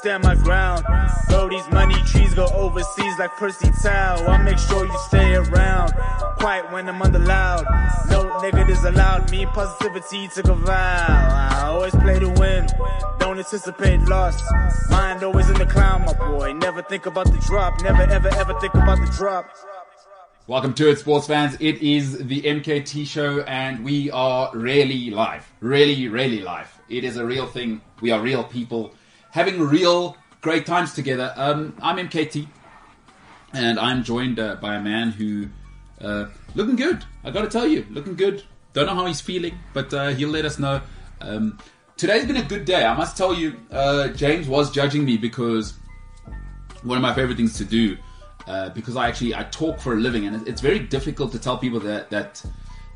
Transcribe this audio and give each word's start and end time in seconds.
Stand 0.00 0.24
my 0.24 0.34
ground. 0.34 0.82
Bro, 1.28 1.50
these 1.50 1.70
money 1.72 1.94
trees 2.06 2.32
go 2.32 2.46
overseas 2.54 3.18
like 3.18 3.32
Percy 3.32 3.70
Tau. 3.82 4.24
I 4.26 4.42
make 4.42 4.56
sure 4.56 4.86
you 4.86 4.98
stay 5.08 5.34
around. 5.34 5.92
Quiet 6.38 6.72
when 6.72 6.88
I'm 6.88 7.02
under 7.02 7.18
loud. 7.18 7.66
No 8.08 8.40
negatives 8.40 8.82
allowed. 8.82 9.30
Me 9.30 9.44
positivity 9.44 10.26
took 10.28 10.48
a 10.48 10.54
vow. 10.54 11.04
I 11.50 11.64
always 11.66 11.94
play 11.96 12.18
to 12.18 12.30
win. 12.30 12.66
Don't 13.18 13.36
anticipate 13.36 14.00
loss. 14.08 14.42
Mind 14.88 15.22
always 15.22 15.50
in 15.50 15.58
the 15.58 15.66
clown, 15.66 16.06
my 16.06 16.14
boy. 16.14 16.54
Never 16.54 16.80
think 16.80 17.04
about 17.04 17.26
the 17.30 17.38
drop. 17.46 17.82
Never 17.82 18.04
ever 18.04 18.28
ever 18.36 18.58
think 18.58 18.72
about 18.72 19.06
the 19.06 19.12
drop. 19.14 19.50
Welcome 20.46 20.72
to 20.74 20.88
it, 20.88 20.98
sports 20.98 21.26
fans. 21.26 21.58
It 21.60 21.82
is 21.82 22.26
the 22.26 22.40
MKT 22.40 23.06
show, 23.06 23.40
and 23.42 23.84
we 23.84 24.10
are 24.12 24.50
really 24.54 25.10
live. 25.10 25.46
Really, 25.60 26.08
really 26.08 26.40
live. 26.40 26.80
It 26.88 27.04
is 27.04 27.18
a 27.18 27.24
real 27.26 27.46
thing. 27.46 27.82
We 28.00 28.12
are 28.12 28.20
real 28.22 28.44
people 28.44 28.94
having 29.30 29.60
real 29.60 30.16
great 30.40 30.66
times 30.66 30.94
together. 30.94 31.32
Um, 31.36 31.76
I'm 31.80 31.96
MKT, 32.08 32.46
and 33.52 33.78
I'm 33.78 34.02
joined 34.02 34.38
uh, 34.38 34.56
by 34.56 34.76
a 34.76 34.80
man 34.80 35.10
who 35.10 35.48
uh, 36.00 36.26
looking 36.54 36.76
good. 36.76 37.04
I 37.24 37.30
got 37.30 37.42
to 37.42 37.48
tell 37.48 37.66
you, 37.66 37.86
looking 37.90 38.16
good. 38.16 38.42
Don't 38.72 38.86
know 38.86 38.94
how 38.94 39.06
he's 39.06 39.20
feeling, 39.20 39.58
but 39.72 39.92
uh, 39.92 40.08
he'll 40.08 40.30
let 40.30 40.44
us 40.44 40.58
know. 40.58 40.80
Um, 41.20 41.58
today's 41.96 42.24
been 42.24 42.36
a 42.36 42.44
good 42.44 42.64
day. 42.64 42.84
I 42.84 42.96
must 42.96 43.16
tell 43.16 43.34
you, 43.34 43.56
uh, 43.70 44.08
James 44.08 44.48
was 44.48 44.70
judging 44.70 45.04
me 45.04 45.16
because 45.16 45.74
one 46.82 46.96
of 46.96 47.02
my 47.02 47.14
favorite 47.14 47.36
things 47.36 47.56
to 47.58 47.64
do. 47.64 47.96
Uh, 48.46 48.70
because 48.70 48.96
I 48.96 49.06
actually 49.06 49.34
I 49.34 49.44
talk 49.44 49.78
for 49.78 49.92
a 49.92 49.96
living, 49.96 50.26
and 50.26 50.48
it's 50.48 50.60
very 50.60 50.78
difficult 50.78 51.30
to 51.32 51.38
tell 51.38 51.58
people 51.58 51.78
that 51.80 52.10
that 52.10 52.42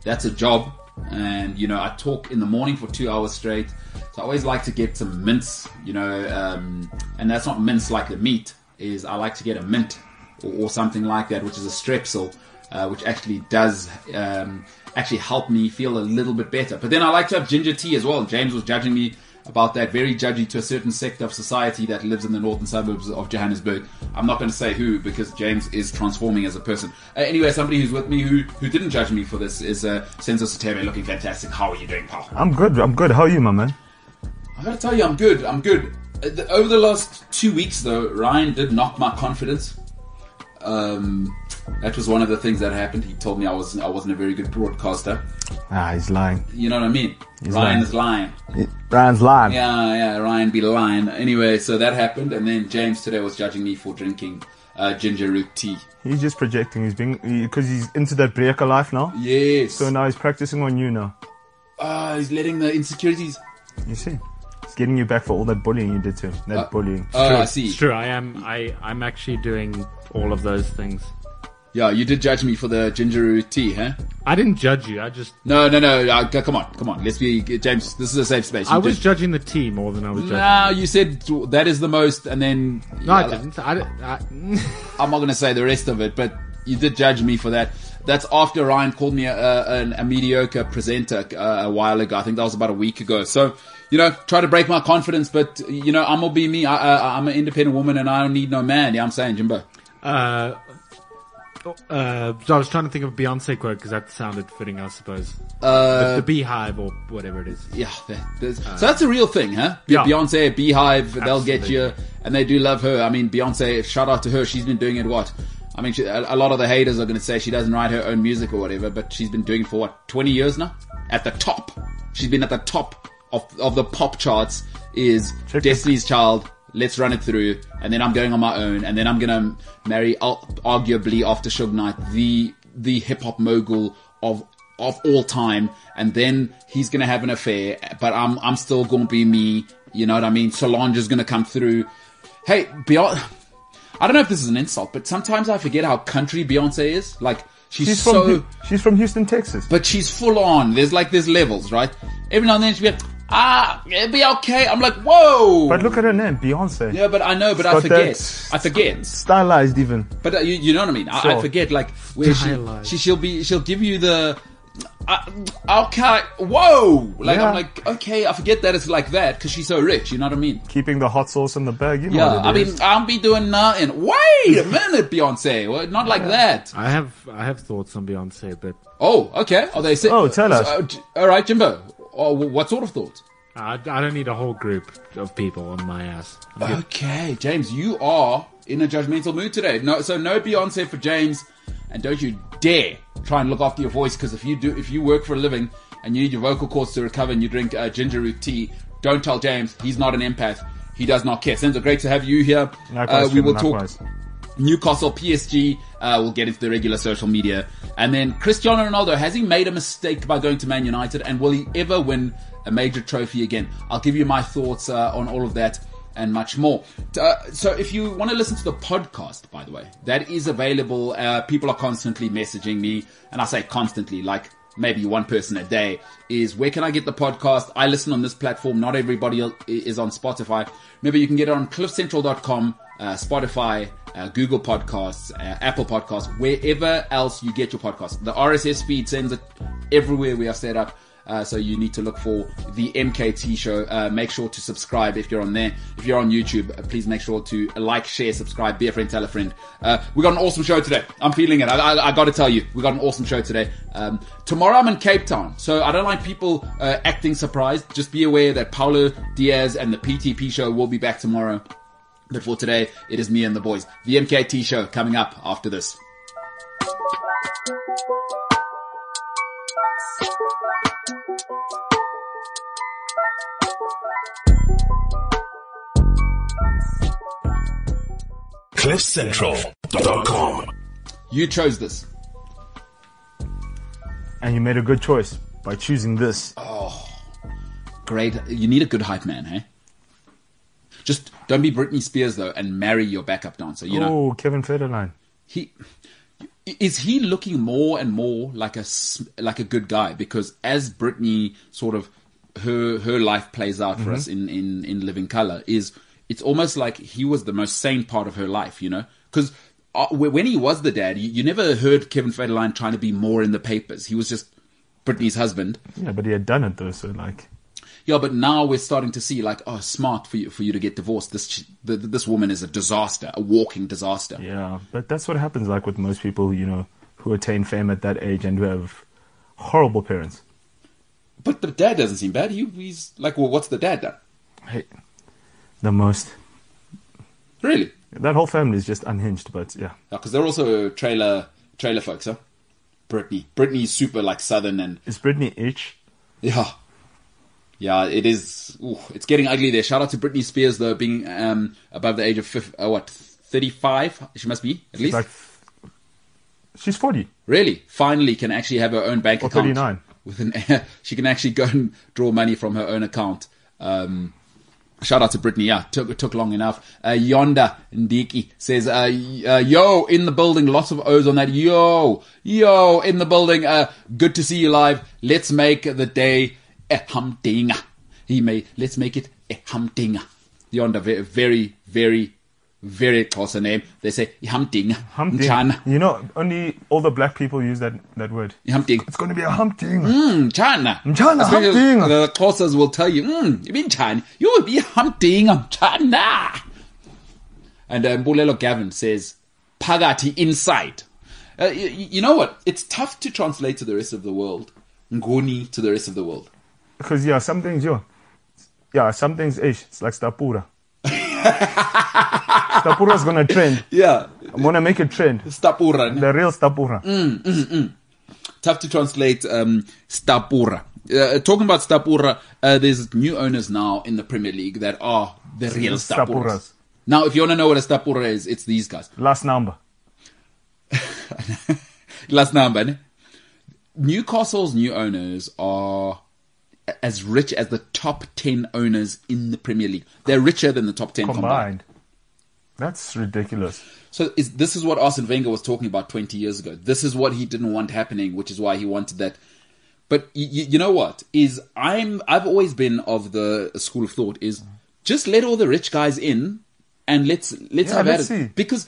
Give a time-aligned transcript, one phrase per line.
[0.03, 0.73] that's a job.
[1.11, 3.71] And you know, I talk in the morning for two hours straight.
[4.13, 7.91] So I always like to get some mints, you know, um, and that's not mints
[7.91, 8.55] like the meat.
[8.79, 9.99] Is I like to get a mint
[10.43, 12.35] or, or something like that, which is a strepsil,
[12.73, 14.65] uh, which actually does um,
[14.97, 16.77] actually help me feel a little bit better.
[16.77, 18.25] But then I like to have ginger tea as well.
[18.25, 19.15] James was judging me
[19.47, 22.67] about that, very judgy to a certain sector of society that lives in the northern
[22.67, 23.85] suburbs of Johannesburg.
[24.15, 26.93] I'm not going to say who because James is transforming as a person.
[27.17, 30.05] Uh, anyway, somebody who's with me who who didn't judge me for this is uh,
[30.19, 31.51] Senzo Sateme, looking fantastic.
[31.51, 32.29] How are you doing, pal?
[32.33, 32.79] I'm good.
[32.79, 33.11] I'm good.
[33.11, 33.75] How are you, my man?
[34.59, 35.45] I gotta tell you, I'm good.
[35.45, 35.95] I'm good.
[36.23, 39.79] Uh, the- Over the last two weeks, though, Ryan did knock my confidence.
[40.63, 41.35] Um,
[41.83, 43.05] that was one of the things that happened.
[43.05, 45.23] He told me I was I wasn't a very good broadcaster.
[45.71, 46.45] Ah, he's lying.
[46.53, 47.17] You know what I mean?
[47.43, 47.83] He's Ryan lying.
[47.83, 48.33] is lying.
[48.91, 49.53] Ryan's lying.
[49.53, 51.09] Yeah, yeah, Ryan be lying.
[51.09, 54.43] Anyway, so that happened, and then James today was judging me for drinking
[54.77, 55.77] uh, ginger root tea.
[56.03, 56.85] He's just projecting.
[56.85, 59.13] He's being because he's into that breaker life now.
[59.19, 59.73] Yes.
[59.75, 61.17] So now he's practicing on you now.
[61.79, 63.37] Ah, he's letting the insecurities.
[63.87, 64.19] You see,
[64.65, 66.43] he's getting you back for all that bullying you did to him.
[66.47, 67.07] That Uh, bullying.
[67.15, 67.67] Oh, I see.
[67.67, 67.93] It's true.
[67.93, 68.43] I am.
[68.45, 68.75] I.
[68.83, 71.03] I'm actually doing all of those things.
[71.75, 73.95] Yeah, you did judge me for the ginger root tea, huh?
[74.25, 75.03] I didn't judge you.
[75.03, 75.35] I just.
[75.45, 76.09] No, no, no.
[76.09, 77.03] Uh, come on, come on.
[77.03, 77.97] Let's be James.
[77.97, 78.71] This is a safe space.
[78.71, 80.37] I was did- judging the tea more than I was judging.
[80.37, 81.21] Nah, you said
[81.51, 83.59] that is the most, and then no, I didn't.
[83.59, 84.19] I, didn't- I,
[85.03, 86.33] I'm not going to say the rest of it, but
[86.65, 87.73] you did judge me for that.
[88.07, 92.17] That's after Ryan called me a, a, a mediocre presenter uh, a while ago.
[92.17, 93.25] I think that was about a week ago.
[93.25, 93.57] So,
[93.91, 96.67] you know, try to break my confidence, but you know, I'm gonna be me.
[96.67, 98.95] I, I, I'm an independent woman, and I don't need no man.
[98.95, 99.65] Yeah, I'm saying, Jimbo.
[100.05, 100.55] uh,
[101.91, 104.81] uh, so I was trying to think of a Beyonce quote because that sounded fitting,
[104.81, 105.35] I suppose.
[105.63, 107.67] Uh, the beehive or whatever it is.
[107.73, 109.77] yeah, that, there's- so that's a real thing, huh?
[109.87, 110.05] Be- yeah.
[110.05, 111.93] Beyonce, Beehive, they'll get you,
[112.23, 113.03] and they do love her.
[113.03, 114.45] I mean, Beyonce, shout out to her.
[114.45, 115.33] She's been doing it what?
[115.77, 117.73] I mean, she, a, a lot of the haters are going to say she doesn't
[117.73, 120.57] write her own music or whatever, but she's been doing it for what, 20 years
[120.59, 120.75] now?
[121.11, 121.73] At the top.
[122.13, 124.63] She's been at the top of, of the pop charts
[124.95, 128.85] is Check Destiny's Child, Let's Run It Through, and then I'm going on my own,
[128.85, 133.97] and then I'm going to marry, arguably after Suge Knight, the, the hip hop mogul
[134.23, 134.45] of
[134.81, 139.07] of all time, and then he's gonna have an affair, but I'm I'm still gonna
[139.07, 139.67] be me.
[139.93, 140.51] You know what I mean?
[140.51, 141.85] Solange is gonna come through.
[142.45, 143.23] Hey, Beyonce.
[144.01, 146.87] I don't know if this is an insult, but sometimes I forget how country Beyonce
[146.87, 147.21] is.
[147.23, 149.65] Like she's, She's from so, Hu- she's from Houston, Texas.
[149.71, 150.75] but she's full on.
[150.75, 151.93] There's like there's levels, right?
[152.33, 154.67] Every now and then she'll be like, ah, it'll be okay.
[154.67, 155.69] I'm like, whoa.
[155.69, 156.93] But look at her name, Beyonce.
[156.93, 158.49] yeah, but I know, but I forget.
[158.53, 159.05] I forget.
[159.07, 160.07] Stylized even.
[160.23, 161.09] But uh, you, you know what I mean.
[161.09, 164.39] I, I forget like where she, she she'll be she'll give you the.
[165.07, 167.13] Uh, okay, whoa!
[167.19, 167.49] Like Yeah.
[167.49, 170.11] I'm like okay, I forget that it's like that because she's so rich.
[170.11, 170.61] You know what I mean?
[170.69, 172.03] Keeping the hot sauce in the bag.
[172.03, 172.77] You know Yeah, what I it mean.
[172.83, 173.91] I'll be doing nothing.
[174.03, 175.71] Wait a minute, Beyonce.
[175.71, 176.73] Well, not like that.
[176.75, 177.13] I have.
[177.31, 179.69] I have thoughts on Beyonce, but Oh, okay.
[179.75, 179.95] Are they?
[179.95, 180.67] Say, Oh, tell us.
[180.67, 181.81] uh, j- all right, Jimbo.
[182.15, 183.23] Oh, what sort of thoughts?
[183.57, 186.39] I, I don't need a whole group of people on my ass.
[186.57, 186.85] I'm good.
[186.87, 189.79] Okay, James, you are in a judgmental mood today.
[189.79, 191.45] No, so no Beyonce for James,
[191.91, 194.91] and don't you dare try and look after your voice because if you do, if
[194.91, 195.71] you work for a living
[196.03, 198.73] and you need your vocal cords to recover and you drink uh, ginger root tea,
[199.03, 200.67] don't tell James he's not an empath.
[200.97, 201.57] He does not care.
[201.57, 202.71] Senzo, great to have you here.
[202.93, 203.99] Likewise, uh, we Jim, will likewise.
[204.59, 205.79] Newcastle, PSG.
[206.01, 207.67] Uh, we'll get into the regular social media.
[207.97, 211.23] And then Cristiano Ronaldo, has he made a mistake by going to Man United?
[211.23, 212.35] And will he ever win
[212.67, 213.69] a major trophy again?
[213.91, 215.81] I'll give you my thoughts uh, on all of that
[216.17, 216.85] and much more.
[217.21, 220.47] Uh, so if you want to listen to the podcast, by the way, that is
[220.47, 221.13] available.
[221.13, 225.65] Uh, people are constantly messaging me, and I say constantly, like maybe one person a
[225.65, 227.71] day, is where can I get the podcast?
[227.77, 228.81] I listen on this platform.
[228.81, 230.69] Not everybody is on Spotify.
[231.03, 236.27] Remember, you can get it on cliffcentral.com uh, Spotify, uh, Google Podcasts, uh, Apple Podcasts,
[236.39, 238.23] wherever else you get your podcast.
[238.25, 239.41] The RSS feed sends it
[239.93, 240.97] everywhere we are set up.
[241.27, 243.87] Uh, so you need to look for the MKT show.
[243.89, 245.75] Uh, make sure to subscribe if you're on there.
[245.97, 249.09] If you're on YouTube, uh, please make sure to like, share, subscribe, be a friend,
[249.09, 249.55] tell a friend.
[249.81, 251.03] Uh, we got an awesome show today.
[251.23, 251.69] I'm feeling it.
[251.69, 253.71] I, I, I got to tell you, we got an awesome show today.
[253.95, 257.93] Um, tomorrow I'm in Cape Town, so I don't like people acting surprised.
[257.95, 261.63] Just be aware that Paulo Diaz and the PTP show will be back tomorrow.
[262.31, 263.87] But for today, it is me and the boys.
[264.05, 265.97] The MKT show coming up after this.
[278.75, 280.71] CliffCentral.com.
[281.33, 282.07] You chose this.
[284.43, 286.53] And you made a good choice by choosing this.
[286.59, 287.09] Oh,
[288.05, 288.35] great.
[288.47, 289.65] You need a good hype man, hey?
[291.05, 293.87] Just don't be Britney Spears though, and marry your backup dancer.
[293.87, 295.13] You know, oh, Kevin Federline.
[295.47, 295.73] he
[296.67, 298.85] is he looking more and more like a
[299.39, 302.09] like a good guy because as Britney sort of
[302.63, 305.93] her her life plays out for us in in in Living Color is
[306.29, 309.53] it's almost like he was the most sane part of her life, you know, because.
[309.97, 313.13] Uh, when he was the dad, you, you never heard Kevin Federline trying to be
[313.13, 314.07] more in the papers.
[314.07, 314.53] He was just
[315.07, 315.79] Britney's husband.
[315.97, 317.49] Yeah, but he had done it though, so like,
[318.07, 320.79] Yeah, but now we're starting to see like, oh, smart for you for you to
[320.79, 321.33] get divorced.
[321.33, 324.37] This the, this woman is a disaster, a walking disaster.
[324.41, 324.81] yeah.
[324.93, 326.87] But that's what happens, like with most people, you know,
[327.17, 329.05] who attain fame at that age and who have
[329.57, 330.43] horrible parents.
[331.43, 332.51] But the dad doesn't seem bad.
[332.51, 334.15] He, he's like, well, what's the dad done?
[334.69, 334.85] Hey,
[335.83, 336.33] the most.
[337.63, 337.93] Really?
[338.13, 339.93] That whole family is just unhinged, but yeah.
[340.11, 341.47] Because they're also trailer
[341.79, 342.37] trailer folks, huh?
[343.09, 345.97] Britney, Britney's super like southern and Is Britney itch?
[346.41, 346.73] yeah,
[347.79, 348.07] yeah.
[348.07, 348.77] It is.
[348.83, 349.83] Ooh, it's getting ugly there.
[349.83, 353.11] Shout out to Britney Spears though, being um above the age of fif- uh, what
[353.11, 354.27] thirty five.
[354.37, 355.15] She must be at least.
[355.15, 355.29] Like,
[356.77, 357.29] she's 40.
[357.47, 359.77] Really, finally can actually have her own bank Or account.
[359.77, 360.01] 39.
[360.25, 363.49] With an, she can actually go and draw money from her own account.
[363.79, 364.33] Um,
[365.03, 365.67] shout out to Britney.
[365.67, 366.97] Yeah, took took long enough.
[367.05, 370.67] Uh, Yonda Ndiki says, uh, uh, "Yo, in the building.
[370.67, 371.51] Lots of O's on that.
[371.51, 373.67] Yo, yo, in the building.
[373.67, 375.07] Uh, good to see you live.
[375.21, 376.57] Let's make the day
[376.91, 377.77] a humdinger.
[378.27, 378.65] He may.
[378.77, 380.23] Let's make it a humdinger.
[380.73, 382.35] Yonda, very, very, very,
[382.83, 383.83] very close name.
[384.03, 384.97] They say humdinger.
[385.13, 385.73] Humping.
[385.87, 388.55] You know, only all the black people use that, that word.
[388.69, 389.05] Humdinger.
[389.07, 390.03] It's going to be a humping.
[390.03, 391.01] Mchana.
[391.03, 392.09] Mchana, Especially humping.
[392.09, 396.63] The Xhosas will tell you, mm, you mean Chan, you will be hunting Mchana.
[397.89, 399.37] And uh, Mbulelo Gavin says,
[399.81, 401.03] Pagati inside.
[401.61, 402.61] Uh, you, you know what?
[402.67, 404.73] It's tough to translate to the rest of the world.
[405.13, 406.51] Ngoni to the rest of the world.
[406.99, 408.05] Because, yeah, some things, yo.
[408.93, 409.83] Yeah, some things, ish.
[409.85, 410.65] It's like Stapura.
[411.05, 413.85] Stapura's going to trend.
[413.91, 414.27] Yeah.
[414.53, 415.43] I'm to make a trend.
[415.45, 416.19] Stapura.
[416.19, 417.93] The real Stapura.
[418.63, 420.85] tough to translate um, Stapura.
[421.13, 425.37] Uh, talking about Stapura, uh, there's new owners now in the Premier League that are
[425.59, 426.27] the real Stapuras.
[426.27, 426.73] Stapuras.
[427.07, 429.11] Now, if you want to know what a Stapura is, it's these guys.
[429.19, 429.75] Last number.
[432.29, 432.85] Last number.
[432.85, 432.99] ne?
[433.97, 436.21] Newcastle's new owners are
[437.03, 440.05] as rich as the top 10 owners in the Premier League.
[440.27, 441.43] They're richer than the top 10 combined.
[441.43, 441.85] Combined.
[442.77, 443.83] That's ridiculous.
[444.11, 446.75] So is, this is what Arsene Wenger was talking about 20 years ago.
[446.75, 449.37] This is what he didn't want happening, which is why he wanted that.
[450.09, 451.23] But y- y- you know what?
[451.33, 454.63] Is I'm I've always been of the school of thought is
[455.05, 456.61] just let all the rich guys in
[457.09, 458.53] and let's let's Yeah, have let's at it see.
[458.55, 458.87] because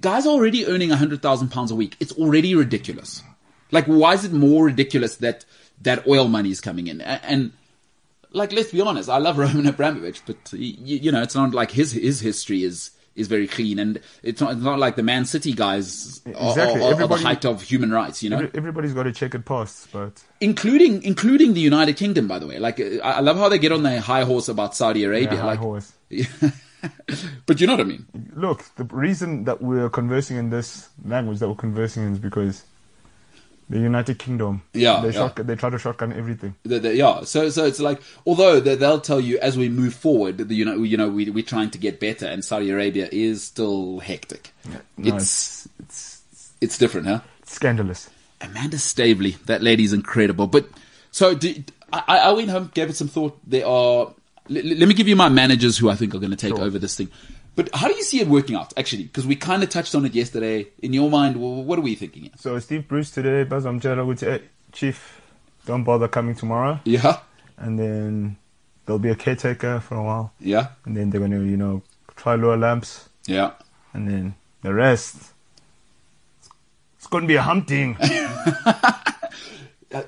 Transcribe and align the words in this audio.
guys 0.00 0.26
are 0.26 0.30
already 0.30 0.66
earning 0.66 0.90
hundred 0.90 1.22
thousand 1.22 1.48
pounds 1.48 1.70
a 1.70 1.74
week. 1.74 1.96
It's 2.00 2.12
already 2.12 2.54
ridiculous. 2.54 3.22
Like, 3.70 3.86
why 3.86 4.12
is 4.14 4.24
it 4.26 4.32
more 4.32 4.66
ridiculous 4.66 5.16
that 5.16 5.44
that 5.80 6.06
oil 6.06 6.28
money 6.28 6.50
is 6.50 6.60
coming 6.60 6.86
in? 6.86 7.00
A- 7.00 7.20
And 7.24 7.52
like, 8.32 8.52
let's 8.52 8.70
be 8.72 8.80
honest, 8.80 9.08
I 9.08 9.18
love 9.18 9.38
Roman 9.44 9.66
Abramovich, 9.66 10.22
but 10.26 10.36
y- 10.52 10.58
y- 10.60 11.00
you 11.02 11.12
know, 11.12 11.22
it's 11.22 11.34
not 11.34 11.52
like 11.54 11.70
his 11.70 11.92
his 11.92 12.20
history 12.20 12.64
is 12.64 12.90
is 13.14 13.28
very 13.28 13.46
clean, 13.46 13.78
and 13.78 14.00
it's 14.22 14.40
not, 14.40 14.52
it's 14.52 14.62
not 14.62 14.78
like 14.78 14.96
the 14.96 15.02
Man 15.02 15.26
City 15.26 15.52
guys 15.52 16.22
are, 16.34 16.48
Exactly. 16.48 16.80
are- 16.82 16.94
are 17.02 17.06
the 17.08 17.16
height 17.16 17.44
of 17.44 17.60
human 17.60 17.90
rights, 17.90 18.22
you 18.22 18.30
know, 18.30 18.48
Everybody's 18.54 18.94
got 18.94 19.02
to 19.02 19.12
check 19.12 19.34
it 19.34 19.44
past, 19.44 19.92
but 19.92 20.22
including 20.40 21.02
including 21.02 21.52
the 21.52 21.60
United 21.60 21.96
Kingdom, 21.98 22.26
by 22.26 22.38
the 22.38 22.46
way. 22.46 22.58
Like, 22.58 22.80
uh, 22.80 23.04
I 23.04 23.12
I 23.12 23.20
love 23.20 23.36
how 23.36 23.50
they 23.50 23.58
get 23.58 23.70
on 23.72 23.82
their 23.82 24.00
high 24.00 24.24
horse 24.24 24.48
about 24.48 24.74
Saudi 24.74 25.04
Arabia, 25.04 25.32
yeah, 25.34 25.40
high 25.40 25.46
like, 25.46 25.58
horse. 25.58 25.92
but 27.46 27.60
you 27.60 27.66
know 27.66 27.74
what 27.74 27.80
I 27.80 27.84
mean. 27.84 28.06
Look, 28.34 28.64
the 28.76 28.84
reason 28.84 29.44
that 29.44 29.62
we're 29.62 29.90
conversing 29.90 30.36
in 30.36 30.50
this 30.50 30.88
language 31.04 31.38
that 31.40 31.48
we're 31.48 31.54
conversing 31.54 32.04
in 32.04 32.12
is 32.12 32.18
because 32.18 32.64
the 33.72 33.78
United 33.80 34.18
Kingdom, 34.18 34.62
Yeah, 34.74 35.00
they, 35.00 35.08
yeah. 35.08 35.12
shotgun, 35.14 35.46
they 35.46 35.56
try 35.56 35.70
to 35.70 35.78
shotgun 35.78 36.12
everything. 36.12 36.54
The, 36.62 36.78
the, 36.78 36.94
yeah, 36.94 37.22
so 37.24 37.48
so 37.48 37.64
it's 37.64 37.80
like 37.80 38.00
although 38.26 38.60
they, 38.60 38.74
they'll 38.76 39.00
tell 39.00 39.18
you 39.20 39.38
as 39.38 39.56
we 39.56 39.68
move 39.68 39.94
forward, 39.94 40.36
the, 40.38 40.54
you 40.54 40.64
know, 40.64 40.82
you 40.82 40.96
know, 40.96 41.08
we 41.08 41.30
we're 41.30 41.42
trying 41.42 41.70
to 41.70 41.78
get 41.78 41.98
better, 41.98 42.26
and 42.26 42.44
Saudi 42.44 42.70
Arabia 42.70 43.08
is 43.10 43.42
still 43.42 43.98
hectic. 44.00 44.52
No, 44.98 45.14
it's, 45.16 45.66
it's, 45.80 46.22
it's 46.32 46.52
it's 46.60 46.78
different, 46.78 47.06
huh? 47.06 47.20
scandalous. 47.44 48.08
Amanda 48.40 48.76
Staveley, 48.78 49.36
that 49.46 49.62
lady's 49.62 49.92
incredible. 49.92 50.46
But 50.48 50.66
so 51.10 51.34
do, 51.34 51.54
I, 51.92 52.18
I 52.18 52.32
went 52.32 52.50
home, 52.50 52.70
gave 52.74 52.90
it 52.90 52.96
some 52.96 53.08
thought. 53.08 53.38
There 53.46 53.66
are. 53.66 54.12
Let, 54.48 54.64
let 54.64 54.88
me 54.88 54.94
give 54.94 55.06
you 55.08 55.14
my 55.16 55.28
managers 55.28 55.78
who 55.78 55.88
I 55.88 55.94
think 55.94 56.14
are 56.14 56.18
going 56.18 56.30
to 56.32 56.36
take 56.36 56.56
Sure. 56.56 56.64
over 56.64 56.78
this 56.78 56.96
thing. 56.96 57.08
But 57.54 57.68
how 57.74 57.86
do 57.88 57.94
you 57.94 58.02
see 58.02 58.20
it 58.20 58.28
working 58.28 58.56
out, 58.56 58.72
actually? 58.78 59.02
Because 59.04 59.26
we 59.26 59.36
kind 59.36 59.62
of 59.62 59.68
touched 59.68 59.94
on 59.94 60.04
it 60.06 60.14
yesterday. 60.14 60.68
In 60.82 60.92
your 60.94 61.10
mind, 61.10 61.36
well, 61.36 61.62
what 61.62 61.78
are 61.78 61.82
we 61.82 61.94
thinking? 61.94 62.22
Here? 62.22 62.32
So 62.38 62.58
Steve 62.58 62.88
Bruce 62.88 63.10
today, 63.10 63.44
Buzz 63.44 63.64
Amjela 63.64 64.06
would 64.06 64.18
say, 64.18 64.30
"Hey, 64.30 64.36
eh, 64.36 64.48
Chief, 64.72 65.20
don't 65.66 65.84
bother 65.84 66.08
coming 66.08 66.34
tomorrow. 66.34 66.80
Yeah, 66.84 67.18
And 67.58 67.78
then 67.78 68.36
there'll 68.86 68.98
be 68.98 69.10
a 69.10 69.14
caretaker 69.14 69.80
for 69.80 69.96
a 69.96 70.02
while. 70.02 70.32
yeah, 70.40 70.68
And 70.86 70.96
then 70.96 71.10
they're 71.10 71.20
going 71.20 71.32
to, 71.32 71.42
you 71.44 71.56
know, 71.58 71.82
try 72.16 72.34
lower 72.36 72.56
lamps. 72.56 73.08
Yeah. 73.26 73.52
and 73.92 74.08
then 74.08 74.34
the 74.62 74.72
rest. 74.72 75.16
It's 76.96 77.06
going 77.06 77.22
to 77.24 77.28
be 77.28 77.36
a 77.36 77.42
hunting. 77.42 77.96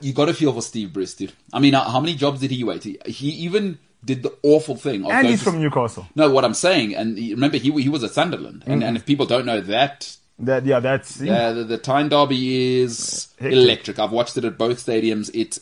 You 0.00 0.14
got 0.14 0.26
to 0.26 0.32
feel 0.34 0.50
for 0.54 0.62
Steve 0.62 0.94
Bruce, 0.94 1.12
dude. 1.14 1.34
I 1.52 1.58
mean, 1.60 1.74
how 1.74 2.00
many 2.00 2.14
jobs 2.14 2.40
did 2.40 2.50
he 2.50 2.64
wait? 2.64 2.84
He, 2.84 2.98
he 3.04 3.28
even 3.44 3.78
did 4.04 4.22
the 4.22 4.32
awful 4.42 4.76
thing. 4.76 5.04
Of 5.04 5.10
and 5.12 5.26
he's 5.26 5.38
to- 5.40 5.44
from 5.46 5.60
Newcastle. 5.60 6.06
No, 6.14 6.30
what 6.30 6.44
I'm 6.44 6.54
saying, 6.54 6.94
and 6.94 7.16
remember, 7.16 7.56
he 7.58 7.70
he 7.82 7.88
was 7.88 8.04
at 8.04 8.10
Sunderland, 8.10 8.64
and, 8.66 8.82
and 8.84 8.96
if 8.96 9.04
people 9.06 9.26
don't 9.26 9.46
know 9.46 9.60
that, 9.62 10.16
That 10.40 10.66
yeah, 10.66 10.80
that's 10.80 11.20
uh, 11.22 11.52
the, 11.52 11.64
the 11.64 11.78
Tyne 11.78 12.08
Derby 12.08 12.80
is 12.82 13.28
Hectic. 13.38 13.52
electric. 13.58 13.98
I've 13.98 14.12
watched 14.12 14.36
it 14.36 14.44
at 14.44 14.58
both 14.58 14.84
stadiums. 14.84 15.30
It's 15.32 15.60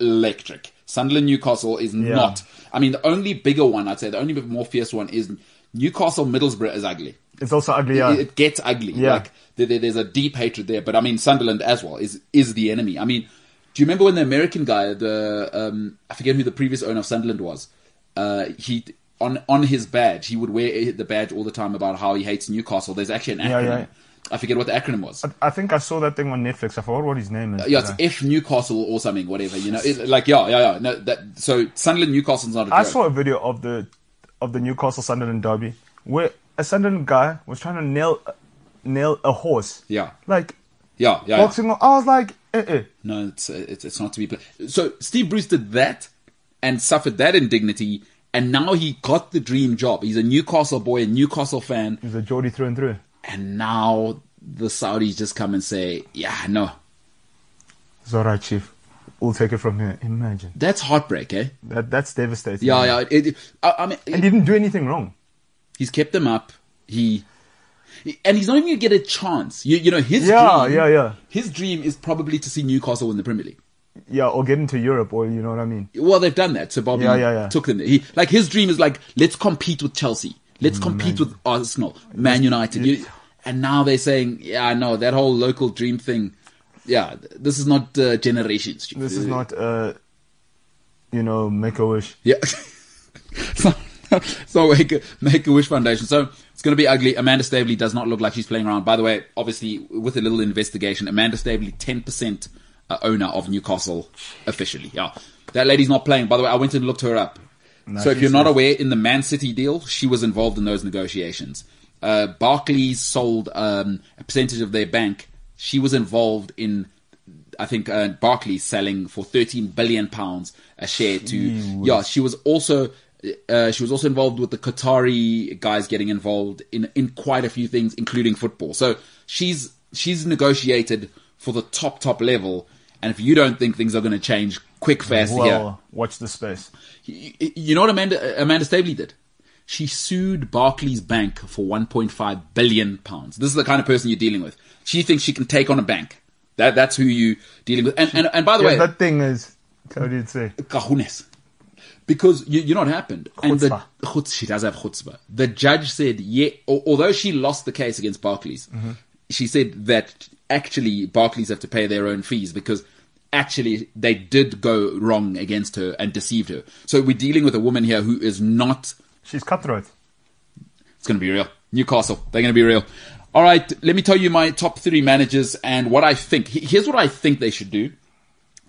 electric. 0.00 0.72
Sunderland 0.86 1.26
Newcastle 1.26 1.78
is 1.78 1.94
Yeah. 1.94 2.14
not. 2.14 2.42
I 2.72 2.78
mean, 2.78 2.92
the 2.92 3.06
only 3.06 3.34
bigger 3.34 3.64
one, 3.66 3.88
I'd 3.88 4.00
say, 4.00 4.10
the 4.10 4.18
only 4.18 4.32
bit 4.34 4.46
more 4.46 4.64
fierce 4.64 4.92
one 4.92 5.08
is 5.08 5.30
Newcastle 5.74 6.26
Middlesbrough 6.26 6.74
is 6.74 6.84
ugly. 6.84 7.16
it's 7.40 7.52
also 7.52 7.72
ugly. 7.72 7.98
Yeah. 7.98 8.12
It, 8.12 8.18
it 8.20 8.34
gets 8.34 8.60
ugly. 8.64 8.92
Yeah. 8.92 9.14
Like 9.14 9.30
there, 9.56 9.66
there- 9.66 9.78
there's 9.78 9.96
a 9.96 10.04
deep 10.04 10.36
hatred 10.36 10.66
there. 10.68 10.80
But 10.82 10.96
I 10.96 11.00
mean, 11.00 11.18
Sunderland 11.18 11.60
as 11.62 11.82
well 11.84 11.96
is 11.96 12.20
is 12.32 12.54
the 12.54 12.70
enemy. 12.70 12.98
I 12.98 13.04
mean, 13.04 13.28
do 13.76 13.82
you 13.82 13.84
remember 13.84 14.04
when 14.04 14.14
the 14.14 14.22
American 14.22 14.64
guy, 14.64 14.94
the 14.94 15.50
um, 15.52 15.98
I 16.08 16.14
forget 16.14 16.34
who 16.34 16.42
the 16.42 16.50
previous 16.50 16.82
owner 16.82 17.00
of 17.00 17.04
Sunderland 17.04 17.42
was? 17.42 17.68
Uh, 18.16 18.46
he 18.56 18.86
on 19.20 19.42
on 19.50 19.64
his 19.64 19.84
badge, 19.84 20.28
he 20.28 20.36
would 20.36 20.48
wear 20.48 20.92
the 20.92 21.04
badge 21.04 21.30
all 21.30 21.44
the 21.44 21.50
time 21.50 21.74
about 21.74 21.98
how 21.98 22.14
he 22.14 22.24
hates 22.24 22.48
Newcastle. 22.48 22.94
There's 22.94 23.10
actually 23.10 23.34
an 23.34 23.38
acronym. 23.40 23.80
yeah. 23.80 23.86
I 24.30 24.38
forget 24.38 24.56
what 24.56 24.66
the 24.66 24.72
acronym 24.72 25.02
was. 25.02 25.26
I 25.42 25.50
think 25.50 25.74
I 25.74 25.78
saw 25.78 26.00
that 26.00 26.16
thing 26.16 26.32
on 26.32 26.42
Netflix. 26.42 26.78
I 26.78 26.80
forgot 26.80 27.04
what 27.04 27.18
his 27.18 27.30
name 27.30 27.52
is. 27.56 27.68
Yeah, 27.68 27.80
it's 27.80 27.90
but, 27.90 28.00
uh, 28.00 28.04
F 28.06 28.22
Newcastle 28.22 28.82
or 28.82 28.98
something, 28.98 29.26
whatever. 29.26 29.58
You 29.58 29.72
know, 29.72 29.80
it, 29.84 30.08
like 30.08 30.26
yeah, 30.26 30.48
yeah, 30.48 30.58
yeah. 30.72 30.78
No, 30.78 30.94
that 30.94 31.18
so 31.34 31.66
Sunderland 31.74 32.12
Newcastle's 32.12 32.54
not 32.54 32.68
a 32.68 32.74
I 32.74 32.82
joke. 32.82 32.92
saw 32.92 33.02
a 33.04 33.10
video 33.10 33.38
of 33.40 33.60
the 33.60 33.86
of 34.40 34.54
the 34.54 34.60
Newcastle 34.60 35.02
Sunderland 35.02 35.42
derby 35.42 35.74
where 36.04 36.30
a 36.56 36.64
Sunderland 36.64 37.06
guy 37.06 37.40
was 37.44 37.60
trying 37.60 37.74
to 37.74 37.82
nail 37.82 38.22
nail 38.84 39.20
a 39.22 39.32
horse. 39.32 39.82
Yeah, 39.86 40.12
Like 40.26 40.54
yeah, 40.96 41.20
yeah. 41.26 41.36
yeah. 41.36 41.76
I 41.82 41.96
was 41.96 42.06
like, 42.06 42.32
eh. 42.66 42.82
No, 43.04 43.28
it's, 43.28 43.48
it's 43.50 43.84
it's 43.84 44.00
not 44.00 44.12
to 44.14 44.20
be. 44.20 44.26
Played. 44.26 44.70
So 44.70 44.92
Steve 45.00 45.28
Bruce 45.30 45.46
did 45.46 45.72
that 45.72 46.08
and 46.62 46.80
suffered 46.80 47.18
that 47.18 47.34
indignity, 47.34 48.02
and 48.32 48.50
now 48.52 48.72
he 48.74 48.98
got 49.02 49.32
the 49.32 49.40
dream 49.40 49.76
job. 49.76 50.02
He's 50.02 50.16
a 50.16 50.22
Newcastle 50.22 50.80
boy, 50.80 51.02
a 51.02 51.06
Newcastle 51.06 51.60
fan, 51.60 51.98
He's 52.02 52.14
a 52.14 52.22
Geordie 52.22 52.50
through 52.50 52.66
and 52.68 52.76
through. 52.76 52.96
and 53.24 53.56
now 53.58 54.20
the 54.40 54.66
Saudis 54.66 55.16
just 55.16 55.34
come 55.36 55.54
and 55.54 55.62
say, 55.62 56.04
"Yeah, 56.12 56.36
no, 56.48 56.70
It's 58.02 58.14
all 58.14 58.24
right, 58.24 58.40
chief. 58.40 58.72
We'll 59.20 59.32
take 59.34 59.52
it 59.52 59.58
from 59.58 59.78
here. 59.78 59.98
Imagine 60.02 60.52
that's 60.56 60.80
heartbreak, 60.82 61.32
eh?" 61.32 61.48
that. 61.64 61.90
That's 61.90 62.12
devastating. 62.14 62.66
Yeah, 62.68 62.84
yeah. 62.84 63.04
It, 63.10 63.26
it- 63.28 63.36
I, 63.62 63.74
I 63.80 63.86
mean, 63.86 63.98
And 64.06 64.16
he 64.16 64.20
didn't 64.20 64.44
do 64.44 64.54
anything 64.54 64.86
wrong. 64.86 65.14
he's 65.78 65.90
kept 65.90 66.12
them 66.12 66.26
up. 66.26 66.52
He. 66.86 67.24
And 68.24 68.36
he's 68.36 68.46
not 68.48 68.56
even 68.56 68.68
gonna 68.68 68.76
get 68.78 68.92
a 68.92 68.98
chance. 68.98 69.64
You, 69.66 69.76
you 69.78 69.90
know 69.90 70.00
his 70.00 70.28
Yeah, 70.28 70.64
dream, 70.66 70.76
yeah, 70.76 70.86
yeah. 70.88 71.12
His 71.28 71.50
dream 71.50 71.82
is 71.82 71.96
probably 71.96 72.38
to 72.38 72.50
see 72.50 72.62
Newcastle 72.62 73.08
win 73.08 73.16
the 73.16 73.22
Premier 73.22 73.44
League. 73.44 73.58
Yeah, 74.10 74.28
or 74.28 74.44
get 74.44 74.58
into 74.58 74.78
Europe, 74.78 75.12
or 75.12 75.26
you 75.26 75.40
know 75.42 75.50
what 75.50 75.58
I 75.58 75.64
mean. 75.64 75.88
Well, 75.94 76.20
they've 76.20 76.34
done 76.34 76.52
that. 76.52 76.72
So 76.72 76.82
Bobby 76.82 77.04
Yeah, 77.04 77.16
yeah, 77.16 77.32
yeah. 77.32 77.48
took 77.48 77.66
them. 77.66 77.78
there. 77.78 77.86
He 77.86 78.04
like 78.14 78.28
his 78.30 78.48
dream 78.48 78.68
is 78.70 78.78
like 78.78 79.00
let's 79.16 79.36
compete 79.36 79.82
with 79.82 79.94
Chelsea, 79.94 80.36
let's 80.60 80.78
compete 80.78 81.18
with 81.18 81.34
Arsenal, 81.46 81.96
Man 82.14 82.42
United, 82.42 82.84
You- 82.84 83.06
and 83.44 83.62
now 83.62 83.84
they're 83.84 83.96
saying, 83.96 84.38
yeah, 84.42 84.74
no, 84.74 84.96
that 84.96 85.14
whole 85.14 85.32
local 85.34 85.68
dream 85.70 85.98
thing. 85.98 86.34
Yeah, 86.84 87.14
this 87.36 87.58
is 87.58 87.66
not 87.66 87.96
uh, 87.98 88.16
generations. 88.16 88.88
This 88.96 89.16
is 89.16 89.26
not, 89.26 89.52
uh, 89.52 89.94
you 91.12 91.22
know, 91.22 91.48
make 91.50 91.78
a 91.78 91.86
wish. 91.86 92.16
Yeah. 92.22 92.36
so 94.46 94.72
make 94.72 94.92
a, 94.92 95.00
make 95.20 95.46
a 95.46 95.52
wish 95.52 95.68
foundation. 95.68 96.06
So 96.06 96.28
it's 96.52 96.62
going 96.62 96.72
to 96.72 96.76
be 96.76 96.86
ugly. 96.86 97.14
Amanda 97.14 97.44
Staveley 97.44 97.76
does 97.76 97.94
not 97.94 98.08
look 98.08 98.20
like 98.20 98.34
she's 98.34 98.46
playing 98.46 98.66
around. 98.66 98.84
By 98.84 98.96
the 98.96 99.02
way, 99.02 99.24
obviously 99.36 99.78
with 99.90 100.16
a 100.16 100.20
little 100.20 100.40
investigation, 100.40 101.08
Amanda 101.08 101.36
Staveley, 101.36 101.72
ten 101.72 102.02
percent 102.02 102.48
uh, 102.90 102.98
owner 103.02 103.26
of 103.26 103.48
Newcastle 103.48 104.08
officially. 104.46 104.90
Yeah, 104.92 105.12
that 105.52 105.66
lady's 105.66 105.88
not 105.88 106.04
playing. 106.04 106.26
By 106.26 106.36
the 106.36 106.44
way, 106.44 106.50
I 106.50 106.56
went 106.56 106.74
and 106.74 106.86
looked 106.86 107.02
her 107.02 107.16
up. 107.16 107.38
so 108.02 108.10
if 108.10 108.20
you're 108.20 108.30
not 108.30 108.46
aware, 108.46 108.72
in 108.72 108.90
the 108.90 108.96
Man 108.96 109.22
City 109.22 109.52
deal, 109.52 109.80
she 109.80 110.06
was 110.06 110.22
involved 110.22 110.58
in 110.58 110.64
those 110.64 110.82
negotiations. 110.82 111.64
Uh, 112.02 112.26
Barclays 112.26 113.00
sold 113.00 113.48
um, 113.54 114.00
a 114.18 114.24
percentage 114.24 114.60
of 114.60 114.72
their 114.72 114.86
bank. 114.86 115.28
She 115.56 115.78
was 115.78 115.94
involved 115.94 116.52
in 116.56 116.86
I 117.58 117.66
think 117.66 117.88
uh, 117.88 118.08
Barclays 118.08 118.64
selling 118.64 119.08
for 119.08 119.24
13 119.24 119.68
billion 119.68 120.08
pounds 120.08 120.52
a 120.78 120.86
share 120.86 121.18
to. 121.18 121.36
Yeah, 121.36 122.02
she 122.02 122.20
was 122.20 122.34
also 122.44 122.90
uh, 123.48 123.70
she 123.72 123.82
was 123.82 123.90
also 123.92 124.06
involved 124.06 124.38
with 124.38 124.50
the 124.50 124.58
Qatari 124.58 125.58
guys 125.60 125.86
getting 125.86 126.08
involved 126.08 126.62
in 126.72 126.90
in 126.94 127.10
quite 127.10 127.44
a 127.44 127.50
few 127.50 127.68
things, 127.68 127.94
including 127.94 128.34
football. 128.34 128.74
So 128.74 128.96
she's 129.26 129.72
she's 129.92 130.26
negotiated 130.26 131.10
for 131.38 131.52
the 131.52 131.62
top 131.62 132.00
top 132.00 132.20
level. 132.20 132.68
And 133.02 133.10
if 133.10 133.20
you 133.20 133.34
don't 133.34 133.58
think 133.58 133.76
things 133.76 133.94
are 133.94 134.00
going 134.00 134.12
to 134.12 134.18
change 134.18 134.58
quick 134.80 135.02
fast 135.02 135.32
here, 135.32 135.40
Well, 135.42 135.80
watch 135.92 136.18
the 136.18 136.28
space. 136.28 136.70
you, 137.04 137.32
you 137.38 137.74
know 137.74 137.82
what 137.82 137.90
Amanda 137.90 138.40
Amanda 138.42 138.64
Staveley 138.64 138.94
did? 138.94 139.14
She 139.66 139.86
sued 139.86 140.50
Barclays 140.50 141.00
Bank 141.00 141.40
for 141.40 141.64
1.5 141.66 142.42
billion 142.54 142.98
pounds. 142.98 143.36
This 143.36 143.48
is 143.48 143.54
the 143.54 143.64
kind 143.64 143.80
of 143.80 143.86
person 143.86 144.10
you're 144.10 144.18
dealing 144.18 144.40
with. 144.42 144.56
She 144.84 145.02
thinks 145.02 145.24
she 145.24 145.32
can 145.32 145.44
take 145.44 145.68
on 145.70 145.78
a 145.78 145.82
bank. 145.82 146.22
That 146.56 146.74
that's 146.74 146.96
who 146.96 147.02
you 147.04 147.36
dealing 147.64 147.84
with. 147.84 147.94
And 147.98 148.10
and, 148.14 148.30
and 148.32 148.46
by 148.46 148.56
the 148.58 148.62
Yeah, 148.64 148.70
way, 148.70 148.78
that 148.78 148.98
thing 148.98 149.20
is. 149.20 149.54
How 149.94 150.06
do 150.06 150.16
you 150.16 150.24
say? 150.26 150.52
cajones. 150.62 151.26
Because 152.06 152.46
you, 152.48 152.60
you 152.60 152.74
know 152.74 152.80
what 152.82 152.88
happened? 152.88 153.28
And 153.42 153.58
the, 153.58 153.82
chutz, 154.02 154.32
she 154.32 154.46
does 154.46 154.62
have 154.62 154.76
chutzpah. 154.76 155.18
The 155.28 155.46
judge 155.48 155.90
said, 155.90 156.20
yeah, 156.20 156.50
although 156.68 157.12
she 157.12 157.32
lost 157.32 157.64
the 157.64 157.72
case 157.72 157.98
against 157.98 158.22
Barclays, 158.22 158.68
Mm-hmm. 158.68 158.92
she 159.30 159.46
said 159.48 159.86
that 159.86 160.28
actually 160.48 161.06
Barclays 161.06 161.48
have 161.48 161.58
to 161.60 161.68
pay 161.68 161.86
their 161.88 162.06
own 162.06 162.22
fees 162.22 162.52
because 162.52 162.84
actually 163.32 163.88
they 163.96 164.14
did 164.14 164.60
go 164.60 164.96
wrong 164.98 165.36
against 165.36 165.74
her 165.76 165.96
and 165.98 166.12
deceived 166.12 166.48
her. 166.50 166.62
So 166.86 167.02
we're 167.02 167.16
dealing 167.16 167.44
with 167.44 167.54
a 167.56 167.60
woman 167.60 167.82
here 167.82 168.02
who 168.02 168.18
is 168.20 168.40
not 168.40 168.94
She's 169.24 169.42
cutthroat. 169.42 169.86
it's 170.98 171.06
going 171.08 171.18
to 171.18 171.20
be 171.20 171.30
real. 171.32 171.48
Newcastle, 171.72 172.24
they're 172.30 172.42
going 172.42 172.54
to 172.54 172.58
be 172.58 172.62
real. 172.62 172.84
All 173.34 173.42
right, 173.42 173.70
let 173.82 173.96
me 173.96 174.02
tell 174.02 174.16
you 174.16 174.30
my 174.30 174.50
top 174.50 174.78
three 174.78 175.02
managers 175.02 175.56
and 175.56 175.90
what 175.90 176.04
I 176.04 176.14
think. 176.14 176.46
Here's 176.48 176.86
what 176.86 176.96
I 176.96 177.08
think 177.08 177.40
they 177.40 177.50
should 177.50 177.70
do. 177.72 177.92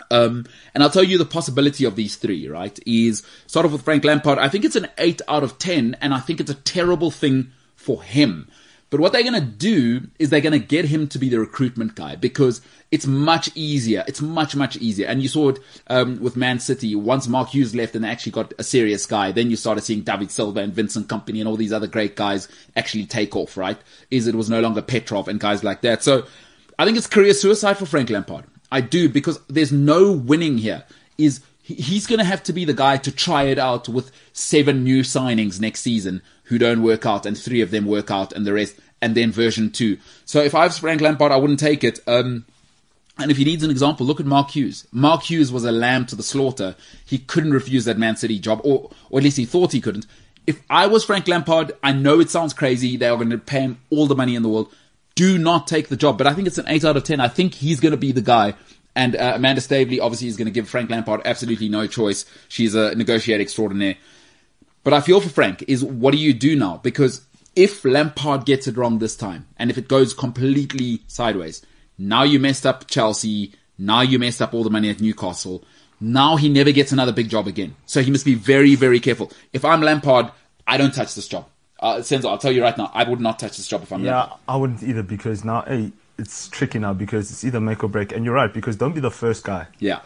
Um, 0.09 0.45
and 0.73 0.83
I'll 0.83 0.89
tell 0.89 1.03
you 1.03 1.17
the 1.17 1.25
possibility 1.25 1.85
of 1.85 1.95
these 1.95 2.15
three, 2.15 2.47
right? 2.47 2.77
Is 2.85 3.23
start 3.45 3.65
off 3.65 3.71
with 3.71 3.83
Frank 3.83 4.03
Lampard. 4.03 4.39
I 4.39 4.49
think 4.49 4.65
it's 4.65 4.75
an 4.75 4.87
8 4.97 5.21
out 5.27 5.43
of 5.43 5.57
10, 5.57 5.97
and 6.01 6.13
I 6.13 6.19
think 6.19 6.39
it's 6.39 6.51
a 6.51 6.55
terrible 6.55 7.11
thing 7.11 7.51
for 7.75 8.03
him. 8.03 8.47
But 8.89 9.01
what 9.01 9.11
they're 9.11 9.23
going 9.23 9.33
to 9.33 9.41
do 9.41 10.07
is 10.17 10.29
they're 10.29 10.39
going 10.39 10.59
to 10.59 10.65
get 10.65 10.85
him 10.85 11.07
to 11.09 11.19
be 11.19 11.27
the 11.27 11.39
recruitment 11.39 11.95
guy 11.95 12.15
because 12.15 12.61
it's 12.89 13.05
much 13.05 13.49
easier. 13.53 14.05
It's 14.07 14.21
much, 14.21 14.55
much 14.55 14.77
easier. 14.77 15.07
And 15.07 15.21
you 15.21 15.27
saw 15.27 15.49
it 15.49 15.59
um, 15.87 16.21
with 16.21 16.37
Man 16.37 16.59
City. 16.59 16.95
Once 16.95 17.27
Mark 17.27 17.49
Hughes 17.49 17.75
left 17.75 17.95
and 17.95 18.05
they 18.05 18.09
actually 18.09 18.31
got 18.31 18.53
a 18.57 18.63
serious 18.63 19.05
guy, 19.05 19.33
then 19.33 19.49
you 19.49 19.57
started 19.57 19.83
seeing 19.83 20.01
David 20.01 20.31
Silva 20.31 20.61
and 20.61 20.73
Vincent 20.73 21.09
Kompany 21.09 21.39
and 21.39 21.49
all 21.49 21.57
these 21.57 21.73
other 21.73 21.87
great 21.87 22.15
guys 22.15 22.47
actually 22.77 23.05
take 23.05 23.35
off, 23.35 23.57
right? 23.57 23.77
Is 24.09 24.25
it 24.25 24.35
was 24.35 24.49
no 24.49 24.61
longer 24.61 24.81
Petrov 24.81 25.27
and 25.27 25.37
guys 25.37 25.65
like 25.65 25.81
that. 25.81 26.01
So 26.01 26.25
I 26.79 26.85
think 26.85 26.97
it's 26.97 27.07
career 27.07 27.33
suicide 27.33 27.77
for 27.77 27.85
Frank 27.85 28.09
Lampard. 28.09 28.45
I 28.71 28.81
do 28.81 29.09
because 29.09 29.39
there's 29.47 29.71
no 29.71 30.12
winning 30.12 30.57
here. 30.57 30.83
Is 31.17 31.41
he's 31.62 32.07
going 32.07 32.19
to 32.19 32.25
have 32.25 32.43
to 32.43 32.53
be 32.53 32.65
the 32.65 32.74
guy 32.74 32.97
to 32.97 33.12
try 33.12 33.43
it 33.43 33.59
out 33.59 33.89
with 33.89 34.12
seven 34.33 34.83
new 34.83 35.01
signings 35.01 35.59
next 35.59 35.81
season 35.81 36.21
who 36.43 36.57
don't 36.57 36.83
work 36.83 37.05
out 37.05 37.25
and 37.25 37.38
three 37.38 37.62
of 37.62 37.71
them 37.71 37.86
work 37.86 38.09
out 38.09 38.31
and 38.33 38.45
the 38.45 38.53
rest 38.53 38.75
and 39.01 39.15
then 39.15 39.31
version 39.31 39.71
two. 39.71 39.97
So 40.25 40.41
if 40.41 40.55
I 40.55 40.65
was 40.65 40.79
Frank 40.79 41.01
Lampard, 41.01 41.31
I 41.31 41.38
wouldn't 41.38 41.59
take 41.59 41.83
it. 41.83 42.00
Um, 42.07 42.45
and 43.19 43.31
if 43.31 43.38
he 43.38 43.45
needs 43.45 43.63
an 43.63 43.71
example, 43.71 44.05
look 44.05 44.19
at 44.19 44.25
Mark 44.25 44.51
Hughes. 44.51 44.88
Mark 44.91 45.24
Hughes 45.24 45.51
was 45.51 45.65
a 45.65 45.71
lamb 45.71 46.05
to 46.07 46.15
the 46.15 46.24
slaughter. 46.24 46.75
He 47.05 47.17
couldn't 47.17 47.51
refuse 47.51 47.86
that 47.86 47.97
Man 47.97 48.15
City 48.15 48.39
job, 48.39 48.62
or, 48.63 48.91
or 49.09 49.19
at 49.19 49.24
least 49.24 49.38
he 49.38 49.45
thought 49.45 49.71
he 49.71 49.81
couldn't. 49.81 50.05
If 50.45 50.62
I 50.69 50.88
was 50.88 51.03
Frank 51.03 51.27
Lampard, 51.27 51.74
I 51.83 51.91
know 51.93 52.19
it 52.19 52.29
sounds 52.29 52.53
crazy. 52.53 52.95
They 52.95 53.07
are 53.07 53.17
going 53.17 53.31
to 53.31 53.38
pay 53.38 53.62
him 53.62 53.79
all 53.89 54.07
the 54.07 54.15
money 54.15 54.36
in 54.36 54.43
the 54.43 54.50
world. 54.50 54.71
Do 55.17 55.39
not 55.39 55.65
take 55.65 55.88
the 55.88 55.97
job. 55.97 56.19
But 56.19 56.27
I 56.27 56.33
think 56.33 56.47
it's 56.47 56.59
an 56.59 56.67
8 56.67 56.86
out 56.86 56.95
of 56.95 57.03
10. 57.03 57.19
I 57.19 57.27
think 57.27 57.55
he's 57.55 57.79
going 57.79 57.91
to 57.91 57.97
be 57.97 58.12
the 58.12 58.21
guy. 58.21 58.53
And 58.95 59.15
uh, 59.15 59.33
Amanda 59.36 59.62
Staveley 59.62 60.00
obviously 60.00 60.27
is 60.27 60.38
going 60.38 60.45
to 60.45 60.51
give 60.51 60.69
Frank 60.69 60.91
Lampard 60.91 61.21
absolutely 61.25 61.69
no 61.69 61.88
choice. 61.88 62.25
She's 62.50 62.75
a 62.75 62.93
negotiator 62.93 63.41
extraordinaire. 63.41 63.95
But 64.83 64.93
I 64.93 65.01
feel 65.01 65.19
for 65.19 65.29
Frank 65.29 65.63
is 65.67 65.83
what 65.83 66.12
do 66.12 66.19
you 66.19 66.33
do 66.33 66.55
now? 66.55 66.77
Because 66.77 67.25
if 67.55 67.83
Lampard 67.83 68.45
gets 68.45 68.67
it 68.67 68.77
wrong 68.77 69.00
this 69.00 69.15
time, 69.15 69.47
and 69.57 69.71
if 69.71 69.77
it 69.79 69.88
goes 69.88 70.13
completely 70.13 71.01
sideways, 71.07 71.65
now 71.97 72.21
you 72.21 72.39
messed 72.39 72.67
up 72.67 72.88
Chelsea, 72.88 73.53
now 73.79 74.01
you 74.01 74.19
messed 74.19 74.41
up 74.41 74.53
all 74.53 74.63
the 74.63 74.69
money 74.69 74.91
at 74.91 75.01
Newcastle, 75.01 75.63
now 76.00 76.36
he 76.36 76.47
never 76.47 76.71
gets 76.71 76.91
another 76.91 77.12
big 77.12 77.29
job 77.29 77.47
again. 77.47 77.75
So 77.88 78.03
he 78.03 78.12
must 78.12 78.25
be 78.25 78.36
very, 78.36 78.75
very 78.75 79.00
careful. 79.00 79.31
If 79.51 79.65
I'm 79.65 79.81
Lampard, 79.81 80.31
I 80.67 80.77
don't 80.77 80.93
touch 80.93 81.15
this 81.15 81.27
job. 81.27 81.47
Uh, 81.79 81.98
Senzo, 81.98 82.29
I'll 82.29 82.38
tell 82.38 82.51
you 82.51 82.63
right 82.63 82.77
now, 82.77 82.89
I 82.93 83.03
would 83.07 83.19
not 83.19 83.39
touch 83.39 83.57
this 83.57 83.67
job 83.67 83.84
if 83.84 83.91
I'm 83.91 84.03
Yeah, 84.03 84.19
Lampard. 84.19 84.39
I 84.48 84.55
wouldn't 84.57 84.84
either 84.84 85.03
because 85.03 85.46
now, 85.46 85.62
hey, 85.62 85.91
it's 86.17 86.48
tricky 86.50 86.79
now 86.79 86.93
because 86.93 87.29
it's 87.31 87.43
either 87.43 87.60
make 87.60 87.84
or 87.84 87.88
break. 87.88 88.12
And 88.12 88.25
you're 88.25 88.34
right 88.34 88.51
because 88.51 88.75
don't 88.75 88.96
be 88.96 89.01
the 89.01 89.12
first 89.12 89.43
guy. 89.43 89.67
Yeah. 89.79 90.01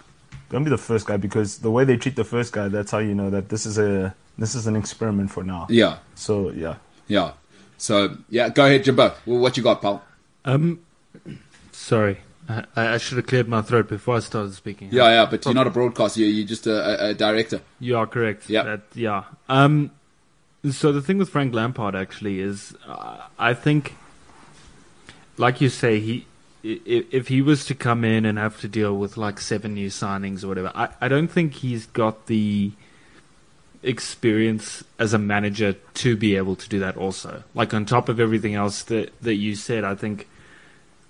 Don't 0.49 0.65
be 0.65 0.69
the 0.69 0.77
first 0.77 1.05
guy 1.07 1.15
because 1.15 1.59
the 1.59 1.71
way 1.71 1.85
they 1.85 1.95
treat 1.95 2.17
the 2.17 2.25
first 2.25 2.51
guy, 2.51 2.67
that's 2.67 2.91
how 2.91 2.97
you 2.97 3.15
know 3.15 3.29
that 3.29 3.47
this 3.47 3.65
is 3.65 3.77
a 3.77 4.13
this 4.37 4.53
is 4.53 4.67
an 4.67 4.75
experiment 4.75 5.31
for 5.31 5.43
now. 5.45 5.65
Yeah. 5.69 5.99
So 6.15 6.49
yeah, 6.51 6.75
Yeah. 7.07 7.33
So 7.77 8.17
yeah, 8.29 8.49
go 8.49 8.65
ahead, 8.65 8.83
Jimbo. 8.83 9.13
What 9.25 9.55
you 9.55 9.63
got, 9.63 9.81
pal? 9.81 10.03
Um, 10.43 10.81
sorry, 11.71 12.17
I, 12.49 12.65
I 12.75 12.97
should 12.97 13.17
have 13.17 13.27
cleared 13.27 13.47
my 13.47 13.61
throat 13.61 13.87
before 13.87 14.17
I 14.17 14.19
started 14.19 14.53
speaking. 14.53 14.89
Yeah, 14.91 15.07
yeah, 15.07 15.25
but 15.29 15.45
you're 15.45 15.53
not 15.53 15.67
a 15.67 15.71
broadcaster. 15.71 16.19
You're, 16.19 16.29
you're 16.29 16.47
just 16.47 16.67
a, 16.67 17.05
a, 17.07 17.09
a 17.09 17.13
director. 17.13 17.61
You 17.79 17.97
are 17.97 18.05
correct. 18.07 18.49
Yeah, 18.49 18.63
That, 18.63 18.81
yeah. 18.93 19.23
Um, 19.49 19.91
so 20.69 20.91
the 20.91 21.01
thing 21.01 21.17
with 21.17 21.29
Frank 21.29 21.53
Lampard 21.53 21.95
actually 21.95 22.39
is, 22.39 22.75
uh, 22.85 23.17
I 23.39 23.53
think, 23.53 23.95
like 25.37 25.61
you 25.61 25.69
say, 25.69 25.99
he 25.99 26.25
if, 26.63 27.11
if 27.11 27.27
he 27.27 27.41
was 27.41 27.65
to 27.65 27.75
come 27.75 28.03
in 28.03 28.25
and 28.25 28.37
have 28.37 28.59
to 28.61 28.67
deal 28.67 28.95
with 28.95 29.17
like 29.17 29.39
seven 29.39 29.73
new 29.73 29.87
signings 29.87 30.43
or 30.43 30.49
whatever, 30.49 30.71
I, 30.75 30.89
I 31.01 31.07
don't 31.07 31.27
think 31.27 31.55
he's 31.55 31.87
got 31.87 32.27
the 32.27 32.71
experience 33.83 34.83
as 34.99 35.13
a 35.13 35.17
manager 35.17 35.73
to 35.73 36.15
be 36.15 36.35
able 36.35 36.55
to 36.55 36.69
do 36.69 36.79
that 36.79 36.97
also. 36.97 37.43
Like 37.55 37.73
on 37.73 37.85
top 37.85 38.09
of 38.09 38.19
everything 38.19 38.53
else 38.53 38.83
that, 38.83 39.19
that 39.21 39.35
you 39.35 39.55
said, 39.55 39.83
I 39.83 39.95
think 39.95 40.27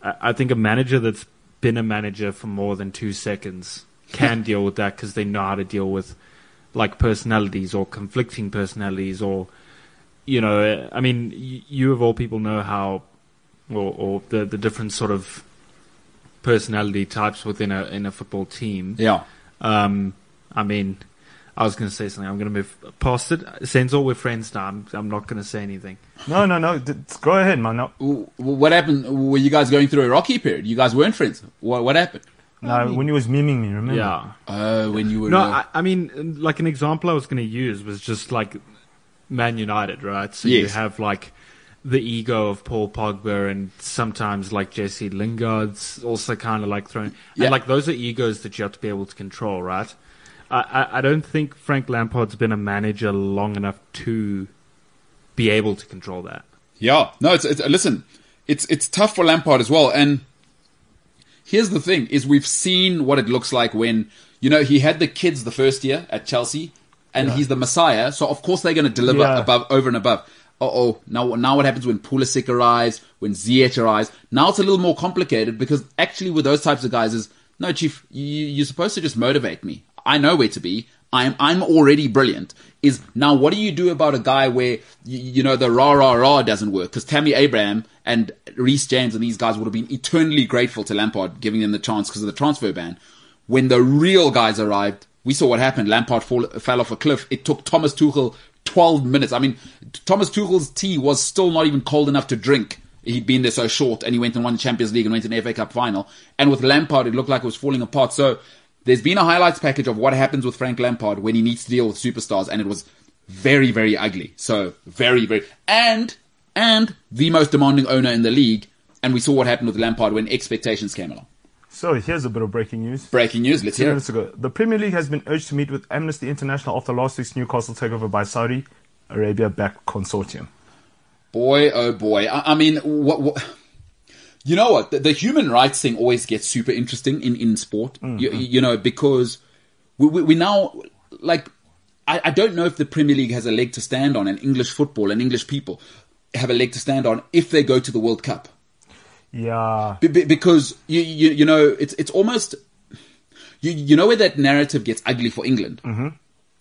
I 0.02 0.16
I 0.22 0.34
think 0.34 0.52
a 0.52 0.56
manager 0.56 1.00
that's 1.00 1.26
been 1.60 1.78
a 1.78 1.84
manager 1.84 2.32
for 2.32 2.48
more 2.48 2.76
than 2.76 2.92
two 2.92 3.14
seconds 3.14 3.86
can 4.12 4.42
deal 4.50 4.64
with 4.64 4.76
that 4.78 4.96
because 4.96 5.14
they 5.14 5.26
know 5.26 5.42
how 5.42 5.56
to 5.56 5.64
deal 5.64 5.90
with 5.90 6.16
like 6.74 6.98
personalities 7.00 7.74
or 7.74 7.86
conflicting 7.86 8.50
personalities 8.50 9.22
or 9.22 9.48
you 10.26 10.40
know 10.42 10.88
I 10.92 11.02
mean 11.02 11.32
y- 11.32 11.64
you 11.68 11.92
of 11.92 12.02
all 12.02 12.14
people 12.14 12.40
know 12.40 12.62
how 12.62 13.04
or, 13.70 13.94
or 13.98 14.22
the 14.30 14.46
the 14.46 14.58
different 14.58 14.94
sort 14.94 15.12
of 15.12 15.44
personality 16.44 17.06
types 17.06 17.46
within 17.46 17.72
a 17.72 17.86
in 17.86 18.06
a 18.06 18.12
football 18.12 18.46
team. 18.46 18.96
Yeah. 18.98 19.24
Um, 19.62 20.14
I 20.54 20.64
mean, 20.64 20.98
I 21.56 21.64
was 21.64 21.76
going 21.76 21.90
to 21.90 21.96
say 21.96 22.10
something. 22.10 22.28
I'm 22.30 22.38
going 22.38 22.52
to 22.52 22.54
move 22.60 22.76
past 23.00 23.32
it. 23.32 23.44
Since 23.68 23.94
all 23.94 24.04
we're 24.04 24.16
friends 24.16 24.54
now. 24.54 24.66
I'm, 24.66 24.88
I'm 24.94 25.08
not 25.10 25.28
going 25.28 25.42
to 25.42 25.48
say 25.48 25.62
anything. 25.62 25.98
No, 26.28 26.46
no, 26.46 26.58
no. 26.58 26.80
Go 27.22 27.32
ahead, 27.34 27.60
man. 27.60 27.78
No, 27.78 27.92
What 28.38 28.72
happened? 28.72 29.30
Were 29.30 29.38
you 29.38 29.50
guys 29.52 29.70
going 29.70 29.88
through 29.88 30.04
a 30.04 30.10
rocky 30.10 30.40
period? 30.40 30.66
You 30.66 30.76
guys 30.76 30.96
weren't 30.96 31.16
friends. 31.16 31.44
What 31.60 31.84
what 31.84 31.96
happened? 31.96 32.24
No. 32.62 32.94
When 32.94 33.08
he 33.08 33.12
was 33.12 33.28
memeing 33.28 33.62
me, 33.62 33.70
remember? 33.70 33.94
Yeah. 33.96 34.32
Oh, 34.48 34.92
when 34.92 35.10
you 35.10 35.22
were 35.22 35.30
No, 35.30 35.40
uh, 35.40 35.64
I, 35.74 35.80
I 35.80 35.82
mean, 35.82 36.36
like 36.40 36.60
an 36.60 36.68
example 36.68 37.10
I 37.10 37.14
was 37.14 37.26
going 37.26 37.38
to 37.38 37.44
use 37.44 37.84
was 37.84 38.02
just 38.02 38.32
like 38.32 38.56
Man 39.30 39.58
United, 39.58 40.04
right? 40.04 40.34
So 40.34 40.48
you 40.48 40.68
have 40.68 41.00
like 41.00 41.32
the 41.84 42.00
ego 42.00 42.50
of 42.50 42.64
Paul 42.64 42.90
Pogba 42.90 43.50
and 43.50 43.72
sometimes 43.80 44.54
like 44.54 44.70
Jesse 44.70 45.10
Lingard's 45.10 46.04
also 46.04 46.36
kind 46.36 46.64
of 46.64 46.70
like 46.70 46.88
thrown. 46.88 47.16
Yeah. 47.36 47.46
And 47.46 47.52
like 47.52 47.66
those 47.66 47.90
are 47.90 47.94
egos 47.94 48.44
that 48.44 48.58
you 48.60 48.64
have 48.64 48.74
to 48.74 48.80
be 48.80 48.90
able 48.90 49.08
to 49.08 49.16
control, 49.16 49.64
right? 49.64 49.94
I, 50.52 50.60
I, 50.62 50.98
I 50.98 51.02
don't 51.02 51.26
think 51.26 51.56
Frank 51.56 51.90
Lampard's 51.90 52.36
been 52.36 52.52
a 52.52 52.58
manager 52.58 53.12
long 53.12 53.56
enough 53.56 53.80
to 53.94 54.48
be 55.36 55.50
able 55.50 55.76
to 55.76 55.86
control 55.86 56.22
that. 56.24 56.46
Yeah, 56.78 57.12
no, 57.20 57.34
it's, 57.34 57.46
it's 57.46 57.66
listen, 57.68 58.04
it's 58.48 58.66
it's 58.66 58.88
tough 58.90 59.16
for 59.16 59.24
Lampard 59.24 59.62
as 59.62 59.70
well. 59.70 59.90
And 59.90 60.22
here's 61.46 61.70
the 61.70 61.80
thing: 61.80 62.08
is 62.08 62.26
we've 62.28 62.48
seen 62.48 63.06
what 63.06 63.20
it 63.20 63.28
looks 63.30 63.52
like 63.54 63.74
when 63.74 64.10
you 64.40 64.50
know 64.50 64.64
he 64.64 64.80
had 64.80 65.00
the 65.00 65.08
kids 65.08 65.44
the 65.44 65.52
first 65.52 65.84
year 65.84 66.06
at 66.10 66.26
Chelsea, 66.26 66.72
and 67.14 67.30
he's 67.32 67.48
the 67.48 67.56
Messiah. 67.56 68.12
So 68.12 68.28
of 68.28 68.42
course 68.42 68.62
they're 68.62 68.74
going 68.74 68.86
to 68.86 68.90
deliver 68.92 69.20
Yeah. 69.20 69.40
above, 69.40 69.68
over 69.70 69.88
and 69.88 69.98
above. 69.98 70.20
Uh 70.60 70.66
oh, 70.70 71.02
now 71.08 71.26
now 71.36 71.56
what 71.56 71.66
happens 71.66 71.88
when 71.88 72.00
Pulisic 72.00 72.48
arrives, 72.48 73.02
when 73.20 73.32
Ziyech 73.34 73.82
arrives? 73.82 74.12
Now 74.30 74.50
it's 74.50 74.60
a 74.60 74.64
little 74.64 74.78
more 74.78 74.96
complicated 74.96 75.58
because 75.58 75.84
actually 75.98 76.30
with 76.30 76.46
those 76.46 76.62
types 76.62 76.84
of 76.84 76.92
guys 76.92 77.14
is 77.14 77.30
no, 77.60 77.72
chief, 77.72 78.06
you, 78.10 78.24
you're 78.48 78.66
supposed 78.66 78.96
to 78.96 79.02
just 79.02 79.16
motivate 79.18 79.64
me. 79.64 79.84
I 80.04 80.18
know 80.18 80.36
where 80.36 80.48
to 80.50 80.60
be. 80.60 80.88
I'm 81.14 81.36
I'm 81.40 81.62
already 81.62 82.08
brilliant. 82.08 82.54
Is 82.82 83.02
now 83.14 83.34
what 83.34 83.54
do 83.54 83.60
you 83.60 83.72
do 83.72 83.90
about 83.90 84.16
a 84.16 84.20
guy 84.20 84.48
where 84.48 84.80
you, 85.06 85.20
you 85.20 85.44
know 85.44 85.56
the 85.56 85.70
rah 85.70 85.92
rah 85.92 86.14
rah 86.14 86.42
doesn't 86.42 86.72
work? 86.72 86.92
Because 86.92 87.06
Tammy 87.06 87.34
Abraham 87.34 87.86
and 88.06 88.32
Reece 88.56 88.88
James 88.88 89.14
and 89.14 89.24
these 89.24 89.38
guys 89.38 89.58
would 89.58 89.66
have 89.66 89.74
been 89.74 89.92
eternally 89.92 90.46
grateful 90.46 90.84
to 90.86 90.94
Lampard 90.94 91.42
giving 91.42 91.62
them 91.62 91.72
the 91.72 91.80
chance 91.80 92.10
because 92.10 92.24
of 92.24 92.28
the 92.28 92.34
transfer 92.34 92.72
ban. 92.72 92.98
When 93.48 93.68
the 93.68 93.82
real 93.82 94.32
guys 94.32 94.60
arrived, 94.60 95.08
we 95.24 95.34
saw 95.34 95.48
what 95.48 95.60
happened. 95.60 95.90
Lampard 95.90 96.24
fall, 96.24 96.48
fell 96.48 96.80
off 96.80 96.92
a 96.92 96.96
cliff. 96.96 97.28
It 97.30 97.46
took 97.46 97.66
Thomas 97.66 97.94
Tuchel 97.94 98.36
12 98.66 99.06
minutes. 99.06 99.34
I 99.34 99.40
mean, 99.40 99.58
Thomas 100.06 100.30
Tuchel's 100.30 100.70
tea 100.70 100.98
was 100.98 101.22
still 101.22 101.52
not 101.52 101.66
even 101.66 101.82
cold 101.82 102.10
enough 102.10 102.28
to 102.28 102.36
drink. 102.36 102.82
He'd 103.04 103.26
been 103.26 103.42
there 103.42 103.52
so 103.52 103.68
short, 103.68 104.04
and 104.04 104.14
he 104.14 104.20
went 104.20 104.36
and 104.36 104.44
won 104.44 104.54
the 104.54 104.60
Champions 104.60 104.94
League 104.94 105.06
and 105.06 105.12
went 105.12 105.24
to 105.26 105.36
an 105.36 105.42
FA 105.42 105.54
Cup 105.54 105.74
final. 105.74 106.08
And 106.38 106.52
with 106.52 106.62
Lampard, 106.62 107.08
it 107.08 107.16
looked 107.16 107.30
like 107.30 107.42
it 107.42 107.46
was 107.46 107.56
falling 107.56 107.82
apart. 107.82 108.14
So 108.14 108.40
there's 108.86 109.02
been 109.02 109.18
a 109.18 109.24
highlights 109.24 109.60
package 109.60 109.88
of 109.88 109.98
what 109.98 110.14
happens 110.14 110.46
with 110.46 110.56
Frank 110.56 110.80
Lampard 110.80 111.20
when 111.20 111.36
he 111.36 111.42
needs 111.42 111.64
to 111.66 111.70
deal 111.70 111.88
with 111.88 111.98
superstars, 111.98 112.48
and 112.48 112.62
it 112.62 112.68
was 112.68 112.86
very, 113.28 113.72
very 113.72 113.96
ugly. 113.96 114.34
So 114.36 114.74
very, 114.86 115.26
very, 115.26 115.44
and 115.68 116.16
and 116.56 116.96
the 117.12 117.30
most 117.30 117.52
demanding 117.52 117.88
owner 117.88 118.10
in 118.12 118.24
the 118.24 118.32
league. 118.32 118.68
And 119.04 119.16
we 119.16 119.20
saw 119.20 119.34
what 119.34 119.48
happened 119.48 119.68
with 119.68 119.78
Lampard 119.78 120.14
when 120.14 120.28
expectations 120.28 120.94
came 120.94 121.12
along. 121.12 121.26
So 121.70 121.96
here's 121.96 122.24
a 122.24 122.30
bit 122.30 122.44
of 122.44 122.52
breaking 122.52 122.82
news. 122.82 123.08
Breaking 123.08 123.42
news. 123.42 123.64
Let's 123.64 123.78
Two 123.78 123.84
hear 123.84 123.92
minutes 123.94 124.10
it. 124.10 124.16
ago, 124.16 124.32
the 124.38 124.50
Premier 124.52 124.78
League 124.78 124.94
has 124.94 125.10
been 125.10 125.24
urged 125.26 125.48
to 125.48 125.56
meet 125.56 125.72
with 125.72 125.88
Amnesty 125.90 126.30
International 126.30 126.78
after 126.78 126.94
last 126.94 127.18
week's 127.18 127.36
Newcastle 127.36 127.74
takeover 127.74 128.12
by 128.12 128.24
Saudi 128.24 128.66
Arabia-backed 129.10 129.86
consortium. 129.88 130.50
Boy, 131.32 131.72
oh 131.72 131.94
boy. 131.94 132.26
I, 132.26 132.52
I 132.52 132.56
mean, 132.56 132.78
what, 132.78 133.22
what? 133.22 133.44
You 134.44 134.56
know 134.56 134.72
what? 134.72 134.92
The, 134.92 135.00
the 135.00 135.12
human 135.12 135.52
rights 135.52 135.82
thing 135.82 135.98
always 135.98 136.26
gets 136.26 136.48
super 136.48 136.72
interesting 136.72 137.22
in 137.22 137.36
in 137.36 137.58
sport. 137.58 138.00
Mm-hmm. 138.02 138.18
You, 138.18 138.32
you 138.32 138.62
know 138.62 138.78
because 138.78 139.38
we, 139.98 140.08
we, 140.08 140.22
we 140.24 140.36
now 140.36 140.74
like. 141.20 141.50
I, 142.08 142.20
I 142.26 142.32
don't 142.32 142.56
know 142.56 142.66
if 142.66 142.78
the 142.78 142.86
Premier 142.86 143.16
League 143.16 143.32
has 143.32 143.46
a 143.46 143.52
leg 143.52 143.74
to 143.74 143.82
stand 143.82 144.18
on, 144.18 144.28
and 144.28 144.42
English 144.44 144.72
football 144.72 145.12
and 145.12 145.22
English 145.22 145.46
people 145.46 145.80
have 146.34 146.50
a 146.50 146.54
leg 146.54 146.72
to 146.74 146.80
stand 146.80 147.06
on 147.06 147.22
if 147.32 147.52
they 147.52 147.62
go 147.62 147.80
to 147.80 147.92
the 147.92 148.00
World 148.00 148.24
Cup. 148.24 148.50
Yeah, 149.32 149.98
Be- 150.02 150.08
be- 150.08 150.26
because 150.26 150.76
you, 150.88 151.02
you 151.02 151.30
you 151.32 151.46
know 151.46 151.68
it's 151.80 151.94
it's 151.94 152.12
almost 152.12 152.56
you 153.62 153.72
you 153.72 153.96
know 153.96 154.08
where 154.08 154.18
that 154.18 154.38
narrative 154.38 154.84
gets 154.84 155.02
ugly 155.06 155.30
for 155.30 155.46
England 155.46 155.82
mm-hmm. 155.84 156.10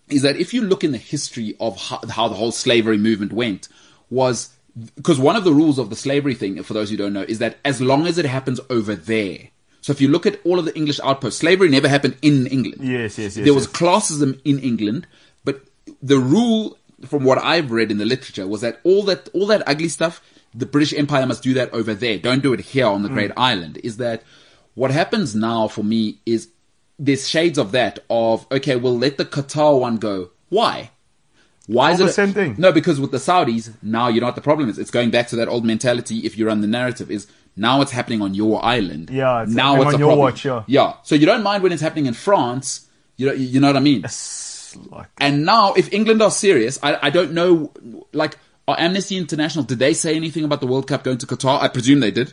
is 0.08 0.22
that 0.22 0.36
if 0.36 0.54
you 0.54 0.62
look 0.62 0.84
in 0.84 0.92
the 0.92 0.98
history 0.98 1.56
of 1.58 1.76
how, 1.76 2.00
how 2.08 2.28
the 2.28 2.36
whole 2.36 2.52
slavery 2.52 2.98
movement 2.98 3.32
went 3.32 3.68
was 4.08 4.50
because 4.94 5.18
one 5.18 5.36
of 5.36 5.44
the 5.44 5.52
rules 5.52 5.78
of 5.78 5.90
the 5.90 5.96
slavery 5.96 6.34
thing 6.34 6.62
for 6.62 6.74
those 6.74 6.90
who 6.90 6.96
don't 6.96 7.12
know 7.12 7.22
is 7.22 7.38
that 7.38 7.58
as 7.64 7.80
long 7.80 8.06
as 8.06 8.18
it 8.18 8.24
happens 8.24 8.60
over 8.70 8.94
there 8.94 9.48
so 9.80 9.92
if 9.92 10.00
you 10.00 10.08
look 10.08 10.26
at 10.26 10.40
all 10.44 10.58
of 10.58 10.64
the 10.64 10.76
English 10.76 11.00
outposts 11.00 11.40
slavery 11.40 11.68
never 11.68 11.88
happened 11.88 12.16
in 12.22 12.46
England. 12.46 12.82
Yes, 12.82 13.18
yes, 13.18 13.36
yes, 13.36 13.44
there 13.44 13.54
was 13.54 13.64
yes. 13.66 13.72
classism 13.72 14.40
in 14.44 14.58
England 14.60 15.06
but 15.44 15.62
the 16.02 16.18
rule 16.18 16.76
from 17.06 17.24
what 17.24 17.38
I've 17.38 17.70
read 17.70 17.90
in 17.90 17.98
the 17.98 18.04
literature 18.04 18.46
was 18.46 18.60
that 18.60 18.80
all 18.84 19.02
that 19.04 19.28
all 19.32 19.46
that 19.46 19.62
ugly 19.66 19.88
stuff 19.88 20.22
the 20.54 20.66
British 20.66 20.92
Empire 20.92 21.26
must 21.26 21.42
do 21.42 21.54
that 21.54 21.72
over 21.72 21.94
there. 21.94 22.18
Don't 22.18 22.42
do 22.42 22.52
it 22.52 22.60
here 22.60 22.86
on 22.86 23.02
the 23.02 23.08
Mm. 23.08 23.14
Great 23.14 23.30
Island. 23.36 23.78
Is 23.84 23.98
that 23.98 24.22
what 24.74 24.90
happens 24.90 25.34
now 25.34 25.68
for 25.68 25.84
me 25.84 26.18
is 26.26 26.48
there's 26.98 27.28
shades 27.28 27.56
of 27.58 27.72
that 27.72 28.00
of 28.10 28.46
okay 28.52 28.76
we'll 28.76 28.98
let 28.98 29.16
the 29.16 29.24
Qatar 29.24 29.78
one 29.80 29.96
go. 29.96 30.30
Why 30.48 30.90
why 31.76 31.92
is 31.92 31.98
the 31.98 32.06
it 32.06 32.12
same 32.20 32.32
thing. 32.38 32.54
no 32.58 32.70
because 32.72 32.98
with 33.02 33.12
the 33.16 33.22
Saudis 33.28 33.64
now 33.82 34.06
you 34.12 34.18
know 34.20 34.26
what 34.30 34.34
the 34.40 34.46
problem 34.50 34.68
is 34.70 34.78
it's 34.78 34.90
going 34.98 35.10
back 35.16 35.26
to 35.28 35.36
that 35.36 35.48
old 35.54 35.64
mentality 35.64 36.16
if 36.28 36.32
you 36.36 36.46
run 36.46 36.60
the 36.66 36.66
narrative 36.80 37.08
is 37.10 37.26
now 37.56 37.80
it's 37.82 37.92
happening 37.98 38.20
on 38.26 38.32
your 38.34 38.64
island 38.64 39.10
Yeah, 39.10 39.42
it's 39.42 39.52
now 39.54 39.76
it's 39.82 39.94
on 39.94 39.98
your 40.00 40.08
problem. 40.10 40.18
watch, 40.18 40.44
yeah. 40.44 40.62
yeah 40.66 40.94
so 41.02 41.14
you 41.14 41.26
don't 41.26 41.42
mind 41.50 41.62
when 41.62 41.72
it's 41.72 41.82
happening 41.82 42.06
in 42.06 42.14
France 42.14 42.68
you 43.18 43.26
know 43.26 43.32
you 43.32 43.58
know 43.60 43.68
what 43.68 43.76
I 43.76 43.80
mean 43.90 44.02
It's 44.04 44.76
like 44.90 45.08
and 45.20 45.44
now, 45.44 45.72
if 45.74 45.92
England 45.92 46.22
are 46.22 46.30
serious, 46.30 46.78
I, 46.80 46.96
I 47.08 47.10
don't 47.10 47.32
know, 47.32 47.72
like, 48.12 48.38
are 48.68 48.76
Amnesty 48.78 49.16
International, 49.16 49.64
did 49.64 49.80
they 49.80 49.94
say 49.94 50.14
anything 50.14 50.44
about 50.44 50.60
the 50.60 50.68
World 50.68 50.86
Cup 50.86 51.02
going 51.02 51.18
to 51.18 51.26
Qatar? 51.26 51.60
I 51.60 51.66
presume 51.66 51.98
they 51.98 52.12
did. 52.12 52.32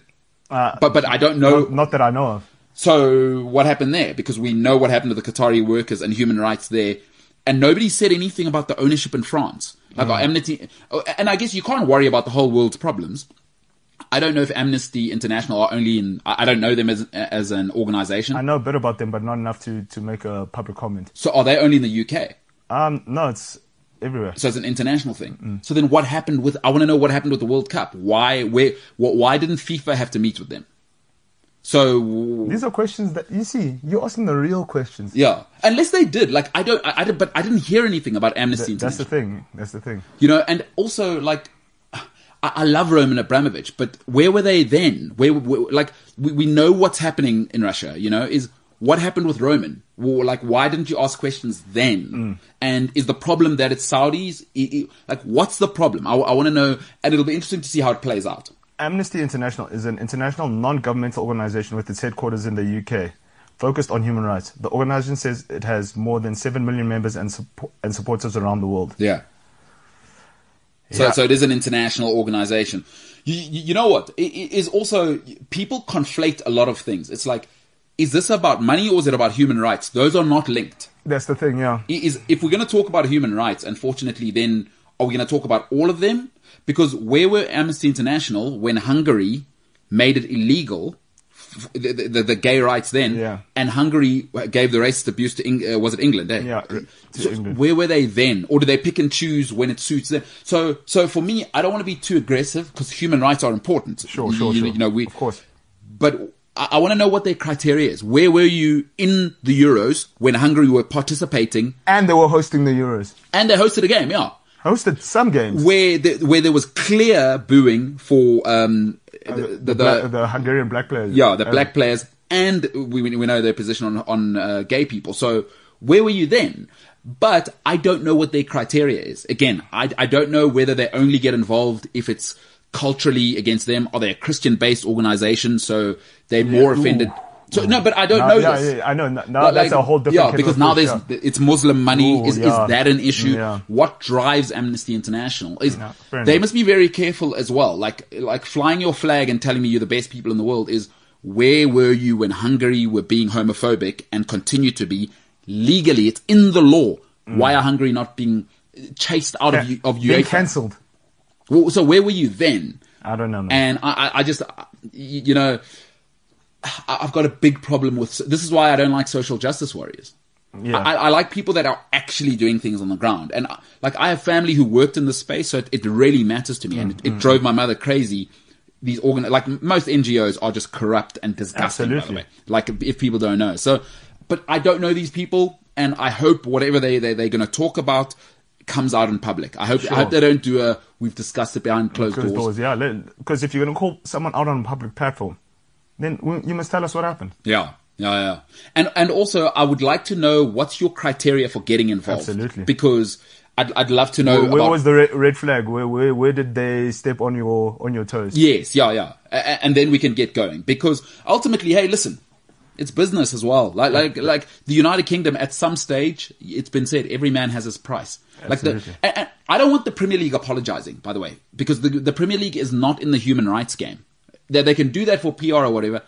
uh, 0.52 0.78
But, 0.80 0.94
but 0.94 1.04
I 1.04 1.18
don't 1.18 1.40
know. 1.40 1.62
not, 1.62 1.72
not 1.72 1.92
that 1.94 2.02
I 2.02 2.12
know 2.12 2.28
of. 2.38 2.50
So 2.76 3.44
what 3.44 3.66
happened 3.66 3.92
there? 3.96 4.14
Because 4.14 4.38
we 4.40 4.54
know 4.54 4.78
what 4.78 4.92
happened 4.92 5.10
to 5.16 5.20
the 5.20 5.24
Qatari 5.32 5.66
workers 5.66 6.04
and 6.04 6.14
human 6.14 6.40
rights 6.40 6.68
there. 6.68 6.98
And 7.48 7.60
nobody 7.60 7.90
said 7.90 8.12
anything 8.12 8.46
about 8.46 8.68
the 8.68 8.78
ownership 8.80 9.16
in 9.16 9.24
France. 9.24 9.78
Like, 9.96 10.10
our 10.10 10.20
Amnesty, 10.20 10.70
oh, 10.92 11.04
and 11.18 11.28
I 11.28 11.36
guess 11.36 11.56
you 11.56 11.64
can't 11.64 11.88
worry 11.88 12.06
about 12.06 12.26
the 12.26 12.32
whole 12.32 12.52
world's 12.52 12.78
problems. 12.78 13.26
I 14.12 14.20
don't 14.20 14.36
know 14.36 14.42
if 14.42 14.52
Amnesty 14.56 15.12
International 15.12 15.62
are 15.62 15.74
only 15.74 15.98
in, 15.98 16.22
I 16.26 16.46
don't 16.46 16.60
know 16.60 16.76
them 16.76 16.90
as, 16.90 17.08
as 17.14 17.50
an 17.52 17.72
organization. 17.72 18.36
I 18.36 18.42
know 18.42 18.58
a 18.58 18.60
bit 18.60 18.76
about 18.76 19.00
them, 19.00 19.10
but 19.10 19.24
not 19.24 19.34
enough 19.34 19.60
to, 19.62 19.84
to 19.86 20.02
make 20.02 20.24
a 20.24 20.46
public 20.46 20.78
comment. 20.78 21.10
So 21.16 21.32
are 21.32 21.44
they 21.44 21.58
only 21.58 21.78
in 21.78 21.82
the 21.82 22.02
UK? 22.02 22.36
Um, 22.70 23.04
no, 23.08 23.30
it's 23.30 23.60
everywhere. 24.02 24.34
So 24.36 24.50
it's 24.50 24.58
an 24.58 24.66
international 24.66 25.16
thing. 25.16 25.62
So 25.64 25.74
then 25.74 25.90
what 25.90 26.06
happened 26.06 26.44
with, 26.44 26.58
I 26.64 26.70
want 26.70 26.82
to 26.82 26.86
know 26.86 26.96
what 26.96 27.10
happened 27.10 27.32
with 27.32 27.40
the 27.40 27.48
World 27.48 27.70
Cup. 27.70 27.96
Why, 27.96 28.44
where, 28.44 28.74
what, 28.98 29.16
why 29.16 29.38
didn't 29.38 29.58
FIFA 29.58 29.96
have 29.96 30.12
to 30.12 30.20
meet 30.20 30.40
with 30.40 30.50
them? 30.50 30.66
So, 31.68 32.46
These 32.48 32.64
are 32.64 32.72
questions 32.72 33.12
that 33.12 33.30
you 33.30 33.44
see. 33.44 33.78
You're 33.84 34.02
asking 34.02 34.26
the 34.26 34.38
real 34.38 34.64
questions. 34.66 35.14
yeah. 35.14 35.44
Unless 35.64 35.92
they 35.92 36.06
did, 36.06 36.32
like, 36.32 36.50
I 36.56 36.64
don't, 36.64 36.80
I, 36.86 37.02
I 37.02 37.12
but 37.12 37.30
I 37.36 37.42
didn't 37.42 37.58
hear 37.58 37.86
anything 37.86 38.16
about 38.16 38.38
Amnesty 38.38 38.68
Th- 38.68 38.80
that's 38.80 38.96
the 38.96 39.04
thing. 39.04 39.46
That's 39.54 39.74
the 39.74 39.82
thing. 39.82 40.02
You 40.20 40.30
know, 40.30 40.46
and 40.48 40.66
also, 40.78 41.20
like, 41.20 41.50
I, 41.94 42.04
I 42.42 42.64
love 42.64 42.94
Roman 42.94 43.18
Abramovich, 43.20 43.76
but 43.76 43.98
where 44.06 44.32
were 44.32 44.42
they 44.42 44.64
then? 44.64 45.12
Where, 45.18 45.34
where 45.34 45.70
like, 45.70 45.92
we, 46.18 46.32
we 46.32 46.46
know 46.46 46.72
what's 46.72 47.00
happening 47.00 47.50
in 47.54 47.64
Russia, 47.64 48.00
you 48.00 48.10
know, 48.10 48.24
is 48.24 48.48
what 48.80 49.00
happened 49.00 49.28
with 49.28 49.42
Roman? 49.42 49.84
Well, 49.98 50.24
like, 50.24 50.40
why 50.44 50.70
didn't 50.70 50.90
you 50.90 50.98
ask 50.98 51.20
questions 51.20 51.64
then? 51.74 52.06
Mm. 52.08 52.40
And 52.62 52.92
is 52.96 53.08
the 53.08 53.14
problem 53.14 53.58
that 53.58 53.74
it's 53.74 53.86
Saudis? 53.86 54.46
Like, 55.10 55.22
what's 55.24 55.58
the 55.58 55.68
problem? 55.68 56.08
I, 56.08 56.14
I 56.14 56.32
want 56.32 56.46
to 56.46 56.54
know, 56.54 56.80
and 57.04 57.14
it'll 57.14 57.26
be 57.26 57.36
interesting 57.36 57.60
to 57.60 57.68
see 57.68 57.82
how 57.82 57.92
it 57.92 58.02
plays 58.02 58.26
out. 58.26 58.52
Amnesty 58.80 59.22
International 59.22 59.68
is 59.68 59.86
an 59.86 59.98
international 60.00 60.48
non-governmental 60.48 61.24
organization 61.26 61.78
with 61.78 61.90
its 61.90 62.02
headquarters 62.02 62.46
in 62.46 62.56
the 62.56 62.64
UK, 62.80 63.12
focused 63.58 63.90
on 63.90 64.04
human 64.04 64.24
rights. 64.24 64.52
The 64.52 64.70
organization 64.70 65.16
says 65.16 65.46
it 65.50 65.64
has 65.64 65.96
more 65.96 66.20
than 66.20 66.36
7 66.36 66.64
million 66.66 66.88
members 66.88 67.16
and, 67.16 67.30
suppo- 67.30 67.72
and 67.84 67.96
supporters 67.96 68.38
around 68.38 68.62
the 68.62 68.68
world. 68.68 68.94
Yeah. 68.98 69.22
So, 70.92 71.04
Yeah. 71.06 71.12
so 71.12 71.24
it 71.24 71.32
is 71.32 71.42
an 71.42 71.52
international 71.52 72.16
organization. 72.18 72.86
You, 73.26 73.34
you, 73.36 73.74
know 73.74 73.88
what? 73.88 74.10
It, 74.16 74.32
it 74.34 74.52
is 74.54 74.68
also 74.70 75.18
people 75.50 75.82
conflate 75.82 76.42
a 76.46 76.50
lot 76.50 76.70
of 76.70 76.78
things. 76.78 77.10
It's 77.10 77.26
like, 77.26 77.48
is 77.98 78.12
this 78.12 78.30
about 78.30 78.62
money 78.62 78.88
or 78.90 79.00
is 79.00 79.08
it 79.08 79.14
about 79.14 79.32
human 79.34 79.60
rights? 79.60 79.90
Those 79.90 80.16
are 80.16 80.24
not 80.24 80.48
linked. 80.48 80.90
That's 81.06 81.26
the 81.26 81.36
thing, 81.36 81.58
yeah. 81.58 81.82
I- 81.90 81.94
Is 81.94 82.20
if 82.28 82.44
we're 82.44 82.52
going 82.52 82.66
to 82.66 82.72
talk 82.72 82.88
about 82.88 83.08
human 83.08 83.34
rights, 83.34 83.64
unfortunately, 83.64 84.30
then 84.32 84.70
are 85.00 85.08
we 85.08 85.16
going 85.16 85.26
to 85.26 85.30
talk 85.30 85.46
about 85.46 85.66
all 85.72 85.90
of 85.90 86.00
them? 86.00 86.30
Because 86.68 86.94
where 86.94 87.28
were 87.28 87.46
Amnesty 87.50 87.88
International 87.88 88.60
when 88.60 88.78
Hungary 88.78 89.46
made 89.90 90.16
it 90.18 90.26
illegal? 90.30 90.96
f- 91.58 91.72
The, 91.74 91.94
the, 92.16 92.24
the 92.32 92.36
gay 92.36 92.60
rights 92.60 92.92
then, 92.92 93.16
Yeah. 93.16 93.38
and 93.56 93.70
Hungary 93.70 94.28
gave 94.52 94.70
the 94.74 94.80
racist 94.80 95.08
abuse 95.08 95.34
to 95.36 95.42
Eng- 95.50 95.64
uh, 95.74 95.80
was 95.80 95.94
it 95.96 96.02
England? 96.08 96.30
Eh? 96.30 96.42
Yeah, 96.42 96.62
to 96.62 96.86
So 97.24 97.30
England. 97.32 97.58
where 97.58 97.74
were 97.80 97.88
they 97.88 98.06
then, 98.06 98.46
or 98.50 98.60
do 98.60 98.66
they 98.66 98.78
pick 98.78 99.00
and 99.00 99.10
choose 99.12 99.52
when 99.60 99.70
it 99.74 99.80
suits 99.80 100.10
them? 100.10 100.24
So, 100.44 100.60
so 100.86 101.08
for 101.08 101.22
me, 101.30 101.46
I 101.56 101.62
don't 101.62 101.72
want 101.72 101.82
to 101.88 101.92
be 101.96 101.96
too 101.96 102.18
aggressive 102.18 102.72
because 102.74 102.92
human 102.92 103.22
rights 103.22 103.44
are 103.46 103.54
important. 103.54 104.02
Sure, 104.08 104.32
sure, 104.34 104.54
you, 104.54 104.60
sure. 104.60 104.68
You 104.74 104.78
know, 104.78 104.90
we 104.90 105.06
Of 105.08 105.16
course. 105.16 105.42
but 106.04 106.14
I, 106.58 106.68
I 106.74 106.78
want 106.80 106.92
to 106.92 106.98
know 106.98 107.08
what 107.08 107.24
their 107.24 107.36
criteria 107.46 107.90
is. 107.90 108.04
Where 108.04 108.30
were 108.30 108.50
you 108.62 108.72
in 108.98 109.36
the 109.42 109.56
Euros 109.68 110.08
when 110.20 110.34
Hungary 110.36 110.68
were 110.70 110.84
participating 110.84 111.76
And 111.88 112.10
they 112.10 112.14
were 112.14 112.28
hosting 112.28 112.66
the 112.66 112.72
Euros. 112.72 113.14
and 113.32 113.50
they 113.50 113.56
hosted 113.56 113.84
a 113.84 113.88
game? 113.88 114.12
Yeah, 114.12 114.32
Hosted 114.68 115.02
some 115.02 115.30
games. 115.32 115.64
where 115.64 115.98
the, 115.98 116.12
where 116.32 116.42
there 116.42 116.52
was 116.60 116.66
clear 116.66 117.38
booing 117.38 117.98
for 117.98 118.26
um 118.56 119.00
the, 119.26 119.34
the, 119.34 119.58
the, 119.58 119.76
Bla- 119.76 120.08
the 120.08 120.28
Hungarian 120.28 120.68
black 120.74 120.88
players. 120.90 121.12
yeah 121.22 121.36
the 121.36 121.48
Uh, 121.48 121.52
black 121.52 121.74
players 121.74 122.06
and 122.30 122.62
we 122.76 123.02
we 123.02 123.26
know 123.32 123.42
their 123.42 123.54
position 123.62 123.84
on 123.88 123.98
on 124.14 124.22
uh, 124.36 124.62
gay 124.74 124.84
people. 124.86 125.14
So 125.14 125.46
where 125.80 126.04
were 126.04 126.16
you 126.20 126.28
then? 126.28 126.68
But 127.20 127.46
I 127.66 127.78
don't 127.78 128.04
know 128.04 128.16
what 128.16 128.30
their 128.34 128.44
criteria 128.44 129.02
is. 129.14 129.26
Again, 129.36 129.64
I 129.72 129.84
I 129.98 130.06
don't 130.16 130.30
know 130.36 130.46
whether 130.58 130.76
they 130.76 130.90
only 131.02 131.20
get 131.20 131.34
involved 131.34 131.88
if 131.94 132.10
it's 132.10 132.36
culturally 132.74 133.38
against 133.38 133.66
them. 133.66 133.88
Are 133.94 134.00
they 134.04 134.12
a 134.12 134.16
Christian 134.26 134.56
based 134.58 134.86
organization? 134.86 135.60
So 135.60 135.96
they're 136.28 136.44
more 136.60 136.74
ooh. 136.74 136.80
offended. 136.80 137.10
So 137.50 137.64
no, 137.66 137.80
but 137.80 137.96
I 137.96 138.06
don't 138.08 138.20
Now- 138.20 138.28
know 138.28 138.38
yeah, 138.40 138.58
this. 138.58 138.76
yeah, 138.78 138.88
I 138.88 138.94
know. 138.94 139.08
Now 139.08 139.24
But, 139.26 139.52
that's 139.54 139.72
like, 139.72 139.80
a 139.80 139.82
whole 139.82 140.00
different. 140.00 140.32
Yeah, 140.32 140.36
because 140.36 140.58
now 140.58 140.74
there's 140.74 140.90
yeah. 140.90 141.00
it's 141.24 141.40
Muslim 141.40 141.82
money. 141.84 142.20
Ooh, 142.22 142.26
is 142.26 142.38
yeah. 142.38 142.64
is 142.64 142.70
that 142.70 142.88
an 142.88 143.00
issue? 143.00 143.38
What 143.68 144.00
drives 144.02 144.52
Amnesty 144.52 144.94
International 144.96 145.58
is 145.62 145.78
No, 145.78 145.92
they 146.26 146.40
must 146.40 146.54
be 146.54 146.64
very 146.64 146.90
careful 146.90 147.36
as 147.36 147.50
well. 147.50 147.78
Like 147.78 148.14
like 148.14 148.44
flying 148.46 148.82
your 148.82 148.94
flag 148.94 149.30
and 149.30 149.42
telling 149.42 149.62
me 149.62 149.70
you're 149.70 149.80
the 149.80 149.86
best 149.86 150.10
people 150.10 150.32
in 150.32 150.38
the 150.38 150.44
world 150.44 150.70
is 150.70 150.90
where 151.24 151.68
were 151.70 151.92
you 151.94 152.18
when 152.18 152.32
Hungary 152.32 152.86
were 152.86 153.02
being 153.02 153.30
homophobic 153.30 154.04
and 154.12 154.28
continue 154.28 154.72
to 154.72 154.86
be 154.86 155.10
legally? 155.48 156.08
It's 156.10 156.22
in 156.28 156.52
the 156.52 156.62
law. 156.62 156.98
Why 157.26 157.56
are 157.56 157.62
Hungary 157.62 157.92
not 157.94 158.16
being 158.18 158.48
chased 159.00 159.36
out 159.42 159.56
of 159.56 159.70
of 159.86 159.98
Mm. 159.98 160.02
Being 160.02 160.24
cancelled. 160.26 160.76
Well, 161.50 161.70
so 161.70 161.82
where 161.84 162.04
were 162.04 162.12
you 162.12 162.28
then? 162.28 162.80
I 163.02 163.16
don't 163.16 163.32
know, 163.32 163.42
man. 163.42 163.52
And 163.52 163.80
I, 163.82 163.92
I- 164.08 164.12
I 164.20 164.24
just, 164.24 164.42
you 164.92 165.34
know, 165.34 165.60
I've 166.88 167.12
got 167.12 167.26
a 167.26 167.30
big 167.30 167.62
problem 167.62 167.96
with. 167.96 168.18
This 168.20 168.44
is 168.44 168.52
why 168.52 168.72
I 168.72 168.76
don't 168.76 168.92
like 168.92 169.08
social 169.08 169.38
justice 169.38 169.74
warriors. 169.76 170.14
Yeah. 170.62 170.78
I, 170.78 170.94
I 170.96 171.10
like 171.10 171.30
people 171.30 171.54
that 171.56 171.66
are 171.66 171.80
actually 171.94 172.36
doing 172.36 172.60
things 172.60 172.82
on 172.82 172.90
the 172.90 172.96
ground. 172.96 173.32
And 173.34 173.48
like, 173.82 173.96
I 173.98 174.10
have 174.10 174.22
family 174.24 174.54
who 174.54 174.64
worked 174.66 174.98
in 174.98 175.06
this 175.06 175.20
space, 175.20 175.50
so 175.50 175.60
it, 175.60 175.70
it 175.72 175.86
really 175.86 176.24
matters 176.24 176.58
to 176.60 176.70
me. 176.70 176.80
And 176.80 176.92
it, 176.92 176.98
Mm-hmm. 177.04 177.18
it 177.18 177.20
drove 177.20 177.42
my 177.44 177.52
mother 177.52 177.76
crazy. 177.76 178.30
These 178.82 179.00
organ, 179.00 179.30
like 179.30 179.48
most 179.62 179.88
NGOs 179.88 180.38
are 180.42 180.52
just 180.52 180.72
corrupt 180.72 181.18
and 181.22 181.36
disgusting, 181.36 181.88
by 181.88 181.90
the 181.90 181.98
Absolutely. 181.98 182.24
way. 182.24 182.28
Like, 182.48 182.70
if 182.82 182.98
people 183.00 183.20
don't 183.20 183.38
know. 183.38 183.56
So, 183.56 183.82
but 184.28 184.44
I 184.48 184.60
don't 184.60 184.82
know 184.82 184.94
these 184.94 185.12
people, 185.12 185.60
and 185.76 185.94
I 185.96 186.10
hope 186.10 186.46
whatever 186.46 186.80
they, 186.80 186.98
they, 187.00 187.14
they're 187.14 187.30
going 187.30 187.46
to 187.46 187.52
talk 187.52 187.78
about 187.78 188.16
comes 188.68 188.94
out 188.94 189.10
in 189.10 189.18
public. 189.20 189.58
I 189.60 189.66
hope, 189.66 189.82
I 189.92 189.96
hope 189.96 190.10
they 190.12 190.20
don't 190.20 190.42
do 190.44 190.62
a, 190.62 190.78
we've 191.00 191.16
discussed 191.16 191.56
it 191.58 191.64
behind 191.64 191.94
closed, 191.94 192.16
Closed 192.16 192.36
doors. 192.36 192.58
doors, 192.58 192.80
yeah. 192.80 192.94
Because 193.18 193.44
if 193.44 193.54
you're 193.54 193.64
going 193.66 193.76
to 193.76 193.80
call 193.80 194.00
someone 194.04 194.34
out 194.36 194.48
on 194.48 194.60
a 194.60 194.64
public 194.64 194.94
platform, 194.96 195.38
then 196.00 196.20
you 196.46 196.56
must 196.56 196.72
tell 196.72 196.84
us 196.84 196.94
what 196.96 197.04
happened. 197.04 197.32
Yeah. 197.44 197.74
Yeah, 197.98 198.12
yeah. 198.12 198.40
And 198.76 198.92
and 198.96 199.10
also 199.10 199.48
I 199.48 199.64
would 199.64 199.82
like 199.82 200.06
to 200.06 200.16
know 200.16 200.44
what's 200.44 200.80
your 200.80 200.92
criteria 200.92 201.50
for 201.50 201.62
getting 201.62 201.90
involved. 201.90 202.30
Absolutely. 202.30 202.64
Because 202.64 203.18
I'd 203.58 203.74
I'd 203.74 203.90
love 203.90 204.12
to 204.14 204.24
know 204.24 204.42
where 204.42 204.52
where 204.52 204.62
about 204.62 204.72
was 204.72 204.84
the 204.84 205.10
red, 205.14 205.36
flag? 205.36 205.68
Where, 205.68 205.88
where 205.88 206.14
where 206.14 206.32
did 206.32 206.54
they 206.54 206.92
step 206.92 207.22
on 207.22 207.36
your 207.36 207.76
on 207.80 207.96
your 207.96 208.06
toes? 208.06 208.38
Yes, 208.38 208.76
yeah, 208.76 208.92
yeah. 208.92 209.14
And 209.32 209.74
then 209.74 209.90
we 209.90 209.98
can 209.98 210.14
get 210.14 210.36
going. 210.36 210.62
Because 210.62 211.02
ultimately, 211.26 211.74
hey, 211.74 211.88
listen, 211.88 212.20
it's 212.78 212.92
business 212.92 213.34
as 213.34 213.44
well. 213.44 213.72
Like 213.72 213.94
like 213.94 214.18
like 214.18 214.48
the 214.66 214.76
United 214.76 215.08
Kingdom 215.08 215.36
at 215.36 215.52
some 215.52 215.76
stage, 215.76 216.32
it's 216.40 216.70
been 216.70 216.86
said 216.86 217.08
every 217.08 217.32
man 217.32 217.50
has 217.50 217.66
his 217.66 217.80
price. 217.80 218.20
Like 218.48 218.60
the, 218.60 218.76
Absolutely. 218.76 218.94
and, 219.02 219.18
and 219.18 219.30
I 219.50 219.58
don't 219.58 219.72
want 219.72 219.86
the 219.86 219.92
Premier 219.92 220.20
League 220.20 220.36
apologizing, 220.36 220.98
by 220.98 221.14
the 221.14 221.20
way, 221.20 221.38
because 221.56 221.82
the 221.82 221.90
the 221.90 222.14
Premier 222.14 222.38
League 222.38 222.56
is 222.56 222.72
not 222.72 223.02
in 223.02 223.10
the 223.10 223.18
human 223.18 223.50
rights 223.50 223.76
game. 223.76 224.06
That 224.50 224.66
they 224.66 224.76
can 224.76 224.90
do 224.90 225.06
that 225.06 225.22
for 225.22 225.34
PR 225.34 225.56
or 225.56 225.72
whatever. 225.72 226.02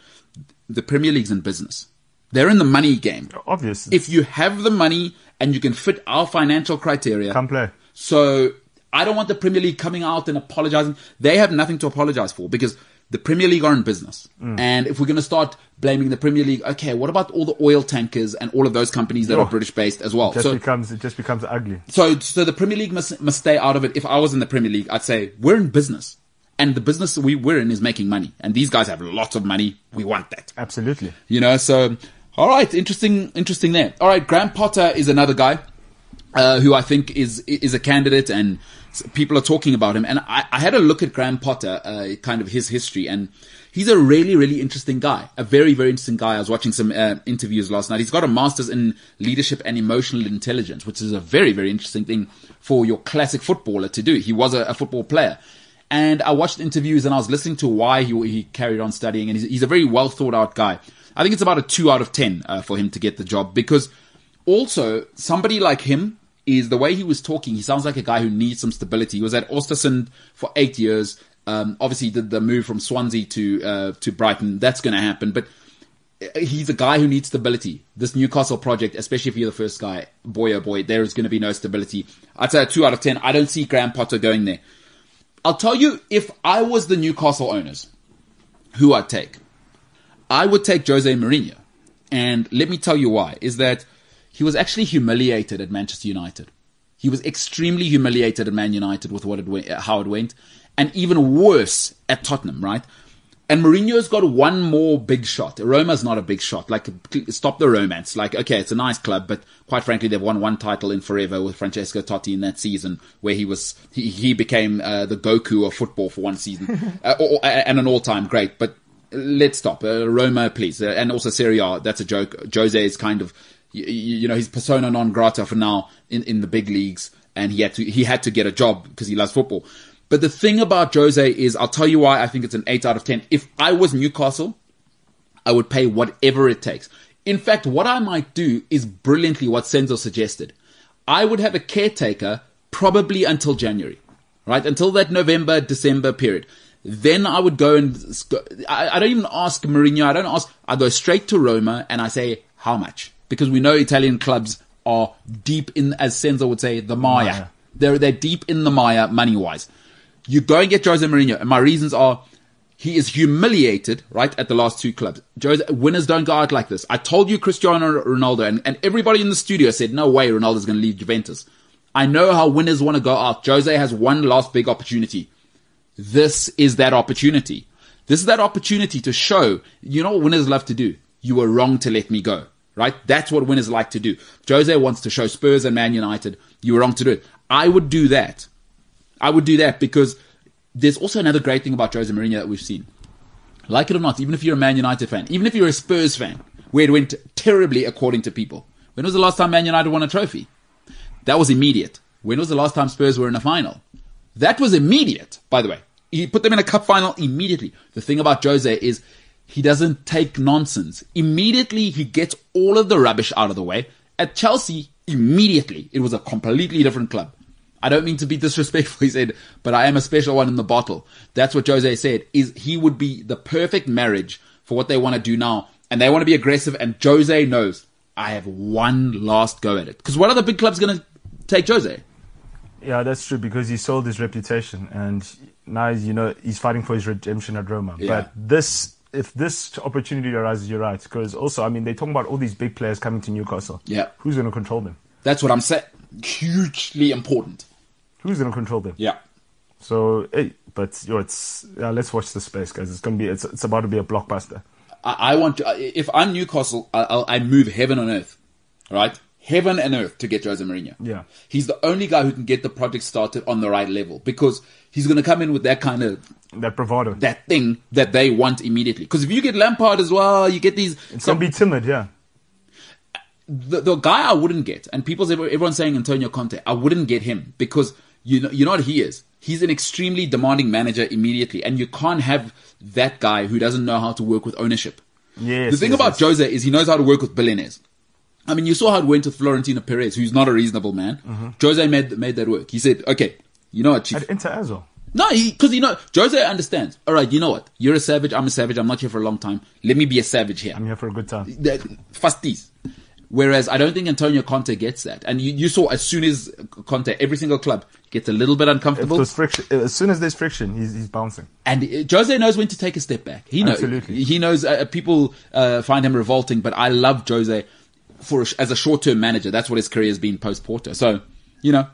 The 0.69 0.81
Premier 0.81 1.11
League's 1.11 1.31
in 1.31 1.41
business. 1.41 1.87
They're 2.31 2.49
in 2.49 2.59
the 2.59 2.63
money 2.63 2.95
game. 2.95 3.29
Obvious. 3.47 3.87
if 3.91 4.07
you 4.07 4.21
have 4.23 4.61
the 4.63 4.69
money 4.69 5.15
and 5.39 5.53
you 5.55 5.59
can 5.59 5.73
fit 5.73 6.03
our 6.05 6.27
financial 6.27 6.77
criteria, 6.77 7.33
Come 7.33 7.47
play. 7.47 7.69
So 7.93 8.51
I 8.93 9.03
don't 9.03 9.15
want 9.15 9.27
the 9.29 9.35
Premier 9.35 9.61
League 9.61 9.77
coming 9.79 10.03
out 10.03 10.29
and 10.29 10.37
apologizing. 10.37 10.95
They 11.19 11.37
have 11.37 11.51
nothing 11.51 11.79
to 11.79 11.87
apologize 11.87 12.31
for 12.31 12.47
because 12.47 12.77
the 13.09 13.17
Premier 13.17 13.47
League 13.47 13.63
are 13.63 13.73
in 13.73 13.81
business. 13.81 14.29
Mm. 14.41 14.59
And 14.59 14.85
if 14.87 14.99
we're 14.99 15.07
going 15.07 15.15
to 15.15 15.23
start 15.23 15.57
blaming 15.79 16.09
the 16.11 16.17
Premier 16.17 16.43
League, 16.45 16.61
okay, 16.61 16.93
what 16.93 17.09
about 17.09 17.31
all 17.31 17.45
the 17.45 17.55
oil 17.59 17.81
tankers 17.81 18.35
and 18.35 18.51
all 18.53 18.67
of 18.67 18.73
those 18.73 18.91
companies 18.91 19.27
that 19.27 19.39
Oh. 19.39 19.41
are 19.41 19.49
British 19.49 19.71
based 19.71 19.99
as 20.01 20.13
well? 20.13 20.31
just 20.31 20.43
So, 20.43 20.53
becomes 20.53 20.91
it 20.91 20.99
just 20.99 21.17
becomes 21.17 21.43
ugly. 21.43 21.81
so, 21.87 22.19
so 22.19 22.45
the 22.45 22.53
Premier 22.53 22.77
League 22.77 22.91
must 22.93 23.19
must 23.19 23.39
stay 23.39 23.57
out 23.57 23.75
of 23.75 23.83
it. 23.83 23.97
If 23.97 24.05
I 24.05 24.19
was 24.19 24.35
in 24.35 24.39
the 24.39 24.45
Premier 24.45 24.69
League, 24.69 24.87
I'd 24.91 25.01
say 25.01 25.31
we're 25.39 25.57
in 25.57 25.69
business, 25.69 26.17
and 26.59 26.75
the 26.75 26.81
business 26.81 27.17
we 27.17 27.33
we're 27.33 27.57
in 27.57 27.71
is 27.71 27.81
making 27.81 28.09
money, 28.09 28.33
and 28.41 28.53
these 28.53 28.69
guys 28.69 28.87
have 28.87 29.01
lots 29.01 29.35
of 29.35 29.43
money. 29.43 29.77
We 29.93 30.03
want 30.03 30.29
that. 30.29 30.53
Absolutely. 30.57 31.13
You 31.27 31.41
know, 31.41 31.57
so 31.57 31.97
all 32.37 32.47
right, 32.47 32.71
interesting, 32.73 33.31
interesting 33.35 33.71
there. 33.71 33.93
All 33.99 34.07
right, 34.07 34.25
Graham 34.25 34.51
Potter 34.51 34.93
is 34.95 35.09
another 35.09 35.33
guy 35.33 35.59
uh, 36.33 36.59
who 36.59 36.73
I 36.73 36.81
think 36.81 37.11
is 37.11 37.39
is 37.41 37.73
a 37.73 37.79
candidate, 37.79 38.29
and 38.29 38.59
people 39.13 39.37
are 39.37 39.41
talking 39.41 39.73
about 39.73 39.95
him. 39.95 40.05
And 40.05 40.19
I, 40.19 40.45
I 40.51 40.59
had 40.59 40.73
a 40.73 40.79
look 40.79 41.01
at 41.03 41.11
Graham 41.11 41.37
Potter, 41.37 41.81
uh, 41.83 42.15
kind 42.21 42.41
of 42.41 42.47
his 42.47 42.69
history, 42.69 43.07
and 43.07 43.29
he's 43.71 43.87
a 43.87 43.97
really, 43.97 44.35
really 44.35 44.61
interesting 44.61 44.99
guy. 44.99 45.29
A 45.37 45.43
very, 45.43 45.73
very 45.73 45.89
interesting 45.89 46.17
guy. 46.17 46.35
I 46.35 46.39
was 46.39 46.49
watching 46.49 46.71
some 46.71 46.91
uh, 46.91 47.15
interviews 47.25 47.71
last 47.71 47.89
night. 47.89 47.99
He's 47.99 48.11
got 48.11 48.23
a 48.23 48.27
master's 48.27 48.69
in 48.69 48.95
leadership 49.19 49.61
and 49.65 49.77
emotional 49.77 50.25
intelligence, 50.25 50.85
which 50.85 51.01
is 51.01 51.11
a 51.11 51.19
very, 51.19 51.51
very 51.51 51.69
interesting 51.69 52.05
thing 52.05 52.27
for 52.59 52.85
your 52.85 52.99
classic 52.99 53.41
footballer 53.41 53.89
to 53.89 54.03
do. 54.03 54.15
He 54.15 54.33
was 54.33 54.53
a, 54.53 54.63
a 54.63 54.73
football 54.73 55.03
player. 55.03 55.39
And 55.91 56.21
I 56.21 56.31
watched 56.31 56.59
interviews 56.59 57.05
and 57.05 57.13
I 57.13 57.17
was 57.17 57.29
listening 57.29 57.55
to 57.57 57.67
why 57.67 58.03
he, 58.03 58.13
he 58.27 58.43
carried 58.43 58.79
on 58.79 58.91
studying. 58.91 59.29
And 59.29 59.37
he's, 59.37 59.49
he's 59.49 59.63
a 59.63 59.67
very 59.67 59.85
well 59.85 60.09
thought 60.09 60.33
out 60.33 60.55
guy. 60.55 60.79
I 61.15 61.23
think 61.23 61.33
it's 61.33 61.41
about 61.41 61.57
a 61.57 61.63
two 61.63 61.91
out 61.91 62.01
of 62.01 62.11
10 62.11 62.43
uh, 62.45 62.61
for 62.61 62.77
him 62.77 62.89
to 62.91 62.99
get 62.99 63.17
the 63.17 63.23
job 63.23 63.53
because 63.53 63.89
also 64.45 65.05
somebody 65.15 65.59
like 65.59 65.81
him 65.81 66.19
is 66.45 66.69
the 66.69 66.77
way 66.77 66.95
he 66.95 67.03
was 67.03 67.21
talking. 67.21 67.55
He 67.55 67.61
sounds 67.61 67.85
like 67.85 67.97
a 67.97 68.01
guy 68.01 68.21
who 68.21 68.29
needs 68.29 68.61
some 68.61 68.71
stability. 68.71 69.17
He 69.17 69.23
was 69.23 69.33
at 69.33 69.49
Ostersund 69.49 70.09
for 70.33 70.51
eight 70.55 70.77
years. 70.77 71.21
Um, 71.47 71.77
obviously 71.81 72.11
did 72.11 72.29
the 72.29 72.41
move 72.41 72.65
from 72.65 72.79
Swansea 72.79 73.25
to, 73.25 73.63
uh, 73.63 73.91
to 74.01 74.11
Brighton. 74.11 74.59
That's 74.59 74.81
going 74.81 74.93
to 74.93 75.01
happen. 75.01 75.31
But 75.31 75.47
he's 76.35 76.69
a 76.69 76.73
guy 76.73 76.99
who 76.99 77.07
needs 77.07 77.27
stability. 77.27 77.83
This 77.95 78.15
Newcastle 78.15 78.57
project, 78.57 78.95
especially 78.95 79.29
if 79.29 79.37
you're 79.37 79.49
the 79.49 79.55
first 79.55 79.79
guy, 79.79 80.07
boy 80.25 80.53
oh 80.53 80.59
boy, 80.59 80.83
there 80.83 81.01
is 81.01 81.13
going 81.13 81.23
to 81.23 81.29
be 81.29 81.39
no 81.39 81.51
stability. 81.51 82.05
I'd 82.35 82.51
say 82.51 82.63
a 82.63 82.65
two 82.65 82.85
out 82.85 82.93
of 82.93 82.99
ten. 82.99 83.17
I 83.19 83.31
don't 83.31 83.49
see 83.49 83.65
Graham 83.65 83.91
Potter 83.91 84.17
going 84.17 84.45
there. 84.45 84.59
I'll 85.49 85.57
tell 85.57 85.73
you, 85.73 85.99
if 86.11 86.29
I 86.43 86.61
was 86.61 86.85
the 86.85 86.95
Newcastle 86.95 87.49
owners, 87.49 87.87
who 88.75 88.93
I'd 88.93 89.09
take. 89.09 89.37
I 90.29 90.45
would 90.45 90.63
take 90.63 90.85
Jose 90.85 91.11
Mourinho. 91.11 91.55
And 92.11 92.47
let 92.51 92.69
me 92.69 92.77
tell 92.77 92.95
you 92.95 93.09
why, 93.09 93.35
is 93.41 93.57
that 93.57 93.83
he 94.31 94.43
was 94.43 94.55
actually 94.55 94.83
humiliated 94.83 95.59
at 95.59 95.71
Manchester 95.71 96.07
United. 96.07 96.51
He 96.97 97.09
was 97.09 97.25
extremely 97.25 97.85
humiliated 97.85 98.47
at 98.47 98.53
Man 98.53 98.73
United 98.73 99.11
with 99.11 99.25
what 99.25 99.39
it 99.39 99.47
went, 99.47 99.67
how 99.69 99.99
it 100.01 100.05
went, 100.05 100.35
and 100.77 100.95
even 100.95 101.33
worse 101.33 101.95
at 102.07 102.23
Tottenham, 102.23 102.63
right? 102.63 102.83
And 103.49 103.63
Mourinho's 103.63 104.07
got 104.07 104.23
one 104.23 104.61
more 104.61 104.99
big 104.99 105.25
shot. 105.25 105.57
Roma's 105.57 106.03
not 106.03 106.19
a 106.19 106.21
big 106.21 106.39
shot. 106.39 106.69
Like, 106.69 106.87
stop 107.29 107.57
the 107.57 107.67
romance. 107.67 108.15
Like, 108.15 108.35
okay, 108.35 108.59
it's 108.59 108.71
a 108.71 108.75
nice 108.75 108.99
club, 108.99 109.27
but 109.27 109.41
quite 109.67 109.83
frankly, 109.83 110.07
they've 110.07 110.21
won 110.21 110.39
one 110.39 110.55
title 110.55 110.91
in 110.91 111.01
forever 111.01 111.41
with 111.41 111.55
Francesco 111.55 112.03
Totti 112.03 112.35
in 112.35 112.41
that 112.41 112.59
season, 112.59 112.99
where 113.21 113.33
he 113.33 113.45
was 113.45 113.73
he, 113.91 114.11
he 114.11 114.33
became 114.35 114.81
uh, 114.81 115.07
the 115.07 115.17
Goku 115.17 115.65
of 115.65 115.73
football 115.73 116.11
for 116.11 116.21
one 116.21 116.37
season, 116.37 116.99
uh, 117.03 117.15
or, 117.19 117.39
and 117.43 117.79
an 117.79 117.87
all-time 117.87 118.27
great. 118.27 118.59
But 118.59 118.75
let's 119.11 119.57
stop. 119.57 119.83
Uh, 119.83 120.07
Roma, 120.07 120.51
please, 120.51 120.79
uh, 120.79 120.89
and 120.89 121.11
also 121.11 121.31
Serie 121.31 121.57
A. 121.57 121.79
That's 121.79 122.01
a 122.01 122.05
joke. 122.05 122.35
Jose 122.53 122.85
is 122.85 122.97
kind 122.97 123.19
of, 123.19 123.33
you, 123.71 123.85
you 123.85 124.27
know, 124.27 124.35
he's 124.35 124.47
persona 124.47 124.91
non 124.91 125.11
grata 125.11 125.47
for 125.47 125.55
now 125.55 125.89
in, 126.11 126.21
in 126.23 126.41
the 126.41 126.47
big 126.47 126.69
leagues, 126.69 127.09
and 127.35 127.51
he 127.51 127.63
had 127.63 127.73
to 127.73 127.83
he 127.83 128.03
had 128.03 128.21
to 128.23 128.31
get 128.31 128.45
a 128.45 128.51
job 128.51 128.87
because 128.89 129.07
he 129.07 129.15
loves 129.15 129.31
football. 129.31 129.65
But 130.09 130.21
the 130.21 130.29
thing 130.29 130.59
about 130.59 130.93
Jose 130.93 131.31
is, 131.31 131.55
I'll 131.55 131.67
tell 131.67 131.87
you 131.87 131.99
why 131.99 132.21
I 132.21 132.27
think 132.27 132.43
it's 132.43 132.55
an 132.55 132.63
eight 132.67 132.85
out 132.85 132.95
of 132.95 133.03
ten. 133.03 133.21
If 133.29 133.47
I 133.59 133.71
was 133.71 133.93
Newcastle, 133.93 134.57
I 135.45 135.51
would 135.51 135.69
pay 135.69 135.85
whatever 135.85 136.49
it 136.49 136.61
takes. 136.61 136.89
In 137.25 137.37
fact, 137.37 137.67
what 137.67 137.85
I 137.85 137.99
might 137.99 138.33
do 138.33 138.63
is 138.69 138.85
brilliantly 138.85 139.47
what 139.47 139.65
Senzo 139.65 139.97
suggested. 139.97 140.53
I 141.07 141.25
would 141.25 141.39
have 141.39 141.55
a 141.55 141.59
caretaker 141.59 142.41
probably 142.71 143.23
until 143.23 143.53
January, 143.53 143.99
right? 144.45 144.65
Until 144.65 144.91
that 144.91 145.11
November, 145.11 145.61
December 145.61 146.11
period. 146.13 146.45
Then 146.83 147.25
I 147.25 147.39
would 147.39 147.57
go 147.57 147.75
and 147.75 147.95
I, 148.67 148.89
I 148.89 148.99
don't 148.99 149.09
even 149.09 149.27
ask 149.31 149.63
Mourinho. 149.63 150.05
I 150.05 150.13
don't 150.13 150.25
ask. 150.25 150.51
I 150.67 150.75
go 150.75 150.89
straight 150.89 151.27
to 151.27 151.39
Roma 151.39 151.85
and 151.89 152.01
I 152.01 152.07
say 152.07 152.43
how 152.55 152.77
much 152.77 153.11
because 153.27 153.49
we 153.49 153.59
know 153.59 153.73
Italian 153.73 154.17
clubs 154.17 154.61
are 154.85 155.13
deep 155.43 155.71
in, 155.75 155.93
as 155.93 156.15
Senzo 156.15 156.47
would 156.47 156.61
say, 156.61 156.79
the 156.79 156.95
Maya. 156.95 157.25
Maya. 157.25 157.45
They're 157.75 157.99
they're 157.99 158.11
deep 158.11 158.45
in 158.47 158.63
the 158.63 158.71
Maya 158.71 159.07
money 159.07 159.35
wise. 159.35 159.69
You 160.29 160.41
go 160.41 160.59
and 160.59 160.69
get 160.69 160.85
Jose 160.85 161.03
Mourinho, 161.03 161.39
and 161.39 161.49
my 161.49 161.57
reasons 161.57 161.91
are 161.91 162.23
he 162.77 162.97
is 162.97 163.07
humiliated, 163.07 164.03
right, 164.11 164.37
at 164.37 164.47
the 164.47 164.53
last 164.53 164.77
two 164.77 164.93
clubs. 164.93 165.23
Jose, 165.41 165.63
winners 165.71 166.05
don't 166.05 166.23
go 166.23 166.33
out 166.33 166.51
like 166.51 166.67
this. 166.67 166.85
I 166.87 166.97
told 166.97 167.31
you 167.31 167.39
Cristiano 167.39 168.03
Ronaldo, 168.03 168.47
and, 168.47 168.61
and 168.63 168.77
everybody 168.83 169.21
in 169.21 169.29
the 169.29 169.35
studio 169.35 169.71
said, 169.71 169.91
no 169.91 170.07
way 170.07 170.29
Ronaldo's 170.29 170.67
going 170.67 170.77
to 170.77 170.83
leave 170.83 170.97
Juventus. 170.97 171.47
I 171.95 172.05
know 172.05 172.31
how 172.31 172.47
winners 172.47 172.79
want 172.79 172.95
to 172.95 173.01
go 173.01 173.15
out. 173.15 173.43
Jose 173.43 173.75
has 173.75 173.91
one 173.91 174.21
last 174.21 174.53
big 174.53 174.69
opportunity. 174.69 175.31
This 175.97 176.47
is 176.59 176.75
that 176.75 176.93
opportunity. 176.93 177.65
This 178.05 178.19
is 178.19 178.27
that 178.27 178.39
opportunity 178.39 178.99
to 178.99 179.11
show, 179.11 179.61
you 179.81 180.03
know 180.03 180.11
what 180.11 180.21
winners 180.21 180.47
love 180.47 180.65
to 180.65 180.75
do? 180.75 180.95
You 181.21 181.37
were 181.37 181.47
wrong 181.47 181.79
to 181.79 181.89
let 181.89 182.11
me 182.11 182.21
go, 182.21 182.45
right? 182.75 182.93
That's 183.07 183.31
what 183.31 183.47
winners 183.47 183.67
like 183.67 183.89
to 183.89 183.99
do. 183.99 184.15
Jose 184.47 184.75
wants 184.75 185.01
to 185.01 185.09
show 185.09 185.25
Spurs 185.25 185.65
and 185.65 185.73
Man 185.73 185.95
United, 185.95 186.37
you 186.61 186.75
were 186.75 186.81
wrong 186.81 186.93
to 186.93 187.03
do 187.03 187.09
it. 187.13 187.25
I 187.49 187.67
would 187.67 187.89
do 187.89 188.09
that. 188.09 188.47
I 189.21 189.29
would 189.29 189.45
do 189.45 189.57
that 189.57 189.79
because 189.79 190.15
there's 190.75 190.97
also 190.97 191.19
another 191.19 191.39
great 191.39 191.63
thing 191.63 191.73
about 191.73 191.93
Jose 191.93 192.11
Mourinho 192.13 192.39
that 192.39 192.49
we've 192.49 192.61
seen. 192.61 192.85
Like 193.67 193.91
it 193.91 193.97
or 193.97 193.99
not, 193.99 194.19
even 194.19 194.33
if 194.33 194.43
you're 194.43 194.55
a 194.55 194.57
Man 194.57 194.77
United 194.77 195.09
fan, 195.09 195.27
even 195.29 195.45
if 195.45 195.53
you're 195.53 195.67
a 195.67 195.73
Spurs 195.73 196.15
fan, 196.15 196.41
where 196.71 196.85
it 196.85 196.91
went 196.91 197.13
terribly 197.35 197.85
according 197.85 198.23
to 198.23 198.31
people. 198.31 198.65
When 198.93 199.05
was 199.05 199.13
the 199.13 199.19
last 199.19 199.37
time 199.37 199.51
Man 199.51 199.65
United 199.65 199.89
won 199.89 200.03
a 200.03 200.07
trophy? 200.07 200.47
That 201.25 201.39
was 201.39 201.49
immediate. 201.49 201.99
When 202.21 202.39
was 202.39 202.49
the 202.49 202.55
last 202.55 202.75
time 202.75 202.89
Spurs 202.89 203.19
were 203.19 203.27
in 203.27 203.35
a 203.35 203.39
final? 203.39 203.81
That 204.35 204.59
was 204.59 204.73
immediate, 204.73 205.39
by 205.49 205.61
the 205.61 205.69
way. 205.69 205.79
He 206.11 206.27
put 206.27 206.43
them 206.43 206.53
in 206.53 206.59
a 206.59 206.63
cup 206.63 206.85
final 206.85 207.13
immediately. 207.13 207.73
The 207.93 208.01
thing 208.01 208.19
about 208.19 208.43
Jose 208.43 208.73
is 208.81 209.01
he 209.45 209.61
doesn't 209.61 210.05
take 210.05 210.39
nonsense. 210.39 211.03
Immediately 211.15 211.91
he 211.91 212.03
gets 212.03 212.35
all 212.53 212.77
of 212.77 212.89
the 212.89 212.99
rubbish 212.99 213.31
out 213.37 213.49
of 213.49 213.55
the 213.55 213.63
way. 213.63 213.87
At 214.17 214.35
Chelsea, 214.35 214.89
immediately 215.07 215.89
it 215.91 215.99
was 215.99 216.13
a 216.13 216.19
completely 216.19 216.83
different 216.83 217.09
club. 217.09 217.33
I 217.81 217.89
don't 217.89 218.05
mean 218.05 218.17
to 218.17 218.25
be 218.25 218.37
disrespectful, 218.37 219.05
he 219.05 219.09
said, 219.09 219.33
but 219.63 219.73
I 219.73 219.85
am 219.85 219.97
a 219.97 220.01
special 220.01 220.35
one 220.35 220.47
in 220.47 220.55
the 220.55 220.63
bottle. 220.63 221.07
That's 221.33 221.55
what 221.55 221.67
Jose 221.67 221.95
said, 221.95 222.25
is 222.33 222.53
he 222.55 222.77
would 222.77 222.97
be 222.97 223.23
the 223.23 223.35
perfect 223.35 223.87
marriage 223.87 224.41
for 224.63 224.75
what 224.75 224.87
they 224.87 224.97
want 224.97 225.15
to 225.15 225.21
do 225.21 225.37
now. 225.37 225.69
And 225.91 225.99
they 225.99 226.09
want 226.09 226.21
to 226.21 226.25
be 226.25 226.35
aggressive 226.35 226.75
and 226.79 226.95
Jose 227.01 227.45
knows 227.45 227.87
I 228.15 228.31
have 228.31 228.45
one 228.45 229.25
last 229.25 229.61
go 229.61 229.77
at 229.77 229.87
it. 229.87 229.97
Because 229.97 230.17
what 230.17 230.29
other 230.29 230.43
big 230.43 230.57
club's 230.57 230.77
going 230.77 230.97
to 230.97 231.05
take 231.47 231.67
Jose? 231.67 232.01
Yeah, 232.81 233.03
that's 233.03 233.25
true 233.25 233.37
because 233.37 233.67
he 233.67 233.77
sold 233.77 234.05
his 234.05 234.19
reputation, 234.19 234.87
and 234.91 235.27
now 235.65 235.89
you 235.89 236.13
know 236.13 236.33
he's 236.41 236.59
fighting 236.59 236.81
for 236.81 236.93
his 236.93 237.07
redemption 237.07 237.55
at 237.57 237.69
Roma. 237.69 237.95
Yeah. 237.99 238.07
But 238.07 238.31
this, 238.35 238.95
if 239.11 239.33
this 239.33 239.77
opportunity 239.79 240.33
arises, 240.33 240.69
you're 240.69 240.79
right. 240.79 241.01
Because 241.01 241.35
also, 241.35 241.63
I 241.63 241.69
mean, 241.69 241.83
they're 241.83 241.93
talking 241.93 242.11
about 242.11 242.27
all 242.27 242.37
these 242.37 242.55
big 242.55 242.75
players 242.75 242.99
coming 242.99 243.21
to 243.21 243.31
Newcastle. 243.31 243.81
Yeah. 243.85 244.07
Who's 244.19 244.35
going 244.35 244.45
to 244.45 244.51
control 244.51 244.81
them? 244.81 244.97
That's 245.23 245.43
what 245.43 245.51
I'm 245.51 245.61
saying. 245.61 245.83
Hugely 246.23 247.11
important. 247.11 247.65
Who's 248.21 248.37
going 248.39 248.51
to 248.51 248.55
control 248.55 248.81
them? 248.81 248.93
Yeah. 248.97 249.17
So, 249.81 250.27
hey, 250.33 250.53
but 250.75 251.01
yo, 251.07 251.17
it's 251.19 251.65
yeah, 251.77 251.89
let's 251.91 252.11
watch 252.13 252.33
the 252.33 252.41
space, 252.41 252.71
guys. 252.73 252.91
It's 252.91 252.99
gonna 252.99 253.15
be, 253.15 253.27
it's, 253.27 253.45
it's 253.45 253.63
about 253.63 253.81
to 253.81 253.87
be 253.87 253.97
a 253.97 254.03
blockbuster. 254.03 254.61
I, 255.05 255.13
I 255.19 255.35
want 255.37 255.57
to, 255.57 255.97
if 255.97 256.09
I'm 256.13 256.33
Newcastle, 256.33 256.89
I, 256.93 257.03
I'll, 257.03 257.25
I 257.29 257.39
move 257.39 257.67
heaven 257.69 257.97
on 257.97 258.09
earth, 258.09 258.37
right? 258.91 259.17
Heaven 259.41 259.79
and 259.79 259.95
earth 259.95 260.17
to 260.17 260.27
get 260.27 260.43
Jose 260.43 260.61
Mourinho. 260.63 260.95
Yeah. 260.99 261.23
He's 261.47 261.65
the 261.67 261.83
only 261.85 262.07
guy 262.07 262.23
who 262.23 262.33
can 262.33 262.43
get 262.43 262.61
the 262.61 262.69
project 262.69 263.05
started 263.05 263.43
on 263.47 263.61
the 263.61 263.69
right 263.69 263.87
level 263.87 264.19
because 264.19 264.61
he's 264.91 265.07
going 265.07 265.15
to 265.15 265.23
come 265.23 265.41
in 265.41 265.53
with 265.53 265.63
that 265.63 265.79
kind 265.79 266.03
of, 266.03 266.19
That 266.51 266.75
bravado. 266.75 267.13
that 267.13 267.45
thing 267.47 267.77
that 267.93 268.11
they 268.11 268.31
want 268.31 268.59
immediately. 268.59 269.05
Because 269.05 269.23
if 269.23 269.31
you 269.31 269.41
get 269.41 269.55
Lampard 269.55 270.01
as 270.01 270.11
well, 270.11 270.49
you 270.49 270.59
get 270.59 270.75
these, 270.75 270.97
it's 271.13 271.23
some- 271.23 271.37
gonna 271.37 271.47
be 271.49 271.53
timid, 271.55 271.85
yeah. 271.85 272.07
the, 273.47 273.79
the 273.81 273.95
guy 273.95 274.29
I 274.29 274.33
wouldn't 274.33 274.65
get, 274.65 274.87
and 274.93 275.05
people's 275.05 275.31
everyone's 275.31 275.77
saying 275.77 275.95
Antonio 275.95 276.27
Conte, 276.29 276.59
I 276.67 276.73
wouldn't 276.73 277.07
get 277.07 277.23
him 277.23 277.53
because 277.57 277.93
you 278.23 278.39
know 278.41 278.49
you 278.51 278.65
know 278.65 278.71
what 278.71 278.81
he 278.81 279.01
is. 279.01 279.23
He's 279.39 279.63
an 279.63 279.69
extremely 279.69 280.25
demanding 280.25 280.69
manager 280.69 281.07
immediately, 281.09 281.63
and 281.63 281.79
you 281.79 281.87
can't 281.87 282.21
have 282.21 282.53
that 282.81 283.19
guy 283.19 283.47
who 283.47 283.57
doesn't 283.57 283.85
know 283.85 283.99
how 283.99 284.11
to 284.13 284.23
work 284.23 284.45
with 284.45 284.55
ownership. 284.59 285.01
Yes, 285.37 285.71
the 285.71 285.77
thing 285.77 285.91
yes, 285.91 285.99
about 285.99 286.11
yes. 286.11 286.19
Jose 286.19 286.53
is 286.53 286.63
he 286.63 286.71
knows 286.71 286.87
how 286.87 286.97
to 286.97 287.03
work 287.03 287.21
with 287.21 287.35
billionaires. 287.35 287.79
I 288.47 288.53
mean, 288.55 288.65
you 288.65 288.73
saw 288.73 288.91
how 288.91 288.99
it 288.99 289.05
went 289.05 289.25
with 289.25 289.35
Florentino 289.35 289.79
Perez, 289.79 290.15
who's 290.15 290.33
not 290.33 290.47
a 290.47 290.51
reasonable 290.51 290.91
man. 290.91 291.21
Mm-hmm. 291.25 291.49
Jose 291.61 291.87
made 291.87 292.17
made 292.17 292.35
that 292.35 292.47
work. 292.49 292.69
He 292.71 292.79
said, 292.79 293.03
"Okay, 293.07 293.37
you 293.71 293.83
know 293.83 293.91
what, 293.91 294.05
chief, 294.05 294.23
At 294.23 294.29
Inter 294.29 294.49
as 294.49 294.71
well. 294.71 294.85
no, 295.13 295.29
because 295.29 295.73
you 295.73 295.79
know 295.81 295.95
Jose 296.13 296.43
understands. 296.43 296.97
All 297.07 297.13
right, 297.13 297.31
you 297.31 297.39
know 297.39 297.51
what? 297.51 297.69
You're 297.77 297.95
a 297.95 297.99
savage. 297.99 298.33
I'm 298.33 298.47
a 298.47 298.49
savage. 298.49 298.77
I'm 298.77 298.87
not 298.87 298.99
here 298.99 299.09
for 299.09 299.19
a 299.19 299.23
long 299.23 299.37
time. 299.37 299.61
Let 299.83 299.95
me 299.95 300.05
be 300.05 300.19
a 300.19 300.23
savage 300.23 300.61
here. 300.61 300.73
I'm 300.75 300.85
here 300.85 300.95
for 300.97 301.07
a 301.07 301.13
good 301.13 301.29
time. 301.29 301.45
that 301.63 301.79
fasties. 302.11 302.67
Whereas 303.29 303.69
I 303.69 303.77
don't 303.77 303.93
think 303.93 304.07
Antonio 304.07 304.41
Conte 304.41 304.75
gets 304.75 305.03
that. 305.03 305.23
And 305.27 305.39
you, 305.39 305.53
you 305.53 305.69
saw 305.69 305.87
as 305.87 306.01
soon 306.01 306.23
as 306.23 306.53
Conte, 306.85 307.15
every 307.19 307.37
single 307.37 307.59
club 307.59 307.85
gets 308.09 308.27
a 308.27 308.33
little 308.33 308.55
bit 308.55 308.67
uncomfortable. 308.67 309.23
friction, 309.23 309.65
as 309.69 309.93
soon 309.93 310.09
as 310.09 310.19
there's 310.19 310.33
friction, 310.33 310.75
he's, 310.75 310.93
he's 310.95 311.07
bouncing. 311.07 311.47
And 311.63 311.83
uh, 311.83 312.03
Jose 312.09 312.35
knows 312.39 312.57
when 312.57 312.67
to 312.69 312.77
take 312.77 312.97
a 312.97 312.99
step 312.99 313.23
back. 313.23 313.47
He 313.47 313.63
knows. 313.63 313.75
Absolutely. 313.75 314.23
He 314.23 314.39
knows 314.39 314.65
uh, 314.65 314.85
people 314.85 315.35
uh, 315.53 315.83
find 315.83 316.03
him 316.03 316.15
revolting, 316.15 316.61
but 316.61 316.73
I 316.75 316.89
love 316.89 317.27
Jose 317.27 317.65
for 318.19 318.41
a, 318.41 318.45
as 318.57 318.71
a 318.71 318.75
short-term 318.75 319.19
manager. 319.19 319.51
That's 319.51 319.69
what 319.69 319.77
his 319.77 319.87
career 319.87 320.07
has 320.07 320.17
been 320.17 320.39
post 320.39 320.63
Porto. 320.63 320.93
So, 320.93 321.21
you 321.61 321.71
know, 321.71 321.87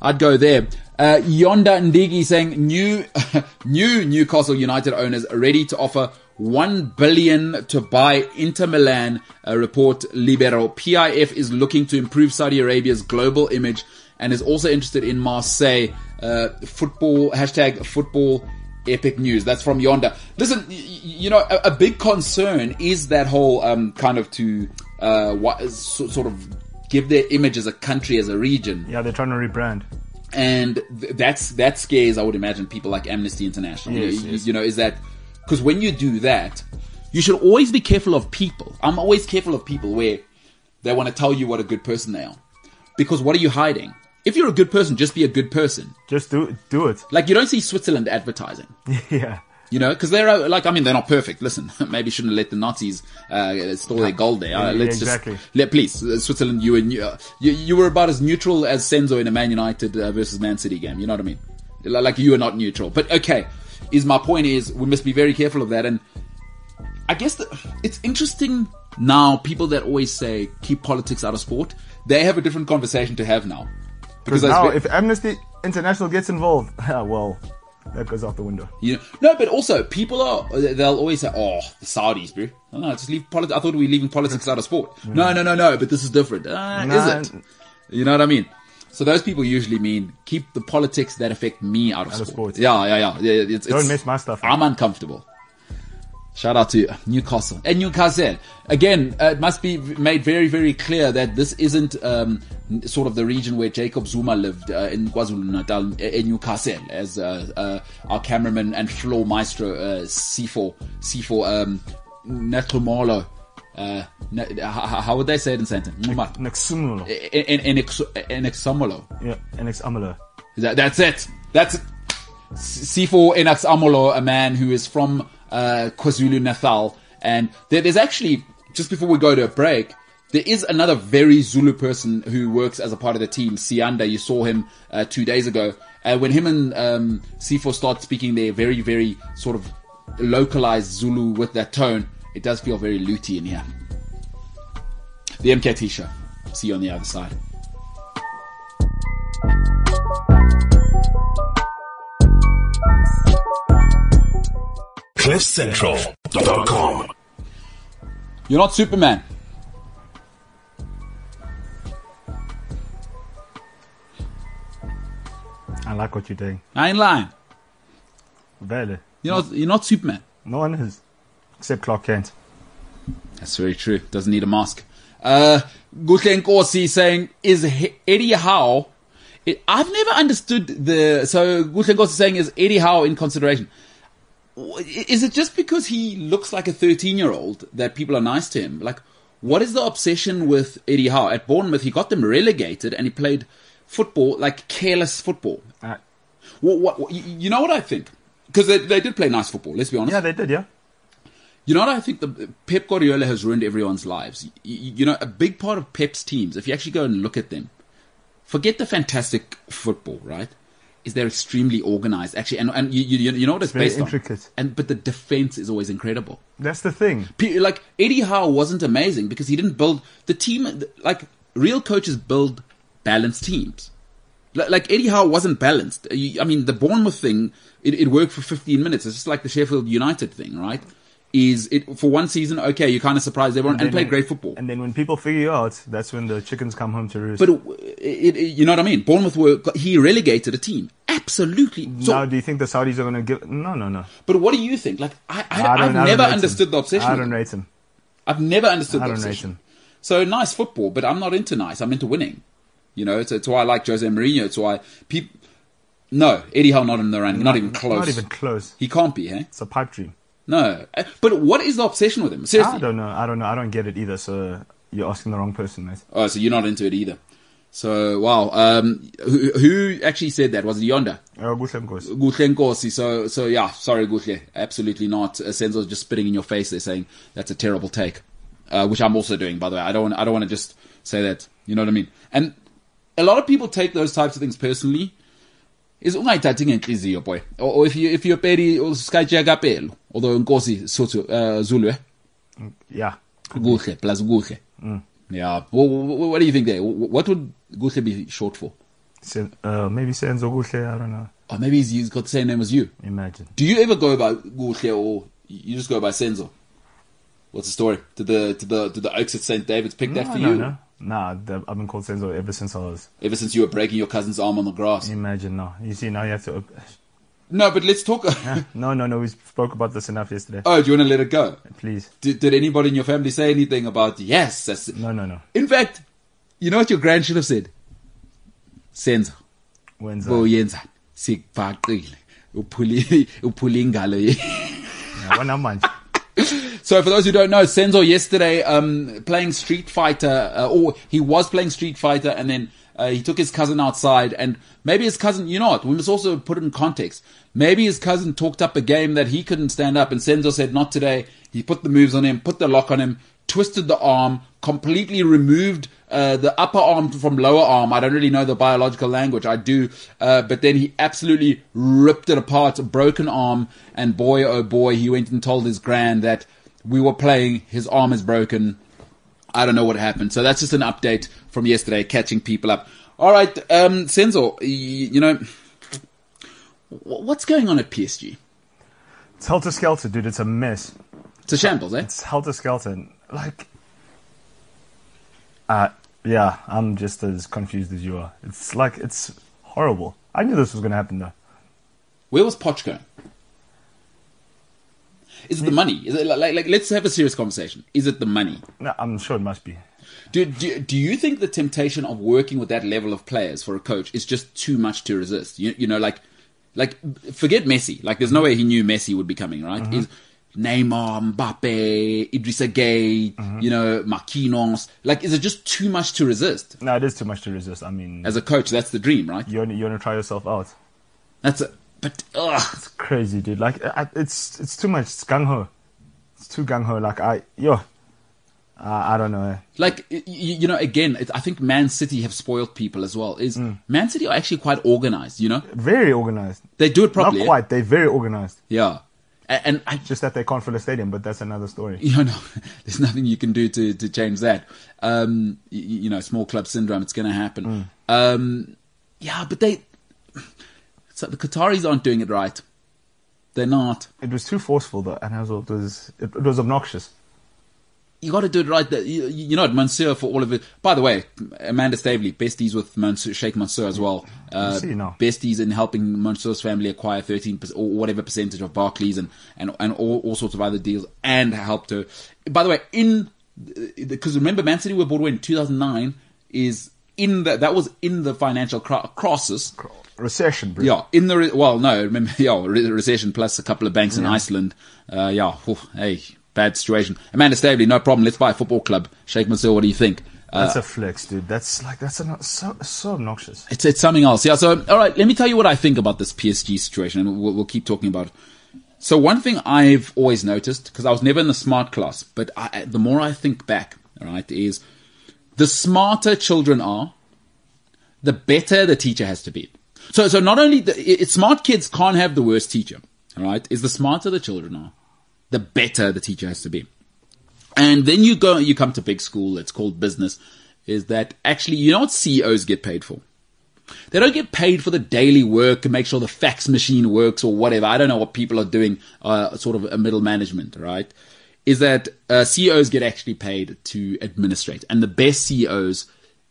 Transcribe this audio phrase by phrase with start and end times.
[0.00, 0.68] I'd go there.
[1.00, 3.04] Uh, Yonda Ndigi saying new,
[3.64, 9.20] new Newcastle United owners are ready to offer one billion to buy Inter Milan.
[9.46, 10.68] Uh, report Libero.
[10.68, 13.84] PIF is looking to improve Saudi Arabia's global image
[14.18, 15.88] and is also interested in Marseille.
[16.22, 18.46] Uh, football hashtag football
[18.88, 19.44] epic news.
[19.44, 20.14] That's from Yonder.
[20.38, 24.68] Listen, y- you know, a, a big concern is that whole um, kind of to
[25.00, 29.02] uh, what, so, sort of give their image as a country, as a region, Yeah,
[29.02, 29.82] they're trying to rebrand.
[30.32, 33.96] and th- that's that scares, I would imagine, people like Amnesty International.
[33.96, 34.46] Yes, you- yes.
[34.46, 34.96] you know, is that
[35.46, 36.62] because when you do that,
[37.12, 38.74] you should always be careful of people.
[38.82, 40.18] I'm always careful of people where
[40.82, 42.34] they want to tell you what a good person they are,
[42.98, 43.94] because what are you hiding?
[44.24, 45.94] If you're a good person, just be a good person.
[46.08, 47.04] Just do do it.
[47.12, 48.66] Like you don't see Switzerland advertising.
[49.10, 49.38] yeah.
[49.70, 51.42] You know, because they're uh, like, I mean, they're not perfect.
[51.42, 54.56] Listen, maybe shouldn't let the Nazis uh, store their gold there.
[54.56, 55.34] Uh, let's exactly.
[55.34, 56.62] just let, please, uh, Switzerland.
[56.62, 59.96] You were uh, you, you were about as neutral as Senzo in a Man United
[59.96, 61.00] uh, versus Man City game.
[61.00, 61.38] You know what I mean?
[61.84, 62.90] Like you are not neutral.
[62.90, 63.46] But okay,
[63.92, 65.86] is my point is we must be very careful of that.
[65.86, 66.00] And
[67.08, 67.46] I guess the,
[67.82, 69.36] it's interesting now.
[69.38, 71.74] People that always say keep politics out of sport,
[72.06, 73.68] they have a different conversation to have now.
[74.24, 77.38] Because now, if Amnesty International gets involved, well,
[77.94, 78.68] that goes out the window.
[78.82, 82.80] You know, no, but also people are they'll always say, "Oh, the Saudis, bro." No,
[82.80, 83.56] no, just leave politics.
[83.56, 85.04] I thought we were leaving politics out of sport.
[85.06, 85.76] No, no, no, no.
[85.76, 86.46] But this is different.
[86.46, 86.86] Uh.
[86.90, 87.44] Is it?
[87.88, 88.46] You know what I mean?
[88.96, 92.28] So those people usually mean keep the politics that affect me out of, Out of
[92.28, 92.54] sport.
[92.54, 92.58] sport.
[92.58, 93.18] Yeah, yeah, yeah.
[93.20, 94.50] yeah it's, Don't it's- mess my stuff up.
[94.50, 95.22] I'm uncomfortable.
[96.34, 98.36] Shout out to Newcastle and Newcastle.
[98.70, 102.40] Again, uh, it must be made very, very clear that this isn't um,
[102.86, 106.80] sort of the region where Jacob Zuma lived uh, in KwaZulu Natal, uh, in Newcastle,
[106.90, 111.80] as uh, uh, our cameraman and floor maestro uh, C4 C4 um,
[112.26, 113.26] Netumolo.
[113.76, 114.02] Uh,
[114.62, 116.06] how, would they say it in sentence?
[116.06, 117.06] Nexumulo.
[117.06, 119.04] In in in Examolo.
[119.22, 120.16] Yeah, NX
[120.56, 121.28] That, that's it.
[121.52, 121.82] That's it.
[122.52, 126.96] C4 Enax Amolo, a man who is from uh, KwaZulu Natal.
[127.22, 129.92] And there, there's actually, just before we go to a break,
[130.32, 134.08] there is another very Zulu person who works as a part of the team, Sianda.
[134.08, 135.74] You saw him uh, two days ago.
[136.04, 139.70] Uh, when him and um, C4 start speaking their very, very sort of
[140.18, 143.64] localized Zulu with that tone, it does feel very looty in here.
[145.40, 146.06] The MKT show.
[146.52, 147.32] See you on the other side.
[155.16, 157.08] CliffCentral.com.
[158.48, 159.22] You're not Superman.
[165.86, 166.60] I like what you're doing.
[166.74, 167.28] I ain't lying.
[168.60, 168.98] Vele.
[169.22, 170.22] You're not, you're not Superman.
[170.44, 171.00] No one is.
[171.66, 172.30] Except Clark Kent.
[173.40, 173.98] That's very true.
[173.98, 174.84] Doesn't need a mask.
[175.20, 175.62] Uh,
[176.04, 177.64] Guhle Nkosi saying, is
[178.06, 178.86] Eddie Howe,
[179.44, 183.68] it, I've never understood the, so Guhle Nkosi saying, is Eddie Howe in consideration?
[184.86, 188.48] Is it just because he looks like a 13 year old that people are nice
[188.50, 188.78] to him?
[188.78, 189.00] Like,
[189.40, 191.30] what is the obsession with Eddie Howe?
[191.30, 193.44] At Bournemouth, he got them relegated and he played
[193.88, 195.64] football, like careless football.
[195.82, 195.96] Uh,
[196.60, 198.06] What, what, you know what I think?
[198.46, 200.12] Because they, they did play nice football, let's be honest.
[200.12, 200.62] yeah, they did, yeah.
[201.66, 202.20] You know what I think?
[202.20, 204.48] The Pep Guardiola has ruined everyone's lives.
[204.62, 207.36] You, you know, a big part of Pep's teams, if you actually go and look
[207.36, 207.70] at them,
[208.44, 210.48] forget the fantastic football, right?
[211.04, 213.98] Is they're extremely organized, actually, and and you you, you know what it's, very based
[213.98, 214.46] intricate.
[214.46, 216.40] on, and but the defense is always incredible.
[216.58, 217.28] That's the thing.
[217.40, 220.82] Like Eddie Howe wasn't amazing because he didn't build the team.
[221.04, 221.22] Like
[221.54, 222.62] real coaches build
[223.04, 223.90] balanced teams.
[224.54, 226.08] Like Eddie Howe wasn't balanced.
[226.10, 227.52] I mean, the Bournemouth thing
[227.84, 229.06] it, it worked for 15 minutes.
[229.06, 230.82] It's just like the Sheffield United thing, right?
[231.32, 232.58] Is it for one season?
[232.58, 234.54] Okay, you're kind of surprised everyone and, then played great football.
[234.56, 237.40] And then when people figure you out, that's when the chickens come home to roost.
[237.40, 239.02] but uh, it, it, you know what I mean?
[239.02, 240.90] Bournemouth were he relegated a team.
[241.08, 241.90] Absolutely.
[242.00, 243.48] So, now, do you think the Saudis are going to give?
[243.48, 244.04] No, no, no.
[244.24, 245.00] but what do you think?
[245.00, 246.34] Like I, I, I have I never rate him.
[246.34, 247.10] understood the obsession.
[247.10, 247.66] I don't rate him.
[248.26, 249.58] I've never understood I the obsession.
[250.00, 251.80] So nice football, but I'm not into nice.
[251.80, 252.42] I'm into winning.
[252.94, 254.44] You know, it's, it's why I like Jose Mourinho.
[254.44, 255.38] It's why people.
[256.10, 257.42] No, Eddie Howe not in the running.
[257.42, 257.98] Not even close.
[257.98, 258.74] Not even close.
[258.78, 259.40] He can't be, hey?
[259.40, 260.14] It's a pipe dream.
[260.46, 260.86] No.
[260.96, 262.46] Uh, But what is the obsession with him?
[262.46, 262.76] Seriously.
[262.76, 263.08] I don't know.
[263.08, 263.46] I don't know.
[263.46, 264.16] I don't get it either.
[264.16, 265.98] So you're asking the wrong person, mate.
[266.12, 267.18] Oh, so you're not into it either.
[267.70, 268.50] So wow.
[268.52, 270.64] Um, who, who actually said that?
[270.64, 271.18] Was it Yonda?
[271.38, 272.90] Uh, Guhle Nkosi.
[272.90, 273.70] So so yeah.
[273.70, 274.40] Sorry, Guhle.
[274.54, 275.40] Absolutely not.
[275.40, 276.70] Uh, Senzo's just spitting in your face.
[276.70, 278.22] They're saying that's a terrible take,
[278.70, 279.58] uh, which I'm also doing.
[279.58, 280.12] By the way, I don't.
[280.12, 281.48] I don't want to just say that.
[281.66, 282.08] You know what I mean?
[282.32, 282.54] And
[283.18, 285.12] a lot of people take those types of things personally.
[286.00, 287.40] Is ungayithathi ngenhliziyo boy.
[287.58, 289.90] Or, or if you if you're pedi uskajja kapelo.
[290.14, 291.88] Although Nkosi Sotho uh, Zulu.
[291.88, 291.96] Eh?
[292.90, 293.14] Yeah.
[293.54, 294.58] Guhle plus Guhle.
[295.30, 295.64] Yeah.
[295.70, 296.82] What, what, do you think there?
[296.82, 298.72] What would Guhle be short for?
[299.22, 300.86] Sen- uh, maybe Senzo Guhle.
[300.86, 301.28] I don't know.
[301.48, 302.90] Or maybe he's, he's got the same name as you.
[303.02, 303.48] Imagine.
[303.56, 306.50] Do you ever go by Guhle or you just go by Senzo?
[307.52, 307.98] What's the story?
[308.16, 310.56] Did the did the did the Oaks at St David's pick that for no, you?
[310.56, 310.76] no.
[310.98, 313.08] Nah, the- I've been called Senzo ever since I was.
[313.20, 315.08] Ever since you were breaking your cousin's arm on the grass.
[315.10, 315.76] Imagine now.
[315.82, 316.64] You see, now you have to.
[317.50, 318.24] No, but let's talk.
[318.74, 319.18] no, no, no.
[319.20, 320.62] We spoke about this enough yesterday.
[320.64, 321.56] oh, do you want to let it go?
[321.76, 322.10] Please.
[322.20, 324.66] Did, did anybody in your family say anything about yes?
[324.66, 325.40] That's, No, no, no.
[325.54, 326.00] in fact,
[326.58, 327.68] you know what your grand should have said?
[328.94, 329.32] Senzo.
[330.00, 330.24] That?
[330.24, 330.80] Boyenza.
[331.14, 332.14] Sikubhaqile.
[332.54, 334.32] Uphuli uphuli ingalo ye.
[334.32, 335.80] Yeah, when I'm mine.
[336.86, 341.18] So for those who don't know, Senzo yesterday um, playing Street Fighter, uh, or he
[341.18, 345.16] was playing Street Fighter, and then uh, he took his cousin outside, and maybe his
[345.16, 345.84] cousin, you know what?
[345.84, 347.24] We must also put it in context.
[347.52, 350.72] Maybe his cousin talked up a game that he couldn't stand up, and Senzo said,
[350.72, 353.18] "Not today." He put the moves on him, put the lock on him,
[353.48, 357.92] twisted the arm, completely removed uh, the upper arm from lower arm.
[357.92, 359.44] I don't really know the biological language.
[359.44, 359.88] I do,
[360.20, 364.94] uh, but then he absolutely ripped it apart, a broken arm, and boy, oh boy,
[364.94, 366.46] he went and told his grand that
[366.88, 367.62] we were playing.
[367.68, 368.78] His arm is broken.
[369.54, 370.32] I don't know what happened.
[370.32, 372.88] So that's just an update from yesterday, catching people up.
[373.18, 375.38] All right, um, Senzo, y- you know,
[376.90, 378.36] what's going on at PSG?
[379.36, 380.26] It's helter skelter, dude.
[380.26, 380.94] It's a mess.
[381.42, 382.00] It's a shambles, eh?
[382.00, 383.06] It's helter skelter.
[383.32, 383.66] Like,
[385.68, 385.88] uh,
[386.24, 388.32] yeah, I'm just as confused as you are.
[388.42, 389.32] It's like, it's
[389.62, 390.16] horrible.
[390.34, 391.32] I knew this was going to happen though.
[392.30, 392.98] Where was Poch going?
[395.50, 396.02] Is it the money?
[396.06, 397.84] Is it like, like, like let's have a serious conversation.
[397.94, 398.60] Is it the money?
[398.80, 399.76] No, I'm sure it must be.
[400.32, 403.74] Do, do, do you think the temptation of working with that level of players for
[403.76, 405.58] a coach is just too much to resist?
[405.58, 406.20] You, you know, like,
[406.74, 406.96] like
[407.32, 408.02] forget Messi.
[408.04, 409.82] Like, there's no way he knew Messi would be coming, right?
[409.82, 409.92] Mm-hmm.
[410.00, 410.08] Is
[410.56, 413.60] Neymar, Mbappe, Idrissa Gueye, Mm-hmm.
[413.60, 414.88] you know, Marquinhos.
[415.04, 416.80] Like, is it just too much to resist?
[416.82, 417.82] No, it is too much to resist.
[417.82, 419.46] I mean, As a coach, that's the dream, right?
[419.48, 420.68] you want you to try yourself out.
[421.42, 421.72] That's a,
[422.08, 423.60] but ugh, It's crazy, dude.
[423.60, 425.04] Like, I, it's it's too much.
[425.06, 425.68] It's gung ho.
[426.36, 426.98] It's too gung ho.
[426.98, 427.80] Like, I yo,
[428.78, 429.50] I, I don't know.
[429.52, 429.56] eh.
[429.78, 433.16] like y- y- you know, again, it, I think Man City have spoiled people as
[433.16, 433.36] well.
[433.36, 433.78] Is Mm.
[433.88, 435.40] Man City are actually quite organized?
[435.40, 436.62] You know, Very organized.
[436.78, 437.38] they do it properly.
[437.38, 437.46] Not eh?
[437.46, 437.68] quite.
[437.70, 438.60] They're very organized.
[438.68, 438.98] Yeah,
[439.48, 441.98] A- and I Just that they can't fill a stadium, but that's another story.
[442.02, 442.38] you know,
[442.84, 444.68] there's nothing you can do to, to change that.
[445.02, 447.88] Um, you, you know, small club syndrome, it's going to happen.
[448.08, 448.76] Um,
[449.20, 449.80] yeah, but they,
[451.16, 452.60] so the Qataris aren't doing it right.
[453.54, 454.08] They're not.
[454.20, 457.10] It was too forceful, though, and as well, it was it, it was obnoxious.
[458.22, 458.88] You got to do it right.
[458.88, 460.62] The- You, you know, Mansour for all of it.
[460.82, 461.24] By the way,
[461.60, 464.26] Amanda Staveley, besties with Mansour, Sheikh Mansour as well.
[464.52, 464.78] Uh,
[465.18, 469.92] besties in helping Mansour's family acquire 13 or whatever percentage of Barclays and, and, and
[469.94, 472.04] all, all sorts of other deals and helped her.
[472.50, 473.30] By the way, in,
[474.06, 476.14] because remember, Man City were bought away in 2009
[476.50, 479.72] is in the, that was in the financial cri- crisis.
[480.18, 480.84] Recession, bro.
[480.84, 484.16] Yeah, in the re- well, no, remember, yeah, re- recession plus a couple of banks
[484.16, 484.74] in Iceland.
[485.12, 486.22] Uh, yeah, whew, hey,
[486.54, 487.18] bad situation.
[487.34, 488.24] Amanda Staveley, no problem.
[488.24, 489.08] Let's buy a football club.
[489.26, 490.22] Sheikh Mansour, what do you think?
[490.52, 491.48] Uh, That's a flex, dude.
[491.48, 493.66] That's like that's a, so so obnoxious.
[493.70, 494.46] it's it's something else.
[494.46, 494.54] Yeah.
[494.54, 497.40] So, all right, let me tell you what I think about this PSG situation, and
[497.40, 498.28] we'll, we'll keep talking about.
[498.28, 498.32] it.
[498.98, 502.50] So, one thing I've always noticed because I was never in the smart class, but
[502.56, 504.80] I, the more I think back, all right, is
[505.56, 507.12] the smarter children are,
[508.22, 509.70] the better the teacher has to be.
[510.12, 513.00] So, so not only the it, smart kids can't have the worst teacher,
[513.36, 514.92] right, is the smarter the children are,
[515.50, 516.86] the better the teacher has to be.
[517.76, 519.58] And then you go, you come to big school.
[519.58, 520.38] It's called business.
[520.86, 523.20] Is that actually you know what CEOs get paid for?
[524.10, 527.44] They don't get paid for the daily work and make sure the fax machine works
[527.44, 527.86] or whatever.
[527.86, 531.12] I don't know what people are doing, uh, sort of a middle management, right?
[531.66, 536.06] Is that uh, CEOs get actually paid to administrate, and the best CEOs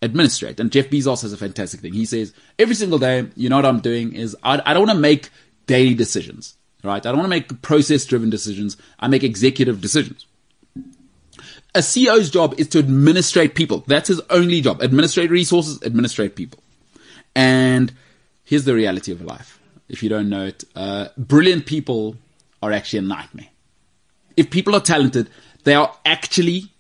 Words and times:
administrate. 0.06 0.60
And 0.60 0.72
Jeff 0.72 0.89
Bezos 0.89 1.22
has 1.24 1.34
a 1.34 1.38
fantastic 1.38 1.82
thing. 1.82 1.93
He 1.93 2.06
says 2.06 2.34
every 2.58 2.76
single 2.76 2.99
day, 2.99 3.28
you 3.36 3.49
know 3.49 3.58
what 3.58 3.66
I'm 3.66 3.82
doing 3.82 4.14
is 4.14 4.36
I, 4.43 4.62
I 4.66 4.74
don't 4.74 4.88
want 4.88 4.97
to 4.97 5.01
make 5.01 5.30
daily 5.68 5.93
decisions, 5.93 6.56
right? 6.84 7.06
I 7.06 7.10
don't 7.10 7.18
want 7.18 7.26
to 7.26 7.30
make 7.30 7.62
process-driven 7.62 8.30
decisions. 8.30 8.78
I 8.99 9.08
make 9.08 9.24
executive 9.24 9.82
decisions 9.82 10.26
a 11.76 11.80
CEO's 11.80 12.30
job 12.30 12.56
is 12.58 12.70
to 12.70 12.80
administrate 12.80 13.53
people. 13.53 13.84
That's 13.86 14.08
his 14.08 14.22
only 14.30 14.62
job. 14.62 14.82
Administrate 14.82 15.30
resources, 15.30 15.84
administrate 15.84 16.36
people. 16.36 16.64
And 17.36 17.93
here's 18.45 18.64
the 18.64 18.74
reality 18.74 19.12
of 19.12 19.22
life. 19.22 19.60
If 19.89 20.01
you 20.01 20.10
don't 20.10 20.30
know 20.30 20.45
it, 20.45 20.64
uh, 20.76 21.10
brilliant 21.18 21.66
people 21.66 22.16
are 22.64 22.72
actually 22.72 22.99
a 22.99 23.03
nightmare. 23.03 23.49
If 24.38 24.49
people 24.49 24.74
are 24.74 24.80
talented, 24.80 25.30
they 25.66 25.76
are 25.76 25.93
actually 26.06 26.72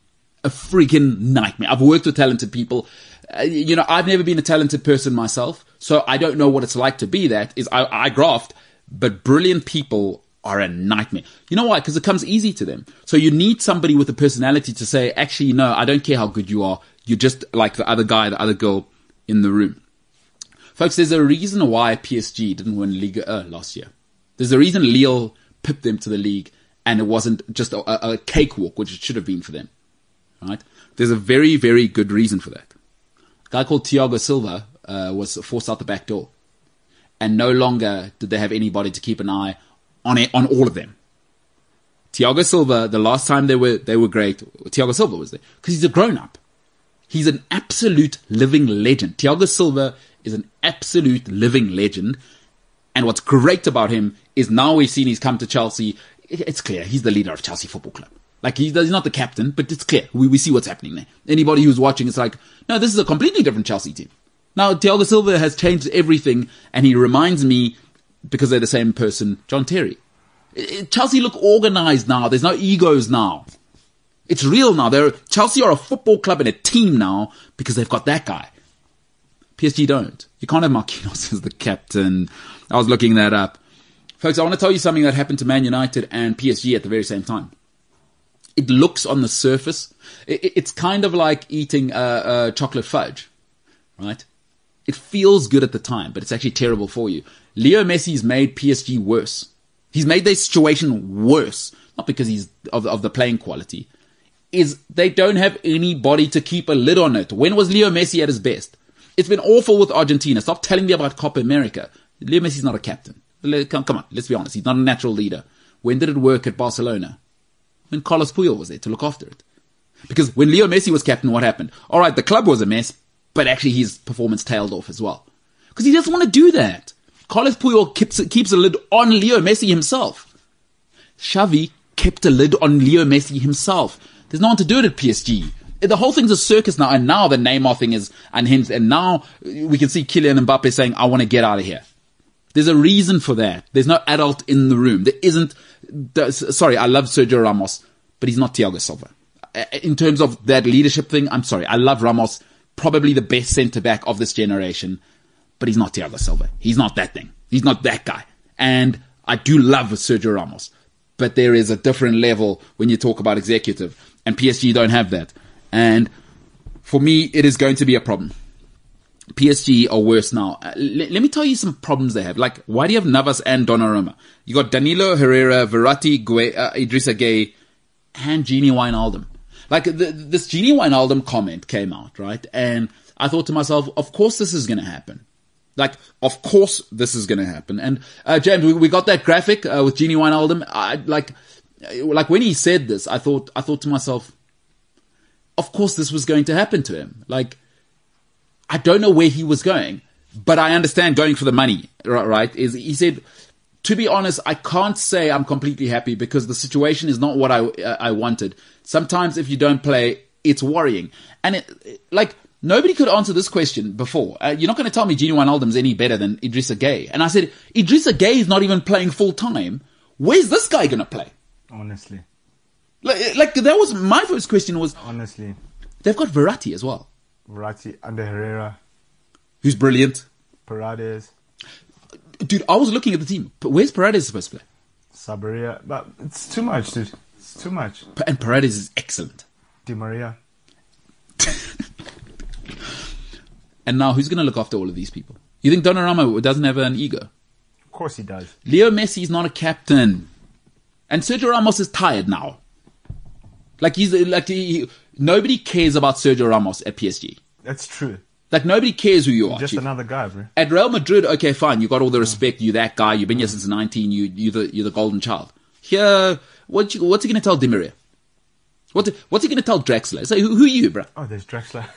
a 0.45 0.49
freaking 0.49 1.19
nightmare. 1.19 1.69
I've 1.69 1.81
worked 1.81 2.05
with 2.05 2.15
talented 2.15 2.53
people. 2.53 2.87
Uh, 3.33 3.43
you 3.43 3.75
know, 3.75 3.85
I've 3.87 4.07
never 4.07 4.23
been 4.23 4.37
a 4.37 4.43
talented 4.43 4.83
person 4.83 5.13
myself, 5.13 5.65
so 5.79 6.03
I 6.07 6.17
don't 6.17 6.37
know 6.37 6.49
what 6.49 6.63
it's 6.63 6.75
like 6.75 6.99
to 6.99 7.07
be 7.07 7.27
that. 7.27 7.53
Is 7.55 7.67
I, 7.71 7.85
I 8.05 8.09
graft, 8.09 8.53
but 8.91 9.23
brilliant 9.23 9.65
people 9.65 10.23
are 10.43 10.59
a 10.59 10.67
nightmare. 10.67 11.23
You 11.49 11.57
know 11.57 11.65
why? 11.65 11.79
Because 11.79 11.97
it 11.97 12.03
comes 12.03 12.23
easy 12.23 12.53
to 12.53 12.65
them. 12.65 12.85
So 13.05 13.17
you 13.17 13.31
need 13.31 13.61
somebody 13.61 13.95
with 13.95 14.07
a 14.09 14.13
personality 14.13 14.73
to 14.73 14.85
say, 14.85 15.11
actually, 15.13 15.53
no, 15.53 15.73
I 15.73 15.85
don't 15.85 16.03
care 16.03 16.17
how 16.17 16.27
good 16.27 16.49
you 16.49 16.61
are. 16.63 16.79
You're 17.05 17.17
just 17.17 17.43
like 17.53 17.75
the 17.75 17.89
other 17.89 18.03
guy, 18.03 18.29
the 18.29 18.39
other 18.39 18.53
girl 18.53 18.87
in 19.27 19.41
the 19.41 19.51
room. 19.51 19.81
Folks, 20.75 20.97
there's 20.97 21.11
a 21.11 21.23
reason 21.23 21.67
why 21.67 21.95
PSG 21.95 22.55
didn't 22.55 22.75
win 22.75 22.99
Liga 22.99 23.27
uh, 23.29 23.43
last 23.45 23.75
year. 23.75 23.87
There's 24.37 24.51
a 24.51 24.59
reason 24.59 24.83
Lille 24.83 25.35
pipped 25.63 25.83
them 25.83 25.97
to 25.99 26.09
the 26.09 26.17
league 26.17 26.51
and 26.85 26.99
it 26.99 27.03
wasn't 27.03 27.51
just 27.51 27.73
a, 27.73 28.07
a 28.11 28.17
cakewalk, 28.17 28.77
which 28.77 28.93
it 28.93 29.01
should 29.01 29.15
have 29.15 29.25
been 29.25 29.41
for 29.41 29.51
them. 29.51 29.69
Right? 30.41 30.63
There's 30.97 31.11
a 31.11 31.15
very, 31.15 31.55
very 31.55 31.87
good 31.87 32.11
reason 32.11 32.39
for 32.39 32.51
that. 32.51 32.74
A 33.47 33.49
guy 33.49 33.63
called 33.63 33.85
Thiago 33.85 34.19
Silva 34.19 34.67
uh, 34.85 35.11
was 35.15 35.35
forced 35.35 35.69
out 35.69 35.79
the 35.79 35.85
back 35.85 36.07
door. 36.07 36.29
And 37.19 37.37
no 37.37 37.51
longer 37.51 38.11
did 38.19 38.29
they 38.29 38.37
have 38.37 38.51
anybody 38.51 38.91
to 38.91 38.99
keep 38.99 39.19
an 39.19 39.29
eye 39.29 39.57
on 40.03 40.17
it, 40.17 40.29
on 40.33 40.45
all 40.47 40.67
of 40.67 40.73
them. 40.73 40.95
Thiago 42.11 42.45
Silva, 42.45 42.87
the 42.87 42.99
last 42.99 43.27
time 43.27 43.47
they 43.47 43.55
were 43.55 43.77
they 43.77 43.97
were 43.97 44.07
great, 44.07 44.37
Thiago 44.69 44.95
Silva 44.95 45.17
was 45.17 45.31
there 45.31 45.41
because 45.57 45.73
he's 45.73 45.83
a 45.83 45.89
grown 45.89 46.17
up. 46.17 46.37
He's 47.07 47.27
an 47.27 47.43
absolute 47.51 48.17
living 48.29 48.67
legend. 48.67 49.17
Thiago 49.17 49.47
Silva 49.47 49.95
is 50.23 50.33
an 50.33 50.49
absolute 50.63 51.27
living 51.27 51.69
legend. 51.69 52.17
And 52.95 53.05
what's 53.05 53.19
great 53.19 53.67
about 53.67 53.89
him 53.89 54.15
is 54.35 54.49
now 54.49 54.73
we've 54.73 54.89
seen 54.89 55.07
he's 55.07 55.19
come 55.19 55.37
to 55.39 55.47
Chelsea. 55.47 55.97
It's 56.29 56.61
clear 56.61 56.83
he's 56.85 57.03
the 57.03 57.11
leader 57.11 57.33
of 57.33 57.41
Chelsea 57.41 57.67
Football 57.67 57.91
Club. 57.91 58.09
Like 58.45 58.59
he's, 58.59 58.73
he's 58.73 58.91
not 58.91 59.03
the 59.03 59.09
captain, 59.09 59.49
but 59.49 59.71
it's 59.71 59.83
clear 59.83 60.07
we, 60.13 60.27
we 60.27 60.37
see 60.37 60.51
what's 60.51 60.67
happening 60.67 60.93
there. 60.93 61.07
Anybody 61.27 61.63
who's 61.63 61.79
watching, 61.79 62.07
it's 62.07 62.15
like, 62.15 62.35
no, 62.69 62.77
this 62.77 62.93
is 62.93 62.99
a 62.99 63.03
completely 63.03 63.41
different 63.41 63.65
Chelsea 63.65 63.91
team. 63.91 64.09
Now 64.55 64.75
Thiago 64.75 65.03
Silva 65.03 65.39
has 65.39 65.55
changed 65.55 65.87
everything, 65.87 66.47
and 66.71 66.85
he 66.85 66.93
reminds 66.93 67.43
me 67.43 67.75
because 68.29 68.51
they're 68.51 68.59
the 68.59 68.67
same 68.67 68.93
person, 68.93 69.41
John 69.47 69.65
Terry. 69.65 69.97
Chelsea 70.91 71.21
look 71.21 71.35
organized 71.37 72.07
now. 72.07 72.27
There's 72.27 72.43
no 72.43 72.53
egos 72.53 73.09
now. 73.09 73.47
It's 74.27 74.43
real 74.43 74.75
now. 74.75 74.89
They're 74.89 75.09
Chelsea 75.27 75.63
are 75.63 75.71
a 75.71 75.75
football 75.75 76.19
club 76.19 76.39
and 76.39 76.47
a 76.47 76.51
team 76.51 76.99
now 76.99 77.31
because 77.57 77.73
they've 77.73 77.89
got 77.89 78.05
that 78.05 78.27
guy. 78.27 78.49
PSG 79.57 79.87
don't. 79.87 80.23
You 80.39 80.47
can't 80.47 80.61
have 80.61 80.71
Marquinhos 80.71 81.33
as 81.33 81.41
the 81.41 81.49
captain. 81.49 82.29
I 82.69 82.77
was 82.77 82.87
looking 82.87 83.15
that 83.15 83.33
up. 83.33 83.57
Folks, 84.19 84.37
I 84.37 84.43
want 84.43 84.53
to 84.53 84.59
tell 84.59 84.71
you 84.71 84.77
something 84.77 85.01
that 85.01 85.15
happened 85.15 85.39
to 85.39 85.45
Man 85.45 85.63
United 85.63 86.07
and 86.11 86.37
PSG 86.37 86.75
at 86.75 86.83
the 86.83 86.89
very 86.89 87.03
same 87.03 87.23
time. 87.23 87.49
It 88.55 88.69
looks 88.69 89.05
on 89.05 89.21
the 89.21 89.27
surface, 89.27 89.93
it's 90.27 90.71
kind 90.71 91.03
of 91.03 91.13
like 91.13 91.43
eating 91.49 91.91
a, 91.91 92.47
a 92.47 92.51
chocolate 92.53 92.85
fudge, 92.85 93.29
right? 93.99 94.23
It 94.87 94.95
feels 94.95 95.47
good 95.47 95.63
at 95.63 95.71
the 95.71 95.79
time, 95.79 96.13
but 96.13 96.23
it's 96.23 96.31
actually 96.31 96.51
terrible 96.51 96.87
for 96.87 97.09
you. 97.09 97.23
Leo 97.55 97.83
Messi's 97.83 98.23
made 98.23 98.55
PSG 98.55 98.99
worse. 98.99 99.49
He's 99.91 100.05
made 100.05 100.25
their 100.25 100.35
situation 100.35 101.25
worse, 101.25 101.73
not 101.97 102.07
because 102.07 102.27
he's 102.27 102.49
of, 102.71 102.85
of 102.85 103.01
the 103.01 103.09
playing 103.09 103.39
quality. 103.39 103.87
Is 104.51 104.77
they 104.89 105.09
don't 105.09 105.37
have 105.37 105.57
anybody 105.63 106.27
to 106.27 106.39
keep 106.39 106.69
a 106.69 106.73
lid 106.73 106.97
on 106.97 107.15
it. 107.15 107.33
When 107.33 107.55
was 107.55 107.73
Leo 107.73 107.89
Messi 107.89 108.21
at 108.21 108.29
his 108.29 108.39
best? 108.39 108.77
It's 109.17 109.29
been 109.29 109.39
awful 109.39 109.77
with 109.77 109.91
Argentina. 109.91 110.41
Stop 110.41 110.61
telling 110.61 110.85
me 110.85 110.93
about 110.93 111.17
Copa 111.17 111.39
America. 111.39 111.89
Leo 112.19 112.41
Messi's 112.41 112.63
not 112.63 112.75
a 112.75 112.79
captain. 112.79 113.21
Come 113.69 113.97
on, 113.97 114.03
let's 114.11 114.27
be 114.27 114.35
honest. 114.35 114.55
He's 114.55 114.65
not 114.65 114.75
a 114.75 114.79
natural 114.79 115.13
leader. 115.13 115.43
When 115.81 115.99
did 115.99 116.09
it 116.09 116.17
work 116.17 116.47
at 116.47 116.57
Barcelona? 116.57 117.19
When 117.89 118.01
Carlos 118.01 118.31
Puyol 118.31 118.57
was 118.57 118.69
there 118.69 118.79
to 118.79 118.89
look 118.89 119.03
after 119.03 119.27
it. 119.27 119.43
Because 120.07 120.35
when 120.35 120.51
Leo 120.51 120.67
Messi 120.67 120.91
was 120.91 121.03
captain, 121.03 121.31
what 121.31 121.43
happened? 121.43 121.71
All 121.89 121.99
right, 121.99 122.15
the 122.15 122.23
club 122.23 122.47
was 122.47 122.61
a 122.61 122.65
mess, 122.65 122.93
but 123.33 123.47
actually 123.47 123.71
his 123.71 123.97
performance 123.97 124.43
tailed 124.43 124.73
off 124.73 124.89
as 124.89 125.01
well. 125.01 125.25
Because 125.69 125.85
he 125.85 125.93
doesn't 125.93 126.11
want 126.11 126.23
to 126.23 126.29
do 126.29 126.51
that. 126.51 126.93
Carlos 127.27 127.55
Puyol 127.55 127.93
keeps, 127.95 128.23
keeps 128.27 128.51
a 128.51 128.57
lid 128.57 128.75
on 128.91 129.09
Leo 129.09 129.39
Messi 129.39 129.67
himself. 129.67 130.35
Xavi 131.17 131.71
kept 131.95 132.25
a 132.25 132.29
lid 132.29 132.55
on 132.61 132.79
Leo 132.79 133.03
Messi 133.03 133.41
himself. 133.41 133.99
There's 134.29 134.41
no 134.41 134.49
one 134.49 134.57
to 134.57 134.65
do 134.65 134.79
it 134.79 134.85
at 134.85 134.97
PSG. 134.97 135.51
Eh, 135.81 135.87
the 135.87 135.97
whole 135.97 136.11
thing's 136.11 136.31
a 136.31 136.37
circus 136.37 136.77
now, 136.77 136.89
and 136.89 137.07
now 137.07 137.27
the 137.27 137.37
Neymar 137.37 137.77
thing 137.77 137.93
is 137.93 138.11
unhinged, 138.33 138.71
and 138.71 138.89
now 138.89 139.23
we 139.41 139.77
can 139.77 139.89
see 139.89 140.03
Kylian 140.03 140.39
Mbappe 140.45 140.71
saying, 140.71 140.93
I 140.95 141.05
want 141.05 141.21
to 141.21 141.27
get 141.27 141.43
out 141.43 141.59
of 141.59 141.65
here. 141.65 141.81
There's 142.55 142.69
a 142.69 142.75
reason 142.75 143.19
for 143.19 143.35
that. 143.35 143.65
There's 143.73 143.85
no 143.85 143.99
adult 144.07 144.47
in 144.49 144.69
the 144.69 144.77
room. 144.77 145.03
There 145.03 145.13
isn't, 145.21 145.53
sorry, 146.31 146.77
I 146.77 146.85
love 146.85 147.05
Sergio 147.05 147.43
Ramos, 147.43 147.83
but 148.21 148.29
he's 148.29 148.37
not 148.37 148.53
Thiago 148.53 148.79
Silva. 148.79 149.09
In 149.83 149.97
terms 149.97 150.21
of 150.21 150.43
that 150.47 150.65
leadership 150.65 151.09
thing, 151.09 151.27
I'm 151.29 151.43
sorry. 151.43 151.65
I 151.65 151.75
love 151.75 152.01
Ramos, 152.01 152.39
probably 152.77 153.11
the 153.11 153.21
best 153.21 153.49
centre 153.49 153.81
back 153.81 154.07
of 154.07 154.19
this 154.19 154.31
generation, 154.31 155.01
but 155.59 155.67
he's 155.67 155.75
not 155.75 155.93
Thiago 155.93 156.17
Silva. 156.17 156.49
He's 156.57 156.77
not 156.77 156.95
that 156.95 157.13
thing. 157.13 157.33
He's 157.49 157.65
not 157.65 157.83
that 157.83 158.05
guy. 158.05 158.23
And 158.57 159.01
I 159.25 159.35
do 159.35 159.57
love 159.57 159.87
Sergio 159.87 160.35
Ramos, 160.35 160.71
but 161.17 161.35
there 161.35 161.53
is 161.53 161.69
a 161.69 161.75
different 161.75 162.19
level 162.19 162.61
when 162.77 162.87
you 162.87 162.95
talk 162.95 163.19
about 163.19 163.37
executive, 163.37 164.15
and 164.25 164.37
PSG 164.37 164.73
don't 164.73 164.91
have 164.91 165.09
that. 165.09 165.33
And 165.73 166.09
for 166.83 167.01
me, 167.01 167.23
it 167.33 167.43
is 167.43 167.57
going 167.57 167.75
to 167.75 167.85
be 167.85 167.95
a 167.95 168.01
problem. 168.01 168.31
PSG 169.33 169.91
are 169.91 169.99
worse 169.99 170.31
now. 170.31 170.59
Uh, 170.61 170.73
le- 170.75 171.09
let 171.09 171.21
me 171.21 171.29
tell 171.29 171.43
you 171.43 171.55
some 171.55 171.73
problems 171.75 172.13
they 172.13 172.23
have. 172.23 172.37
Like, 172.37 172.63
why 172.65 172.87
do 172.87 172.93
you 172.93 172.99
have 172.99 173.09
Navas 173.09 173.41
and 173.41 173.65
Donnarumma? 173.65 174.15
You 174.45 174.53
got 174.53 174.71
Danilo 174.71 175.15
Herrera, 175.15 175.65
Verratti, 175.65 176.23
Gue- 176.23 176.53
uh, 176.55 176.73
Idrissa 176.73 177.15
Gueye, 177.15 177.53
and 178.13 178.45
Gini 178.45 178.71
Wijnaldum. 178.71 179.25
Like, 179.69 179.85
the, 179.85 180.11
this 180.11 180.47
Gini 180.47 180.73
Wijnaldum 180.73 181.25
comment 181.25 181.67
came 181.67 181.91
out, 181.91 182.19
right? 182.19 182.45
And 182.53 182.89
I 183.17 183.27
thought 183.27 183.47
to 183.47 183.53
myself, 183.53 183.89
of 183.97 184.11
course 184.11 184.37
this 184.37 184.53
is 184.53 184.67
going 184.67 184.77
to 184.77 184.85
happen. 184.85 185.25
Like, 185.75 185.95
of 186.21 186.41
course 186.43 186.81
this 186.91 187.15
is 187.15 187.25
going 187.25 187.39
to 187.39 187.45
happen. 187.45 187.79
And, 187.79 187.99
uh, 188.25 188.39
James, 188.39 188.63
we, 188.63 188.73
we 188.73 188.87
got 188.89 189.07
that 189.07 189.23
graphic, 189.23 189.65
uh, 189.65 189.81
with 189.83 189.95
Gini 189.95 190.15
Wijnaldum. 190.15 190.63
I, 190.69 190.95
like, 190.95 191.31
like 192.03 192.29
when 192.29 192.43
he 192.43 192.53
said 192.53 192.87
this, 192.87 193.07
I 193.07 193.17
thought, 193.17 193.49
I 193.55 193.61
thought 193.61 193.81
to 193.81 193.89
myself, 193.89 194.31
of 195.57 195.71
course 195.71 195.95
this 195.95 196.11
was 196.11 196.25
going 196.25 196.43
to 196.45 196.53
happen 196.53 196.83
to 196.83 196.95
him. 196.95 197.25
Like, 197.27 197.57
I 198.69 198.77
don't 198.77 199.01
know 199.01 199.09
where 199.09 199.29
he 199.29 199.43
was 199.43 199.63
going, 199.63 200.01
but 200.45 200.59
I 200.59 200.73
understand 200.75 201.15
going 201.15 201.35
for 201.35 201.45
the 201.45 201.51
money, 201.51 201.89
right? 202.05 202.53
Is 202.55 202.73
he 202.73 202.93
said, 202.93 203.21
to 203.83 203.95
be 203.95 204.07
honest, 204.07 204.39
I 204.45 204.55
can't 204.55 204.97
say 204.97 205.29
I'm 205.29 205.45
completely 205.45 205.87
happy 205.87 206.15
because 206.15 206.47
the 206.47 206.55
situation 206.55 207.07
is 207.09 207.19
not 207.19 207.37
what 207.37 207.51
I 207.51 207.59
I 207.99 208.11
wanted. 208.11 208.55
Sometimes 208.83 209.37
if 209.37 209.47
you 209.49 209.57
don't 209.57 209.83
play, 209.83 210.21
it's 210.43 210.63
worrying, 210.63 211.11
and 211.43 211.57
it, 211.57 212.01
like 212.11 212.35
nobody 212.61 212.93
could 212.95 213.07
answer 213.07 213.33
this 213.33 213.47
question 213.47 213.91
before. 213.91 214.37
Uh, 214.41 214.55
you're 214.57 214.67
not 214.67 214.77
going 214.77 214.85
to 214.85 214.91
tell 214.91 215.05
me 215.05 215.15
Gini 215.15 215.31
Wijnaldum's 215.31 215.75
any 215.75 215.93
better 215.93 216.17
than 216.17 216.37
Idrissa 216.37 216.75
Gueye, 216.75 217.09
and 217.11 217.21
I 217.21 217.27
said 217.27 217.51
Idrissa 217.75 218.13
Gueye 218.13 218.39
is 218.39 218.47
not 218.47 218.63
even 218.63 218.81
playing 218.81 219.11
full 219.11 219.33
time. 219.33 219.81
Where's 220.17 220.49
this 220.49 220.67
guy 220.67 220.87
going 220.87 220.99
to 220.99 221.05
play? 221.05 221.29
Honestly, 221.71 222.21
Like, 223.03 223.35
like 223.35 223.53
that 223.53 223.75
was 223.75 223.93
my 223.93 224.23
first 224.27 224.49
question 224.49 224.79
was 224.79 224.95
honestly, 225.03 225.53
they've 226.03 226.15
got 226.15 226.29
Verratti 226.29 226.73
as 226.73 226.83
well, 226.83 227.09
Verratti 227.49 227.97
under 228.03 228.25
Herrera, 228.25 228.79
who's 229.61 229.75
brilliant. 229.75 230.25
Paredes, 230.65 231.31
Dude, 232.39 232.63
I 232.67 232.75
was 232.75 232.91
looking 232.91 233.13
at 233.13 233.19
the 233.19 233.25
team. 233.25 233.51
Where's 233.61 233.91
Paredes 233.91 234.27
supposed 234.27 234.51
to 234.51 234.57
play? 234.57 234.65
Sarabia, 235.13 235.79
but 235.85 236.07
it's 236.19 236.53
too 236.53 236.61
much, 236.61 236.91
dude. 236.91 237.11
It's 237.37 237.53
too 237.61 237.71
much. 237.71 238.03
And 238.27 238.39
Paredes 238.39 238.75
is 238.77 238.91
excellent. 238.97 239.45
Di 239.85 239.93
Maria, 239.93 240.35
And 243.85 243.97
now 243.99 244.13
who's 244.13 244.27
going 244.27 244.39
to 244.39 244.43
look 244.43 244.57
after 244.57 244.77
all 244.77 244.89
of 244.89 244.95
these 244.95 245.09
people? 245.11 245.35
You 245.61 245.71
think 245.71 245.83
Donnarumma 245.85 246.41
doesn't 246.41 246.63
have 246.63 246.77
an 246.77 246.95
ego? 246.95 247.29
of 247.85 247.91
course 247.91 248.17
he 248.17 248.23
does. 248.23 248.53
Leo 248.65 248.89
Messi 248.89 249.23
is 249.23 249.29
not 249.29 249.45
a 249.45 249.49
captain. 249.49 250.27
And 251.09 251.21
Sergio 251.21 251.49
Ramos 251.51 251.79
is 251.79 251.87
tired 251.87 252.27
now. 252.27 252.57
Like 253.79 253.95
he's 253.95 254.11
like 254.13 254.47
he, 254.49 254.89
nobody 255.17 255.57
cares 255.57 255.95
about 255.95 256.15
Sergio 256.15 256.49
Ramos 256.49 256.81
at 256.85 256.97
PSG. 256.97 257.39
That's 257.63 257.87
true. 257.87 258.19
Like 258.51 258.63
nobody 258.63 258.93
cares 258.93 259.25
who 259.25 259.31
you 259.31 259.51
are. 259.51 259.59
Just 259.59 259.71
Chief. 259.71 259.81
another 259.81 260.03
guy, 260.03 260.27
bro. 260.27 260.45
At 260.55 260.71
Real 260.71 260.89
Madrid, 260.89 261.25
okay, 261.25 261.51
fine, 261.51 261.81
you 261.81 261.87
got 261.87 262.01
all 262.01 262.09
the 262.09 262.19
respect. 262.19 262.61
You're 262.61 262.73
that 262.73 262.95
guy. 262.95 263.13
You've 263.15 263.27
been 263.27 263.39
here 263.39 263.47
since 263.47 263.65
19. 263.65 264.11
You 264.11 264.25
you 264.25 264.51
the 264.51 264.73
you're 264.73 264.83
the 264.83 264.91
golden 264.91 265.19
child. 265.19 265.51
Here, 265.81 266.39
what 266.67 266.95
you, 266.95 267.03
what's 267.03 267.23
he 267.23 267.31
going 267.31 267.41
to 267.41 267.43
tell 267.43 267.57
Di 267.57 267.67
Maria? 267.67 267.93
What 268.93 269.07
what's 269.29 269.43
he 269.43 269.49
going 269.49 269.57
to 269.57 269.63
tell 269.63 269.81
Draxler? 269.81 270.25
Say 270.25 270.39
who, 270.39 270.55
who 270.55 270.63
are 270.63 270.67
you, 270.67 270.89
bro? 270.89 271.03
Oh, 271.17 271.25
there's 271.25 271.45
Drexler. 271.45 271.85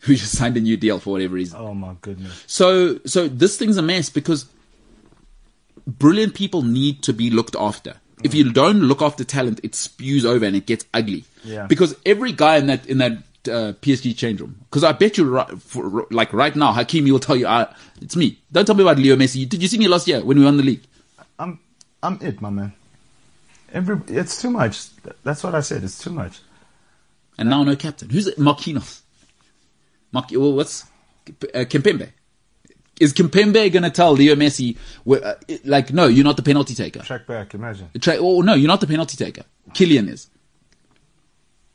Who 0.00 0.14
just 0.14 0.36
signed 0.36 0.56
a 0.56 0.60
new 0.60 0.76
deal 0.76 1.00
for 1.00 1.10
whatever 1.14 1.34
reason? 1.34 1.58
Oh 1.58 1.74
my 1.74 1.94
goodness. 2.00 2.44
So, 2.46 3.00
so 3.06 3.26
this 3.26 3.56
thing's 3.56 3.78
a 3.78 3.82
mess 3.82 4.10
because 4.10 4.44
brilliant 5.86 6.34
people 6.34 6.62
need 6.62 7.02
to 7.04 7.12
be 7.12 7.30
looked 7.30 7.56
after. 7.58 7.94
If 8.22 8.34
you 8.34 8.52
don't 8.52 8.80
look 8.82 9.02
after 9.02 9.24
talent, 9.24 9.60
it 9.62 9.74
spews 9.74 10.24
over 10.24 10.44
and 10.44 10.54
it 10.54 10.66
gets 10.66 10.84
ugly. 10.94 11.24
Yeah. 11.46 11.66
Because 11.66 11.96
every 12.04 12.32
guy 12.32 12.56
in 12.56 12.66
that 12.66 12.86
in 12.86 12.98
that 12.98 13.12
uh, 13.48 13.72
PSG 13.80 14.16
change 14.16 14.40
room, 14.40 14.56
because 14.68 14.84
I 14.84 14.92
bet 14.92 15.16
you, 15.16 15.24
right, 15.24 15.48
for, 15.62 16.06
like 16.10 16.32
right 16.32 16.54
now, 16.54 16.72
Hakimi 16.72 17.10
will 17.12 17.20
tell 17.20 17.36
you, 17.36 17.46
uh, 17.46 17.72
"It's 18.00 18.16
me." 18.16 18.38
Don't 18.52 18.66
tell 18.66 18.74
me 18.74 18.82
about 18.82 18.98
Leo 18.98 19.16
Messi. 19.16 19.48
Did 19.48 19.62
you 19.62 19.68
see 19.68 19.78
me 19.78 19.88
last 19.88 20.08
year 20.08 20.24
when 20.24 20.38
we 20.38 20.44
won 20.44 20.56
the 20.56 20.62
league? 20.62 20.82
I'm 21.38 21.58
I'm 22.02 22.18
it, 22.20 22.40
my 22.40 22.50
man. 22.50 22.72
Every 23.72 24.00
it's 24.08 24.40
too 24.40 24.50
much. 24.50 24.88
That's 25.22 25.42
what 25.42 25.54
I 25.54 25.60
said. 25.60 25.84
It's 25.84 25.98
too 25.98 26.10
much. 26.10 26.40
And 27.38 27.50
now 27.50 27.62
no 27.62 27.76
captain. 27.76 28.08
Who's 28.08 28.26
it? 28.26 28.38
Marquinhos. 28.38 29.02
Mark, 30.12 30.30
well, 30.32 30.52
what's 30.52 30.84
uh, 31.28 31.64
Kimpembe? 31.64 32.10
Is 32.98 33.12
Kimpembe 33.12 33.70
going 33.70 33.82
to 33.82 33.90
tell 33.90 34.12
Leo 34.12 34.34
Messi, 34.34 34.78
uh, 35.06 35.34
like, 35.64 35.92
no, 35.92 36.06
you're 36.06 36.24
not 36.24 36.38
the 36.38 36.42
penalty 36.42 36.74
taker? 36.74 37.00
Track 37.00 37.26
back. 37.26 37.52
Imagine. 37.52 37.90
Oh 38.08 38.40
no, 38.40 38.54
you're 38.54 38.68
not 38.68 38.80
the 38.80 38.86
penalty 38.86 39.16
taker. 39.22 39.42
Kylian 39.72 40.08
is. 40.08 40.28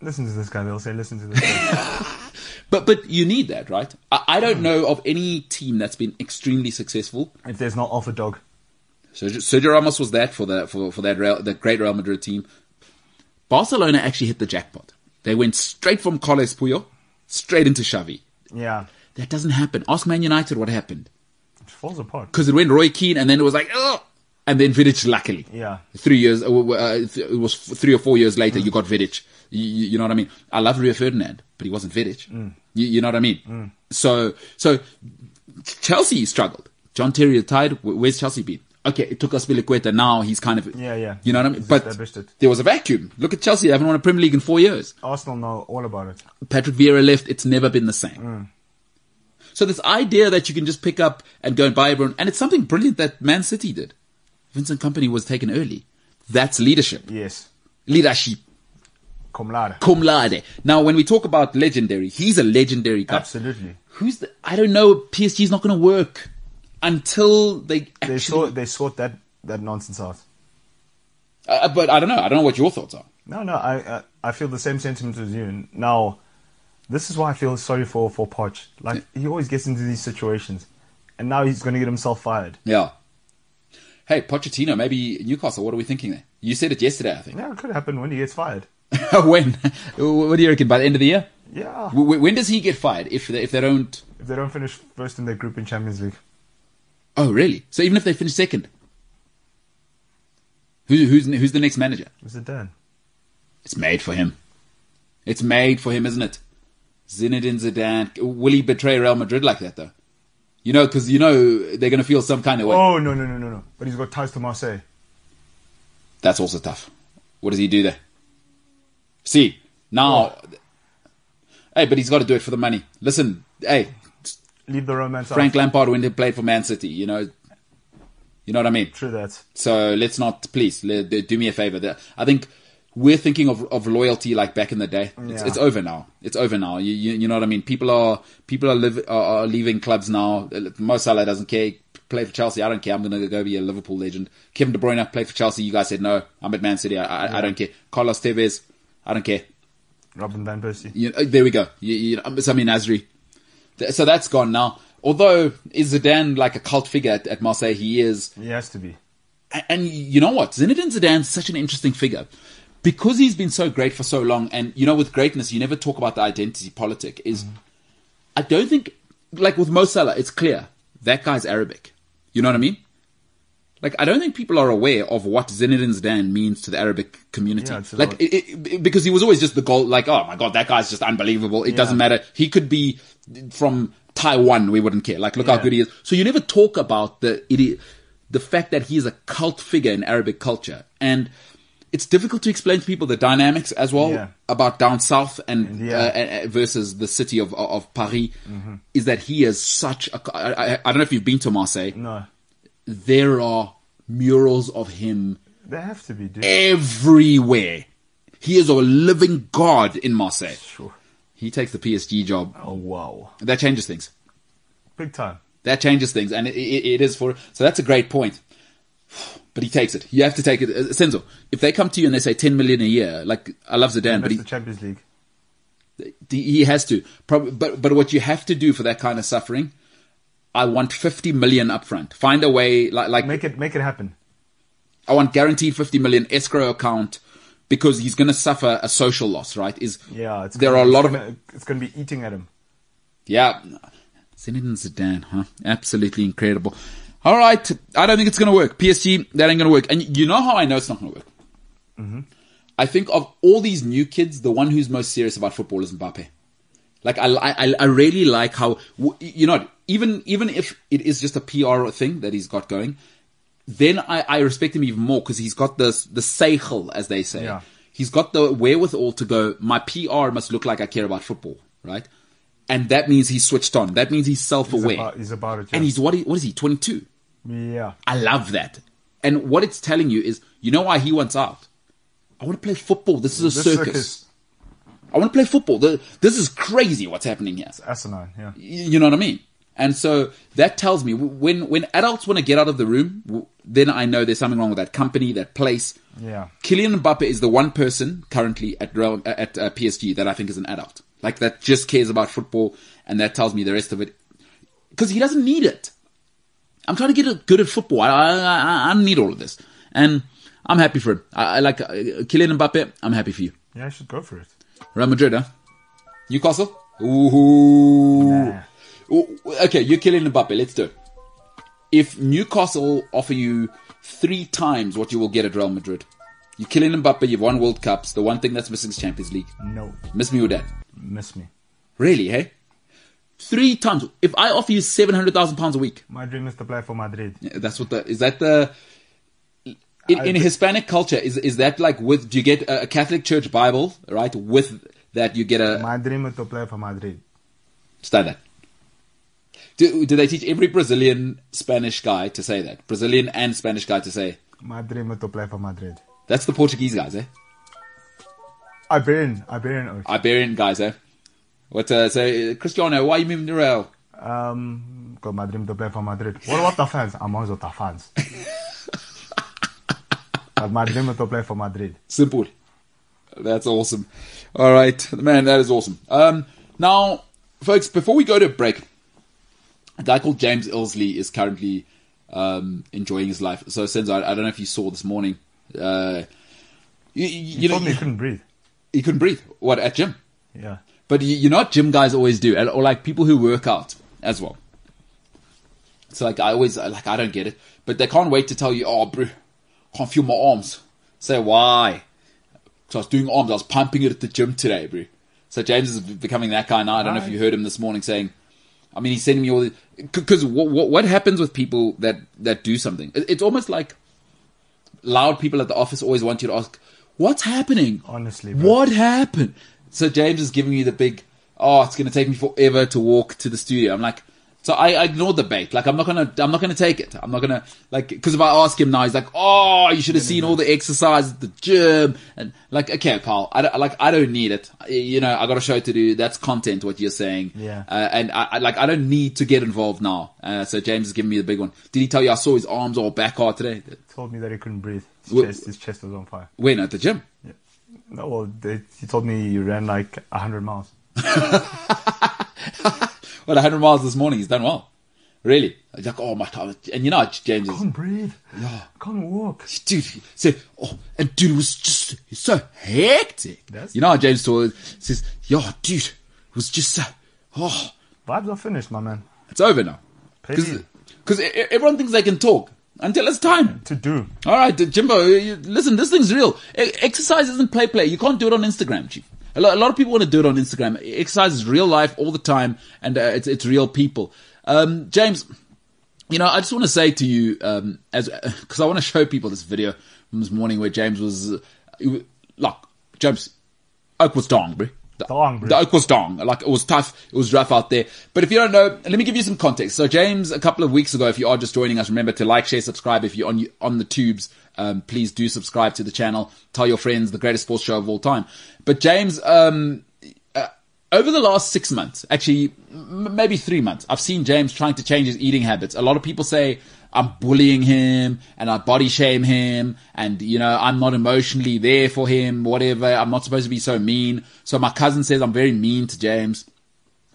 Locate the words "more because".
264.99-265.37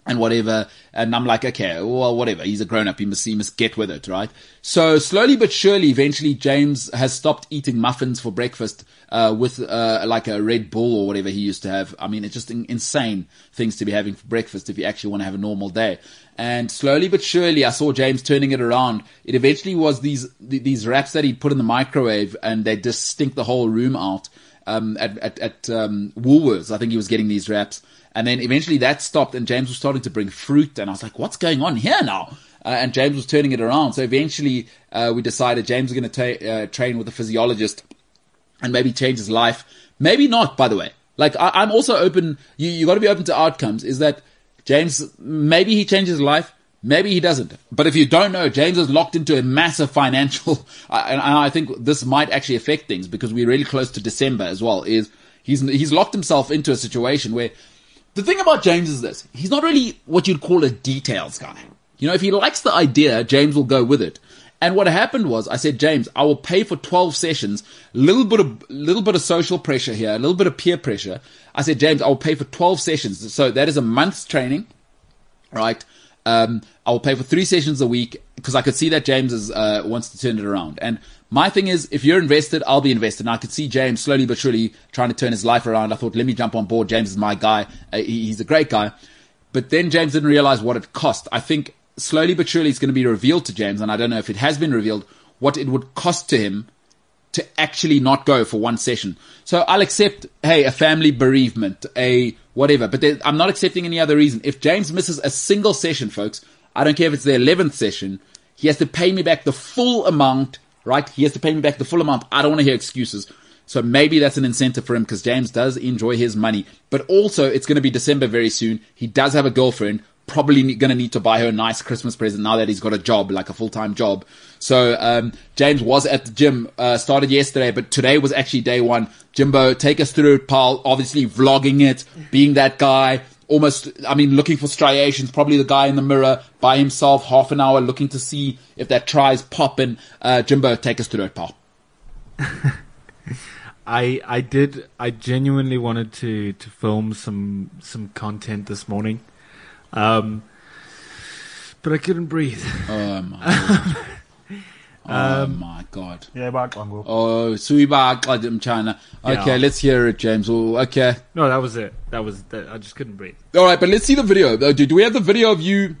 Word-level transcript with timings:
and 0.07 0.19
whatever. 0.19 0.67
And 0.93 1.15
I'm 1.15 1.25
like, 1.25 1.45
okay, 1.45 1.81
well, 1.81 2.15
whatever. 2.15 2.43
He's 2.43 2.61
a 2.61 2.65
grown 2.65 2.87
up. 2.87 2.97
He 2.97 3.05
must, 3.05 3.25
he 3.25 3.35
must 3.35 3.57
get 3.57 3.77
with 3.77 3.91
it, 3.91 4.07
right? 4.07 4.31
So 4.61 4.97
slowly 4.97 5.35
but 5.35 5.51
surely, 5.51 5.89
eventually 5.89 6.33
James 6.33 6.91
has 6.93 7.13
stopped 7.13 7.45
eating 7.49 7.77
muffins 7.77 8.19
for 8.19 8.31
breakfast, 8.31 8.85
uh, 9.09 9.35
with, 9.37 9.59
uh, 9.59 10.03
like 10.07 10.27
a 10.27 10.41
Red 10.41 10.71
Bull 10.71 11.01
or 11.01 11.07
whatever 11.07 11.29
he 11.29 11.39
used 11.39 11.61
to 11.63 11.69
have. 11.69 11.93
I 11.99 12.07
mean, 12.07 12.23
it's 12.23 12.33
just 12.33 12.49
in, 12.49 12.65
insane 12.69 13.27
things 13.53 13.75
to 13.77 13.85
be 13.85 13.91
having 13.91 14.15
for 14.15 14.25
breakfast 14.27 14.69
if 14.69 14.77
you 14.77 14.85
actually 14.85 15.11
want 15.11 15.21
to 15.21 15.25
have 15.25 15.35
a 15.35 15.37
normal 15.37 15.69
day. 15.69 15.99
And 16.37 16.71
slowly 16.71 17.09
but 17.09 17.21
surely, 17.21 17.65
I 17.65 17.71
saw 17.71 17.91
James 17.91 18.21
turning 18.21 18.51
it 18.51 18.61
around. 18.61 19.03
It 19.25 19.35
eventually 19.35 19.75
was 19.75 20.01
these, 20.01 20.27
these 20.39 20.87
wraps 20.87 21.13
that 21.13 21.23
he'd 21.23 21.41
put 21.41 21.51
in 21.51 21.57
the 21.57 21.63
microwave 21.63 22.35
and 22.41 22.63
they 22.63 22.77
just 22.77 23.03
stink 23.05 23.35
the 23.35 23.43
whole 23.43 23.69
room 23.69 23.95
out. 23.95 24.29
Um, 24.67 24.97
at, 24.99 25.17
at, 25.19 25.39
at, 25.39 25.69
um, 25.69 26.11
Woolworths, 26.19 26.71
I 26.71 26.77
think 26.77 26.91
he 26.91 26.97
was 26.97 27.07
getting 27.07 27.29
these 27.29 27.47
wraps. 27.47 27.81
And 28.17 28.25
then 28.25 28.41
eventually 28.41 28.79
that 28.79 29.03
stopped 29.03 29.35
and 29.35 29.45
James 29.45 29.67
was 29.69 29.77
starting 29.77 30.01
to 30.01 30.09
bring 30.09 30.29
fruit 30.29 30.79
and 30.79 30.89
I 30.89 30.93
was 30.93 31.03
like, 31.03 31.19
what's 31.19 31.37
going 31.37 31.61
on 31.61 31.75
here 31.75 32.01
now? 32.01 32.35
Uh, 32.65 32.69
and 32.69 32.91
James 32.91 33.15
was 33.15 33.27
turning 33.27 33.51
it 33.51 33.61
around. 33.61 33.93
So 33.93 34.01
eventually, 34.01 34.69
uh, 34.91 35.13
we 35.15 35.21
decided 35.21 35.67
James 35.67 35.91
was 35.91 35.99
going 35.99 36.09
to 36.09 36.37
ta- 36.39 36.43
uh, 36.49 36.65
train 36.65 36.97
with 36.97 37.07
a 37.07 37.11
physiologist 37.11 37.83
and 38.59 38.73
maybe 38.73 38.91
change 38.91 39.19
his 39.19 39.29
life. 39.29 39.65
Maybe 39.99 40.27
not, 40.27 40.57
by 40.57 40.67
the 40.67 40.75
way. 40.75 40.93
Like, 41.15 41.35
I, 41.35 41.51
I'm 41.53 41.71
also 41.71 41.95
open, 41.95 42.39
you, 42.57 42.71
you 42.71 42.87
gotta 42.87 42.99
be 42.99 43.07
open 43.07 43.23
to 43.25 43.37
outcomes, 43.37 43.83
is 43.83 43.99
that 43.99 44.23
James, 44.65 45.15
maybe 45.19 45.75
he 45.75 45.85
changes 45.85 46.13
his 46.13 46.21
life, 46.21 46.55
maybe 46.81 47.11
he 47.11 47.19
doesn't. 47.19 47.55
But 47.71 47.85
if 47.85 47.95
you 47.95 48.07
don't 48.07 48.31
know, 48.31 48.49
James 48.49 48.79
is 48.79 48.89
locked 48.89 49.15
into 49.15 49.37
a 49.37 49.43
massive 49.43 49.91
financial, 49.91 50.65
and 50.89 51.21
I 51.21 51.51
think 51.51 51.69
this 51.77 52.03
might 52.03 52.31
actually 52.31 52.55
affect 52.55 52.87
things 52.87 53.07
because 53.07 53.31
we're 53.31 53.47
really 53.47 53.63
close 53.63 53.91
to 53.91 54.01
December 54.01 54.45
as 54.45 54.63
well, 54.63 54.81
is 54.81 55.11
he's, 55.43 55.61
he's 55.61 55.91
locked 55.91 56.13
himself 56.13 56.49
into 56.49 56.71
a 56.71 56.75
situation 56.75 57.33
where 57.33 57.51
the 58.17 58.23
thing 58.23 58.39
about 58.39 58.63
James 58.63 58.89
is 58.89 59.01
this. 59.01 59.27
He's 59.31 59.51
not 59.51 59.63
really 59.63 59.99
what 60.05 60.27
you'd 60.27 60.41
call 60.41 60.63
a 60.63 60.69
details 60.69 61.37
guy. 61.37 61.55
You 61.99 62.07
know, 62.07 62.13
if 62.13 62.21
he 62.21 62.31
likes 62.31 62.61
the 62.61 62.73
idea, 62.73 63.23
James 63.23 63.55
will 63.55 63.63
go 63.63 63.83
with 63.83 64.01
it. 64.01 64.19
And 64.59 64.75
what 64.75 64.87
happened 64.87 65.29
was, 65.29 65.47
I 65.47 65.57
said, 65.57 65.79
James, 65.79 66.09
I 66.15 66.23
will 66.23 66.35
pay 66.35 66.63
for 66.63 66.75
12 66.75 67.15
sessions, 67.15 67.63
little 67.93 68.25
bit 68.25 68.39
of, 68.39 68.67
little 68.69 69.03
bit 69.03 69.13
of 69.13 69.21
social 69.21 69.59
pressure 69.59 69.93
here, 69.93 70.11
a 70.11 70.19
little 70.19 70.35
bit 70.35 70.47
of 70.47 70.57
peer 70.57 70.77
pressure. 70.77 71.21
I 71.53 71.61
said, 71.61 71.79
James, 71.79 72.01
I 72.01 72.07
will 72.07 72.15
pay 72.15 72.33
for 72.33 72.43
12 72.45 72.79
sessions. 72.79 73.33
So 73.33 73.51
that 73.51 73.69
is 73.69 73.77
a 73.77 73.83
month's 73.83 74.25
training, 74.25 74.65
right? 75.51 75.83
Um, 76.25 76.61
I 76.87 76.91
will 76.91 76.99
pay 76.99 77.13
for 77.13 77.23
three 77.23 77.45
sessions 77.45 77.81
a 77.81 77.87
week 77.87 78.21
because 78.35 78.55
I 78.55 78.63
could 78.63 78.75
see 78.75 78.89
that 78.89 79.05
James 79.05 79.31
is, 79.31 79.51
uh, 79.51 79.83
wants 79.85 80.09
to 80.09 80.19
turn 80.19 80.39
it 80.39 80.45
around. 80.45 80.79
And 80.81 80.99
my 81.29 81.49
thing 81.49 81.67
is, 81.67 81.89
if 81.91 82.05
you're 82.05 82.19
invested, 82.19 82.63
I'll 82.65 82.81
be 82.81 82.91
invested. 82.91 83.25
And 83.25 83.29
I 83.31 83.37
could 83.37 83.51
see 83.51 83.67
James 83.67 84.01
slowly 84.01 84.25
but 84.25 84.37
surely 84.37 84.73
trying 84.91 85.09
to 85.09 85.15
turn 85.15 85.31
his 85.31 85.43
life 85.43 85.65
around. 85.65 85.91
I 85.91 85.95
thought, 85.95 86.15
let 86.15 86.25
me 86.25 86.33
jump 86.33 86.55
on 86.55 86.65
board. 86.65 86.89
James 86.89 87.11
is 87.11 87.17
my 87.17 87.35
guy. 87.35 87.67
Uh, 87.91 87.97
he, 87.97 88.25
he's 88.25 88.39
a 88.39 88.45
great 88.45 88.69
guy. 88.69 88.91
But 89.51 89.69
then 89.69 89.89
James 89.89 90.13
didn't 90.13 90.29
realize 90.29 90.61
what 90.61 90.77
it 90.77 90.93
cost. 90.93 91.27
I 91.31 91.39
think 91.39 91.75
slowly 91.97 92.35
but 92.35 92.47
surely 92.47 92.69
it's 92.69 92.79
going 92.79 92.89
to 92.89 92.93
be 92.93 93.05
revealed 93.05 93.45
to 93.45 93.53
James, 93.53 93.81
and 93.81 93.91
I 93.91 93.97
don't 93.97 94.09
know 94.09 94.19
if 94.19 94.29
it 94.29 94.37
has 94.37 94.57
been 94.57 94.71
revealed, 94.71 95.05
what 95.39 95.57
it 95.57 95.67
would 95.67 95.95
cost 95.95 96.29
to 96.29 96.37
him 96.37 96.67
to 97.33 97.45
actually 97.59 97.99
not 97.99 98.25
go 98.25 98.45
for 98.45 98.59
one 98.59 98.77
session. 98.77 99.17
So 99.45 99.61
I'll 99.67 99.81
accept, 99.81 100.25
hey, 100.43 100.63
a 100.63 100.71
family 100.71 101.11
bereavement, 101.11 101.85
a 101.95 102.35
whatever, 102.53 102.87
but 102.87 103.01
there, 103.01 103.19
I'm 103.25 103.37
not 103.37 103.49
accepting 103.49 103.85
any 103.85 103.99
other 103.99 104.15
reason. 104.15 104.41
If 104.43 104.59
James 104.59 104.91
misses 104.93 105.19
a 105.19 105.29
single 105.29 105.73
session, 105.73 106.09
folks, 106.09 106.43
I 106.75 106.83
don't 106.83 106.97
care 106.97 107.07
if 107.07 107.13
it's 107.13 107.23
the 107.23 107.31
11th 107.31 107.73
session, 107.73 108.19
he 108.55 108.67
has 108.67 108.77
to 108.77 108.87
pay 108.87 109.11
me 109.11 109.21
back 109.21 109.43
the 109.43 109.53
full 109.53 110.07
amount, 110.07 110.59
right? 110.87 111.07
He 111.09 111.23
has 111.23 111.33
to 111.33 111.39
pay 111.39 111.53
me 111.53 111.61
back 111.61 111.77
the 111.77 111.85
full 111.85 112.01
amount. 112.01 112.23
I 112.31 112.41
don't 112.41 112.51
want 112.51 112.61
to 112.61 112.65
hear 112.65 112.73
excuses. 112.73 113.31
So 113.67 113.81
maybe 113.81 114.17
that's 114.17 114.37
an 114.37 114.45
incentive 114.45 114.85
for 114.85 114.95
him 114.95 115.03
because 115.03 115.21
James 115.21 115.51
does 115.51 115.75
enjoy 115.75 116.15
his 116.15 116.35
money. 116.35 116.65
But 116.89 117.05
also, 117.09 117.47
it's 117.47 117.65
going 117.65 117.75
to 117.75 117.81
be 117.81 117.89
December 117.89 118.25
very 118.25 118.49
soon. 118.49 118.79
He 118.95 119.07
does 119.07 119.33
have 119.33 119.45
a 119.45 119.51
girlfriend. 119.51 120.01
Probably 120.25 120.75
going 120.75 120.89
to 120.89 120.95
need 120.95 121.11
to 121.13 121.19
buy 121.19 121.39
her 121.39 121.47
a 121.47 121.51
nice 121.51 121.81
Christmas 121.81 122.15
present 122.15 122.43
now 122.43 122.57
that 122.57 122.67
he's 122.67 122.79
got 122.79 122.93
a 122.93 122.97
job, 122.97 123.29
like 123.29 123.49
a 123.49 123.53
full 123.53 123.69
time 123.69 123.93
job. 123.93 124.25
So 124.59 124.97
um, 124.99 125.33
James 125.55 125.81
was 125.81 126.05
at 126.05 126.25
the 126.25 126.31
gym, 126.31 126.69
uh, 126.77 126.97
started 126.97 127.29
yesterday, 127.29 127.71
but 127.71 127.91
today 127.91 128.17
was 128.17 128.33
actually 128.33 128.61
day 128.61 128.81
one. 128.81 129.09
Jimbo, 129.33 129.73
take 129.73 129.99
us 129.99 130.11
through 130.11 130.35
it, 130.35 130.47
pal. 130.47 130.81
Obviously, 130.83 131.25
vlogging 131.25 131.81
it, 131.81 132.05
being 132.31 132.55
that 132.55 132.77
guy. 132.77 133.21
Almost, 133.47 133.89
I 134.07 134.13
mean, 134.13 134.35
looking 134.35 134.57
for 134.57 134.67
striations. 134.67 135.31
Probably 135.31 135.57
the 135.57 135.63
guy 135.63 135.87
in 135.87 135.95
the 135.95 136.01
mirror 136.01 136.43
by 136.59 136.77
himself, 136.77 137.25
half 137.25 137.51
an 137.51 137.61
hour, 137.61 137.79
looking 137.79 138.09
to 138.09 138.19
see 138.19 138.59
if 138.75 138.89
that 138.89 139.07
tries 139.07 139.41
popping. 139.41 139.97
Uh, 140.21 140.41
Jimbo, 140.41 140.75
take 140.75 140.99
us 140.99 141.07
through 141.07 141.23
it, 141.25 141.35
pal. 141.35 141.55
I 143.87 144.19
I 144.25 144.41
did 144.41 144.89
I 144.99 145.11
genuinely 145.11 145.77
wanted 145.77 146.11
to 146.13 146.53
to 146.53 146.69
film 146.69 147.13
some 147.13 147.71
some 147.79 148.09
content 148.09 148.67
this 148.67 148.89
morning, 148.89 149.21
um, 149.93 150.43
but 151.81 151.93
I 151.93 151.97
couldn't 151.97 152.25
breathe. 152.25 152.63
Oh 152.89 153.21
my. 153.21 153.95
oh 155.07 155.47
my 155.47 155.85
god. 155.91 156.27
Yeah, 156.33 156.49
but 156.51 156.71
Congo. 156.71 157.03
Oh, 157.07 157.51
Suiba 157.53 158.21
Qadim 158.21 158.61
China. 158.61 158.99
Okay, 159.23 159.51
Yeah. 159.51 159.57
let's 159.57 159.79
hear 159.79 160.07
it, 160.07 160.17
James. 160.19 160.49
Oh, 160.49 160.77
okay. 160.77 161.15
No, 161.35 161.47
that 161.47 161.57
was 161.57 161.75
it. 161.77 161.93
That 162.11 162.23
was 162.25 162.43
that. 162.43 162.67
I 162.69 162.77
just 162.77 162.95
couldn't 162.95 163.15
breathe. 163.15 163.35
All 163.55 163.65
right, 163.65 163.79
but 163.79 163.89
let's 163.89 164.05
see 164.05 164.15
the 164.15 164.23
video. 164.23 164.55
Uh, 164.57 164.71
Do, 164.71 164.85
do 164.85 164.95
we 164.95 165.03
have 165.03 165.13
the 165.13 165.19
video 165.19 165.51
of 165.51 165.61
you? 165.61 165.95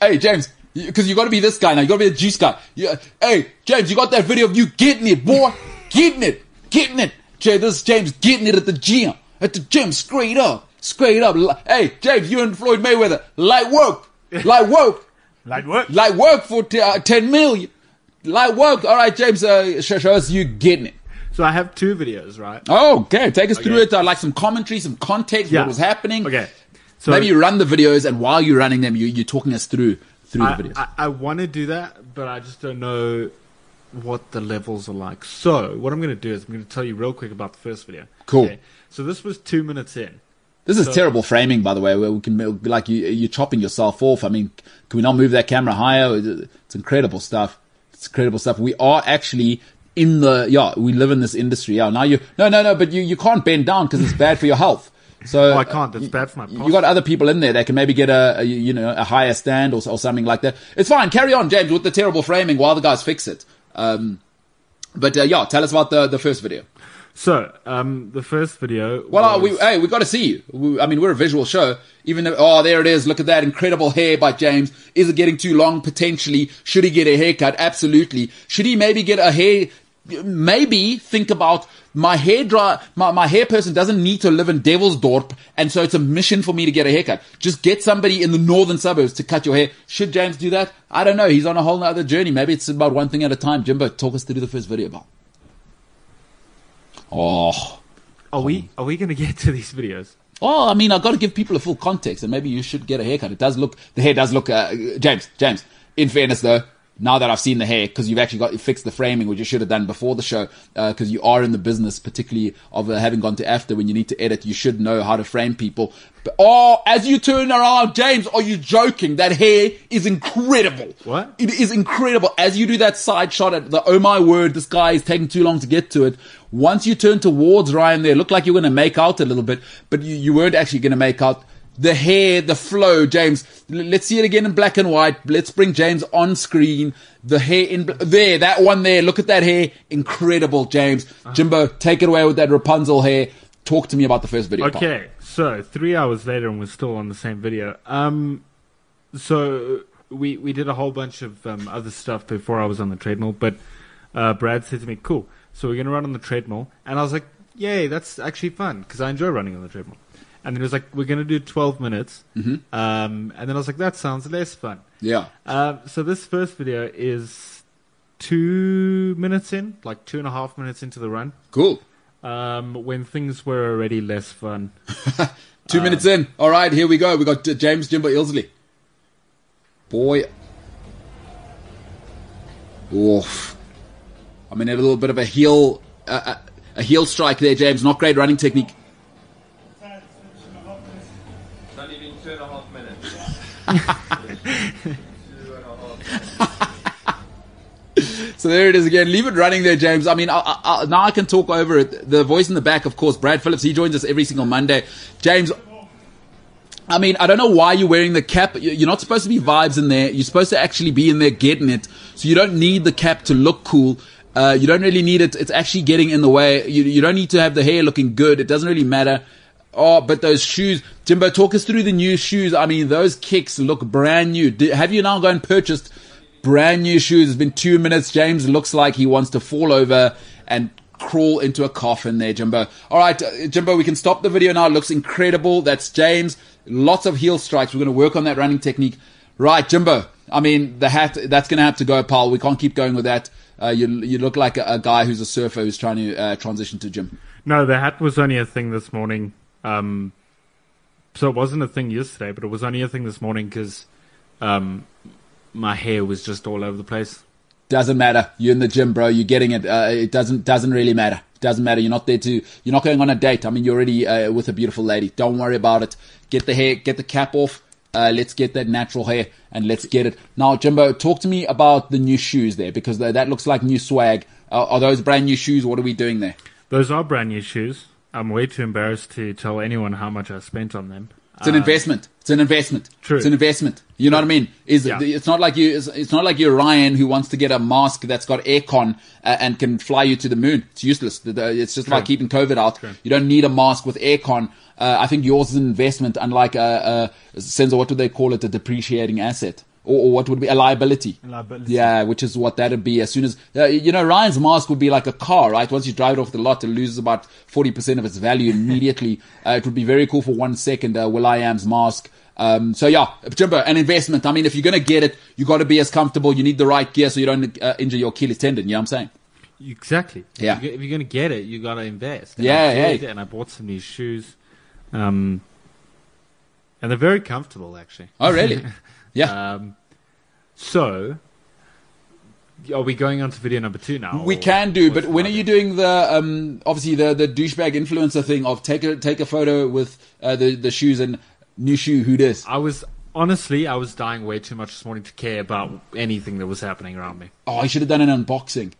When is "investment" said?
281.54-282.08, 282.40-282.88, 283.34-283.82, 295.66-296.16, 313.78-314.26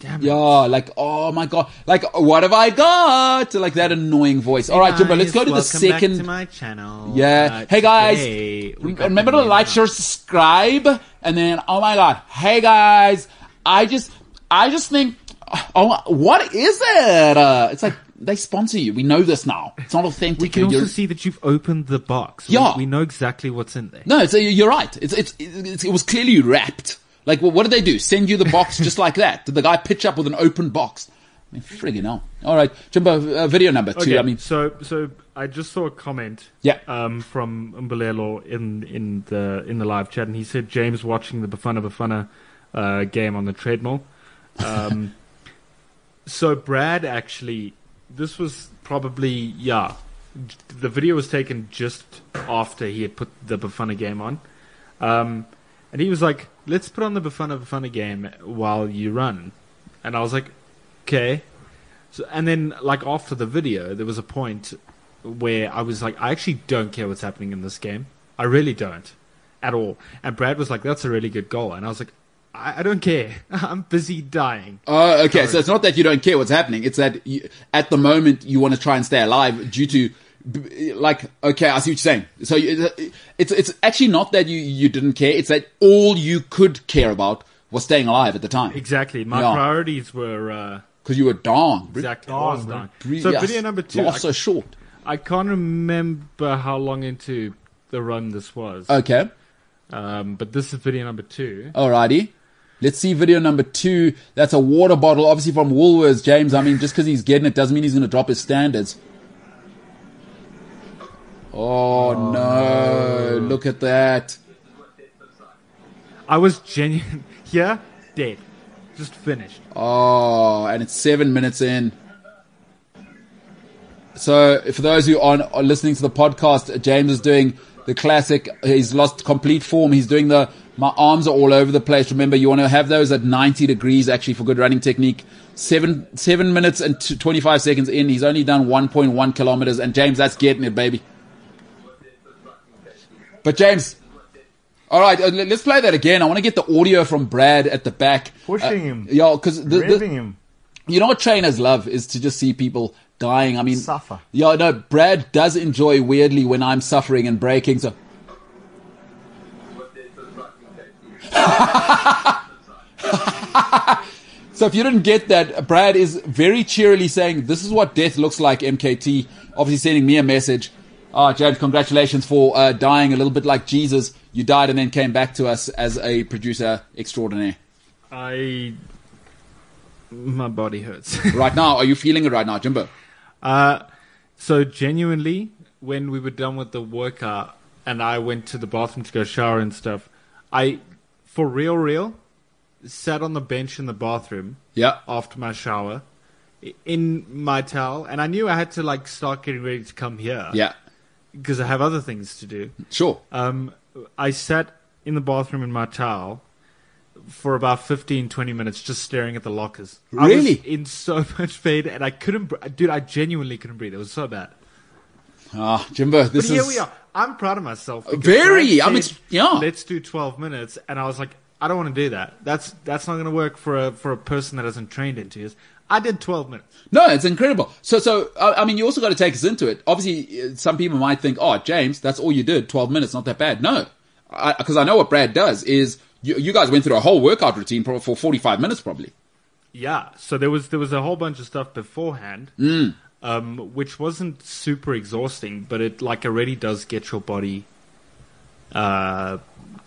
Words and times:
Damn 0.00 0.20
it. 0.22 0.24
Yeah, 0.24 0.34
like 0.34 0.90
oh 0.96 1.30
my 1.30 1.44
god, 1.46 1.70
like 1.86 2.02
what 2.18 2.42
have 2.42 2.54
I 2.54 2.70
got? 2.70 3.54
Like 3.54 3.74
that 3.74 3.92
annoying 3.92 4.40
voice. 4.40 4.70
All 4.70 4.80
right, 4.80 4.96
Jimbo, 4.96 5.14
let's 5.14 5.30
go 5.30 5.44
to 5.44 5.50
the 5.50 5.62
second. 5.62 6.12
Back 6.12 6.18
to 6.20 6.24
my 6.24 6.44
channel. 6.46 7.12
Yeah. 7.14 7.48
Uh, 7.62 7.66
Hey, 7.68 7.80
guys. 7.82 8.18
we 8.18 8.94
Remember 8.94 9.30
to 9.32 9.42
like, 9.42 9.66
share, 9.66 9.86
subscribe, 9.86 10.88
and 11.22 11.36
then 11.36 11.60
oh 11.68 11.80
my 11.80 11.94
god, 11.94 12.22
hey 12.28 12.60
guys, 12.62 13.28
I 13.64 13.84
just, 13.86 14.10
I 14.50 14.70
just 14.70 14.88
think, 14.90 15.16
oh, 15.74 16.00
what 16.06 16.54
is 16.54 16.80
it? 16.82 17.36
Uh, 17.36 17.68
it's 17.70 17.82
like 17.82 17.94
they 18.18 18.36
sponsor 18.36 18.78
you. 18.78 18.94
We 18.94 19.02
know 19.02 19.22
this 19.22 19.44
now. 19.46 19.74
It's 19.78 19.94
not 19.94 20.04
authentic. 20.04 20.40
We 20.42 20.48
can 20.48 20.64
also 20.64 20.76
You're- 20.78 20.88
see 20.88 21.06
that 21.06 21.24
you've 21.24 21.38
opened 21.42 21.86
the 21.88 21.98
box. 21.98 22.48
Yeah. 22.48 22.76
We, 22.76 22.86
know 22.86 23.02
exactly 23.02 23.50
what's 23.50 23.76
in 23.76 23.88
there. 23.90 24.02
no, 24.06 24.20
it's, 24.22 24.34
you're 24.34 24.68
right. 24.68 24.94
It's, 25.02 25.12
it's, 25.12 25.34
it's, 25.38 25.84
it 25.84 25.90
was 25.90 26.02
clearly 26.02 26.40
wrapped. 26.40 26.98
Like, 27.30 27.42
well, 27.42 27.52
what 27.52 27.62
did 27.62 27.70
they 27.70 27.80
do? 27.80 28.00
Send 28.00 28.28
you 28.28 28.36
the 28.36 28.44
box 28.46 28.78
just 28.78 28.98
like 28.98 29.14
that? 29.14 29.46
Did 29.46 29.54
the 29.54 29.62
guy 29.62 29.76
pitch 29.76 30.04
up 30.04 30.18
with 30.18 30.26
an 30.26 30.34
open 30.36 30.70
box? 30.70 31.08
I 31.08 31.54
mean, 31.54 31.62
friggin' 31.62 32.02
hell. 32.02 32.24
All 32.44 32.56
right, 32.56 32.72
Jimbo, 32.90 33.44
uh, 33.44 33.46
video 33.46 33.70
number 33.70 33.92
two. 33.92 34.00
Okay, 34.00 34.18
I 34.18 34.22
mean, 34.22 34.38
so 34.38 34.72
so 34.82 35.12
I 35.36 35.46
just 35.46 35.70
saw 35.70 35.86
a 35.86 35.92
comment 35.92 36.48
Yeah. 36.62 36.80
um, 36.88 37.20
from 37.20 37.72
Umbalelo 37.78 38.44
in 38.44 38.82
in 38.82 39.22
the 39.28 39.64
in 39.68 39.78
the 39.78 39.84
live 39.84 40.10
chat, 40.10 40.26
and 40.26 40.34
he 40.34 40.42
said 40.42 40.68
James 40.68 41.04
watching 41.04 41.40
the 41.40 41.46
Bafana 41.46 41.80
Bafana 41.80 42.26
uh, 42.74 43.04
game 43.04 43.36
on 43.36 43.44
the 43.44 43.52
treadmill. 43.52 44.02
Um, 44.64 45.14
so 46.26 46.56
Brad 46.56 47.04
actually, 47.04 47.74
this 48.08 48.38
was 48.40 48.70
probably 48.82 49.30
yeah, 49.30 49.94
the 50.80 50.88
video 50.88 51.14
was 51.14 51.28
taken 51.28 51.68
just 51.70 52.22
after 52.34 52.86
he 52.86 53.02
had 53.02 53.14
put 53.14 53.28
the 53.46 53.56
Bafana 53.56 53.96
game 53.96 54.20
on, 54.20 54.40
um, 55.00 55.46
and 55.92 56.00
he 56.00 56.08
was 56.10 56.22
like, 56.22 56.48
"Let's 56.70 56.88
put 56.88 57.02
on 57.02 57.14
the 57.14 57.20
Bafana 57.20 57.58
Bafana 57.58 57.90
game 57.90 58.30
while 58.42 58.88
you 58.88 59.10
run," 59.12 59.52
and 60.04 60.16
I 60.16 60.20
was 60.20 60.32
like, 60.32 60.46
"Okay." 61.02 61.42
So, 62.12 62.24
and 62.30 62.46
then, 62.46 62.74
like 62.80 63.06
after 63.06 63.34
the 63.34 63.46
video, 63.46 63.94
there 63.94 64.06
was 64.06 64.18
a 64.18 64.22
point 64.22 64.74
where 65.22 65.72
I 65.72 65.82
was 65.82 66.02
like, 66.02 66.20
I 66.20 66.30
actually 66.30 66.60
don't 66.66 66.92
care 66.92 67.06
what's 67.08 67.20
happening 67.20 67.52
in 67.52 67.62
this 67.62 67.78
game. 67.78 68.06
I 68.38 68.44
really 68.44 68.74
don't, 68.74 69.12
at 69.62 69.74
all. 69.74 69.98
And 70.22 70.36
Brad 70.36 70.58
was 70.58 70.70
like, 70.70 70.82
"That's 70.82 71.04
a 71.04 71.10
really 71.10 71.28
good 71.28 71.48
goal," 71.48 71.72
and 71.72 71.84
I 71.84 71.88
was 71.88 72.00
like, 72.00 72.12
"I, 72.54 72.80
I 72.80 72.82
don't 72.82 73.00
care. 73.00 73.34
I'm 73.50 73.82
busy 73.82 74.22
dying." 74.22 74.80
Oh, 74.86 75.24
okay. 75.24 75.46
So 75.46 75.58
it's 75.58 75.68
not 75.68 75.82
that 75.82 75.96
you 75.96 76.04
don't 76.04 76.22
care 76.22 76.38
what's 76.38 76.50
happening. 76.50 76.84
It's 76.84 76.96
that 76.96 77.26
you, 77.26 77.48
at 77.74 77.90
the 77.90 77.98
moment 77.98 78.44
you 78.44 78.60
want 78.60 78.74
to 78.74 78.80
try 78.80 78.96
and 78.96 79.04
stay 79.04 79.20
alive 79.20 79.70
due 79.70 79.86
to, 79.86 80.10
like, 80.94 81.24
okay, 81.44 81.68
I 81.68 81.78
see 81.80 81.90
what 81.90 81.92
you're 81.92 81.96
saying. 81.96 82.24
So 82.42 82.56
it's 83.38 83.52
it's 83.52 83.74
actually 83.82 84.08
not 84.08 84.32
that 84.32 84.46
you 84.46 84.58
you 84.58 84.88
didn't 84.88 85.14
care. 85.14 85.32
It's 85.32 85.48
that 85.48 85.68
all 85.80 86.16
you 86.16 86.40
could 86.40 86.86
care 86.86 87.10
about 87.10 87.44
was 87.70 87.84
staying 87.84 88.08
alive 88.08 88.34
at 88.34 88.42
the 88.42 88.48
time 88.48 88.72
Exactly. 88.74 89.24
My 89.24 89.40
Yeah. 89.40 89.52
priorities 89.54 90.12
were 90.12 90.50
uh, 90.50 90.80
because 91.02 91.18
you 91.18 91.24
were 91.26 91.34
darn. 91.34 91.88
exactly. 91.94 92.32
I 92.32 92.36
Darn, 92.38 92.56
was 92.56 92.66
bro. 92.66 92.88
dying. 93.04 93.22
So 93.22 93.30
yes. 93.30 93.40
video 93.42 93.62
number 93.62 93.82
two. 93.82 94.02
Life 94.02 94.14
I, 94.16 94.18
so 94.18 94.32
short. 94.32 94.66
I 95.06 95.16
can't 95.16 95.48
remember 95.48 96.56
how 96.56 96.76
long 96.76 97.02
into 97.04 97.54
the 97.90 98.02
run 98.02 98.30
this 98.30 98.54
was. 98.56 98.88
Okay. 98.90 99.28
Um, 99.90 100.36
but 100.36 100.52
this 100.52 100.72
is 100.72 100.78
video 100.80 101.04
number 101.04 101.22
two. 101.22 101.70
Alrighty. 101.74 102.28
Let's 102.82 102.98
see 102.98 103.12
video 103.12 103.38
number 103.40 103.62
two. 103.62 104.14
That's 104.34 104.52
a 104.54 104.58
water 104.58 104.96
bottle, 104.96 105.26
obviously 105.26 105.52
from 105.52 105.70
Woolworths, 105.70 106.22
James. 106.24 106.54
I 106.54 106.62
mean, 106.62 106.78
just 106.78 106.94
because 106.94 107.06
he's 107.06 107.22
getting 107.22 107.44
it 107.46 107.54
doesn't 107.54 107.74
mean 107.74 107.82
he's 107.82 107.92
going 107.92 108.02
to 108.02 108.08
drop 108.08 108.28
his 108.28 108.40
standards. 108.40 108.96
Oh, 111.52 112.30
no. 112.32 113.38
Look 113.38 113.66
at 113.66 113.80
that. 113.80 114.36
I 116.28 116.38
was 116.38 116.58
genuine. 116.60 117.24
Yeah, 117.52 117.78
dead. 118.14 118.38
Just 118.96 119.12
finished. 119.12 119.60
Oh, 119.74 120.66
and 120.66 120.84
it's 120.84 120.92
seven 120.92 121.32
minutes 121.32 121.60
in. 121.60 121.90
So, 124.14 124.60
for 124.72 124.82
those 124.82 125.04
who 125.06 125.18
aren't 125.18 125.42
are 125.52 125.64
listening 125.64 125.96
to 125.96 126.02
the 126.02 126.10
podcast, 126.10 126.80
James 126.82 127.10
is 127.10 127.20
doing 127.20 127.58
the 127.86 127.94
classic. 127.96 128.48
He's 128.62 128.94
lost 128.94 129.24
complete 129.24 129.64
form. 129.64 129.90
He's 129.90 130.06
doing 130.06 130.28
the. 130.28 130.48
My 130.76 130.92
arms 130.96 131.26
are 131.26 131.34
all 131.34 131.52
over 131.52 131.72
the 131.72 131.80
place. 131.80 132.12
Remember, 132.12 132.36
you 132.36 132.48
want 132.48 132.60
to 132.60 132.68
have 132.68 132.88
those 132.88 133.10
at 133.10 133.24
90 133.24 133.66
degrees 133.66 134.08
actually 134.08 134.34
for 134.34 134.44
good 134.44 134.58
running 134.58 134.78
technique. 134.78 135.24
Seven 135.56 136.06
seven 136.16 136.52
minutes 136.52 136.80
and 136.80 137.00
t- 137.00 137.16
25 137.16 137.60
seconds 137.62 137.88
in. 137.88 138.08
He's 138.08 138.22
only 138.22 138.44
done 138.44 138.66
1.1 138.66 139.34
kilometers. 139.34 139.80
And 139.80 139.92
James, 139.92 140.18
that's 140.18 140.36
getting 140.36 140.62
it, 140.62 140.76
baby. 140.76 141.02
But 143.42 143.56
James, 143.56 143.96
all 144.90 145.00
right, 145.00 145.20
uh, 145.20 145.28
let- 145.28 145.48
let's 145.48 145.62
play 145.62 145.80
that 145.80 145.94
again. 145.94 146.22
I 146.22 146.26
want 146.26 146.36
to 146.36 146.42
get 146.42 146.56
the 146.56 146.78
audio 146.78 147.04
from 147.04 147.26
Brad 147.26 147.66
at 147.66 147.84
the 147.84 147.90
back. 147.90 148.32
Pushing 148.46 148.68
Uh, 148.68 148.72
him. 148.84 149.08
Yeah, 149.10 149.32
because 149.32 149.64
the, 149.64 149.78
the, 149.80 150.06
him. 150.06 150.36
you 150.86 151.00
know 151.00 151.06
what 151.06 151.18
trainers 151.20 151.58
love 151.58 151.88
is 151.88 152.06
to 152.08 152.20
just 152.20 152.38
see 152.38 152.52
people 152.52 152.94
dying. 153.18 153.58
I 153.58 153.62
mean, 153.62 153.76
Suffer. 153.76 154.20
Yeah, 154.32 154.56
no, 154.56 154.72
Brad 154.72 155.30
does 155.32 155.56
enjoy 155.56 156.02
weirdly 156.02 156.44
when 156.44 156.62
I'm 156.62 156.80
suffering 156.80 157.26
and 157.28 157.38
breaking. 157.40 157.78
So, 157.78 157.94
so 164.52 164.66
if 164.66 164.74
you 164.74 164.82
didn't 164.82 165.02
get 165.02 165.28
that, 165.28 165.66
Brad 165.66 165.96
is 165.96 166.16
very 166.26 166.64
cheerily 166.64 167.08
saying, 167.08 167.46
"This 167.46 167.64
is 167.64 167.70
what 167.70 167.94
death 167.94 168.18
looks 168.18 168.40
like." 168.40 168.60
MKT, 168.60 169.26
obviously 169.56 169.90
sending 169.90 170.06
me 170.06 170.16
a 170.16 170.22
message. 170.22 170.70
Ah, 171.12 171.32
James, 171.32 171.58
congratulations 171.58 172.24
for 172.24 172.56
uh, 172.56 172.72
dying 172.72 173.12
a 173.12 173.16
little 173.16 173.32
bit 173.32 173.44
like 173.44 173.66
Jesus. 173.66 174.14
You 174.32 174.44
died 174.44 174.70
and 174.70 174.78
then 174.78 174.90
came 174.90 175.12
back 175.12 175.34
to 175.34 175.48
us 175.48 175.68
as 175.70 175.98
a 175.98 176.24
producer 176.24 176.82
extraordinaire. 176.96 177.56
I. 178.12 178.74
My 180.10 180.48
body 180.48 180.82
hurts. 180.82 181.18
Right 181.34 181.54
now, 181.54 181.76
are 181.76 181.84
you 181.84 181.94
feeling 181.94 182.24
it 182.24 182.32
right 182.32 182.46
now, 182.46 182.58
Jimbo? 182.58 182.88
Uh, 183.42 183.80
so 184.36 184.64
genuinely, 184.64 185.50
when 185.80 186.10
we 186.10 186.18
were 186.20 186.30
done 186.30 186.56
with 186.56 186.72
the 186.72 186.82
workout 186.82 187.56
and 187.86 188.02
I 188.02 188.18
went 188.18 188.46
to 188.46 188.58
the 188.58 188.66
bathroom 188.66 189.04
to 189.04 189.12
go 189.12 189.24
shower 189.24 189.58
and 189.60 189.72
stuff, 189.72 190.08
I, 190.52 190.78
for 191.24 191.46
real, 191.48 191.76
real, 191.76 192.14
sat 192.84 193.22
on 193.22 193.34
the 193.34 193.40
bench 193.40 193.78
in 193.78 193.86
the 193.86 193.92
bathroom 193.94 194.56
Yeah. 194.74 194.98
after 195.08 195.38
my 195.38 195.52
shower 195.52 196.02
in 196.84 197.24
my 197.28 197.62
towel, 197.62 198.04
and 198.04 198.20
I 198.20 198.26
knew 198.26 198.48
I 198.48 198.54
had 198.54 198.72
to 198.72 198.82
like 198.82 199.08
start 199.08 199.42
getting 199.42 199.62
ready 199.62 199.82
to 199.84 199.94
come 199.94 200.18
here. 200.18 200.50
Yeah. 200.52 200.74
Because 201.32 201.60
I 201.60 201.66
have 201.66 201.80
other 201.80 202.00
things 202.00 202.38
to 202.40 202.46
do. 202.46 202.70
Sure. 202.90 203.20
Um, 203.30 203.72
I 204.18 204.30
sat 204.30 204.70
in 205.04 205.14
the 205.14 205.20
bathroom 205.20 205.62
in 205.62 205.70
my 205.72 205.86
towel 205.86 206.42
for 207.28 207.54
about 207.54 207.86
15, 207.86 208.28
20 208.28 208.52
minutes 208.52 208.82
just 208.82 209.02
staring 209.02 209.36
at 209.36 209.42
the 209.42 209.50
lockers. 209.50 210.00
I 210.18 210.26
Really? 210.26 210.56
was 210.56 210.64
in 210.64 210.86
so 210.86 211.24
much 211.38 211.62
pain 211.62 211.86
and 211.86 212.04
I 212.04 212.10
couldn't, 212.10 212.46
br- 212.46 212.56
dude, 212.74 212.90
I 212.90 213.00
genuinely 213.00 213.58
couldn't 213.58 213.76
breathe. 213.76 213.94
It 213.94 213.98
was 213.98 214.12
so 214.12 214.26
bad. 214.26 214.48
Ah, 215.54 215.86
Jimbo, 215.92 216.24
this 216.24 216.32
But 216.32 216.44
is 216.44 216.50
here 216.50 216.66
we 216.66 216.78
are. 216.78 216.90
I'm 217.14 217.36
proud 217.36 217.58
of 217.58 217.64
myself. 217.64 218.10
Very. 218.12 218.76
Brad 218.76 218.88
I 218.88 218.92
mean, 218.92 219.02
said, 219.02 219.18
yeah. 219.28 219.52
Let's 219.52 219.82
do 219.84 219.98
12 220.00 220.38
minutes. 220.38 220.78
And 220.88 220.98
I 220.98 221.06
was 221.06 221.18
like, 221.18 221.30
I 221.60 221.68
don't 221.68 221.76
want 221.76 221.94
to 221.94 222.00
do 222.04 222.10
that. 222.10 222.34
That's, 222.42 222.70
that's 222.84 223.06
not 223.06 223.14
going 223.14 223.24
to 223.26 223.30
work 223.32 223.56
for 223.56 223.76
a, 223.76 223.92
for 223.92 224.12
a 224.12 224.16
person 224.16 224.56
that 224.56 224.64
hasn't 224.64 224.90
trained 224.90 225.18
in 225.18 225.28
two 225.28 225.40
years. 225.40 225.56
I 225.90 226.00
did 226.00 226.20
12 226.20 226.48
minutes. 226.50 226.66
No, 226.92 227.06
it's 227.08 227.24
incredible. 227.24 227.70
So, 227.82 227.98
so 227.98 228.30
I 228.40 228.64
mean, 228.64 228.78
you 228.78 228.84
also 228.84 229.00
got 229.00 229.10
to 229.10 229.14
take 229.14 229.34
us 229.34 229.44
into 229.44 229.66
it. 229.68 229.82
Obviously, 229.86 230.42
uh, 230.42 230.54
some 230.56 230.76
people 230.76 230.98
might 230.98 231.20
think, 231.20 231.38
"Oh, 231.40 231.58
James, 231.58 232.00
that's 232.00 232.18
all 232.18 232.32
you 232.32 232.42
did, 232.42 232.68
twelve 232.68 232.90
minutes, 232.90 233.14
not 233.14 233.24
that 233.26 233.38
bad." 233.38 233.62
No, 233.62 233.86
because 234.58 234.76
I, 234.76 234.84
know 234.84 234.96
what 234.96 235.08
Brad 235.10 235.32
does 235.32 235.62
is 235.64 235.98
you, 236.22 236.36
you 236.36 236.52
guys 236.52 236.70
went 236.70 236.82
through 236.84 236.96
a 236.96 237.00
whole 237.00 237.20
workout 237.20 237.56
routine 237.56 237.84
for, 237.84 238.00
for 238.00 238.16
forty-five 238.16 238.60
minutes, 238.60 238.80
probably. 238.80 239.12
Yeah. 239.72 240.08
So 240.16 240.36
there 240.36 240.50
was 240.50 240.70
there 240.70 240.80
was 240.80 240.92
a 240.92 241.02
whole 241.02 241.16
bunch 241.16 241.38
of 241.38 241.46
stuff 241.46 241.72
beforehand, 241.74 242.50
Mm. 242.58 242.94
um, 243.22 243.72
which 243.74 244.00
wasn't 244.00 244.42
super 244.42 244.92
exhausting, 244.94 245.66
but 245.68 245.80
it 245.80 246.02
like 246.02 246.24
already 246.24 246.56
does 246.56 246.84
get 246.84 247.12
your 247.12 247.20
body, 247.20 247.66
uh, 248.72 249.38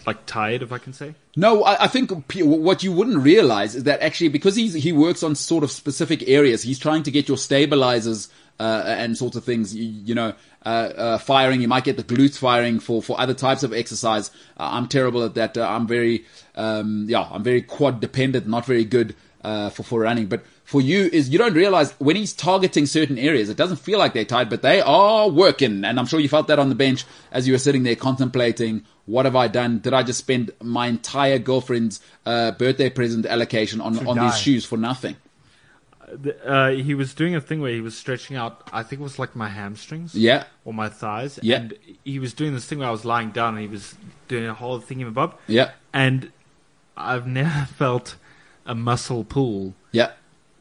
like 0.06 0.26
tired, 0.26 0.62
if 0.62 0.72
I 0.72 0.78
can 0.78 0.94
say. 0.94 1.16
No, 1.36 1.64
I, 1.64 1.86
I 1.86 1.88
think 1.88 2.12
what 2.36 2.84
you 2.84 2.92
wouldn't 2.92 3.18
realize 3.18 3.76
is 3.76 3.84
that 3.84 4.02
actually 4.02 4.30
because 4.30 4.56
he's, 4.56 4.74
he 4.74 4.92
works 4.92 5.24
on 5.24 5.36
sort 5.36 5.64
of 5.64 5.72
specific 5.72 6.28
areas, 6.28 6.64
he's 6.64 6.80
trying 6.80 7.04
to 7.04 7.12
get 7.12 7.28
your 7.28 7.38
stabilizers 7.38 8.30
uh, 8.60 8.84
and 8.86 9.18
sorts 9.18 9.36
of 9.36 9.44
things. 9.44 9.76
You, 9.76 9.84
you 9.84 10.16
know, 10.16 10.34
uh, 10.66 10.70
uh, 10.70 11.18
firing. 11.18 11.62
You 11.62 11.68
might 11.68 11.84
get 11.84 11.98
the 11.98 12.04
glutes 12.04 12.38
firing 12.38 12.80
for, 12.80 13.02
for 13.02 13.20
other 13.20 13.34
types 13.34 13.64
of 13.64 13.74
exercise. 13.74 14.30
Uh, 14.58 14.70
I'm 14.72 14.88
terrible 14.88 15.24
at 15.24 15.36
that. 15.36 15.58
Uh, 15.58 15.68
I'm 15.68 15.88
very, 15.88 16.26
um, 16.56 17.06
yeah, 17.10 17.28
I'm 17.32 17.44
very 17.44 17.62
quad 17.62 18.00
dependent, 18.00 18.48
not 18.48 18.66
very 18.66 18.86
good. 18.86 19.16
uh, 19.44 19.70
for 19.70 19.84
for 19.84 20.00
running. 20.02 20.28
But 20.28 20.44
for 20.64 20.82
you, 20.82 21.10
is 21.12 21.30
you 21.30 21.38
don't 21.38 21.54
realize 21.54 21.92
when 22.00 22.16
he's 22.16 22.34
targeting 22.34 22.86
certain 22.86 23.18
areas, 23.18 23.50
it 23.50 23.58
doesn't 23.58 23.78
feel 23.78 24.00
like 24.00 24.14
they're 24.14 24.26
tight, 24.26 24.50
but 24.50 24.62
they 24.62 24.82
are 24.82 25.30
working. 25.30 25.84
And 25.84 26.00
I'm 26.00 26.06
sure 26.06 26.20
you 26.20 26.30
felt 26.30 26.48
that 26.48 26.60
on 26.60 26.70
the 26.70 26.76
bench 26.76 27.06
as 27.32 27.48
you 27.48 27.54
were 27.54 27.60
sitting 27.60 27.84
there 27.84 27.96
contemplating. 27.96 28.86
What 29.06 29.26
have 29.26 29.36
I 29.36 29.50
done? 29.50 29.80
Did 29.80 29.94
I 29.94 30.04
just 30.04 30.20
spend 30.20 30.52
my 30.62 30.88
entire 30.88 31.40
girlfriend's 31.40 32.00
uh, 32.26 32.52
birthday 32.52 32.90
present 32.90 33.26
allocation 33.26 33.82
on, 33.82 34.08
on 34.08 34.18
these 34.18 34.38
shoes 34.40 34.64
for 34.66 34.78
nothing? 34.78 35.18
Uh, 36.46 36.70
he 36.72 36.94
was 36.94 37.14
doing 37.14 37.36
a 37.36 37.42
thing 37.42 37.62
where 37.62 37.72
he 37.72 37.82
was 37.82 37.98
stretching 37.98 38.36
out. 38.36 38.68
I 38.72 38.84
think 38.84 39.00
it 39.00 39.04
was 39.04 39.20
like 39.20 39.36
my 39.36 39.50
hamstrings. 39.50 40.14
Yeah. 40.16 40.44
Or 40.66 40.74
my 40.74 40.90
thighs. 40.90 41.40
Yeah. 41.42 41.58
And 41.58 41.74
he 42.04 42.20
was 42.20 42.34
doing 42.34 42.54
this 42.54 42.66
thing 42.66 42.80
where 42.80 42.88
I 42.88 42.92
was 42.92 43.06
lying 43.06 43.32
down 43.32 43.54
and 43.56 43.62
he 43.62 43.68
was 43.68 43.96
doing 44.28 44.46
a 44.46 44.54
whole 44.54 44.80
thing 44.80 45.02
above. 45.04 45.36
Yeah. 45.48 45.72
And 45.94 46.32
I've 46.98 47.28
never 47.42 47.66
felt 47.66 48.16
a 48.66 48.76
muscle 48.76 49.24
pull 49.24 49.74
Yeah. 49.92 50.12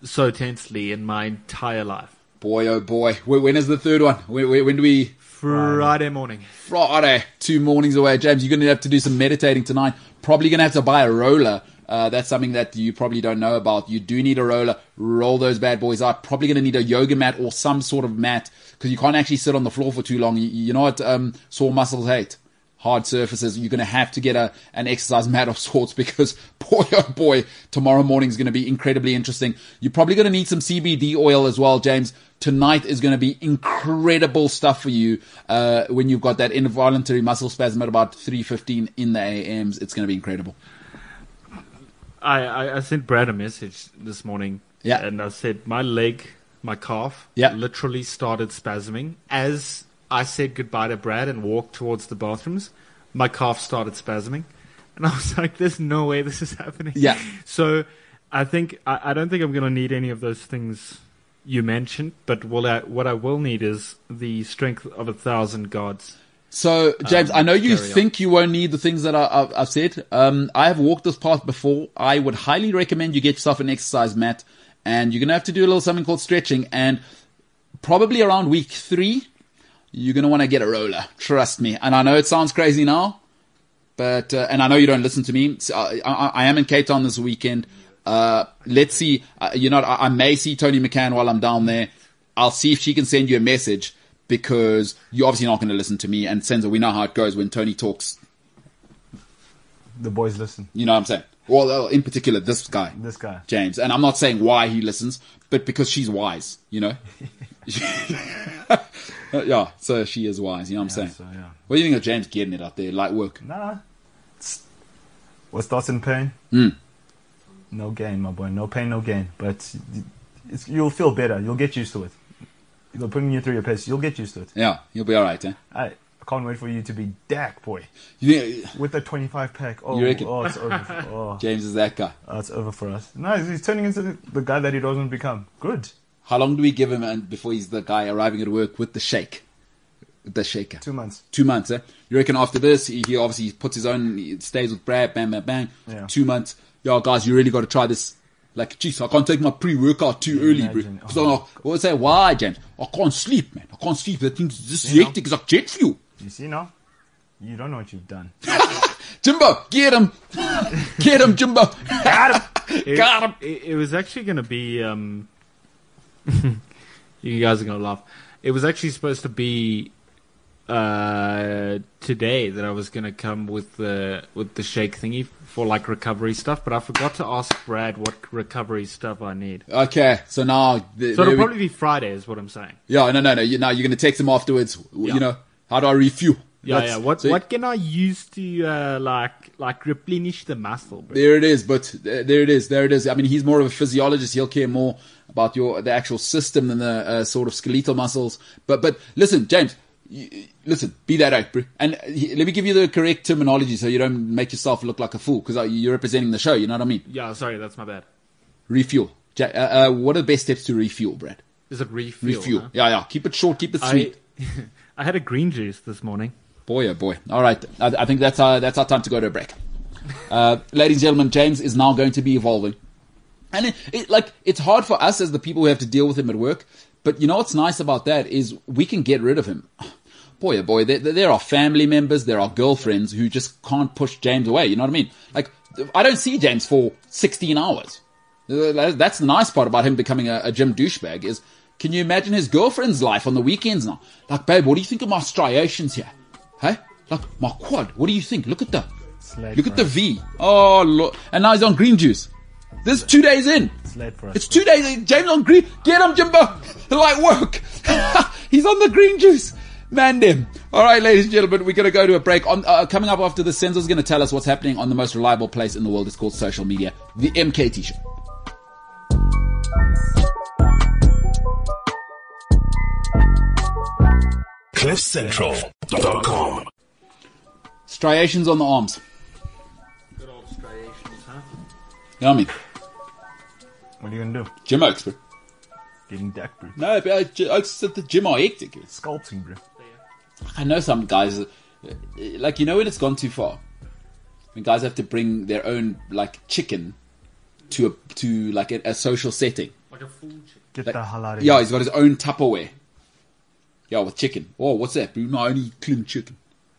so 0.02 0.30
tensely 0.30 0.90
in 0.92 1.04
my 1.04 1.26
entire 1.26 1.84
life. 1.84 2.14
Boy, 2.40 2.66
oh 2.66 2.80
boy. 2.80 3.14
When, 3.24 3.42
when 3.42 3.56
is 3.56 3.66
the 3.68 3.78
third 3.78 4.02
one? 4.02 4.16
When, 4.26 4.48
when, 4.48 4.64
when 4.64 4.76
do 4.76 4.82
we? 4.82 5.14
Friday 5.18 6.08
morning. 6.08 6.40
Friday, 6.66 7.24
two 7.40 7.58
mornings 7.58 7.96
away. 7.96 8.16
James, 8.18 8.44
you're 8.44 8.48
going 8.50 8.60
to 8.60 8.66
have 8.68 8.80
to 8.80 8.88
do 8.88 9.00
some 9.00 9.18
meditating 9.18 9.64
tonight. 9.64 9.94
Probably 10.22 10.48
going 10.50 10.58
to 10.58 10.64
have 10.64 10.72
to 10.74 10.82
buy 10.82 11.02
a 11.02 11.10
roller. 11.10 11.62
Uh, 11.88 12.08
that's 12.08 12.28
something 12.28 12.52
that 12.52 12.76
you 12.76 12.92
probably 12.92 13.20
don't 13.20 13.40
know 13.40 13.56
about. 13.56 13.88
You 13.88 14.00
do 14.00 14.22
need 14.22 14.38
a 14.38 14.44
roller. 14.44 14.76
Roll 14.96 15.38
those 15.38 15.58
bad 15.58 15.80
boys 15.80 16.00
out. 16.00 16.22
Probably 16.22 16.46
going 16.46 16.56
to 16.56 16.62
need 16.62 16.76
a 16.76 16.82
yoga 16.82 17.16
mat 17.16 17.38
or 17.38 17.52
some 17.52 17.82
sort 17.82 18.04
of 18.04 18.16
mat 18.16 18.50
because 18.72 18.90
you 18.90 18.96
can't 18.96 19.16
actually 19.16 19.36
sit 19.36 19.54
on 19.54 19.64
the 19.64 19.70
floor 19.70 19.92
for 19.92 20.02
too 20.02 20.18
long. 20.18 20.36
You, 20.36 20.48
you 20.48 20.72
know 20.72 20.82
what 20.82 21.00
um, 21.00 21.34
sore 21.48 21.72
muscles 21.72 22.06
hate? 22.06 22.36
Hard 22.78 23.06
surfaces. 23.06 23.56
You're 23.58 23.68
going 23.68 23.78
to 23.78 23.84
have 23.84 24.10
to 24.12 24.20
get 24.20 24.34
a 24.34 24.52
an 24.74 24.88
exercise 24.88 25.28
mat 25.28 25.48
of 25.48 25.56
sorts 25.70 25.92
because 25.92 26.36
boy 26.58 26.84
oh 26.92 27.12
boy, 27.14 27.44
tomorrow 27.70 28.02
morning 28.02 28.28
is 28.28 28.36
going 28.36 28.46
to 28.46 28.52
be 28.52 28.66
incredibly 28.66 29.14
interesting. 29.14 29.54
You're 29.80 29.92
probably 29.92 30.14
going 30.14 30.24
to 30.24 30.30
need 30.30 30.48
some 30.48 30.58
CBD 30.60 31.14
oil 31.16 31.46
as 31.46 31.58
well, 31.58 31.78
James. 31.78 32.12
Tonight 32.40 32.84
is 32.84 33.00
going 33.00 33.12
to 33.12 33.18
be 33.18 33.38
incredible 33.40 34.48
stuff 34.48 34.82
for 34.82 34.90
you 34.90 35.20
uh, 35.48 35.84
when 35.90 36.08
you've 36.08 36.20
got 36.20 36.38
that 36.38 36.50
involuntary 36.50 37.20
muscle 37.20 37.48
spasm 37.48 37.82
at 37.82 37.88
about 37.88 38.16
3:15 38.16 38.88
in 38.96 39.12
the 39.12 39.20
AMs. 39.20 39.78
It's 39.78 39.94
going 39.94 40.02
to 40.02 40.08
be 40.08 40.14
incredible. 40.14 40.56
I, 42.22 42.44
I, 42.44 42.76
I 42.76 42.80
sent 42.80 43.06
Brad 43.06 43.28
a 43.28 43.32
message 43.32 43.86
this 43.98 44.24
morning. 44.24 44.60
Yeah. 44.82 45.04
And 45.04 45.20
I 45.22 45.28
said, 45.28 45.66
my 45.66 45.82
leg, 45.82 46.26
my 46.62 46.74
calf, 46.76 47.28
Yeah. 47.34 47.52
literally 47.52 48.02
started 48.02 48.48
spasming. 48.50 49.14
As 49.30 49.84
I 50.10 50.24
said 50.24 50.54
goodbye 50.54 50.88
to 50.88 50.96
Brad 50.96 51.28
and 51.28 51.42
walked 51.42 51.74
towards 51.74 52.06
the 52.06 52.14
bathrooms, 52.14 52.70
my 53.14 53.28
calf 53.28 53.58
started 53.60 53.94
spasming. 53.94 54.44
And 54.96 55.06
I 55.06 55.10
was 55.14 55.36
like, 55.38 55.56
there's 55.58 55.78
no 55.80 56.04
way 56.06 56.22
this 56.22 56.42
is 56.42 56.54
happening. 56.54 56.94
Yeah. 56.96 57.18
So 57.44 57.84
I 58.30 58.44
think, 58.44 58.78
I, 58.86 59.10
I 59.10 59.12
don't 59.14 59.28
think 59.28 59.42
I'm 59.42 59.52
going 59.52 59.64
to 59.64 59.70
need 59.70 59.92
any 59.92 60.10
of 60.10 60.20
those 60.20 60.42
things 60.42 60.98
you 61.44 61.62
mentioned, 61.62 62.12
but 62.26 62.44
what 62.44 62.64
I, 62.66 62.78
what 62.80 63.06
I 63.06 63.14
will 63.14 63.38
need 63.38 63.62
is 63.62 63.96
the 64.08 64.44
strength 64.44 64.86
of 64.86 65.08
a 65.08 65.12
thousand 65.14 65.70
gods. 65.70 66.16
So, 66.54 66.94
James, 67.06 67.30
I 67.30 67.40
know 67.40 67.54
you 67.54 67.76
carry 67.76 67.88
on. 67.88 67.94
think 67.94 68.20
you 68.20 68.28
won't 68.28 68.50
need 68.50 68.72
the 68.72 68.78
things 68.78 69.04
that 69.04 69.14
I, 69.14 69.26
I've, 69.32 69.54
I've 69.56 69.68
said. 69.70 70.04
Um, 70.12 70.50
I 70.54 70.66
have 70.68 70.78
walked 70.78 71.02
this 71.02 71.16
path 71.16 71.46
before. 71.46 71.88
I 71.96 72.18
would 72.18 72.34
highly 72.34 72.74
recommend 72.74 73.14
you 73.14 73.22
get 73.22 73.36
yourself 73.36 73.58
an 73.60 73.70
exercise 73.70 74.14
mat, 74.14 74.44
and 74.84 75.14
you're 75.14 75.20
going 75.20 75.28
to 75.28 75.34
have 75.34 75.44
to 75.44 75.52
do 75.52 75.62
a 75.62 75.66
little 75.66 75.80
something 75.80 76.04
called 76.04 76.20
stretching. 76.20 76.68
And 76.70 77.00
probably 77.80 78.20
around 78.20 78.50
week 78.50 78.68
three, 78.68 79.26
you're 79.92 80.12
going 80.12 80.24
to 80.24 80.28
want 80.28 80.42
to 80.42 80.46
get 80.46 80.60
a 80.60 80.66
roller. 80.66 81.06
Trust 81.16 81.58
me. 81.58 81.78
And 81.80 81.94
I 81.94 82.02
know 82.02 82.16
it 82.16 82.26
sounds 82.26 82.52
crazy 82.52 82.84
now, 82.84 83.22
but 83.96 84.34
uh, 84.34 84.46
and 84.50 84.62
I 84.62 84.68
know 84.68 84.76
you 84.76 84.86
don't 84.86 85.02
listen 85.02 85.22
to 85.22 85.32
me. 85.32 85.58
So 85.58 85.74
I, 85.74 86.02
I, 86.04 86.26
I 86.26 86.44
am 86.44 86.58
in 86.58 86.66
Cape 86.66 86.86
Town 86.86 87.02
this 87.02 87.18
weekend. 87.18 87.66
Uh, 88.04 88.44
let's 88.66 88.94
see. 88.94 89.24
Uh, 89.40 89.52
you 89.54 89.70
know, 89.70 89.78
I, 89.78 90.04
I 90.04 90.08
may 90.10 90.36
see 90.36 90.54
Tony 90.54 90.80
McCann 90.80 91.14
while 91.14 91.30
I'm 91.30 91.40
down 91.40 91.64
there. 91.64 91.88
I'll 92.36 92.50
see 92.50 92.72
if 92.72 92.78
she 92.78 92.92
can 92.92 93.06
send 93.06 93.30
you 93.30 93.38
a 93.38 93.40
message 93.40 93.94
because 94.28 94.94
you're 95.10 95.26
obviously 95.26 95.46
not 95.46 95.60
going 95.60 95.68
to 95.68 95.74
listen 95.74 95.98
to 95.98 96.08
me. 96.08 96.26
And 96.26 96.42
Senzo, 96.42 96.70
we 96.70 96.78
know 96.78 96.90
how 96.90 97.02
it 97.02 97.14
goes 97.14 97.36
when 97.36 97.50
Tony 97.50 97.74
talks. 97.74 98.18
The 100.00 100.10
boys 100.10 100.38
listen. 100.38 100.68
You 100.74 100.86
know 100.86 100.92
what 100.92 100.98
I'm 100.98 101.04
saying? 101.04 101.22
Well, 101.48 101.70
uh, 101.70 101.88
in 101.88 102.02
particular, 102.02 102.40
this 102.40 102.66
guy, 102.68 102.92
This 102.96 103.16
guy. 103.16 103.40
James. 103.46 103.78
And 103.78 103.92
I'm 103.92 104.00
not 104.00 104.16
saying 104.16 104.40
why 104.40 104.68
he 104.68 104.80
listens, 104.80 105.20
but 105.50 105.66
because 105.66 105.90
she's 105.90 106.08
wise. 106.08 106.58
You 106.70 106.80
know. 106.80 106.96
yeah. 109.32 109.70
So 109.78 110.04
she 110.04 110.26
is 110.26 110.40
wise. 110.40 110.70
You 110.70 110.76
know 110.76 110.82
what 110.82 110.84
I'm 110.84 110.90
saying? 110.90 111.10
So 111.10 111.26
yeah. 111.32 111.50
What 111.66 111.76
do 111.76 111.82
you 111.82 111.86
think 111.86 111.96
of 111.96 112.02
James 112.02 112.26
getting 112.26 112.54
it 112.54 112.62
out 112.62 112.76
there? 112.76 112.92
Light 112.92 113.12
work. 113.12 113.42
Nah. 113.42 113.78
It's, 114.36 114.62
what 115.50 115.64
starts 115.64 115.88
in 115.88 116.00
pain? 116.00 116.32
Mm. 116.52 116.76
No 117.70 117.90
gain, 117.90 118.20
my 118.20 118.30
boy. 118.30 118.48
No 118.48 118.66
pain, 118.66 118.90
no 118.90 119.00
gain. 119.00 119.28
But 119.38 119.74
it's, 120.48 120.68
you'll 120.68 120.90
feel 120.90 121.14
better. 121.14 121.40
You'll 121.40 121.56
get 121.56 121.74
used 121.76 121.92
to 121.94 122.04
it. 122.04 122.12
You're 122.98 123.08
putting 123.08 123.30
you 123.32 123.40
through 123.40 123.54
your 123.54 123.62
pace. 123.62 123.86
You'll 123.88 123.98
get 123.98 124.18
used 124.18 124.34
to 124.34 124.42
it. 124.42 124.50
Yeah, 124.54 124.78
you'll 124.92 125.04
be 125.04 125.14
all 125.14 125.22
right. 125.24 125.42
Eh? 125.44 125.52
I, 125.74 125.84
I 125.86 126.24
can't 126.28 126.44
wait 126.44 126.58
for 126.58 126.68
you 126.68 126.82
to 126.82 126.92
be 126.92 127.12
Dak, 127.28 127.62
boy. 127.62 127.84
You 128.20 128.64
With 128.78 128.92
the 128.92 129.00
25 129.00 129.54
pack. 129.54 129.80
Oh, 129.84 129.98
You 129.98 130.06
reckon? 130.06 130.26
oh, 130.28 130.44
it's 130.44 130.56
over. 130.56 131.06
Oh, 131.10 131.38
James 131.40 131.64
is 131.64 131.74
that 131.74 131.96
guy? 131.96 132.12
oh, 132.28 132.38
it's 132.38 132.50
over 132.50 132.70
for 132.72 132.90
us. 132.90 133.10
No, 133.16 133.36
he's 133.36 133.62
turning 133.62 133.86
into 133.86 134.02
the, 134.02 134.18
the 134.32 134.42
guy 134.42 134.60
that 134.60 134.72
he 134.74 134.80
doesn't 134.80 135.08
become. 135.08 135.46
Good. 135.60 135.90
How 136.24 136.38
long 136.38 136.54
do 136.56 136.62
we 136.62 136.70
give 136.70 136.92
him 136.92 137.02
and 137.02 137.28
before 137.28 137.52
he's 137.52 137.70
the 137.70 137.82
guy 137.82 138.06
arriving 138.08 138.40
at 138.40 138.48
work 138.48 138.78
with 138.78 138.92
the 138.92 139.00
shake? 139.00 139.42
The 140.24 140.44
shaker. 140.44 140.78
Two 140.78 140.92
months. 140.92 141.24
Two 141.32 141.42
months, 141.44 141.72
eh? 141.72 141.78
You 142.08 142.16
reckon 142.18 142.36
after 142.36 142.60
this, 142.60 142.86
he, 142.86 143.02
he 143.04 143.16
obviously 143.16 143.50
puts 143.50 143.74
his 143.74 143.86
own, 143.86 144.18
he 144.18 144.38
stays 144.38 144.70
with 144.70 144.84
Brad, 144.84 145.14
bang, 145.14 145.30
bang, 145.32 145.40
bang. 145.40 145.68
Yeah. 145.88 146.06
Two 146.06 146.24
months. 146.24 146.54
Yo, 146.84 147.00
guys, 147.00 147.26
you 147.26 147.34
really 147.34 147.50
got 147.50 147.62
to 147.62 147.66
try 147.66 147.88
this. 147.88 148.14
Like, 148.54 148.78
geez, 148.78 149.00
I 149.00 149.06
can't 149.08 149.26
take 149.26 149.40
my 149.40 149.50
pre-workout 149.50 150.20
too 150.20 150.38
early, 150.42 150.68
bro. 150.68 150.82
So, 151.10 151.26
Oh. 151.26 151.48
I 151.64 151.68
would 151.68 151.80
say, 151.80 151.94
why, 151.94 152.34
James? 152.34 152.58
I 152.78 152.84
can't 152.84 153.12
sleep, 153.12 153.54
man. 153.54 153.66
I 153.72 153.76
can't 153.76 153.96
sleep. 153.96 154.20
That 154.20 154.36
thing's 154.36 154.58
just 154.58 154.90
You 154.92 155.00
know. 155.00 155.06
hectic. 155.06 155.24
It's 155.24 155.32
like 155.32 155.46
jet 155.46 155.70
fuel. 155.70 155.98
You 156.20 156.28
see 156.30 156.48
now? 156.48 156.70
You 157.40 157.56
don't 157.56 157.70
know 157.70 157.78
what 157.78 157.92
you've 157.92 158.06
done. 158.06 158.30
Jimbo, 159.22 159.64
get 159.70 159.92
him. 159.94 160.12
get 161.00 161.20
him, 161.20 161.34
Jimbo. 161.34 161.62
Got 162.04 162.34
him. 162.36 162.82
It, 162.86 162.96
Got 162.96 163.22
him. 163.22 163.34
It, 163.40 163.62
it 163.64 163.76
was 163.76 163.94
actually 163.94 164.24
going 164.24 164.36
to 164.36 164.42
be. 164.42 164.82
Um, 164.82 165.28
you 167.22 167.40
guys 167.40 167.60
are 167.62 167.64
going 167.64 167.78
to 167.78 167.84
laugh. 167.84 168.02
It 168.42 168.50
was 168.50 168.64
actually 168.64 168.90
supposed 168.90 169.22
to 169.22 169.28
be 169.28 169.90
uh, 170.68 171.78
today 172.00 172.50
that 172.50 172.64
I 172.64 172.70
was 172.70 172.90
going 172.90 173.04
to 173.04 173.12
come 173.12 173.46
with 173.46 173.76
the 173.76 174.24
with 174.34 174.54
the 174.54 174.62
shake 174.62 174.98
thingy 175.00 175.26
for 175.52 175.66
like 175.66 175.86
recovery 175.88 176.34
stuff, 176.34 176.64
but 176.64 176.72
I 176.72 176.80
forgot 176.80 177.14
to 177.16 177.26
ask 177.26 177.54
Brad 177.66 177.98
what 177.98 178.14
recovery 178.32 178.86
stuff 178.86 179.20
I 179.20 179.34
need. 179.34 179.64
Okay, 179.70 180.20
so 180.26 180.42
now, 180.44 180.78
So 180.78 181.04
it'll 181.04 181.26
we- 181.30 181.36
probably 181.36 181.58
be 181.58 181.68
Friday, 181.68 182.10
is 182.10 182.26
what 182.26 182.38
I'm 182.38 182.48
saying. 182.48 182.72
yeah, 182.88 183.10
no, 183.10 183.20
no, 183.20 183.34
no. 183.34 183.42
You, 183.42 183.58
now 183.58 183.70
you're 183.70 183.82
going 183.86 183.96
to 183.98 184.06
text 184.06 184.18
him 184.20 184.28
afterwards. 184.30 184.78
Yeah. 184.92 185.14
You 185.14 185.20
know, 185.20 185.36
how 185.68 185.80
do 185.80 185.86
I 185.88 185.92
refuel? 185.92 186.36
Yeah, 186.64 186.76
That's- 186.76 186.90
yeah. 186.92 187.04
What 187.04 187.20
so- 187.20 187.30
what 187.30 187.50
can 187.50 187.64
I 187.64 187.74
use 187.74 188.24
to 188.36 188.64
uh, 188.64 188.98
like 189.00 189.52
like 189.58 189.84
replenish 189.84 190.44
the 190.44 190.54
muscle? 190.56 191.02
Bro? 191.02 191.14
There 191.14 191.36
it 191.36 191.44
is, 191.44 191.62
but 191.64 191.92
uh, 191.96 192.22
there 192.22 192.42
it 192.42 192.50
is, 192.50 192.68
there 192.68 192.84
it 192.84 192.92
is. 192.92 193.06
I 193.06 193.14
mean, 193.14 193.26
he's 193.26 193.44
more 193.44 193.60
of 193.60 193.66
a 193.66 193.70
physiologist. 193.70 194.32
He'll 194.34 194.46
care 194.46 194.68
more 194.68 194.96
about 195.28 195.56
your 195.56 195.82
the 195.82 195.90
actual 195.90 196.18
system 196.18 196.68
than 196.68 196.78
the 196.78 196.86
uh, 197.08 197.24
sort 197.24 197.48
of 197.48 197.54
skeletal 197.54 197.94
muscles. 197.96 198.38
But 198.68 198.80
but 198.80 198.98
listen, 199.16 199.48
James, 199.48 199.74
you, 200.12 200.46
listen, 200.66 200.94
be 201.06 201.16
that 201.16 201.32
out. 201.32 201.46
And 201.78 201.92
let 202.02 202.46
me 202.46 202.52
give 202.52 202.66
you 202.66 202.74
the 202.74 202.88
correct 202.88 203.26
terminology 203.26 203.76
so 203.76 203.86
you 203.86 203.98
don't 203.98 204.34
make 204.34 204.52
yourself 204.52 204.82
look 204.82 205.00
like 205.00 205.14
a 205.14 205.18
fool 205.18 205.40
because 205.40 205.70
you're 205.70 205.92
representing 205.92 206.30
the 206.30 206.38
show. 206.38 206.52
You 206.52 206.66
know 206.66 206.74
what 206.74 206.82
I 206.82 206.84
mean? 206.84 207.02
Yeah, 207.06 207.32
sorry, 207.32 207.56
that's 207.56 207.78
my 207.78 207.84
bad. 207.84 208.04
Refuel. 208.68 209.10
Uh, 209.40 209.44
uh, 209.44 209.90
what 209.90 210.16
are 210.16 210.20
the 210.20 210.26
best 210.26 210.44
steps 210.44 210.64
to 210.64 210.74
refuel, 210.74 211.14
Brad? 211.14 211.42
Is 211.70 211.80
it 211.80 211.90
refuel? 211.90 212.36
Refuel. 212.36 212.60
huh? 212.60 212.68
Yeah, 212.74 212.88
yeah. 212.90 213.04
Keep 213.08 213.26
it 213.26 213.34
short. 213.34 213.58
Keep 213.58 213.76
it 213.76 213.80
sweet. 213.82 214.16
I 214.38 214.44
I 214.98 215.04
had 215.04 215.16
a 215.16 215.20
green 215.20 215.50
juice 215.50 215.80
this 215.80 216.02
morning. 216.02 216.32
Boy, 216.66 216.88
oh 216.88 216.94
boy. 216.94 217.16
All 217.30 217.42
right. 217.42 217.64
I, 217.80 217.86
I 217.98 218.04
think 218.04 218.20
that's 218.20 218.38
our, 218.38 218.60
that's 218.60 218.76
our 218.76 218.84
time 218.86 219.02
to 219.02 219.10
go 219.10 219.20
to 219.20 219.26
a 219.26 219.30
break. 219.30 219.52
Uh, 220.32 220.56
ladies 220.72 220.96
and 220.96 221.02
gentlemen, 221.02 221.30
James 221.30 221.60
is 221.60 221.76
now 221.76 221.92
going 221.92 222.10
to 222.10 222.22
be 222.22 222.34
evolving. 222.34 222.74
And 223.52 223.66
it, 223.66 223.74
it, 223.92 224.10
like, 224.10 224.32
it's 224.44 224.58
hard 224.58 224.84
for 224.84 225.00
us 225.00 225.20
as 225.20 225.30
the 225.30 225.38
people 225.38 225.62
who 225.62 225.68
have 225.68 225.78
to 225.78 225.86
deal 225.86 226.08
with 226.08 226.18
him 226.18 226.28
at 226.28 226.34
work. 226.34 226.64
But 227.04 227.20
you 227.20 227.26
know 227.28 227.36
what's 227.36 227.54
nice 227.54 227.78
about 227.78 228.04
that 228.06 228.26
is 228.26 228.56
we 228.66 228.86
can 228.86 229.02
get 229.02 229.20
rid 229.20 229.38
of 229.38 229.46
him. 229.46 229.68
Boy, 230.42 230.58
oh 230.58 230.62
boy, 230.64 230.84
there, 230.84 230.98
there 230.98 231.30
are 231.30 231.38
family 231.38 231.86
members, 231.86 232.24
there 232.24 232.40
are 232.40 232.48
girlfriends 232.48 233.12
who 233.12 233.28
just 233.28 233.62
can't 233.62 233.94
push 233.94 234.16
James 234.16 234.48
away. 234.48 234.66
You 234.66 234.74
know 234.74 234.82
what 234.82 234.90
I 234.90 234.92
mean? 234.92 235.10
Like, 235.34 235.52
I 235.94 236.02
don't 236.02 236.16
see 236.16 236.36
James 236.36 236.66
for 236.66 236.90
16 237.10 237.56
hours. 237.56 238.00
Uh, 238.50 238.90
That's 238.90 239.18
the 239.18 239.26
nice 239.26 239.50
part 239.50 239.68
about 239.68 239.86
him 239.86 239.94
becoming 239.94 240.28
a, 240.28 240.40
a 240.42 240.50
gym 240.50 240.74
douchebag 240.74 241.22
is, 241.22 241.42
can 241.78 241.92
you 241.92 242.00
imagine 242.00 242.32
his 242.32 242.48
girlfriend's 242.48 243.00
life 243.00 243.28
on 243.28 243.34
the 243.34 243.40
weekends 243.40 243.86
now? 243.86 244.00
Like, 244.28 244.44
babe, 244.44 244.66
what 244.66 244.74
do 244.74 244.80
you 244.80 244.84
think 244.84 245.02
of 245.02 245.08
my 245.08 245.20
striations 245.20 245.94
here? 245.94 246.10
Hey? 246.60 246.76
Like, 247.08 247.20
my 247.40 247.50
quad, 247.50 247.92
what 247.92 248.08
do 248.08 248.12
you 248.12 248.20
think? 248.22 248.46
Look 248.48 248.62
at 248.62 248.72
the, 248.72 248.84
look 249.38 249.68
at 249.68 249.76
the. 249.76 249.84
V. 249.84 250.20
Oh, 250.40 250.82
look. 250.82 251.14
And 251.30 251.42
now 251.42 251.52
he's 251.52 251.62
on 251.62 251.76
green 251.76 251.96
juice. 251.96 252.28
This 252.84 253.00
is 253.00 253.06
two 253.06 253.22
days 253.22 253.46
in. 253.46 253.70
It's 253.84 253.94
late 253.94 254.16
for 254.16 254.28
us. 254.28 254.34
It's 254.34 254.48
two 254.48 254.64
days 254.64 254.84
in. 254.86 255.06
James 255.06 255.28
on 255.28 255.44
green. 255.44 255.66
Get 255.84 256.00
him, 256.00 256.16
Jimbo. 256.16 256.60
Light 256.90 257.22
work. 257.22 257.62
he's 258.50 258.66
on 258.66 258.78
the 258.80 258.88
green 258.88 259.20
juice. 259.20 259.52
Mandem. 259.92 260.46
All 260.72 260.82
right, 260.82 261.02
ladies 261.02 261.26
and 261.26 261.32
gentlemen, 261.32 261.66
we're 261.66 261.74
going 261.74 261.84
to 261.84 261.90
go 261.90 262.06
to 262.06 262.14
a 262.14 262.20
break. 262.20 262.46
On 262.46 262.64
uh, 262.64 262.86
Coming 262.86 263.10
up 263.10 263.20
after 263.20 263.42
this, 263.42 263.58
Senzo's 263.60 263.86
going 263.86 263.98
to 263.98 264.02
tell 264.02 264.22
us 264.22 264.32
what's 264.32 264.46
happening 264.46 264.78
on 264.78 264.88
the 264.88 264.94
most 264.94 265.14
reliable 265.14 265.48
place 265.48 265.76
in 265.76 265.84
the 265.84 265.90
world. 265.90 266.06
It's 266.06 266.16
called 266.16 266.32
social 266.32 266.64
media, 266.64 266.94
the 267.14 267.30
MKT 267.30 267.84
Show. 267.84 267.94
CliffCentral.com 274.74 276.64
Striations 277.86 278.48
on 278.48 278.58
the 278.58 278.64
arms. 278.64 278.98
Good 280.18 280.28
old 280.28 280.48
striations, 280.48 281.24
huh? 281.26 281.40
Yummy. 282.18 282.44
what 282.44 282.54
What 284.00 284.12
are 284.12 284.16
you 284.16 284.22
going 284.22 284.32
to 284.32 284.44
do? 284.44 284.50
Gym 284.64 284.82
oaks, 284.82 285.02
bro. 285.02 285.14
Getting 286.08 286.30
decked, 286.30 286.58
bro. 286.60 286.70
No, 286.76 287.00
but 287.00 287.40
uh, 287.40 287.44
oaks 287.50 287.82
at 287.82 287.94
the 287.94 288.02
gym 288.02 288.26
are 288.26 288.38
hectic. 288.38 288.72
Sculpting, 288.86 289.44
bro. 289.44 289.54
I 290.56 290.64
know 290.64 290.80
some 290.80 291.06
guys, 291.06 291.40
like 292.18 292.58
you 292.58 292.66
know 292.66 292.76
when 292.78 292.86
it's 292.86 292.98
gone 292.98 293.16
too 293.16 293.30
far, 293.30 293.58
when 294.52 294.62
guys 294.64 294.82
have 294.82 294.94
to 294.96 295.02
bring 295.02 295.46
their 295.46 295.64
own 295.66 295.98
like 296.10 296.46
chicken 296.48 296.94
to 297.70 297.86
a 297.86 298.14
to 298.14 298.52
like 298.52 298.70
a, 298.72 298.80
a 298.84 298.94
social 298.94 299.32
setting. 299.32 299.70
Like 299.90 300.02
a 300.02 300.06
full 300.08 300.30
chick. 300.30 300.62
Get 300.74 300.86
Like- 300.86 300.94
the 300.94 301.04
hell 301.04 301.24
out 301.24 301.38
of 301.38 301.44
Yeah, 301.44 301.58
he's 301.60 301.70
got 301.70 301.78
his 301.80 301.88
own 301.88 302.16
Tupperware. 302.16 302.70
Yeah, 303.88 304.00
with 304.00 304.16
chicken. 304.16 304.54
Oh, 304.58 304.72
what's 304.74 304.94
that? 304.94 305.12
bro? 305.12 305.22
No, 305.24 305.38
I 305.38 305.48
only 305.50 305.70
clean 305.82 306.04
chicken. 306.06 306.36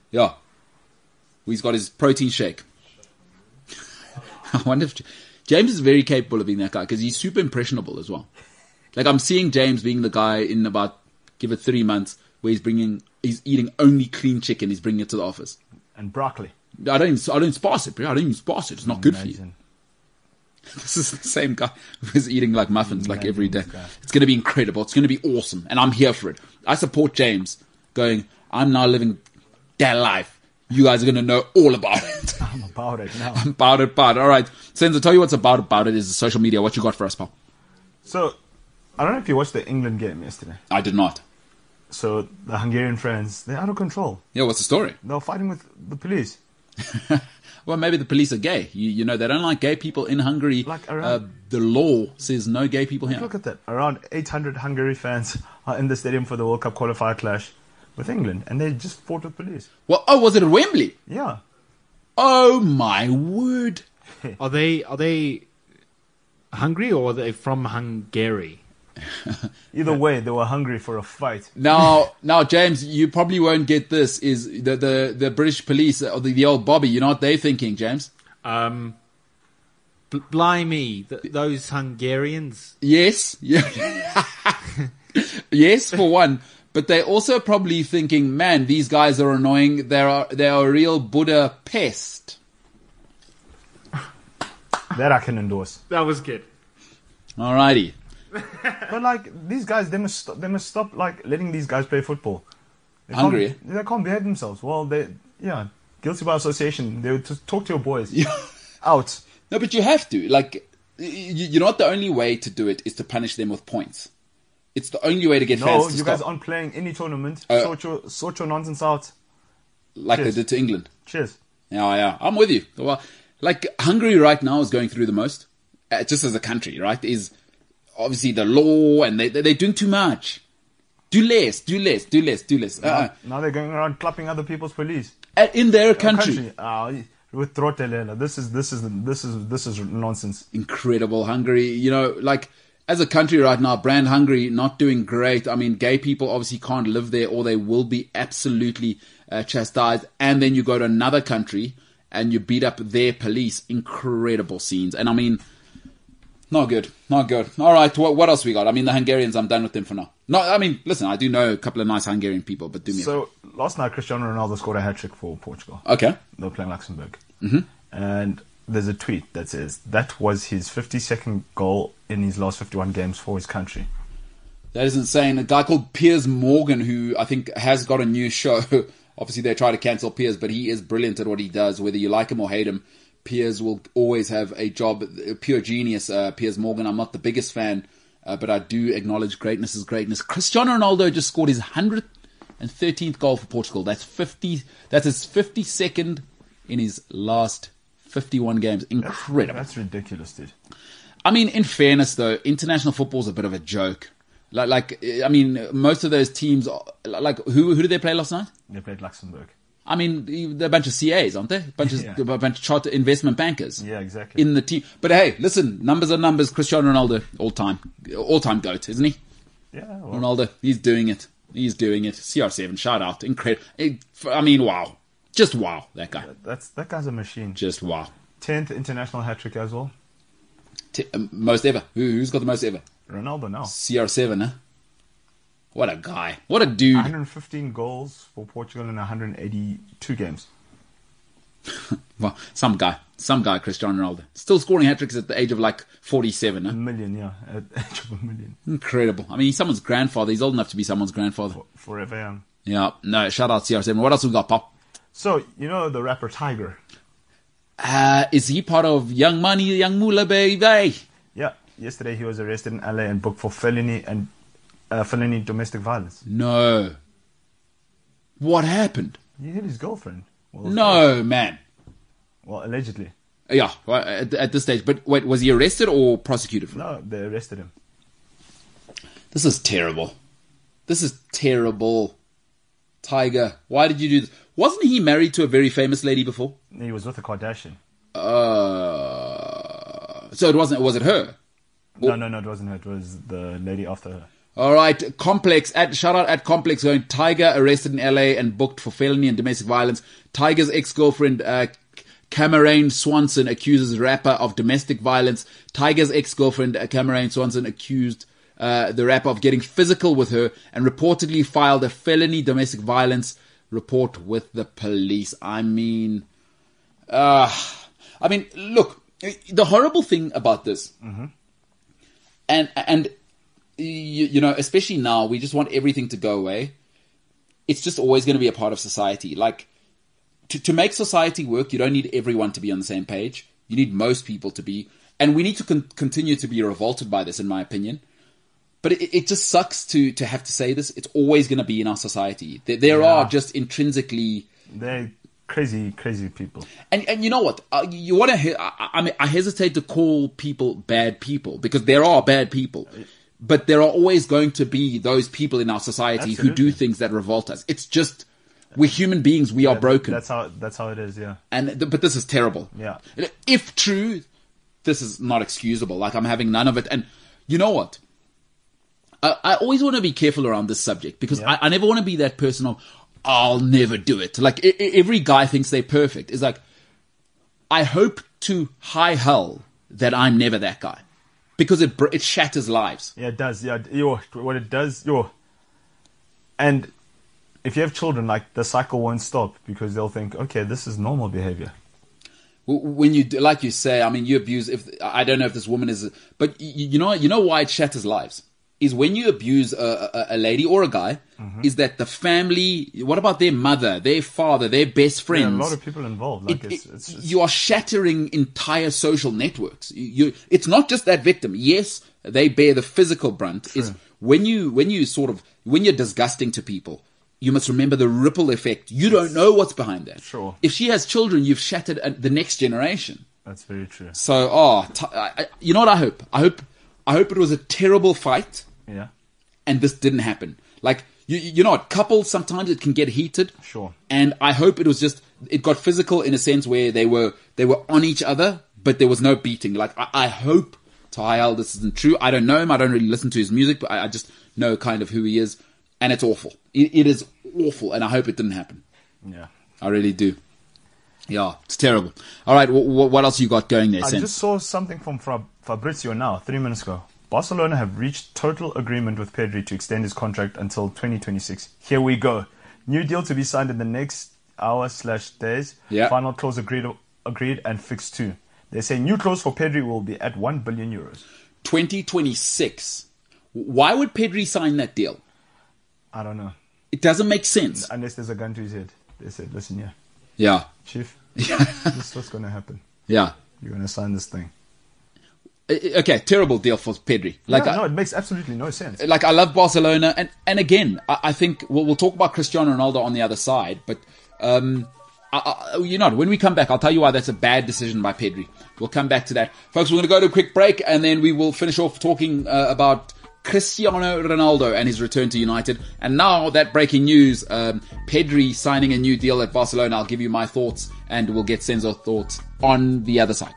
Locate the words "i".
4.54-4.62, 16.82-16.98, 17.36-17.40, 18.06-18.10, 26.66-26.76, 38.98-39.04, 40.72-40.80, 95.12-95.20, 145.48-145.56, 155.08-155.14, 158.68-158.72, 160.40-160.60, 161.08-161.16, 177.18-177.26, 188.50-188.60, 201.26-201.32, 205.24-205.30, 209.86-209.96, 223.80-224.42, 249.30-249.36, 315.42-315.64, 318.22-318.28, 348.56-348.90, 348.96-349.02, 349.22-349.28, 369.22-369.36, 369.44-369.54, 371.62-371.68, 371.68-371.70, 374.66-374.70, 374.80-374.92, 377.70-377.84, 394.02-394.10, 395.02-395.26, 425.14-425.30, 425.42-425.48, 425.98-425.98, 426.32-426.40, 427.06-427.14, 434.42-434.52, 439.98-440.08, 440.14-440.28, 442.20-442.32, 442.72-442.78, 443.92-444.04, 444.06-444.08, 448.04-448.10, 449.82-449.88, 454.04-454.10, 476.14-476.22, 485.70-485.94, 489.24-489.32, 491.08-491.18, 491.24-491.32, 495.32-495.38, 495.74-495.78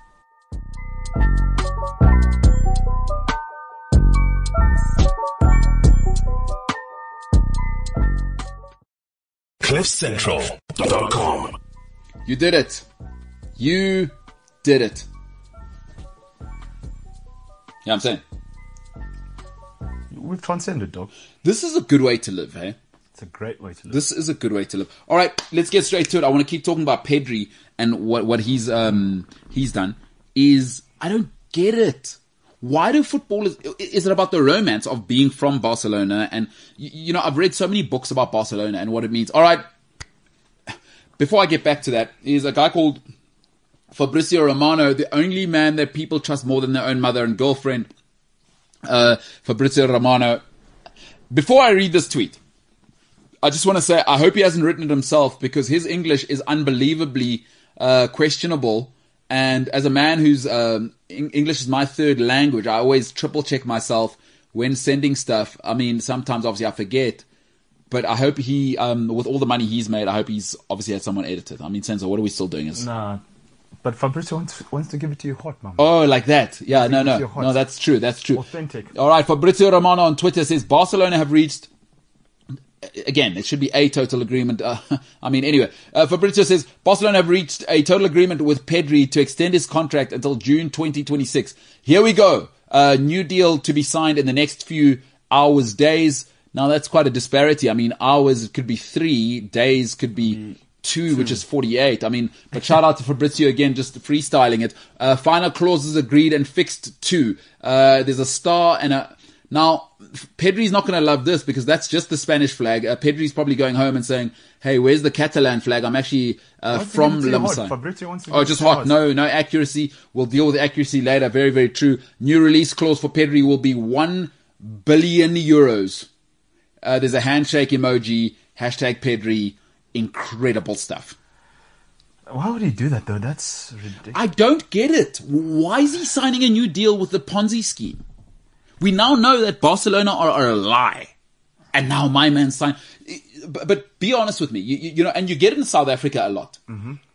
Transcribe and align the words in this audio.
CliffCentral.com. 9.67 11.57
You 12.25 12.37
did 12.37 12.55
it. 12.55 12.85
You 13.57 14.09
did 14.63 14.81
it. 14.81 15.05
Yeah, 17.85 17.95
I'm 17.95 17.99
saying. 17.99 18.21
We've 20.13 20.41
transcended, 20.41 20.93
dog. 20.93 21.11
This 21.43 21.65
is 21.65 21.75
a 21.75 21.81
good 21.81 22.01
way 22.01 22.17
to 22.19 22.31
live, 22.31 22.55
hey? 22.55 22.77
It's 23.11 23.23
a 23.23 23.27
great 23.27 23.61
way 23.61 23.75
to 23.75 23.87
live. 23.89 23.93
This 23.93 24.13
is 24.13 24.29
a 24.29 24.35
good 24.35 24.53
way 24.53 24.65
to 24.67 24.77
live. 24.77 25.03
All 25.09 25.17
right, 25.17 25.33
let's 25.51 25.71
get 25.71 25.85
straight 25.85 26.11
to 26.11 26.19
it. 26.19 26.23
I 26.23 26.29
want 26.29 26.47
to 26.47 26.49
keep 26.49 26.63
talking 26.63 26.85
about 26.85 27.05
Pedri 27.05 27.51
and 27.77 28.07
what, 28.07 28.25
what 28.25 28.39
he's 28.39 28.71
um 28.71 29.27
he's 29.51 29.73
done. 29.73 29.97
Is 30.37 30.83
I 31.01 31.09
don't 31.09 31.31
get 31.53 31.75
it. 31.75 32.19
Why 32.69 32.91
do 32.91 33.05
footballers? 33.05 33.57
Is 33.79 34.07
it 34.07 34.13
about 34.13 34.33
the 34.33 34.43
romance 34.43 34.89
of 34.89 35.07
being 35.07 35.31
from 35.31 35.61
Barcelona? 35.61 36.29
And 36.33 36.49
you, 36.77 37.13
know, 37.13 37.21
I've 37.21 37.37
read 37.37 37.55
so 37.55 37.69
many 37.69 37.83
books 37.83 38.11
about 38.11 38.33
Barcelona 38.33 38.79
and 38.79 38.91
what 38.91 39.05
it 39.05 39.13
means. 39.13 39.31
All 39.31 39.41
right, 39.41 39.61
before 41.17 41.41
I 41.41 41.47
get 41.47 41.63
back 41.63 41.83
to 41.83 41.93
that, 41.93 42.11
is 42.25 42.45
a 42.45 42.51
guy 42.51 42.69
called 42.69 43.01
Fabrizio 43.93 44.45
Romano, 44.45 44.93
the 44.95 45.13
only 45.15 45.47
man 45.47 45.77
that 45.77 45.95
people 45.95 46.19
trust 46.19 46.45
more 46.45 46.61
than 46.61 46.73
their 46.73 46.83
own 46.83 47.01
mother 47.01 47.23
and 47.23 47.39
girlfriend. 47.39 47.87
Uh, 48.83 49.15
Fabrizio 49.45 49.87
Romano. 49.87 50.41
Before 51.33 51.63
I 51.63 51.71
read 51.71 51.93
this 51.93 52.09
tweet, 52.09 52.37
I 53.45 53.51
just 53.51 53.65
want 53.65 53.79
to 53.79 53.83
say, 53.83 54.03
I 54.09 54.19
hope 54.19 54.35
he 54.35 54.41
hasn't 54.41 54.65
written 54.65 54.83
it 54.83 54.91
himself 54.91 55.39
because 55.39 55.69
his 55.69 55.87
English 55.87 56.25
is 56.25 56.43
unbelievably 56.49 57.45
uh, 57.79 58.09
questionable. 58.09 58.93
And 59.29 59.69
as 59.71 59.85
a 59.85 59.91
man 59.91 60.19
whose 60.19 60.47
um, 60.47 60.93
Eng- 61.11 61.31
English 61.31 61.61
is 61.61 61.69
my 61.69 61.85
third 61.85 62.21
language, 62.21 62.67
I 62.67 62.77
always 62.79 63.11
triple 63.13 63.43
check 63.43 63.65
myself 63.67 64.17
when 64.53 64.77
sending 64.77 65.15
stuff. 65.17 65.57
I 65.65 65.75
mean, 65.75 66.01
sometimes 66.01 66.47
obviously 66.47 66.67
I 66.67 66.71
forget, 66.71 67.25
but 67.91 68.05
I 68.05 68.15
hope 68.17 68.39
he, 68.39 68.79
um, 68.79 69.09
with 69.09 69.27
all 69.27 69.39
the 69.39 69.47
money 69.47 69.67
he's 69.67 69.89
made, 69.89 70.07
I 70.09 70.13
hope 70.13 70.29
he's 70.29 70.55
obviously 70.71 70.95
had 70.95 71.03
someone 71.03 71.25
edit 71.25 71.51
it. 71.51 71.61
I 71.61 71.69
mean, 71.69 71.83
Senzo, 71.83 72.09
what 72.09 72.19
are 72.19 72.23
we 72.23 72.29
still 72.29 72.49
doing? 72.49 72.69
Is 72.69 72.87
Nah, 72.87 73.19
but 73.83 73.95
Fabrizio 73.97 74.39
wants, 74.39 74.73
wants 74.73 74.89
to 74.89 74.97
give 74.97 75.11
it 75.13 75.19
to 75.21 75.29
you 75.29 75.35
hot, 75.35 75.63
man. 75.63 75.75
Oh, 75.79 76.05
like 76.05 76.27
that. 76.27 76.61
Yeah, 76.61 76.87
no, 76.87 77.03
no. 77.03 77.19
No, 77.37 77.53
that's 77.53 77.79
true. 77.79 77.99
That's 77.99 78.23
true. 78.23 78.39
Authentic. 78.39 78.97
All 78.99 79.09
right, 79.09 79.27
Fabrizio 79.27 79.71
Romano 79.71 80.03
on 80.03 80.17
Twitter 80.17 80.45
says 80.45 80.65
Barcelona 80.65 81.17
have 81.19 81.33
reached. 81.33 81.69
Again, 83.07 83.37
it 83.37 83.47
should 83.47 83.61
be 83.61 83.71
a 83.73 83.89
total 83.89 84.23
agreement. 84.23 84.61
Uh, 84.61 84.79
I 85.23 85.31
mean, 85.31 85.45
anyway, 85.45 85.71
uh, 85.95 86.07
Fabrizio 86.07 86.45
says 86.45 86.67
Barcelona 86.85 87.19
have 87.19 87.29
reached 87.29 87.65
a 87.69 87.83
total 87.83 88.07
agreement 88.07 88.43
with 88.43 88.67
Pedri 88.67 89.11
to 89.13 89.21
extend 89.21 89.55
his 89.55 89.67
contract 89.67 90.13
until 90.13 90.35
June 90.35 90.71
2026. 90.71 91.55
Here 91.83 92.03
we 92.03 92.13
go. 92.13 92.49
Uh, 92.71 92.97
new 92.99 93.25
deal 93.25 93.59
to 93.59 93.73
be 93.73 93.83
signed 93.83 94.19
in 94.19 94.27
the 94.27 94.33
next 94.33 94.67
few 94.67 95.01
hours, 95.31 95.75
days. 95.75 96.31
Now 96.53 96.69
that's 96.69 96.89
quite 96.89 97.07
a 97.07 97.11
disparity. 97.11 97.71
I 97.71 97.75
mean, 97.75 97.93
hours 98.01 98.49
could 98.49 98.67
be 98.67 98.77
three, 98.77 99.41
days 99.41 99.95
could 99.95 100.15
be 100.15 100.57
two, 100.87 101.17
which 101.17 101.31
is 101.31 101.43
48. 101.43 102.05
I 102.05 102.09
mean, 102.09 102.31
but 102.53 102.65
shout 102.65 102.85
out 102.85 102.97
to 102.99 103.03
Fabrizio 103.03 103.49
again, 103.49 103.75
just 103.75 103.99
freestyling 104.01 104.63
it. 104.63 104.75
Uh, 104.99 105.17
final 105.17 105.51
clauses 105.51 105.97
agreed 105.97 106.33
and 106.33 106.47
fixed 106.47 107.01
too. 107.03 107.37
Uh, 107.61 108.03
there's 108.03 108.21
a 108.21 108.25
star 108.25 108.79
and 108.81 108.93
a, 108.93 109.17
now 109.51 109.91
Pedri's 110.37 110.73
not 110.73 110.87
going 110.87 110.99
to 110.99 111.05
love 111.05 111.25
this 111.25 111.43
because 111.43 111.65
that's 111.65 111.89
just 111.89 112.11
the 112.11 112.17
Spanish 112.17 112.53
flag. 112.53 112.85
Uh, 112.87 112.97
Pedri's 112.97 113.33
probably 113.33 113.55
going 113.55 113.75
home 113.75 113.97
and 113.97 114.05
saying, 114.05 114.31
Hey, 114.61 114.79
where's 114.79 115.03
the 115.03 115.11
Catalan 115.11 115.61
flag? 115.61 115.85
I'm 115.85 115.97
actually, 115.97 116.39
uh, 116.63 116.79
from 116.81 117.17
you 117.17 117.23
give 117.23 117.29
it 117.29 117.31
to 117.31 117.39
you 117.39 117.39
hot? 117.47 117.57
Limsa. 117.57 117.69
Fabrizio 117.69 118.09
wants 118.09 118.25
to 118.25 118.33
Oh, 118.33 118.45
just 118.45 118.61
to 118.61 118.67
hot. 118.67 118.87
No, 118.87 119.13
no 119.13 119.27
accuracy. 119.27 119.93
We'll 120.13 120.27
deal 120.27 120.47
with 120.47 120.57
accuracy 120.57 121.01
later. 121.01 121.29
Very, 121.29 121.51
very 121.51 121.69
true. 121.69 121.99
New 122.21 122.43
release 122.43 122.75
clause 122.75 123.01
for 123.01 123.09
Pedri 123.09 123.47
will 123.47 123.59
be 123.59 123.75
1 123.75 124.31
billion 124.85 125.35
euros. 125.35 126.09
Uh, 126.83 126.99
there's 126.99 127.15
a 127.15 127.21
handshake 127.21 127.71
emoji, 127.71 128.37
hashtag 128.61 129.01
Pedri, 129.01 129.55
incredible 129.95 130.75
stuff. 130.75 131.19
Why 132.29 132.51
would 132.51 132.63
he 132.63 132.71
do 132.71 132.89
that 132.89 133.07
though? 133.07 133.19
That's 133.19 133.73
ridiculous. 133.73 134.13
I 134.15 134.27
don't 134.27 134.69
get 134.71 134.91
it. 134.91 135.19
Why 135.19 135.81
is 135.81 135.95
he 135.95 136.05
signing 136.05 136.43
a 136.43 136.49
new 136.49 136.67
deal 136.69 136.99
with 136.99 137.11
the 137.11 137.21
Ponzi 137.21 137.63
scheme? 137.63 138.05
We 138.81 138.91
now 138.91 139.15
know 139.15 139.41
that 139.43 139.61
Barcelona 139.61 140.13
are, 140.13 140.31
are 140.31 140.49
a 140.51 140.57
lie. 140.57 141.09
And 141.73 141.89
now 141.89 142.09
my 142.09 142.31
man 142.31 142.51
signed. 142.51 142.77
But, 143.47 143.69
but 143.69 143.99
be 143.99 144.13
honest 144.15 144.41
with 144.41 144.51
me, 144.53 144.61
you, 144.61 144.77
you, 144.77 144.91
you 144.91 145.05
know, 145.05 145.11
and 145.15 145.29
you 145.29 145.37
get 145.37 145.53
in 145.53 145.65
South 145.65 145.89
Africa 145.89 146.27
a 146.27 146.31
lot. 146.31 146.59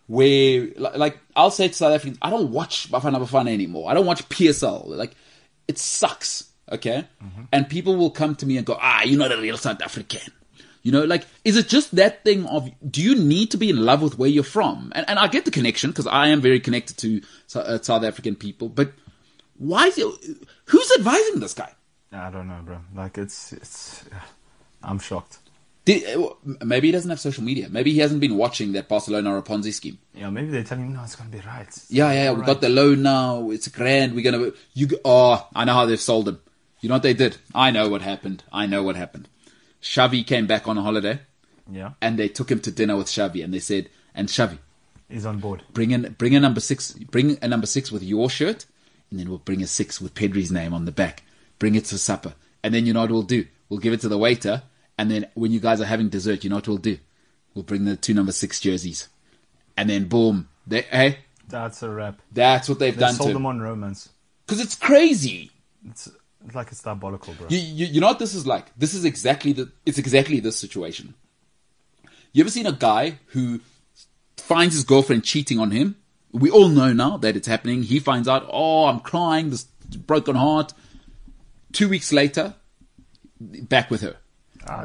Where, 0.07 0.67
like, 0.77 0.95
like, 0.97 1.19
I'll 1.35 1.51
say 1.51 1.67
to 1.67 1.73
South 1.73 1.93
Africans, 1.93 2.17
I 2.21 2.29
don't 2.29 2.51
watch 2.51 2.91
Bafana 2.91 3.15
Bafana 3.15 3.51
anymore. 3.53 3.89
I 3.89 3.93
don't 3.93 4.05
watch 4.05 4.27
PSL. 4.29 4.87
Like, 4.87 5.15
it 5.67 5.77
sucks. 5.77 6.51
Okay? 6.71 7.05
And 7.51 7.67
people 7.69 7.95
will 7.95 8.11
come 8.11 8.35
to 8.35 8.45
me 8.45 8.57
and 8.57 8.65
go, 8.65 8.77
ah, 8.79 9.03
you're 9.03 9.19
not 9.19 9.31
a 9.31 9.37
real 9.37 9.57
South 9.57 9.81
African. 9.81 10.31
You 10.83 10.91
know, 10.91 11.03
like, 11.03 11.25
is 11.45 11.57
it 11.57 11.67
just 11.67 11.95
that 11.95 12.23
thing 12.23 12.45
of, 12.47 12.69
do 12.89 13.01
you 13.01 13.15
need 13.15 13.51
to 13.51 13.57
be 13.57 13.69
in 13.69 13.77
love 13.85 14.01
with 14.01 14.17
where 14.17 14.29
you're 14.29 14.43
from? 14.43 14.91
And, 14.95 15.07
and 15.07 15.19
I 15.19 15.27
get 15.27 15.45
the 15.45 15.51
connection 15.51 15.91
because 15.91 16.07
I 16.07 16.29
am 16.29 16.41
very 16.41 16.59
connected 16.59 16.97
to 16.97 17.21
uh, 17.55 17.77
South 17.81 18.03
African 18.03 18.35
people, 18.35 18.67
but 18.67 18.91
why 19.57 19.85
is 19.87 19.97
it, 19.99 20.47
who's 20.71 20.91
advising 20.97 21.39
this 21.39 21.53
guy? 21.53 21.71
I 22.11 22.29
don't 22.29 22.47
know, 22.47 22.59
bro. 22.63 22.79
Like 22.95 23.17
it's 23.17 23.53
it's. 23.53 24.03
I'm 24.83 24.99
shocked. 24.99 25.37
Did, 25.85 26.03
uh, 26.17 26.29
maybe 26.63 26.87
he 26.89 26.91
doesn't 26.91 27.09
have 27.09 27.19
social 27.19 27.43
media. 27.43 27.67
Maybe 27.69 27.91
he 27.91 27.99
hasn't 27.99 28.19
been 28.21 28.35
watching 28.37 28.73
that 28.73 28.87
Barcelona 28.87 29.35
or 29.35 29.41
Ponzi 29.41 29.73
scheme. 29.73 29.97
Yeah, 30.13 30.29
maybe 30.29 30.49
they're 30.49 30.63
telling 30.63 30.85
him 30.87 30.93
no, 30.93 31.03
it's 31.03 31.15
gonna 31.15 31.29
be 31.29 31.39
right. 31.39 31.67
Yeah, 31.89 32.11
yeah, 32.11 32.23
yeah. 32.25 32.31
We 32.33 32.43
got 32.45 32.61
the 32.61 32.69
loan 32.69 33.01
now. 33.01 33.49
It's 33.51 33.67
grand. 33.67 34.13
We're 34.13 34.23
gonna. 34.29 34.51
You. 34.73 34.89
Oh, 35.05 35.47
I 35.55 35.65
know 35.65 35.73
how 35.73 35.85
they've 35.85 35.99
sold 35.99 36.27
him. 36.27 36.39
You 36.81 36.89
know 36.89 36.95
what 36.95 37.03
they 37.03 37.13
did? 37.13 37.37
I 37.55 37.71
know 37.71 37.89
what 37.89 38.01
happened. 38.01 38.43
I 38.51 38.65
know 38.65 38.83
what 38.83 38.95
happened. 38.95 39.27
Xavi 39.81 40.25
came 40.25 40.45
back 40.47 40.67
on 40.67 40.77
a 40.77 40.81
holiday, 40.83 41.19
Yeah, 41.71 41.91
and 42.01 42.17
they 42.19 42.27
took 42.27 42.51
him 42.51 42.59
to 42.61 42.71
dinner 42.71 42.95
with 42.97 43.07
Xavi, 43.07 43.43
and 43.43 43.51
they 43.53 43.59
said, 43.59 43.89
"And 44.13 44.27
Xavi, 44.27 44.59
is 45.09 45.25
on 45.25 45.39
board. 45.39 45.63
bring 45.73 45.91
in, 45.91 46.15
bring 46.17 46.35
a 46.35 46.39
number 46.39 46.59
six, 46.59 46.91
bring 46.93 47.37
a 47.41 47.47
number 47.47 47.65
six 47.67 47.91
with 47.91 48.03
your 48.03 48.29
shirt, 48.29 48.65
and 49.11 49.19
then 49.19 49.29
we'll 49.29 49.37
bring 49.37 49.61
a 49.61 49.67
six 49.67 50.01
with 50.01 50.15
Pedri's 50.15 50.51
name 50.51 50.73
on 50.73 50.85
the 50.85 50.91
back. 50.91 51.23
Bring 51.59 51.75
it 51.75 51.85
to 51.85 51.97
supper, 51.97 52.33
and 52.63 52.73
then 52.73 52.85
you 52.85 52.93
know 52.93 53.01
what 53.01 53.11
we'll 53.11 53.21
do? 53.23 53.45
We'll 53.69 53.79
give 53.79 53.93
it 53.93 54.01
to 54.01 54.07
the 54.09 54.17
waiter, 54.17 54.63
and 54.97 55.11
then 55.11 55.27
when 55.35 55.51
you 55.51 55.59
guys 55.59 55.79
are 55.81 55.85
having 55.85 56.09
dessert, 56.09 56.43
you 56.43 56.49
know 56.49 56.57
what 56.57 56.67
we'll 56.67 56.77
do? 56.77 56.97
We'll 57.53 57.63
bring 57.63 57.85
the 57.85 57.95
two 57.95 58.13
number 58.13 58.31
six 58.31 58.59
jerseys, 58.59 59.09
and 59.77 59.89
then 59.89 60.05
boom, 60.05 60.47
they, 60.65 60.81
hey, 60.83 61.19
That's 61.47 61.83
a 61.83 61.89
wrap. 61.89 62.21
that's 62.31 62.67
what 62.69 62.79
they've 62.79 62.95
They 62.95 62.99
done 62.99 63.13
sold 63.13 63.29
to 63.29 63.33
them 63.33 63.45
on 63.45 63.59
romance. 63.59 64.09
Because 64.45 64.59
it's 64.61 64.75
crazy. 64.75 65.51
It's, 65.87 66.09
it's 66.45 66.55
like 66.55 66.71
it's 66.71 66.81
diabolical, 66.81 67.33
bro. 67.35 67.47
You, 67.49 67.59
you, 67.59 67.85
you 67.87 68.01
know 68.01 68.07
what 68.07 68.19
this 68.19 68.33
is 68.33 68.47
like? 68.47 68.67
This 68.77 68.93
is 68.93 69.05
exactly 69.05 69.53
the. 69.53 69.71
It's 69.85 69.97
exactly 69.97 70.39
this 70.39 70.57
situation. 70.57 71.13
You 72.33 72.41
ever 72.43 72.49
seen 72.49 72.65
a 72.65 72.71
guy 72.71 73.19
who 73.27 73.59
finds 74.37 74.73
his 74.73 74.83
girlfriend 74.83 75.23
cheating 75.23 75.59
on 75.59 75.71
him? 75.71 75.97
We 76.33 76.49
all 76.49 76.69
know 76.69 76.93
now 76.93 77.17
that 77.17 77.35
it's 77.35 77.47
happening. 77.47 77.83
He 77.83 77.99
finds 77.99 78.27
out, 78.27 78.47
oh, 78.51 78.85
I'm 78.85 78.99
crying, 79.01 79.49
this 79.49 79.63
broken 79.63 80.35
heart. 80.35 80.73
Two 81.73 81.89
weeks 81.89 82.11
later, 82.13 82.55
back 83.39 83.89
with 83.89 84.01
her. 84.01 84.15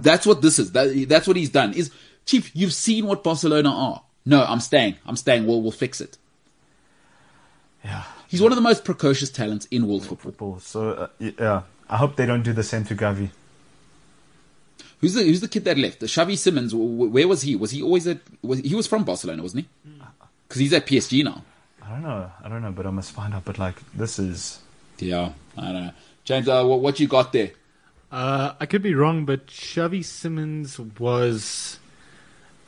that's 0.01 0.27
what 0.27 0.43
this 0.43 0.59
is. 0.59 0.73
That, 0.73 1.06
that's 1.09 1.27
what 1.28 1.36
he's 1.36 1.51
done. 1.51 1.73
Is 1.74 1.90
Chief, 2.24 2.51
you've 2.55 2.73
seen 2.73 3.06
what 3.06 3.23
Barcelona 3.23 3.70
are. 3.70 4.02
No, 4.24 4.44
I'm 4.44 4.59
staying. 4.60 4.97
I'm 5.06 5.14
staying. 5.16 5.47
We'll, 5.47 5.62
we'll 5.62 5.70
fix 5.70 6.01
it. 6.01 6.18
yeah, 7.85 8.02
He's 8.27 8.43
one 8.43 8.51
of 8.51 8.56
the 8.56 8.62
most 8.62 8.85
precocious 8.85 9.31
talents 9.31 9.66
in 9.70 9.86
world 9.86 10.02
football. 10.05 10.32
football. 10.32 10.59
So 10.60 10.90
uh, 10.90 11.06
yeah, 11.20 11.62
I 11.89 11.97
hope 11.98 12.16
they 12.16 12.27
don't 12.27 12.43
do 12.43 12.52
the 12.52 12.64
same 12.64 12.85
to 12.86 12.97
Gavi. 12.97 13.31
Who's 15.01 15.14
the 15.14 15.23
Who's 15.23 15.40
the 15.40 15.48
kid 15.48 15.64
that 15.66 15.78
left? 15.78 16.01
Xavi 16.01 16.36
Simons. 16.36 16.73
wh- 16.73 16.77
wh- 16.77 17.12
Where 17.14 17.28
was 17.28 17.43
he? 17.43 17.55
Was 17.55 17.70
he 17.70 17.82
always 17.82 18.06
at? 18.09 18.18
Was, 18.43 18.59
he 18.60 18.74
was 18.74 18.86
from 18.89 19.05
Barcelona, 19.05 19.43
wasn't 19.43 19.66
he? 19.85 19.90
Because 20.48 20.60
he's 20.60 20.73
at 20.73 20.86
PSG 20.86 21.24
now. 21.24 21.43
I 21.82 21.90
don't 21.90 22.02
know. 22.02 22.31
I 22.43 22.48
don't 22.48 22.62
know, 22.62 22.73
but 22.73 22.86
I 22.86 22.90
must 22.90 23.12
find 23.12 23.35
out. 23.35 23.44
But 23.44 23.59
like, 23.59 23.77
this 23.93 24.18
is 24.18 24.60
Yeah, 24.98 25.32
I 25.56 25.73
don't 25.73 25.86
know. 25.86 25.93
James, 26.24 26.48
uh, 26.48 26.64
what, 26.64 26.81
what 26.81 26.98
you 27.01 27.06
got 27.06 27.32
there? 27.32 27.52
Uh, 28.10 28.55
I 28.59 28.66
could 28.66 28.82
be 28.82 28.94
wrong, 28.94 29.24
but 29.24 29.47
Xavi 29.48 30.05
Simons 30.05 30.78
was 30.78 31.78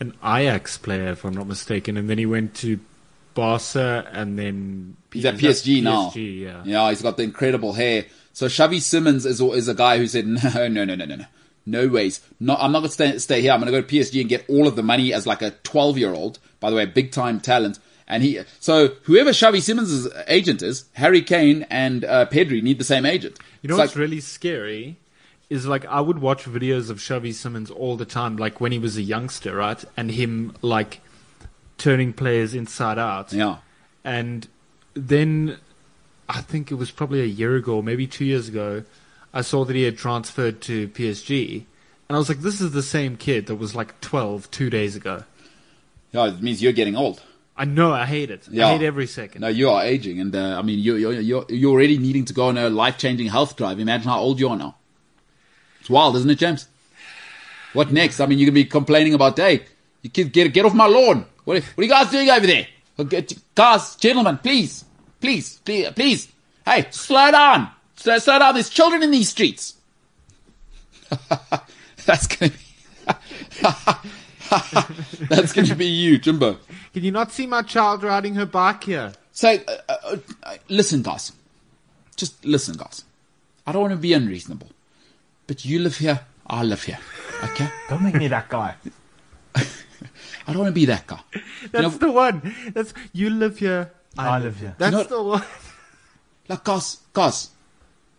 an 0.01 0.15
Ajax 0.23 0.79
player, 0.79 1.11
if 1.11 1.25
I'm 1.25 1.35
not 1.35 1.47
mistaken, 1.47 1.97
and 1.97 2.09
then 2.09 2.19
he 2.19 2.27
went 2.27 2.55
to 2.57 2.79
Barca, 3.35 4.09
and 4.13 4.39
then 4.39 4.97
He's 5.13 5.25
at 5.25 5.37
PSG 5.37 5.83
now. 5.83 6.11
PSG, 6.11 6.41
yeah. 6.41 6.63
Yeah, 6.65 6.89
he's 6.91 7.03
got 7.03 7.17
the 7.17 7.23
incredible 7.23 7.73
hair. 7.73 8.07
So 8.33 8.47
Xavi 8.47 8.81
Simons 8.81 9.27
is 9.27 9.41
is 9.41 9.69
a 9.69 9.75
guy 9.75 9.99
who 9.99 10.07
said, 10.07 10.27
no, 10.27 10.69
no, 10.69 10.85
no, 10.85 10.95
no, 10.95 11.05
no, 11.05 11.17
no, 11.17 11.25
no 11.67 11.89
ways. 11.89 12.21
No, 12.41 12.55
I'm 12.57 12.73
not 12.73 12.81
going 12.81 12.89
to 12.89 12.95
stay, 12.95 13.19
stay 13.19 13.41
here. 13.41 13.53
I'm 13.53 13.61
going 13.61 13.73
to 13.73 13.81
go 13.81 13.87
to 13.87 13.95
PSG 13.95 14.21
and 14.21 14.29
get 14.29 14.45
all 14.49 14.67
of 14.69 14.77
the 14.77 14.83
money 14.83 15.13
as 15.13 15.27
like 15.27 15.43
a 15.43 15.51
12 15.51 15.99
year 15.99 16.13
old. 16.13 16.39
By 16.61 16.71
the 16.71 16.77
way, 16.77 16.87
big 16.87 17.13
time 17.13 17.41
talent. 17.41 17.79
And 18.07 18.23
he, 18.23 18.41
so 18.59 18.89
whoever 19.03 19.31
Xavi 19.31 19.61
Simons' 19.61 20.09
agent 20.27 20.63
is, 20.63 20.85
Harry 20.95 21.21
Kane 21.23 21.67
and 21.69 22.05
uh, 22.05 22.27
Pedri 22.27 22.63
need 22.63 22.79
the 22.79 22.85
same 22.85 23.05
agent. 23.05 23.39
You 23.63 23.69
know 23.69 23.75
It's 23.75 23.81
what's 23.81 23.93
like- 23.93 24.01
really 24.01 24.21
scary 24.21 24.97
is 25.51 25.67
like 25.67 25.85
I 25.87 26.01
would 26.01 26.19
watch 26.19 26.45
videos 26.45 26.91
of 26.91 26.99
Xavi 26.99 27.33
Simons 27.35 27.71
all 27.71 27.97
the 27.97 28.05
time, 28.05 28.37
like 28.37 28.61
when 28.61 28.73
he 28.73 28.79
was 28.79 28.97
a 28.97 29.03
youngster, 29.03 29.57
right? 29.57 29.83
And 29.97 30.11
him 30.11 30.55
like 30.63 31.01
turning 31.79 32.13
players 32.13 32.55
inside 32.55 32.99
out. 32.99 33.33
Yeah. 33.33 33.59
And 34.05 34.47
then 34.95 35.59
I 36.29 36.41
think 36.41 36.71
it 36.71 36.75
was 36.75 36.91
probably 36.91 37.21
a 37.23 37.27
year 37.27 37.57
ago, 37.57 37.81
maybe 37.83 38.07
two 38.07 38.25
years 38.25 38.49
ago, 38.49 38.85
I 39.33 39.43
saw 39.43 39.65
that 39.65 39.77
he 39.77 39.83
had 39.85 39.97
transferred 39.99 40.61
to 40.63 40.89
PSG. 40.89 41.65
And 42.09 42.17
I 42.17 42.19
was 42.19 42.29
like, 42.29 42.41
this 42.41 42.61
is 42.61 42.73
the 42.73 42.83
same 42.83 43.17
kid 43.17 43.47
that 43.47 43.57
was 43.57 43.75
like 43.75 43.99
12 44.01 44.51
two 44.51 44.71
days 44.71 44.97
ago. 44.97 45.25
Yeah, 46.13 46.29
it 46.29 46.43
means 46.43 46.63
you're 46.63 46.73
getting 46.73 46.97
old. 46.97 47.23
I 47.57 47.65
know, 47.65 47.93
I 47.93 48.07
hate 48.07 48.31
it. 48.31 48.47
Yeah. 48.49 48.69
I 48.69 48.79
hate 48.79 48.87
every 48.87 49.07
second. 49.09 49.41
No, 49.41 49.49
you 49.49 49.69
are 49.69 49.83
aging, 49.83 50.21
and 50.21 50.35
uh, 50.35 50.59
I 50.59 50.63
mean, 50.63 50.79
you're, 50.79 50.97
you're 50.97 51.13
you're 51.21 51.45
you're 51.49 51.73
already 51.73 51.99
needing 51.99 52.25
to 52.27 52.33
go 52.33 52.47
on 52.47 52.57
a 52.57 52.71
life 52.71 52.99
changing 52.99 53.27
health 53.27 53.57
drive. 53.57 53.81
Imagine 53.81 54.09
how 54.09 54.21
old 54.21 54.39
you 54.39 54.49
are 54.49 54.57
now. 54.57 54.77
It's 55.81 55.91
wild, 55.91 56.15
isn't 56.17 56.31
it, 56.31 56.39
James? 56.39 56.69
What 57.73 57.91
next? 57.91 58.21
I 58.21 58.27
mean, 58.27 58.39
you're 58.39 58.47
gonna 58.47 58.55
be 58.55 58.65
complaining 58.65 59.13
about, 59.13 59.37
hey, 59.37 59.65
you 60.03 60.11
kid, 60.11 60.33
get 60.33 60.53
get 60.53 60.65
off 60.65 60.75
my 60.75 60.87
lawn. 60.87 61.27
What 61.45 61.63
what 61.63 61.79
are 61.79 61.83
you 61.83 61.91
guys 61.91 62.11
doing 62.11 62.31
over 62.31 62.47
there? 62.47 62.67
Get, 63.09 63.33
guys, 63.57 63.97
gentlemen, 63.97 64.39
please, 64.39 64.85
please, 65.21 65.59
please, 65.65 65.91
please. 65.91 66.29
Hey, 66.65 66.87
slow 66.91 67.31
down, 67.33 67.71
slow, 67.97 68.19
slow 68.19 68.39
down. 68.39 68.55
There's 68.55 68.71
children 68.71 69.03
in 69.03 69.11
these 69.11 69.31
streets. 69.31 69.75
That's 72.07 72.29
gonna 72.29 72.53
be. 72.53 74.09
That's 75.29 75.53
gonna 75.53 75.75
be 75.75 75.87
you, 75.87 76.19
Jimbo. 76.19 76.59
Can 76.93 77.05
you 77.05 77.11
not 77.11 77.33
see 77.33 77.47
my 77.47 77.62
child 77.62 78.03
riding 78.03 78.35
her 78.35 78.47
bike 78.47 78.85
here? 78.85 79.12
So, 79.33 79.51
uh, 79.51 79.73
uh, 79.89 80.16
uh, 80.43 80.57
listen, 80.69 81.03
guys. 81.03 81.33
Just 82.16 82.45
listen, 82.45 82.77
guys. 82.77 83.05
I 83.66 83.73
don't 83.73 83.83
want 83.83 83.93
to 83.93 83.99
be 83.99 84.12
unreasonable, 84.12 84.69
but 85.47 85.65
you 85.65 85.79
live 85.81 85.97
here, 85.99 86.20
I 86.47 86.62
live 86.65 86.83
here. 86.83 86.99
Okay, 87.45 87.69
Don't 87.89 88.03
make 88.03 88.15
me 88.15 88.29
that 88.29 88.49
guy. 88.49 88.75
I 89.55 90.53
don't 90.53 90.59
want 90.59 90.69
to 90.69 90.73
be 90.73 90.87
that 90.87 91.07
guy. 91.07 91.20
That's 91.70 91.83
know- 91.83 91.89
the 91.91 92.11
one. 92.11 92.55
That's 92.73 92.95
you 93.12 93.29
live 93.31 93.59
here. 93.59 93.93
I 94.16 94.39
live 94.39 94.59
here. 94.59 94.75
That's 94.79 94.93
You 94.93 94.99
know- 95.03 95.09
the 95.09 95.23
one. 95.23 95.43
Like, 96.49 96.65
guys, 96.65 96.99
guys. 97.12 97.51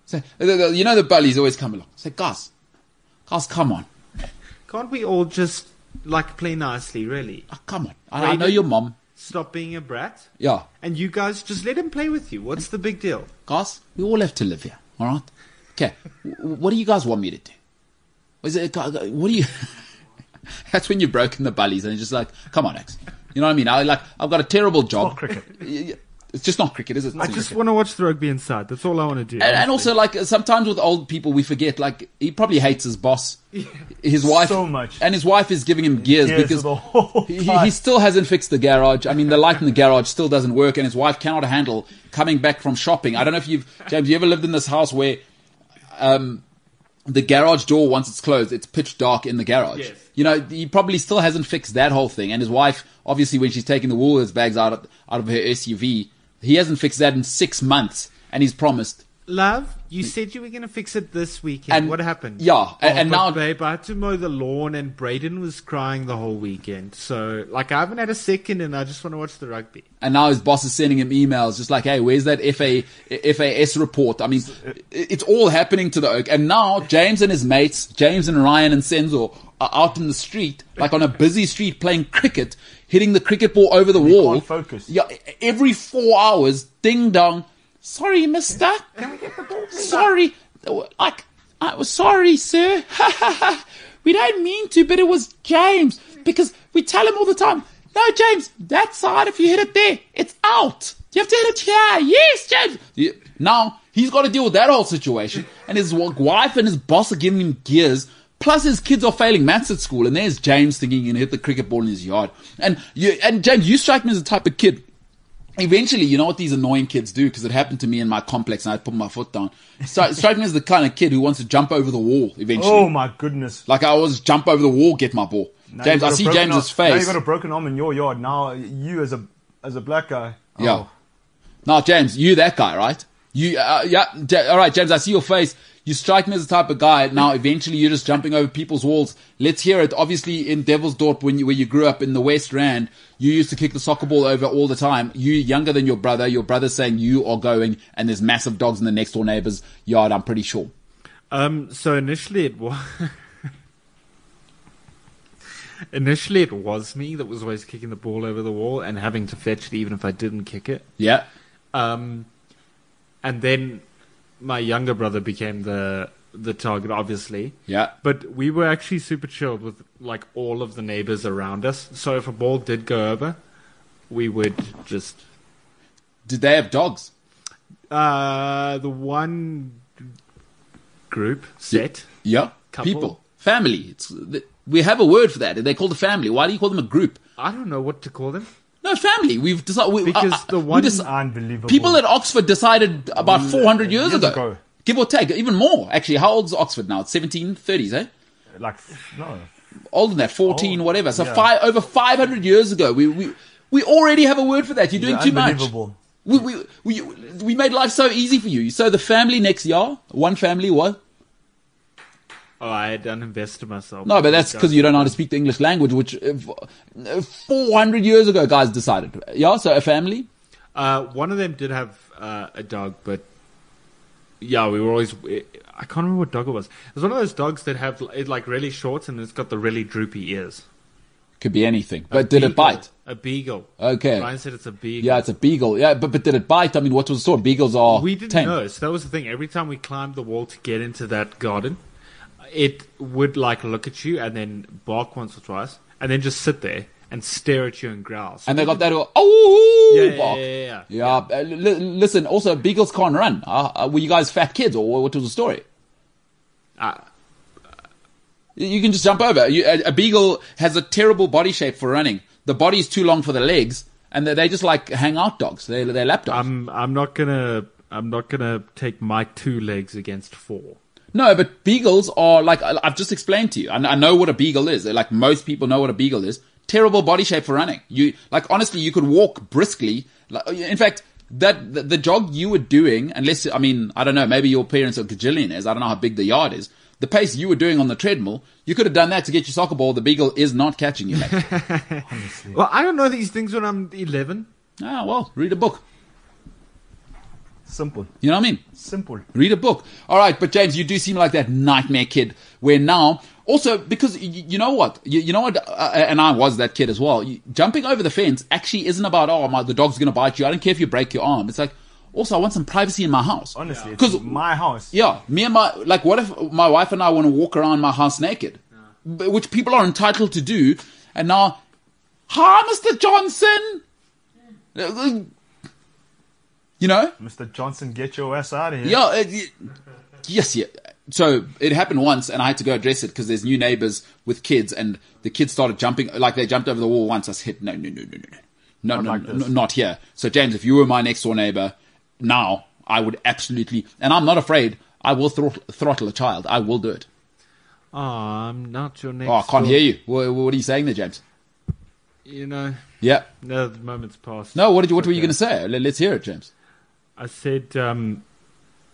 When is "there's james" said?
110.16-110.78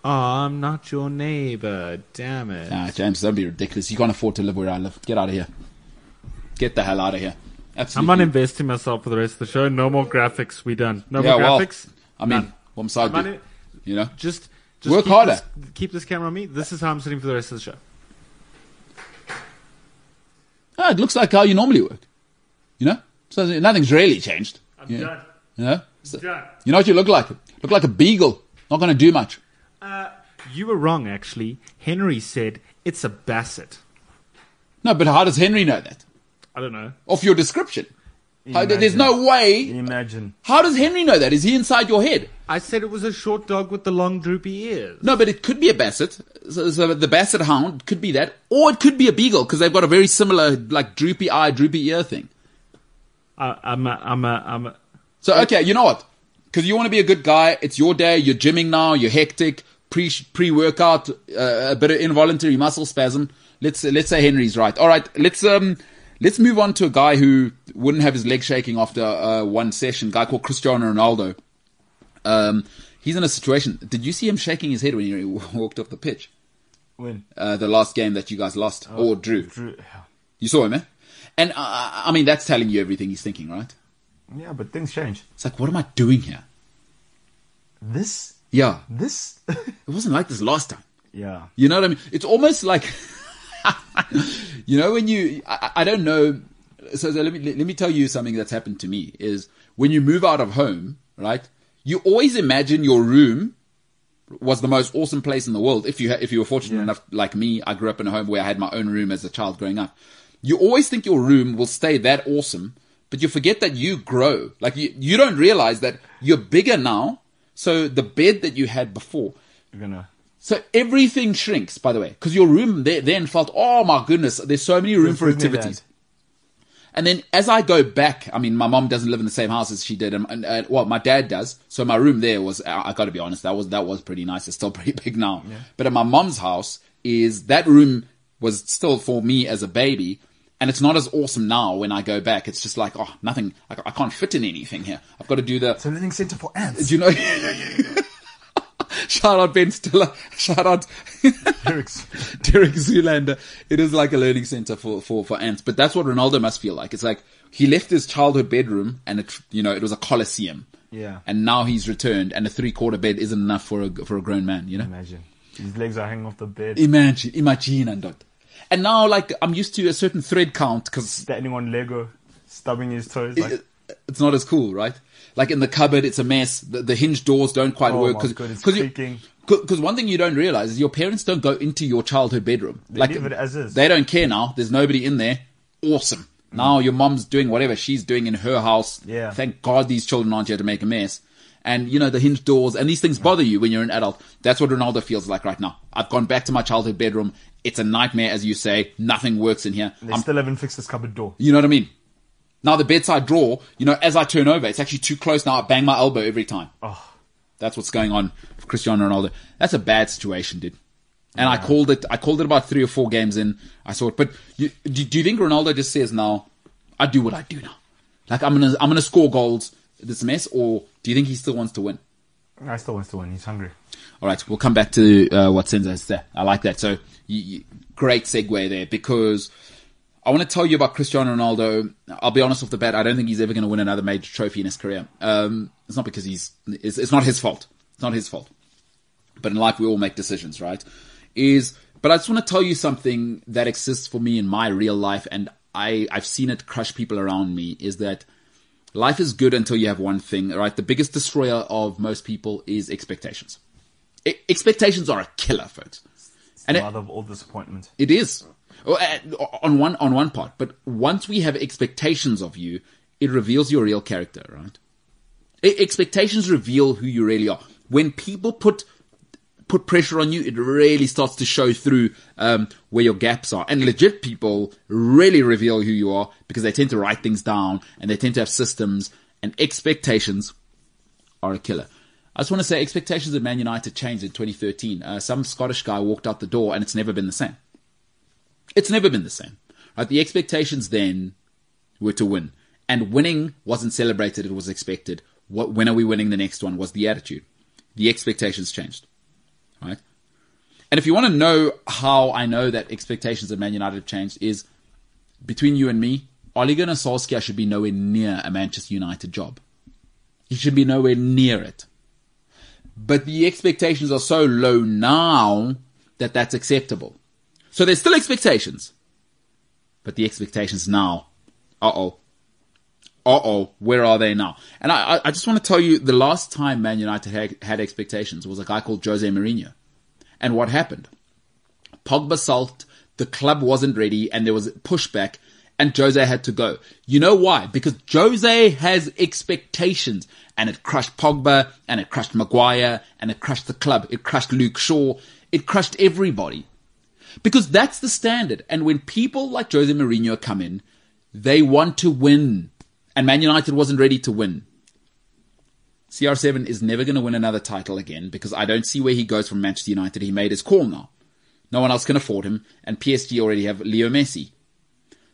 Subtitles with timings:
[0.03, 2.01] oh, I'm not your neighbor.
[2.13, 2.71] Damn it.
[2.71, 3.91] Nah, James, that'd be ridiculous.
[3.91, 4.99] You can't afford to live where I live.
[5.05, 5.47] Get out of here.
[6.57, 7.35] Get the hell out of here.
[7.77, 8.13] Absolutely.
[8.13, 9.69] I'm uninvesting myself for the rest of the show.
[9.69, 10.65] No more graphics.
[10.65, 11.03] We done.
[11.09, 11.87] No Yeah, more well, graphics.
[12.19, 12.53] I mean, None.
[12.77, 13.39] am I I'm un-
[13.83, 14.09] You know.
[14.17, 14.49] just,
[14.81, 15.39] just Work keep harder.
[15.57, 16.45] This, keep this camera on me.
[16.47, 17.75] This is how I'm sitting for the rest of the show.
[20.77, 21.99] Ah, it looks like how you normally work.
[22.79, 22.97] You know.
[23.29, 24.59] So nothing's really changed.
[24.79, 24.99] I'm Yeah.
[24.99, 25.21] done.
[25.57, 25.81] You know.
[26.03, 26.43] So- Done.
[26.65, 27.27] you know what you look like?
[27.65, 28.43] Look like a beagle.
[28.69, 29.39] Not going to do much.
[29.81, 30.11] Uh,
[30.53, 31.57] you were wrong, actually.
[31.79, 33.79] Henry said it's a basset.
[34.83, 36.05] No, but how does Henry know that?
[36.55, 36.93] I don't know.
[37.07, 37.87] Off your description.
[38.53, 39.67] How, there's no way.
[39.67, 40.35] Imagine.
[40.43, 41.33] How does Henry know that?
[41.33, 42.29] Is he inside your head?
[42.47, 45.01] I said it was a short dog with the long droopy ears.
[45.01, 46.19] No, but it could be a basset.
[46.51, 49.57] So, so the basset hound could be that, or it could be a beagle because
[49.57, 52.29] they've got a very similar, like droopy eye, droopy ear thing.
[53.39, 54.75] I, I'm a, I'm a, I'm a,
[55.21, 56.05] So okay, you know what?
[56.55, 57.57] Because you want to be a good guy.
[57.61, 58.17] It's your day.
[58.17, 58.93] You're gymming now.
[58.93, 59.63] You're hectic.
[59.89, 63.29] Pre pre workout, uh, a bit of involuntary muscle spasm.
[63.59, 64.77] Let's let's say Henry's right.
[64.77, 65.77] All right, let's um
[66.21, 69.73] let's move on to a guy who wouldn't have his leg shaking after uh, one
[69.73, 70.11] session.
[70.11, 71.37] guy called Cristiano Ronaldo.
[72.23, 72.63] Um,
[73.01, 73.77] he's in a situation.
[73.85, 76.31] Did you see him shaking his head when he walked off the pitch?
[76.95, 77.25] When?
[77.35, 79.41] Uh, the last game that you guys lost or drew.
[79.43, 79.75] Drew.
[80.39, 80.81] You saw him, eh?
[81.37, 83.75] And uh, I mean, that's telling you everything he's thinking, right?
[84.35, 85.23] Yeah, but things change.
[85.33, 86.43] It's like, what am I doing here?
[87.81, 88.33] This?
[88.51, 89.39] Yeah, This?
[89.49, 89.57] it
[89.87, 90.83] wasn't like this last time.
[91.13, 91.47] yeah.
[91.55, 91.99] You know what I mean?
[92.11, 92.85] It's almost like,
[94.65, 96.41] you know, when you, I, I don't know.
[96.95, 99.91] So, so let me let me tell you something that's happened to me is when
[99.91, 101.47] you move out of home, right?
[101.83, 103.55] You always imagine your room
[104.39, 105.85] was the most awesome place in the world.
[105.85, 106.83] If you ha- if you were fortunate Yeah.
[106.83, 109.11] enough, like me, I grew up in a home where I had my own room
[109.11, 109.97] as a child growing up.
[110.41, 112.75] You always think your room will stay that awesome,
[113.09, 114.51] but you forget that you grow.
[114.59, 117.21] Like you, you don't realize that you're bigger now.
[117.53, 119.33] So the bed that you had before,
[119.71, 120.09] You're gonna.
[120.39, 124.37] so everything shrinks, by the way, because your room there, then felt, oh my goodness,
[124.37, 125.81] there's so many room for activities.
[126.93, 129.49] And then as I go back, I mean, my mom doesn't live in the same
[129.49, 131.59] house as she did, and, and uh, well, my dad does.
[131.67, 134.01] So my room there was, I, I got to be honest, that was that was
[134.01, 134.47] pretty nice.
[134.47, 135.43] It's still pretty big now.
[135.77, 138.05] But at my mom's house, is that room
[138.39, 140.19] was still for me as a baby,
[140.65, 142.47] and it's not as awesome now when I go back.
[142.47, 143.53] It's just like, oh, nothing.
[143.69, 144.99] I, I can't fit in anything here.
[145.21, 145.73] I've got to do the.
[145.73, 146.87] It's a learning center for ants.
[146.87, 147.11] Do you know?
[149.07, 150.11] Shout out Ben Stiller.
[150.35, 150.87] Shout out
[151.67, 152.07] Eric's.
[152.41, 153.37] Derek Zoolander.
[153.69, 155.61] It is like a learning center for, for, for ants.
[155.61, 156.95] But that's what Ronaldo must feel like.
[156.95, 157.21] It's like
[157.51, 160.65] he left his childhood bedroom and it, you know, it was a coliseum.
[160.89, 161.19] Yeah.
[161.27, 164.21] And now he's returned and a three quarter bed isn't enough for a, for a
[164.23, 164.85] grown man, you know?
[164.85, 165.25] Imagine.
[165.55, 166.79] His legs are hanging off the bed.
[166.79, 168.23] Imagine, imagine, and that.
[168.71, 172.09] And now, like, I'm used to a certain thread count because Standing on Lego,
[172.47, 173.37] stubbing his toes.
[173.37, 173.63] Like,
[174.07, 174.93] it's not as cool, right?
[175.35, 176.61] Like in the cupboard, it's a mess.
[176.61, 179.19] The, the hinge doors don't quite Oh work because God, it's you creaking.
[179.45, 182.81] because one thing you don't realize is your parents don't go into your childhood bedroom.
[182.89, 183.73] They leave it as is.
[183.73, 184.53] They don't care now.
[184.55, 185.39] There's nobody in there.
[185.81, 186.27] Awesome.
[186.53, 186.57] Mm.
[186.57, 189.01] Now your mom's doing whatever she's doing in her house.
[189.05, 189.31] Yeah.
[189.31, 191.21] Thank God these children aren't here to make a mess.
[191.63, 193.23] And you know the hinge doors and these things mm.
[193.23, 194.21] bother you when you're an adult.
[194.41, 195.77] That's what Ronaldo feels like right now.
[195.91, 197.33] I've gone back to my childhood bedroom.
[197.65, 198.93] It's a nightmare, as you say.
[198.97, 199.93] Nothing works in here.
[200.01, 201.33] they I'm still haven't fixed this cupboard door.
[201.39, 201.89] you know what I mean?
[202.63, 205.59] Now the bedside drawer, you know, as I turn over, it's actually too close now.
[205.59, 206.69] I bang my elbow every time.
[206.81, 207.11] Oh.
[207.59, 209.31] That's what's going on for Cristiano Ronaldo.
[209.59, 210.75] That's a bad situation, dude.
[211.37, 212.05] And I called it.
[212.09, 213.57] I called it about three or four games in.
[213.85, 214.17] I saw it.
[214.17, 216.47] But you, do, do you think Ronaldo just says now,
[216.99, 217.75] "I do what I do now"?
[218.29, 219.75] Like I'm gonna, I'm gonna score goals.
[219.99, 221.99] This mess, or do you think he still wants to win?
[222.65, 223.31] I still wants to win.
[223.31, 223.71] He's hungry.
[224.21, 226.25] All right, we'll come back to uh, what Senzo has there.
[226.33, 226.79] I like that.
[226.79, 226.97] So,
[227.27, 227.63] you, you,
[227.95, 229.51] great segue there because
[230.25, 231.93] I want to tell you about Cristiano Ronaldo.
[232.19, 232.95] I'll be honest off the bat.
[232.95, 235.07] I don't think he's ever going to win another major trophy in his career.
[235.21, 236.51] Um, it's not because he's.
[236.67, 237.67] It's, it's not his fault.
[237.93, 238.49] It's not his fault.
[239.41, 240.83] But in life, we all make decisions, right?
[241.35, 244.67] Is but I just want to tell you something that exists for me in my
[244.67, 247.77] real life, and I I've seen it crush people around me.
[247.79, 248.25] Is that
[248.93, 250.75] life is good until you have one thing, right?
[250.75, 253.59] The biggest destroyer of most people is expectations.
[254.49, 256.01] Expectations are a killer, folks.
[256.67, 257.91] And it, Mother of all disappointment.
[257.97, 258.43] it is
[258.87, 259.19] uh,
[259.61, 262.81] on one on one part, but once we have expectations of you,
[263.19, 264.77] it reveals your real character, right?
[265.63, 267.59] Expectations reveal who you really are.
[267.89, 268.83] When people put
[269.67, 273.65] put pressure on you, it really starts to show through um, where your gaps are.
[273.67, 277.81] And legit people really reveal who you are because they tend to write things down
[277.99, 279.11] and they tend to have systems.
[279.41, 280.53] And expectations
[281.41, 281.87] are a killer.
[282.35, 285.01] I just want to say expectations at Man United changed in 2013.
[285.01, 287.55] Uh, some Scottish guy walked out the door and it's never been the same.
[288.75, 289.57] It's never been the same.
[289.97, 290.07] Right?
[290.07, 291.33] The expectations then
[291.99, 292.51] were to win.
[292.89, 295.21] And winning wasn't celebrated, it was expected.
[295.47, 297.45] What, when are we winning the next one was the attitude.
[297.95, 299.07] The expectations changed.
[299.81, 299.97] Right?
[300.91, 304.05] And if you want to know how I know that expectations at Man United have
[304.05, 304.65] changed is
[305.45, 309.59] between you and me, Ole Gunnar Solskjaer should be nowhere near a Manchester United job.
[310.49, 311.85] He should be nowhere near it.
[312.97, 315.75] But the expectations are so low now
[316.17, 317.15] that that's acceptable.
[317.71, 318.93] So there's still expectations.
[320.03, 321.27] But the expectations now,
[321.81, 322.17] uh oh.
[323.25, 324.55] Uh oh, where are they now?
[324.79, 327.79] And I, I- just want to tell you the last time Man United had, had
[327.79, 329.73] expectations was a guy called Jose Mourinho.
[330.39, 331.09] And what happened?
[332.05, 332.85] Pogba sulked,
[333.17, 335.35] the club wasn't ready, and there was pushback,
[335.77, 336.77] and Jose had to go.
[337.05, 337.67] You know why?
[337.67, 340.27] Because Jose has expectations,
[340.57, 344.07] and it crushed Pogba, and it crushed Maguire, and it crushed the club.
[344.09, 345.15] It crushed Luke Shaw.
[345.51, 346.65] It crushed everybody.
[347.43, 348.63] Because that's the standard.
[348.69, 350.81] And when people like Jose Mourinho come in,
[351.33, 352.71] they want to win.
[353.15, 354.65] And Man United wasn't ready to win.
[356.09, 359.25] CR7 is never going to win another title again because I don't see where he
[359.25, 360.21] goes from Manchester United.
[360.21, 361.09] He made his call now.
[361.71, 364.51] No one else can afford him, and PSG already have Leo Messi.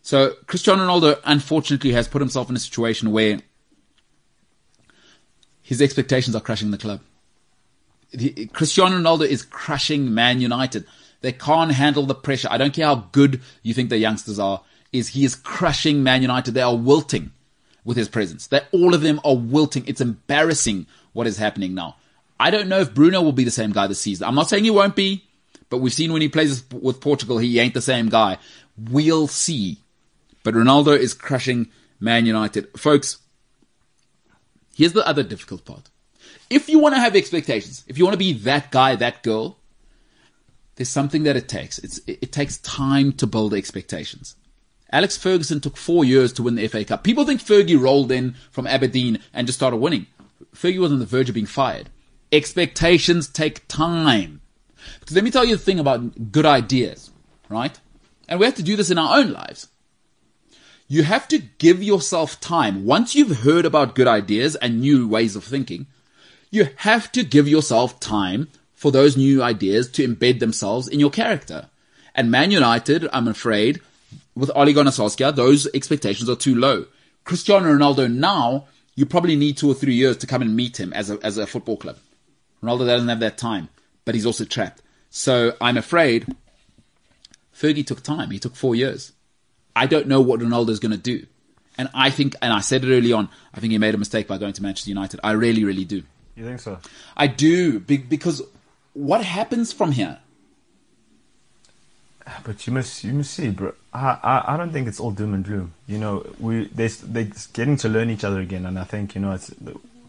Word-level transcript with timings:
So 0.02 0.34
Cristiano 0.48 0.86
Ronaldo, 0.86 1.20
unfortunately, 1.24 1.92
has 1.92 2.08
put 2.08 2.22
himself 2.22 2.50
in 2.50 2.56
a 2.56 2.60
situation 2.60 3.12
where 3.12 3.40
his 5.62 5.82
expectations 5.82 6.36
are 6.36 6.42
crushing 6.42 6.72
the 6.72 6.78
club. 6.78 7.02
Cristiano 8.52 8.98
Ronaldo 8.98 9.26
is 9.26 9.44
crushing 9.44 10.14
Man 10.14 10.42
United. 10.42 10.86
They 11.22 11.32
can't 11.32 11.72
handle 11.72 12.06
the 12.06 12.16
pressure. 12.16 12.48
I 12.52 12.58
don't 12.58 12.74
care 12.74 12.88
how 12.88 13.08
good 13.12 13.42
you 13.64 13.74
think 13.74 13.90
the 13.90 13.98
youngsters 13.98 14.40
are. 14.40 14.62
Is 14.92 15.10
he 15.10 15.24
is 15.24 15.36
crushing 15.36 16.04
Man 16.04 16.22
United? 16.22 16.54
They 16.54 16.62
are 16.62 16.76
wilting 16.76 17.32
with 17.86 17.96
his 17.96 18.10
presence. 18.10 18.48
That 18.48 18.68
all 18.72 18.94
of 18.94 19.02
them 19.02 19.22
are 19.24 19.38
wilting. 19.38 19.86
It's 19.88 20.02
embarrassing 20.02 20.88
what 21.14 21.28
is 21.28 21.38
happening 21.38 21.74
now. 21.74 21.96
I 22.40 22.50
don't 22.50 22.68
know 22.68 22.80
if 22.80 22.94
Bruno 22.94 23.22
will 23.22 23.32
be 23.32 23.44
the 23.44 23.52
same 23.52 23.72
guy 23.72 23.88
this 23.88 24.00
season. 24.00 24.28
I'm 24.28 24.36
not 24.36 24.50
saying 24.50 24.64
he 24.64 24.72
won't 24.72 24.96
be, 24.96 25.24
but 25.70 25.78
we've 25.78 25.94
seen 25.94 26.12
when 26.12 26.24
he 26.24 26.28
plays 26.28 26.64
with 26.72 27.00
Portugal, 27.00 27.38
he 27.38 27.60
ain't 27.60 27.76
the 27.76 27.82
same 27.82 28.10
guy. 28.10 28.40
We'll 28.90 29.28
see. 29.28 29.78
But 30.44 30.54
Ronaldo 30.54 30.98
is 30.98 31.14
crushing 31.14 31.70
Man 32.00 32.26
United. 32.26 32.68
Folks, 32.78 33.20
here's 34.76 34.94
the 34.94 35.08
other 35.08 35.24
difficult 35.24 35.66
part. 35.66 35.90
If 36.50 36.68
you 36.70 36.80
want 36.80 36.96
to 36.96 37.02
have 37.02 37.16
expectations, 37.16 37.84
if 37.88 37.98
you 37.98 38.04
want 38.04 38.14
to 38.14 38.20
be 38.20 38.34
that 38.34 38.72
guy, 38.72 38.96
that 38.96 39.24
girl, 39.24 39.58
there's 40.76 40.90
something 40.90 41.24
that 41.24 41.36
it 41.36 41.48
takes. 41.48 41.80
It's, 41.80 42.00
it, 42.00 42.20
it 42.24 42.32
takes 42.32 42.58
time 42.58 43.14
to 43.14 43.28
build 43.28 43.54
expectations. 43.54 44.36
Alex 44.92 45.16
Ferguson 45.16 45.62
took 45.62 45.78
four 45.78 46.04
years 46.04 46.34
to 46.34 46.44
win 46.44 46.56
the 46.56 46.68
FA 46.68 46.84
Cup. 46.84 47.04
People 47.04 47.26
think 47.26 47.42
Fergie 47.42 47.80
rolled 47.80 48.12
in 48.12 48.36
from 48.52 48.68
Aberdeen 48.68 49.20
and 49.34 49.48
just 49.48 49.60
started 49.60 49.78
winning. 49.78 50.08
Fergie 50.54 50.80
was 50.80 50.92
on 50.92 51.00
the 51.00 51.06
verge 51.06 51.30
of 51.30 51.36
being 51.36 51.46
fired. 51.46 51.90
Expectations 52.32 53.30
take 53.30 53.68
time. 53.68 54.42
Because 55.00 55.16
let 55.16 55.24
me 55.24 55.32
tell 55.32 55.46
you 55.46 55.56
the 55.56 55.62
thing 55.62 55.80
about 55.80 56.32
good 56.32 56.46
ideas, 56.46 57.12
right? 57.48 57.80
And 58.28 58.40
we 58.40 58.46
have 58.46 58.56
to 58.56 58.64
do 58.64 58.76
this 58.76 58.90
in 58.90 58.98
our 58.98 59.20
own 59.20 59.32
lives. 59.32 59.68
You 60.92 61.04
have 61.04 61.30
to 61.30 61.38
give 61.38 61.82
yourself 61.82 62.38
time. 62.42 62.84
Once 62.84 63.16
you've 63.16 63.44
heard 63.44 63.64
about 63.64 63.96
good 63.96 64.10
ideas 64.10 64.58
and 64.58 64.82
new 64.82 65.08
ways 65.08 65.38
of 65.38 65.46
thinking, 65.46 65.88
you 66.50 66.68
have 66.76 67.10
to 67.14 67.24
give 67.24 67.48
yourself 67.48 67.98
time 68.02 68.50
for 68.76 68.92
those 68.92 69.16
new 69.16 69.42
ideas 69.42 69.90
to 69.92 70.06
embed 70.06 70.40
themselves 70.40 70.90
in 70.90 71.00
your 71.00 71.10
character. 71.10 71.70
And 72.14 72.30
Man 72.30 72.52
United, 72.52 73.08
I'm 73.14 73.30
afraid, 73.30 73.80
with 74.36 74.52
Ole 74.54 74.74
Gunnar 74.74 74.92
Solskjaer, 74.92 75.34
those 75.34 75.66
expectations 75.74 76.30
are 76.30 76.36
too 76.36 76.56
low. 76.56 76.88
Cristiano 77.24 77.68
Ronaldo 77.68 78.14
now, 78.14 78.66
you 78.94 79.06
probably 79.06 79.38
need 79.38 79.56
two 79.56 79.72
or 79.72 79.74
three 79.74 79.96
years 79.96 80.18
to 80.18 80.28
come 80.28 80.42
and 80.42 80.58
meet 80.58 80.78
him 80.78 80.92
as 80.92 81.10
a, 81.10 81.18
as 81.24 81.38
a 81.38 81.48
football 81.48 81.78
club. 81.78 82.00
Ronaldo 82.62 82.86
doesn't 82.86 83.08
have 83.08 83.22
that 83.22 83.38
time, 83.38 83.70
but 84.04 84.14
he's 84.14 84.26
also 84.26 84.44
trapped. 84.44 84.82
So 85.10 85.56
I'm 85.62 85.78
afraid 85.78 86.36
Fergie 87.56 87.88
took 87.88 88.04
time. 88.04 88.32
He 88.32 88.40
took 88.40 88.58
four 88.58 88.76
years. 88.76 89.14
I 89.76 89.88
don't 89.88 90.08
know 90.08 90.22
what 90.22 90.40
Ronaldo's 90.40 90.80
going 90.80 90.92
to 90.92 90.98
do. 90.98 91.26
And 91.78 91.90
I 91.94 92.10
think, 92.10 92.36
and 92.42 92.52
I 92.52 92.60
said 92.60 92.84
it 92.84 92.96
early 92.96 93.14
on, 93.14 93.30
I 93.54 93.60
think 93.60 93.72
he 93.72 93.78
made 93.78 93.96
a 93.96 93.98
mistake 93.98 94.28
by 94.28 94.38
going 94.38 94.54
to 94.54 94.64
Manchester 94.64 94.90
United. 94.90 95.20
I 95.24 95.32
really, 95.32 95.64
really 95.64 95.86
do. 95.86 96.04
You 96.36 96.46
think 96.46 96.60
so? 96.60 96.80
I 97.16 97.28
do, 97.28 97.80
because 97.80 98.42
what 98.94 99.24
happens 99.24 99.72
from 99.72 99.94
here? 99.94 100.20
Ah, 102.28 102.40
but 102.44 102.68
you 102.68 102.74
must 102.74 103.04
you 103.04 103.14
must 103.14 103.34
see, 103.34 103.50
bro. 103.50 103.74
I, 103.94 104.18
I 104.22 104.54
I 104.54 104.58
don't 104.58 104.72
think 104.72 104.88
it's 104.88 105.00
all 105.00 105.12
doom 105.12 105.34
and 105.34 105.44
gloom. 105.44 105.74
You 105.88 105.98
know, 105.98 106.26
we 106.40 106.66
they 106.66 106.88
they're 106.88 107.32
getting 107.54 107.78
to 107.78 107.90
learn 107.90 108.10
each 108.10 108.24
other 108.24 108.40
again, 108.40 108.66
and 108.66 108.78
I 108.78 108.84
think 108.84 109.16
you 109.16 109.22
know 109.22 109.32
it's 109.32 109.52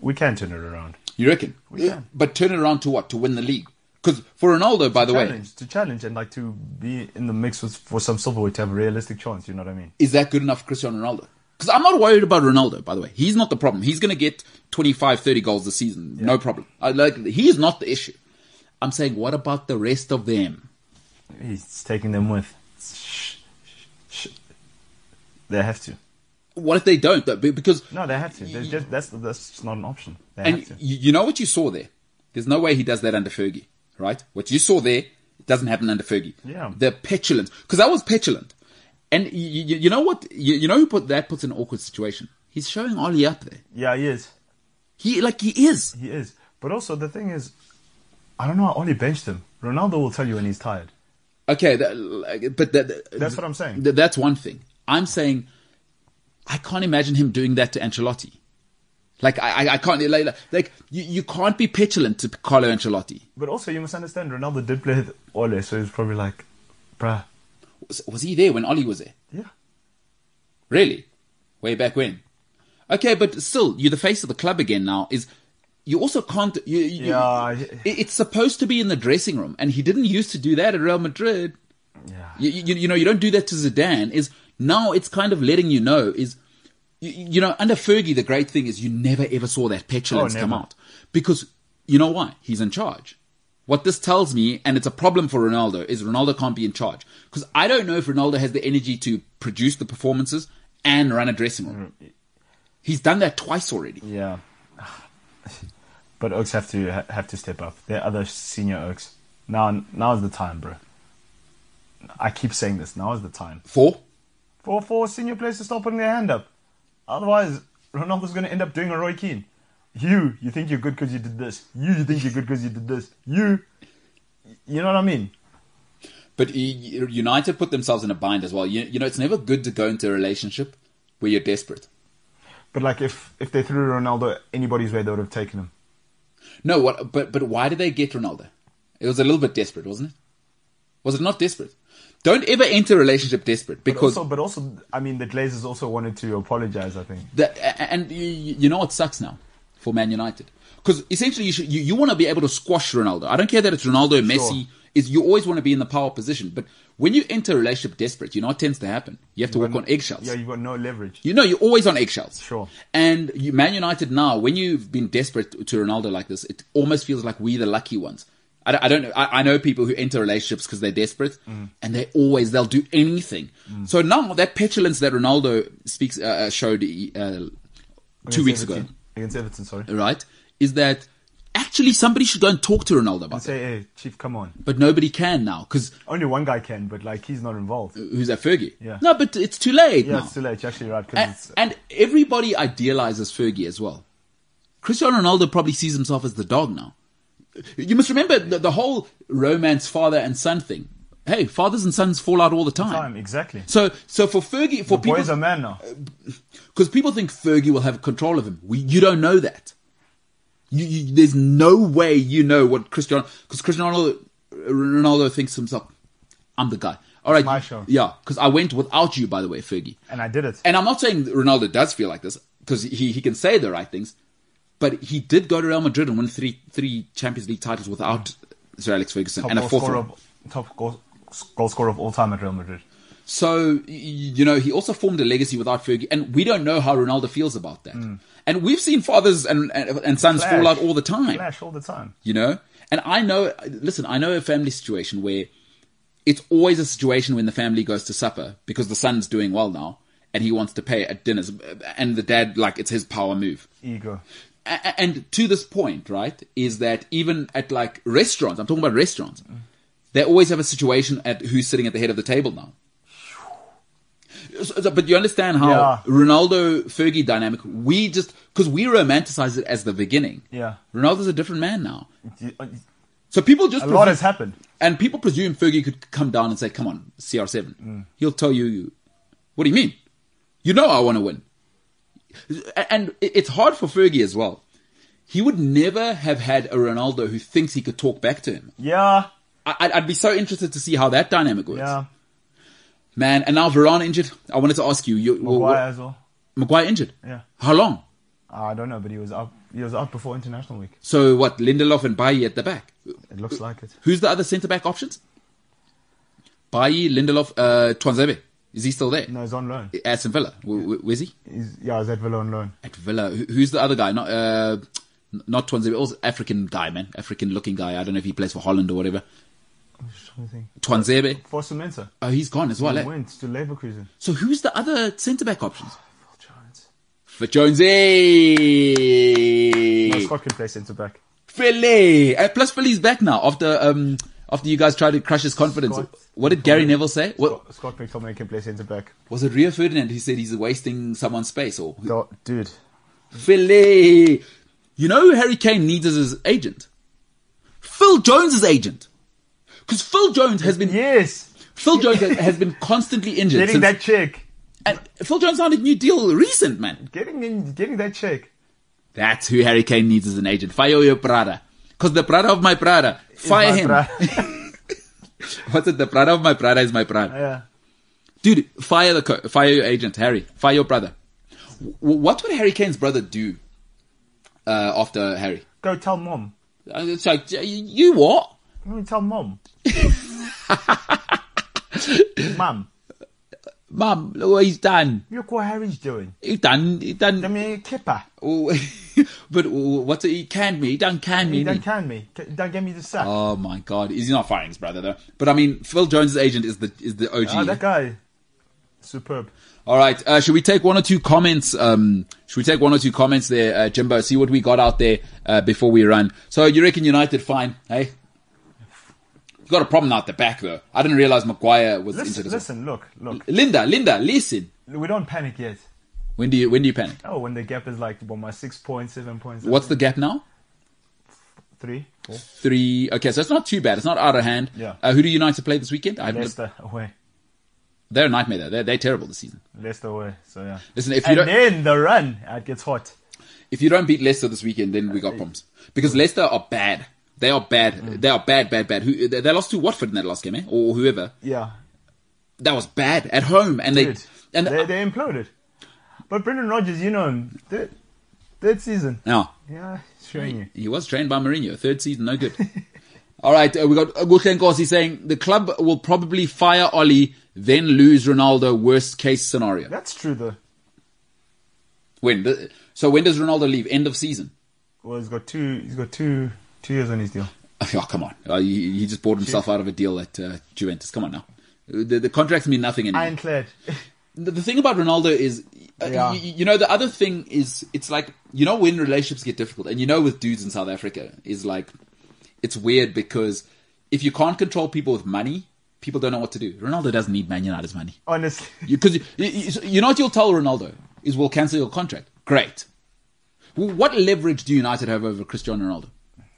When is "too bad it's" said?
423.66-424.04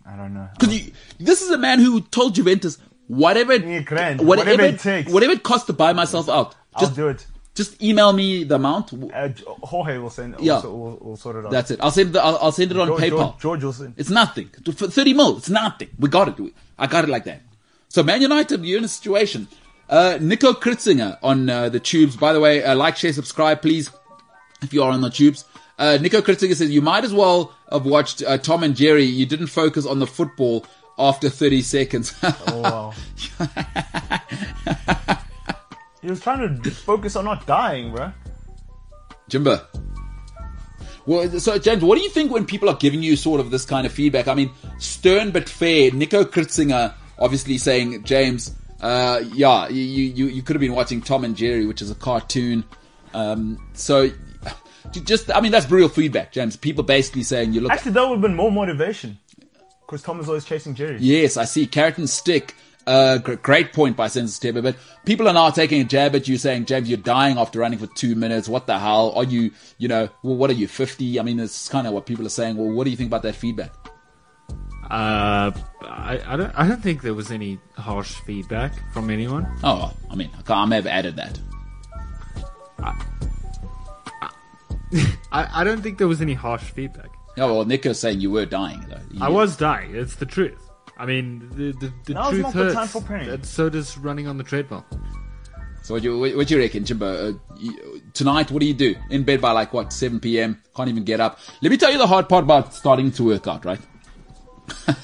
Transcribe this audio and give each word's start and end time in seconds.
I 0.07 0.17
don't 0.17 0.35
know. 0.35 0.49
Because 0.59 0.91
this 1.19 1.43
is 1.43 1.51
a 1.51 1.59
man 1.59 1.79
who 1.81 2.01
told 2.01 2.35
Juventus, 2.35 2.79
whatever, 3.07 3.59
grand. 3.59 4.21
whatever, 4.21 4.51
Whatever 4.51 4.63
it 4.65 4.81
takes. 4.81 5.11
whatever 5.13 5.33
it 5.33 5.43
costs 5.43 5.67
to 5.67 5.73
buy 5.73 5.93
myself 5.93 6.29
out, 6.29 6.55
I'll 6.75 6.83
just 6.87 6.97
do 6.97 7.09
it. 7.09 7.27
just 7.55 7.83
email 7.83 8.13
me 8.13 8.45
the 8.45 8.57
amount. 8.57 8.93
Uh, 8.93 9.29
Jorge 9.63 9.99
will 9.99 10.11
send. 10.11 10.35
Yeah. 10.41 10.61
Yeah, 10.63 10.67
we'll, 10.69 10.99
we'll 11.01 11.17
sort 11.17 11.37
it 11.37 11.47
out. 11.47 11.51
That's 11.51 11.71
it. 11.71 11.81
I'll 11.83 11.91
send 11.91 12.13
the, 12.13 12.23
I'll, 12.23 12.37
I'll 12.37 12.53
send 12.53 12.71
it 12.71 12.79
on 12.79 12.89
George, 12.89 13.03
PayPal. 13.03 13.19
George, 13.19 13.41
George 13.41 13.65
will 13.65 13.73
send. 13.73 13.95
It's 13.97 14.11
nothing. 14.11 14.51
For 14.65 14.89
30 14.89 15.15
mil, 15.15 15.39
it's 15.39 15.49
nothing. 15.51 15.89
We 15.99 16.09
got 16.09 16.29
it. 16.39 16.53
I 16.79 16.87
got 16.87 17.05
it 17.05 17.11
like 17.11 17.25
that. 17.25 17.41
So 17.89 18.03
Man 18.03 18.21
United, 18.21 18.65
you're 18.65 18.79
in 18.79 18.85
a 18.85 18.89
situation. 18.89 19.49
Uh, 19.89 20.19
Nico 20.21 20.53
Kritzinger 20.53 21.19
on 21.23 21.49
uh, 21.49 21.69
the 21.69 21.79
tubes. 21.81 22.17
By 22.17 22.33
the 22.33 22.41
way, 22.41 22.65
uh, 22.65 22.75
like, 22.75 22.97
share, 22.97 23.13
subscribe, 23.13 23.63
please, 23.63 23.91
if 24.63 24.73
you 24.75 24.83
are 24.83 24.91
on 24.91 25.01
the 25.01 25.11
tubes. 25.11 25.45
Uh, 25.79 25.99
Nico 26.01 26.21
Kritzinger 26.21 26.55
says, 26.57 26.71
you 26.71 26.83
might 26.83 27.05
as 27.05 27.13
well 27.13 27.53
have 27.75 27.87
watched 27.87 28.23
uh, 28.23 28.39
Tom 28.39 28.63
and 28.63 28.75
Jerry. 28.75 29.05
You 29.05 29.27
didn't 29.27 29.49
focus 29.49 29.87
on 29.87 29.99
the 29.99 30.07
football 30.07 30.67
after 30.99 31.29
30 31.29 31.63
seconds. 31.63 32.15
Oh 32.47 32.61
wow. 32.61 32.93
he 36.01 36.09
was 36.09 36.21
trying 36.21 36.63
to 36.63 36.71
focus 36.71 37.17
on 37.17 37.25
not 37.25 37.47
dying, 37.47 37.93
bro. 37.93 38.13
Jimbo. 39.29 39.61
Well, 41.07 41.39
so 41.39 41.59
James, 41.59 41.83
what 41.83 41.99
do 41.99 42.03
you 42.03 42.11
think 42.11 42.33
when 42.33 42.47
people 42.47 42.69
are 42.69 42.77
giving 42.77 43.03
you 43.03 43.17
sort 43.17 43.41
of 43.41 43.51
this 43.51 43.65
kind 43.65 43.87
of 43.87 43.93
feedback? 43.93 44.29
I 44.29 44.35
mean, 44.35 44.51
stern 44.79 45.31
but 45.31 45.49
fair. 45.49 45.91
Nico 45.91 46.25
Kritzinger 46.25 46.95
obviously 47.19 47.59
saying, 47.59 48.05
James, 48.05 48.55
uh, 48.81 49.23
yeah, 49.33 49.69
you, 49.69 49.83
you, 49.83 50.27
you 50.27 50.43
could 50.43 50.57
have 50.57 50.61
been 50.61 50.75
watching 50.75 51.01
Tom 51.01 51.25
and 51.25 51.37
Jerry, 51.37 51.67
which 51.67 51.83
is 51.83 51.91
a 51.91 51.95
cartoon. 51.95 52.65
Um, 53.13 53.59
so 53.75 54.11
just, 54.93 55.35
I 55.35 55.41
mean, 55.41 55.53
that's 55.53 55.71
real 55.71 55.89
feedback, 55.89 56.33
James. 56.33 56.57
People 56.57 56.85
basically 56.85 57.23
saying, 57.23 57.53
you 57.53 57.61
look, 57.61 57.73
Actually, 57.73 57.93
that 57.93 58.03
would 58.03 58.17
have 58.17 58.23
been 58.23 58.35
more 58.35 58.53
motivation. 58.53 59.19
Because 59.87 60.03
Tom 60.03 60.19
is 60.21 60.29
always 60.29 60.45
chasing 60.45 60.75
Jerry. 60.75 60.97
yes, 60.99 61.37
I 61.37 61.45
see 61.45 61.67
carrot 61.67 61.99
and 61.99 62.09
stick. 62.09 62.55
Uh, 62.87 63.17
great 63.17 63.73
point 63.73 63.97
by 63.97 64.09
Census 64.09 64.39
Tebe, 64.39 64.63
but 64.63 64.77
people 65.07 65.27
are 65.27 65.33
now 65.33 65.49
taking 65.49 65.81
a 65.81 65.85
jab 65.85 66.15
at 66.15 66.29
you 66.29 66.37
saying, 66.37 66.67
James, 66.67 66.87
you're 66.87 66.99
dying 66.99 67.39
after 67.39 67.59
running 67.61 67.79
for 67.79 67.87
two 67.95 68.15
minutes. 68.15 68.47
What 68.47 68.67
the 68.67 68.79
hell? 68.79 69.13
Are 69.17 69.25
you, 69.25 69.53
you 69.79 69.89
know, 69.89 70.11
well, 70.23 70.37
what 70.37 70.51
are 70.51 70.55
you, 70.55 70.69
50? 70.69 71.19
I 71.19 71.23
mean, 71.23 71.41
it's 71.41 71.67
kind 71.71 71.87
of 71.87 71.95
what 71.95 72.05
people 72.05 72.27
are 72.27 72.31
saying. 72.31 72.59
Well, 72.59 72.71
what 72.71 72.85
do 72.85 72.91
you 72.91 72.97
think 72.97 73.09
about 73.09 73.23
that 73.23 73.37
feedback? 73.37 73.73
Uh, 74.91 75.51
I, 75.83 76.21
I 76.27 76.37
don't 76.37 76.53
I 76.55 76.69
don't 76.69 76.83
think 76.83 77.01
there 77.01 77.15
was 77.15 77.31
any 77.31 77.59
harsh 77.75 78.17
feedback 78.27 78.75
from 78.93 79.09
anyone. 79.09 79.47
Oh, 79.65 79.95
I 80.11 80.15
mean, 80.15 80.31
I 80.47 80.67
may 80.67 80.77
have 80.77 80.87
added 80.87 81.17
that. 81.17 81.39
I, 82.81 83.03
I 85.33 85.65
don't 85.65 85.83
think 85.83 85.99
there 85.99 86.09
was 86.09 86.21
any 86.23 86.35
harsh 86.35 86.63
feedback. 86.63 87.11
Yeah, 87.37 87.47
well, 87.47 87.65
Nick 87.65 87.85
Nico's 87.85 87.99
saying 87.99 88.21
you 88.21 88.31
were 88.31 88.47
dying, 88.47 88.85
though. 88.89 89.01
I 89.25 89.29
You- 89.29 89.35
was 89.35 89.57
dying. 89.57 89.95
It's 89.95 90.17
the 90.17 90.27
truth. 90.27 90.61
I 90.97 91.07
mean, 91.07 91.49
the 91.55 91.73
the, 91.73 91.93
the 92.07 92.15
Now's 92.15 92.31
truth 92.31 92.43
not 92.43 92.53
the 92.53 92.59
hurts. 92.65 92.75
time 92.75 92.87
for 92.87 93.03
pain. 93.03 93.29
And 93.29 93.45
so 93.45 93.69
does 93.69 93.99
running 93.99 94.29
on 94.29 94.39
the 94.39 94.45
treadmill. 94.45 94.85
So 95.83 95.95
what 95.95 96.03
do 96.03 96.11
you, 96.13 96.19
what, 96.19 96.37
what 96.37 96.47
do 96.49 96.55
you 96.55 96.61
reckon, 96.61 96.85
Jimbo? 96.85 97.07
Uh, 97.07 97.33
you, 97.59 98.01
tonight, 98.15 98.51
what 98.53 98.61
do 98.61 98.67
you 98.67 98.73
do? 98.75 98.95
In 99.11 99.25
bed 99.25 99.41
by 99.41 99.51
like, 99.51 99.73
what, 99.73 99.93
7 99.93 100.21
p.m.? 100.21 100.63
Can't 100.77 100.89
even 100.89 101.03
get 101.05 101.21
up. 101.21 101.39
Let 101.61 101.71
me 101.71 101.77
tell 101.77 101.91
you 101.93 101.99
the 101.99 102.07
hard 102.07 102.29
part 102.29 102.45
about 102.45 102.73
starting 102.73 103.11
to 103.13 103.25
work 103.25 103.47
out, 103.49 103.65
right? 103.65 103.81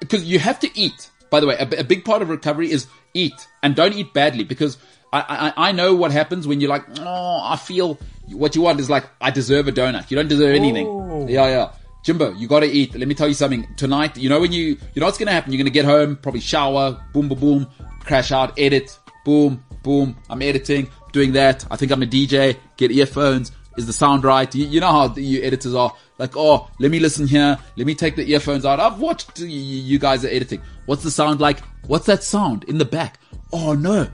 Because 0.00 0.24
you 0.24 0.38
have 0.38 0.58
to 0.60 0.78
eat. 0.78 1.10
By 1.30 1.40
the 1.40 1.46
way, 1.46 1.56
a 1.58 1.84
big 1.84 2.04
part 2.04 2.22
of 2.22 2.30
recovery 2.30 2.70
is 2.72 2.86
eat. 3.14 3.46
And 3.62 3.76
don't 3.76 3.92
eat 3.92 4.12
badly 4.14 4.44
because 4.44 4.78
I, 5.12 5.52
I, 5.56 5.68
I 5.68 5.72
know 5.72 5.94
what 5.94 6.10
happens 6.10 6.46
when 6.46 6.60
you're 6.60 6.70
like, 6.70 6.84
oh, 7.00 7.40
I 7.44 7.56
feel 7.56 7.98
what 8.32 8.54
you 8.54 8.62
want 8.62 8.80
is 8.80 8.90
like, 8.90 9.04
I 9.20 9.30
deserve 9.30 9.68
a 9.68 9.72
donut. 9.72 10.10
You 10.10 10.16
don't 10.16 10.28
deserve 10.28 10.54
anything. 10.54 10.86
Oh. 10.86 11.26
Yeah, 11.28 11.46
yeah. 11.46 11.72
Jimbo, 12.02 12.32
you 12.32 12.48
gotta 12.48 12.66
eat. 12.66 12.94
Let 12.94 13.08
me 13.08 13.14
tell 13.14 13.28
you 13.28 13.34
something. 13.34 13.66
Tonight, 13.76 14.16
you 14.16 14.28
know 14.28 14.40
when 14.40 14.52
you, 14.52 14.78
you 14.94 15.00
know 15.00 15.06
what's 15.06 15.18
gonna 15.18 15.32
happen? 15.32 15.52
You're 15.52 15.58
gonna 15.58 15.70
get 15.70 15.84
home, 15.84 16.16
probably 16.16 16.40
shower, 16.40 16.98
boom, 17.12 17.28
boom, 17.28 17.38
boom, 17.38 17.66
crash 18.00 18.32
out, 18.32 18.58
edit, 18.58 18.98
boom, 19.24 19.62
boom. 19.82 20.16
I'm 20.30 20.40
editing, 20.40 20.88
doing 21.12 21.32
that. 21.32 21.66
I 21.70 21.76
think 21.76 21.92
I'm 21.92 22.02
a 22.02 22.06
DJ, 22.06 22.56
get 22.76 22.90
earphones. 22.90 23.52
Is 23.76 23.86
the 23.86 23.92
sound 23.92 24.24
right? 24.24 24.52
You, 24.54 24.66
you 24.66 24.80
know 24.80 24.90
how 24.90 25.08
the, 25.08 25.22
you 25.22 25.42
editors 25.42 25.74
are. 25.74 25.94
Like, 26.18 26.36
oh, 26.36 26.68
let 26.80 26.90
me 26.90 27.00
listen 27.00 27.26
here. 27.26 27.58
Let 27.76 27.86
me 27.86 27.94
take 27.94 28.16
the 28.16 28.28
earphones 28.30 28.66
out. 28.66 28.80
I've 28.80 28.98
watched 28.98 29.38
you, 29.38 29.46
you 29.46 29.98
guys 29.98 30.24
are 30.24 30.28
editing. 30.28 30.60
What's 30.86 31.02
the 31.02 31.10
sound 31.10 31.40
like? 31.40 31.60
What's 31.86 32.06
that 32.06 32.22
sound 32.22 32.64
in 32.64 32.78
the 32.78 32.84
back? 32.84 33.20
Oh 33.52 33.74
no. 33.74 34.08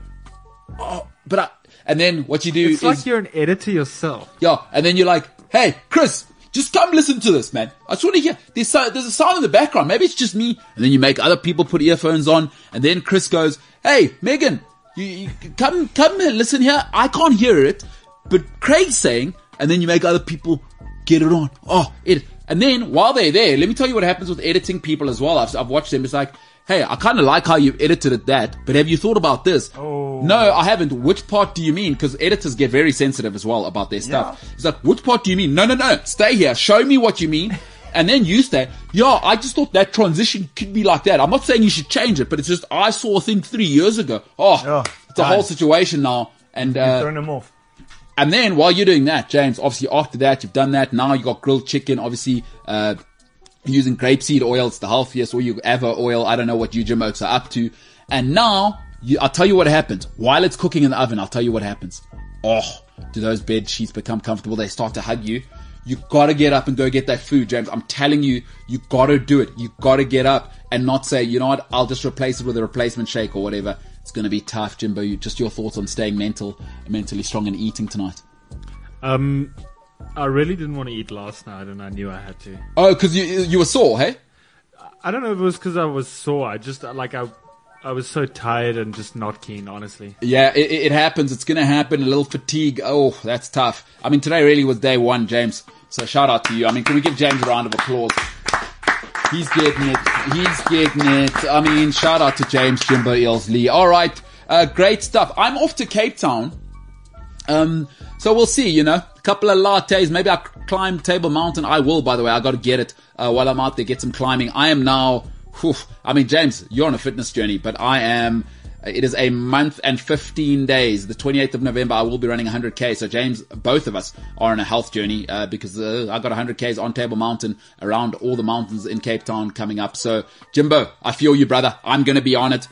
Oh, 0.79 1.07
but 1.25 1.39
I, 1.39 1.49
and 1.87 1.99
then 1.99 2.23
what 2.25 2.45
you 2.45 2.51
do 2.51 2.65
It's 2.67 2.77
is, 2.77 2.83
like 2.83 3.05
you're 3.05 3.17
an 3.17 3.29
editor 3.33 3.71
yourself. 3.71 4.31
yeah, 4.39 4.57
and 4.71 4.85
then 4.85 4.97
you're 4.97 5.07
like, 5.07 5.27
hey, 5.49 5.75
Chris, 5.89 6.25
Just 6.51 6.73
come 6.73 6.91
listen 6.91 7.19
to 7.19 7.31
this, 7.31 7.53
man. 7.53 7.71
I 7.87 7.93
just 7.93 8.03
want 8.03 8.15
to 8.15 8.21
hear. 8.21 8.37
There's, 8.53 8.67
so, 8.67 8.89
there's 8.89 9.05
a 9.05 9.11
sound 9.11 9.37
in 9.37 9.43
the 9.43 9.49
background. 9.49 9.87
Maybe 9.87 10.05
it's 10.05 10.15
just 10.15 10.33
me. 10.35 10.57
And 10.75 10.83
then 10.83 10.91
you 10.91 10.99
make 10.99 11.19
other 11.19 11.37
people 11.37 11.65
put 11.65 11.81
earphones 11.81 12.27
on. 12.27 12.49
And 12.73 12.83
then 12.83 13.01
Chris 13.01 13.27
goes, 13.27 13.59
Hey, 13.83 14.13
Megan, 14.21 14.61
you, 14.95 15.03
you 15.05 15.29
come, 15.57 15.87
come 15.89 16.17
listen 16.17 16.61
here. 16.61 16.83
I 16.93 17.09
can't 17.09 17.35
hear 17.35 17.63
it, 17.63 17.83
but 18.29 18.41
Craig's 18.59 18.97
saying, 18.97 19.35
and 19.59 19.69
then 19.69 19.81
you 19.81 19.87
make 19.87 20.03
other 20.03 20.19
people 20.19 20.63
get 21.05 21.21
it 21.21 21.31
on. 21.31 21.49
Oh, 21.67 21.93
it. 22.05 22.23
And 22.47 22.59
then 22.61 22.91
while 22.91 23.13
they're 23.13 23.31
there, 23.31 23.55
let 23.57 23.69
me 23.69 23.75
tell 23.75 23.87
you 23.87 23.93
what 23.93 24.03
happens 24.03 24.29
with 24.29 24.39
editing 24.39 24.79
people 24.81 25.09
as 25.09 25.21
well. 25.21 25.37
I've, 25.37 25.55
I've 25.55 25.67
watched 25.69 25.91
them. 25.91 26.03
It's 26.05 26.13
like, 26.13 26.33
Hey, 26.67 26.83
I 26.83 26.97
kind 26.97 27.17
of 27.17 27.23
like 27.23 27.45
how 27.47 27.55
you 27.55 27.75
edited 27.79 28.11
it 28.11 28.25
that, 28.25 28.57
but 28.65 28.75
have 28.75 28.89
you 28.89 28.97
thought 28.97 29.15
about 29.15 29.45
this? 29.45 29.71
Oh. 29.77 30.21
No, 30.21 30.35
I 30.53 30.65
haven't. 30.65 30.91
Which 30.91 31.25
part 31.27 31.55
do 31.55 31.63
you 31.63 31.71
mean? 31.71 31.93
Because 31.93 32.17
editors 32.19 32.55
get 32.55 32.71
very 32.71 32.91
sensitive 32.91 33.35
as 33.35 33.45
well 33.45 33.65
about 33.67 33.89
their 33.89 34.01
stuff. 34.01 34.43
It's 34.53 34.65
like, 34.65 34.75
which 34.83 35.01
part 35.01 35.23
do 35.23 35.31
you 35.31 35.37
mean? 35.37 35.53
No, 35.55 35.65
no, 35.65 35.75
no. 35.75 35.99
Stay 36.03 36.35
here. 36.35 36.53
Show 36.55 36.83
me 36.83 36.97
what 36.97 37.21
you 37.21 37.29
mean. 37.29 37.57
And 37.93 38.09
then 38.09 38.25
you 38.25 38.41
say, 38.41 38.69
yeah, 38.91 39.17
I 39.23 39.37
just 39.37 39.55
thought 39.55 39.71
that 39.73 39.93
transition 39.93 40.49
could 40.57 40.73
be 40.73 40.83
like 40.83 41.03
that. 41.05 41.21
I'm 41.21 41.29
not 41.29 41.45
saying 41.45 41.63
you 41.63 41.69
should 41.69 41.87
change 41.87 42.19
it, 42.19 42.29
but 42.29 42.37
it's 42.37 42.49
just, 42.49 42.65
I 42.69 42.89
saw 42.89 43.17
a 43.17 43.21
thing 43.21 43.41
three 43.41 43.63
years 43.65 43.97
ago. 43.97 44.21
Oh, 44.37 44.61
Yeah, 44.65 44.83
it's 45.09 45.19
a 45.19 45.23
whole 45.23 45.43
situation 45.43 46.01
now. 46.01 46.31
And, 46.53 46.75
You've 46.75 46.83
uh, 46.83 46.99
thrown 47.01 47.13
them 47.15 47.29
off. 47.29 47.49
and 48.17 48.33
then 48.33 48.57
while 48.57 48.71
you're 48.71 48.85
doing 48.85 49.05
that, 49.05 49.29
James, 49.29 49.57
obviously 49.57 49.87
after 49.89 50.17
that, 50.17 50.43
you've 50.43 50.53
done 50.53 50.71
that. 50.71 50.91
Now 50.91 51.13
you 51.13 51.23
got 51.23 51.39
grilled 51.41 51.65
chicken, 51.65 51.97
obviously, 51.97 52.43
uh, 52.67 52.95
using 53.73 53.97
grapeseed 53.97 54.41
oil. 54.41 54.67
It's 54.67 54.79
the 54.79 54.87
healthiest 54.87 55.33
or 55.33 55.41
you 55.41 55.59
ever 55.63 55.87
oil. 55.87 56.25
I 56.25 56.35
don't 56.35 56.47
know 56.47 56.55
what 56.55 56.75
you 56.75 56.83
Jim 56.83 57.01
Oaks 57.01 57.21
are 57.21 57.33
up 57.33 57.49
to. 57.51 57.69
And 58.09 58.33
now 58.33 58.79
you, 59.01 59.17
I'll 59.19 59.29
tell 59.29 59.45
you 59.45 59.55
what 59.55 59.67
happens 59.67 60.05
while 60.17 60.43
it's 60.43 60.55
cooking 60.55 60.83
in 60.83 60.91
the 60.91 60.99
oven. 60.99 61.19
I'll 61.19 61.27
tell 61.27 61.41
you 61.41 61.51
what 61.51 61.63
happens. 61.63 62.01
Oh, 62.43 62.63
do 63.11 63.21
those 63.21 63.41
bed 63.41 63.69
sheets 63.69 63.91
become 63.91 64.21
comfortable? 64.21 64.55
They 64.55 64.67
start 64.67 64.93
to 64.95 65.01
hug 65.01 65.23
you. 65.23 65.41
You 65.85 65.95
gotta 66.09 66.33
get 66.33 66.51
up 66.51 66.67
and 66.67 66.75
go 66.75 66.89
get 66.89 67.07
that 67.07 67.19
food, 67.19 67.47
James. 67.47 67.69
I'm 67.69 67.81
telling 67.83 68.21
you, 68.21 68.41
you 68.67 68.79
gotta 68.89 69.17
do 69.17 69.39
it. 69.39 69.49
You 69.57 69.73
gotta 69.79 70.03
get 70.03 70.25
up 70.25 70.53
and 70.71 70.85
not 70.85 71.05
say, 71.05 71.23
you 71.23 71.39
know 71.39 71.47
what, 71.47 71.65
I'll 71.71 71.85
just 71.85 72.03
replace 72.03 72.41
it 72.41 72.45
with 72.45 72.57
a 72.57 72.61
replacement 72.61 73.07
shake 73.07 73.35
or 73.37 73.43
whatever. 73.43 73.77
It's 74.01 74.11
gonna 74.11 74.29
be 74.29 74.41
tough, 74.41 74.77
Jimbo. 74.77 75.15
Just 75.15 75.39
your 75.39 75.49
thoughts 75.49 75.77
on 75.77 75.87
staying 75.87 76.17
mental, 76.17 76.59
mentally 76.89 77.23
strong 77.23 77.47
and 77.47 77.55
eating 77.55 77.87
tonight. 77.87 78.21
Um, 79.01 79.53
I 80.15 80.25
really 80.25 80.55
didn't 80.55 80.75
want 80.75 80.89
to 80.89 80.95
eat 80.95 81.11
last 81.11 81.45
night, 81.45 81.67
and 81.67 81.81
I 81.81 81.89
knew 81.89 82.09
I 82.09 82.19
had 82.19 82.39
to. 82.41 82.57
Oh, 82.75 82.93
because 82.93 83.15
you 83.15 83.23
you 83.23 83.59
were 83.59 83.65
sore, 83.65 83.99
hey? 83.99 84.17
I 85.03 85.11
don't 85.11 85.21
know 85.21 85.31
if 85.31 85.39
it 85.39 85.43
was 85.43 85.57
because 85.57 85.77
I 85.77 85.85
was 85.85 86.07
sore. 86.07 86.47
I 86.47 86.57
just 86.57 86.83
like 86.83 87.13
I, 87.13 87.27
I 87.83 87.91
was 87.91 88.07
so 88.07 88.25
tired 88.25 88.77
and 88.77 88.95
just 88.95 89.15
not 89.15 89.41
keen, 89.41 89.67
honestly. 89.67 90.15
Yeah, 90.21 90.51
it, 90.55 90.71
it 90.71 90.91
happens. 90.91 91.31
It's 91.31 91.43
gonna 91.43 91.65
happen. 91.65 92.01
A 92.01 92.05
little 92.05 92.23
fatigue. 92.23 92.81
Oh, 92.83 93.11
that's 93.23 93.49
tough. 93.49 93.85
I 94.03 94.09
mean, 94.09 94.21
today 94.21 94.43
really 94.43 94.63
was 94.63 94.79
day 94.79 94.97
one, 94.97 95.27
James. 95.27 95.63
So 95.89 96.05
shout 96.05 96.29
out 96.29 96.43
to 96.45 96.55
you. 96.55 96.67
I 96.67 96.71
mean, 96.71 96.83
can 96.83 96.95
we 96.95 97.01
give 97.01 97.15
James 97.15 97.41
a 97.41 97.45
round 97.45 97.67
of 97.67 97.73
applause? 97.73 98.11
He's 99.31 99.49
getting 99.49 99.89
it. 99.89 99.97
He's 100.33 100.61
getting 100.63 101.05
it. 101.05 101.45
I 101.45 101.61
mean, 101.61 101.91
shout 101.91 102.21
out 102.21 102.37
to 102.37 102.45
James 102.45 102.83
Jimbo 102.85 103.13
Ilsley. 103.13 103.71
All 103.71 103.87
right, 103.87 104.19
uh, 104.49 104.65
great 104.65 105.03
stuff. 105.03 105.31
I'm 105.37 105.57
off 105.57 105.75
to 105.75 105.85
Cape 105.85 106.17
Town. 106.17 106.59
Um, 107.47 107.87
so 108.17 108.33
we'll 108.33 108.45
see, 108.45 108.69
you 108.69 108.83
know, 108.83 108.95
a 108.95 109.21
couple 109.23 109.49
of 109.49 109.57
lattes. 109.57 110.09
Maybe 110.09 110.29
I'll 110.29 110.37
climb 110.67 110.99
Table 110.99 111.29
Mountain. 111.29 111.65
I 111.65 111.79
will, 111.79 112.01
by 112.01 112.15
the 112.15 112.23
way. 112.23 112.31
I 112.31 112.39
got 112.39 112.51
to 112.51 112.57
get 112.57 112.79
it 112.79 112.93
uh, 113.17 113.31
while 113.31 113.47
I'm 113.47 113.59
out 113.59 113.75
there, 113.75 113.85
get 113.85 114.01
some 114.01 114.11
climbing. 114.11 114.49
I 114.51 114.69
am 114.69 114.83
now, 114.83 115.25
whew, 115.61 115.75
I 116.03 116.13
mean, 116.13 116.27
James, 116.27 116.65
you're 116.69 116.87
on 116.87 116.93
a 116.93 116.99
fitness 116.99 117.31
journey, 117.31 117.57
but 117.57 117.79
I 117.79 117.99
am, 117.99 118.45
it 118.85 119.03
is 119.03 119.15
a 119.15 119.29
month 119.29 119.79
and 119.83 119.99
15 119.99 120.65
days. 120.65 121.07
The 121.07 121.15
28th 121.15 121.55
of 121.55 121.61
November, 121.61 121.95
I 121.95 122.01
will 122.01 122.17
be 122.17 122.27
running 122.27 122.47
100K. 122.47 122.97
So 122.97 123.07
James, 123.07 123.41
both 123.41 123.87
of 123.87 123.95
us 123.95 124.13
are 124.37 124.51
on 124.51 124.59
a 124.59 124.63
health 124.63 124.91
journey, 124.91 125.27
uh, 125.29 125.45
because, 125.45 125.79
uh, 125.79 126.07
I 126.11 126.19
got 126.19 126.31
100Ks 126.31 126.81
on 126.81 126.93
Table 126.93 127.17
Mountain 127.17 127.57
around 127.81 128.15
all 128.15 128.35
the 128.35 128.43
mountains 128.43 128.85
in 128.85 128.99
Cape 128.99 129.23
Town 129.23 129.51
coming 129.51 129.79
up. 129.79 129.95
So 129.95 130.25
Jimbo, 130.53 130.91
I 131.03 131.11
feel 131.11 131.35
you, 131.35 131.45
brother. 131.45 131.77
I'm 131.83 132.03
going 132.03 132.17
to 132.17 132.21
be 132.21 132.35
on 132.35 132.53
it. 132.53 132.67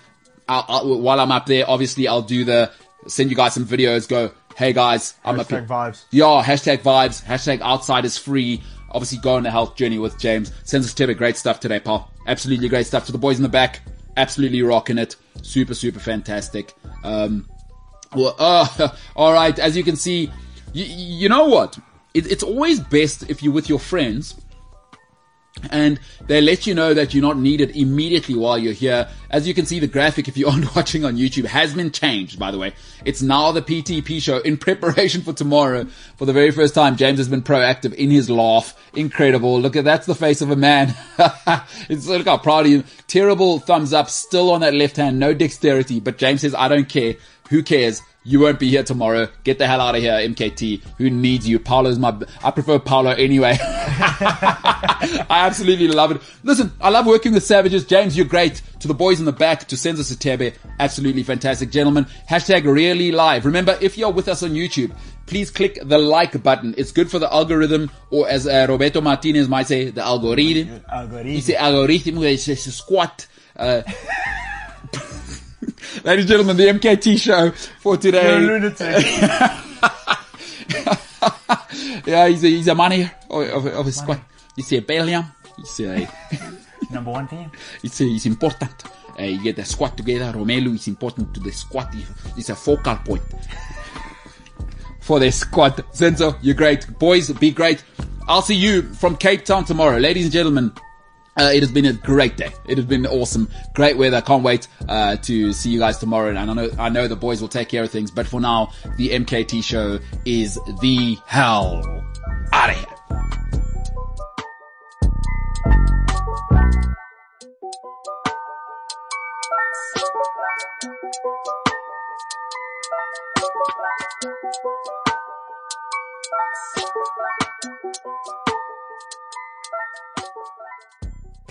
I'll, 0.48 0.66
I'll, 0.68 1.00
while 1.00 1.20
I'm 1.20 1.32
up 1.32 1.46
there, 1.48 1.66
obviously 1.68 2.08
I'll 2.08 2.22
do 2.22 2.44
the, 2.44 2.72
send 3.08 3.30
you 3.30 3.36
guys 3.36 3.54
some 3.54 3.66
videos, 3.66 4.08
go, 4.08 4.32
hey 4.56 4.74
guys, 4.74 5.16
I'm 5.24 5.40
up 5.40 5.48
Hashtag 5.48 5.50
here. 5.50 5.62
vibes. 5.64 6.06
Yeah, 6.12 6.44
hashtag 6.44 6.80
vibes, 6.80 7.24
hashtag 7.24 7.62
outside 7.62 8.06
is 8.06 8.18
free. 8.18 8.62
Obviously, 8.92 9.18
go 9.20 9.36
on 9.36 9.46
a 9.46 9.52
health 9.52 9.76
journey 9.76 9.98
with 10.00 10.18
James. 10.18 10.52
Tibber, 10.66 11.14
great 11.14 11.36
stuff 11.38 11.60
today, 11.60 11.80
pal. 11.80 12.10
Absolutely 12.28 12.70
great 12.70 12.88
stuff. 12.88 13.06
To 13.08 13.12
the 13.12 13.18
boys 13.18 13.38
in 13.38 13.44
the 13.44 13.50
back, 13.50 13.82
absolutely 14.16 14.62
rocking 14.62 14.98
it. 14.98 15.18
Super, 15.42 15.74
super 15.74 16.00
fantastic. 16.00 16.74
Um, 17.04 17.48
well, 18.16 18.36
uh, 18.40 18.90
all 19.16 19.34
right. 19.34 19.58
As 19.60 19.76
you 19.76 19.84
can 19.84 19.98
see, 19.98 20.32
you, 20.72 20.86
you 20.86 21.30
know 21.30 21.46
what? 21.46 21.78
It, 22.14 22.32
it's 22.32 22.44
always 22.44 22.80
best 22.80 23.30
if 23.30 23.44
you're 23.44 23.54
with 23.54 23.68
your 23.68 23.80
friends 23.80 24.36
and 25.72 26.00
they 26.28 26.42
let 26.42 26.68
you 26.68 26.74
know 26.74 26.94
that 26.94 27.14
you're 27.14 27.22
not 27.22 27.38
needed 27.38 27.76
immediately 27.76 28.36
while 28.36 28.58
you're 28.58 28.74
here. 28.74 29.08
As 29.30 29.48
you 29.48 29.54
can 29.54 29.66
see, 29.66 29.80
the 29.80 29.88
graphic, 29.88 30.28
if 30.28 30.38
you 30.38 30.48
aren't 30.48 30.76
watching 30.76 31.06
on 31.06 31.16
YouTube, 31.16 31.46
has 31.46 31.74
been 31.74 31.92
changed, 31.92 32.40
by 32.40 32.52
the 32.52 32.58
way. 32.58 32.74
It's 33.04 33.22
now 33.22 33.52
the 33.52 33.62
PTP 33.62 34.22
show 34.22 34.40
in 34.40 34.58
preparation 34.66 35.22
for 35.22 35.34
tomorrow. 35.34 35.86
For 36.18 36.26
the 36.26 36.34
very 36.34 36.52
first 36.52 36.76
time, 36.76 36.96
James 36.96 37.20
has 37.20 37.30
been 37.30 37.42
proactive 37.42 37.94
in 37.94 38.12
his 38.12 38.30
laugh. 38.30 38.76
Incredible. 38.94 39.60
Look 39.60 39.76
at 39.76 39.84
that's 39.84 40.06
the 40.06 40.16
face 40.16 40.42
of 40.42 40.52
a 40.52 40.56
man. 40.56 40.96
it's 41.90 42.08
look 42.08 42.26
how 42.26 42.38
proud 42.38 42.66
of 42.66 42.72
you. 42.72 42.84
Terrible 43.08 43.60
thumbs 43.60 43.94
up, 43.94 44.10
still 44.10 44.52
on 44.52 44.62
that 44.62 44.74
left 44.74 44.98
hand, 44.98 45.20
no 45.20 45.34
dexterity. 45.34 46.00
But 46.00 46.18
James 46.18 46.42
says, 46.42 46.56
I 46.56 46.68
don't 46.68 46.90
care. 46.90 47.16
Who 47.50 47.62
cares? 47.62 48.02
You 48.28 48.40
won't 48.40 48.60
be 48.60 48.70
here 48.70 48.82
tomorrow. 48.82 49.28
Get 49.44 49.60
the 49.60 49.68
hell 49.68 49.80
out 49.80 49.94
of 49.94 50.02
here, 50.02 50.14
MKT. 50.14 50.82
Who 50.98 51.12
needs 51.12 51.48
you? 51.48 51.60
Paolo's 51.60 52.00
my. 52.00 52.12
I 52.44 52.50
prefer 52.50 52.80
Paolo 52.80 53.12
anyway. 53.12 53.56
I 53.62 55.28
absolutely 55.30 55.90
love 55.90 56.10
it. 56.10 56.22
Listen, 56.44 56.72
I 56.82 56.90
love 56.90 57.06
working 57.06 57.34
with 57.34 57.44
savages. 57.44 57.86
James, 57.86 58.18
you're 58.18 58.26
great. 58.26 58.64
To 58.80 58.88
the 58.88 58.96
boys 58.96 59.20
in 59.20 59.26
the 59.26 59.32
back, 59.32 59.68
to 59.68 59.76
Senzo 59.76 60.02
Satebe, 60.02 60.56
absolutely 60.80 61.22
fantastic. 61.22 61.70
Gentlemen, 61.70 62.08
hashtag 62.28 62.66
really 62.66 63.12
live. 63.12 63.46
Remember, 63.46 63.78
if 63.80 63.96
you're 63.96 64.12
with 64.12 64.28
us 64.28 64.42
on 64.42 64.52
YouTube, 64.52 64.92
please 65.28 65.52
click 65.52 65.78
the 65.84 66.00
like 66.00 66.42
button. 66.42 66.74
It's 66.80 66.92
good 66.92 67.12
for 67.12 67.20
the 67.20 67.32
algorithm, 67.32 67.92
or 68.10 68.28
as 68.28 68.48
uh, 68.48 68.66
Roberto 68.68 69.02
Martinez 69.02 69.48
might 69.48 69.68
say, 69.68 69.92
the 69.92 70.04
algorithm. 70.04 70.84
Algorithm. 70.92 71.32
You 71.32 71.42
say 71.42 71.56
algorithm, 71.56 72.24
it's 72.24 72.48
a 72.48 72.56
squat. 72.56 73.28
Uh, 73.56 73.84
Ladies 76.04 76.26
and 76.26 76.30
gentlemen, 76.30 76.58
the 76.58 76.66
MKT 76.66 77.18
show 77.18 77.52
for 77.80 77.98
today. 77.98 78.28
You're 78.28 78.38
a 78.38 78.42
lunatic. 78.42 79.06
yeah, 82.06 82.28
he's 82.28 82.44
a, 82.44 82.48
he's 82.48 82.68
a 82.68 82.90
here 82.90 83.12
of, 83.30 83.66
of, 83.66 83.86
his 83.86 83.98
squad. 83.98 84.20
He's 84.56 84.72
a 84.74 84.82
Belgium. 84.82 85.26
He's 85.58 85.80
a, 85.80 86.08
Number 86.92 87.12
one 87.12 87.28
thing. 87.28 87.50
it's 87.82 88.02
a, 88.02 88.06
it's 88.06 88.26
important. 88.26 88.84
Uh, 89.18 89.24
you 89.24 89.42
get 89.42 89.56
the 89.56 89.64
squad 89.64 89.96
together. 89.96 90.38
Romelu 90.38 90.76
is 90.76 90.88
important 90.88 91.34
to 91.34 91.40
the 91.40 91.52
squad. 91.52 91.96
It's 92.36 92.50
a 92.50 92.56
focal 92.56 92.98
point 92.98 93.24
for 95.00 95.20
the 95.20 95.32
squad. 95.32 95.78
Senzo, 95.94 96.38
you're 96.42 96.56
great. 96.56 97.00
Boys, 97.00 97.32
be 97.32 97.52
great. 97.52 97.84
I'll 98.28 98.42
see 98.42 98.56
you 98.56 98.82
from 98.82 99.16
Cape 99.16 99.46
Town 99.46 99.64
tomorrow. 99.64 99.98
Ladies 99.98 100.26
and 100.26 100.34
gentlemen, 100.34 100.74
uh, 101.38 101.52
it 101.54 101.62
has 101.62 101.72
been 101.72 101.86
a 101.86 101.94
great 101.94 102.38
day. 102.38 102.52
It 102.68 102.78
has 102.78 102.86
been 102.86 103.06
awesome. 103.06 103.50
Great 103.74 103.98
weather. 103.98 104.22
Can't 104.22 104.44
wait 104.44 104.68
uh, 104.88 105.18
to 105.18 105.54
see 105.54 105.70
you 105.70 105.80
guys 105.80 105.98
tomorrow. 105.98 106.30
And 106.30 106.40
I 106.40 106.46
know 106.54 106.70
I 106.80 106.90
know 106.90 107.08
the 107.08 107.16
boys 107.16 107.42
will 107.42 107.50
take 107.50 107.70
care 107.70 107.84
of 107.84 107.92
things. 107.92 108.12
But 108.12 108.28
for 108.28 108.40
now, 108.40 108.72
the 108.98 109.10
MKT 109.10 109.64
show 109.64 110.00
is 110.26 110.60
the 110.82 111.18
hell 111.26 111.84
out 112.54 112.70
of 112.70 112.76
here. 112.78 112.96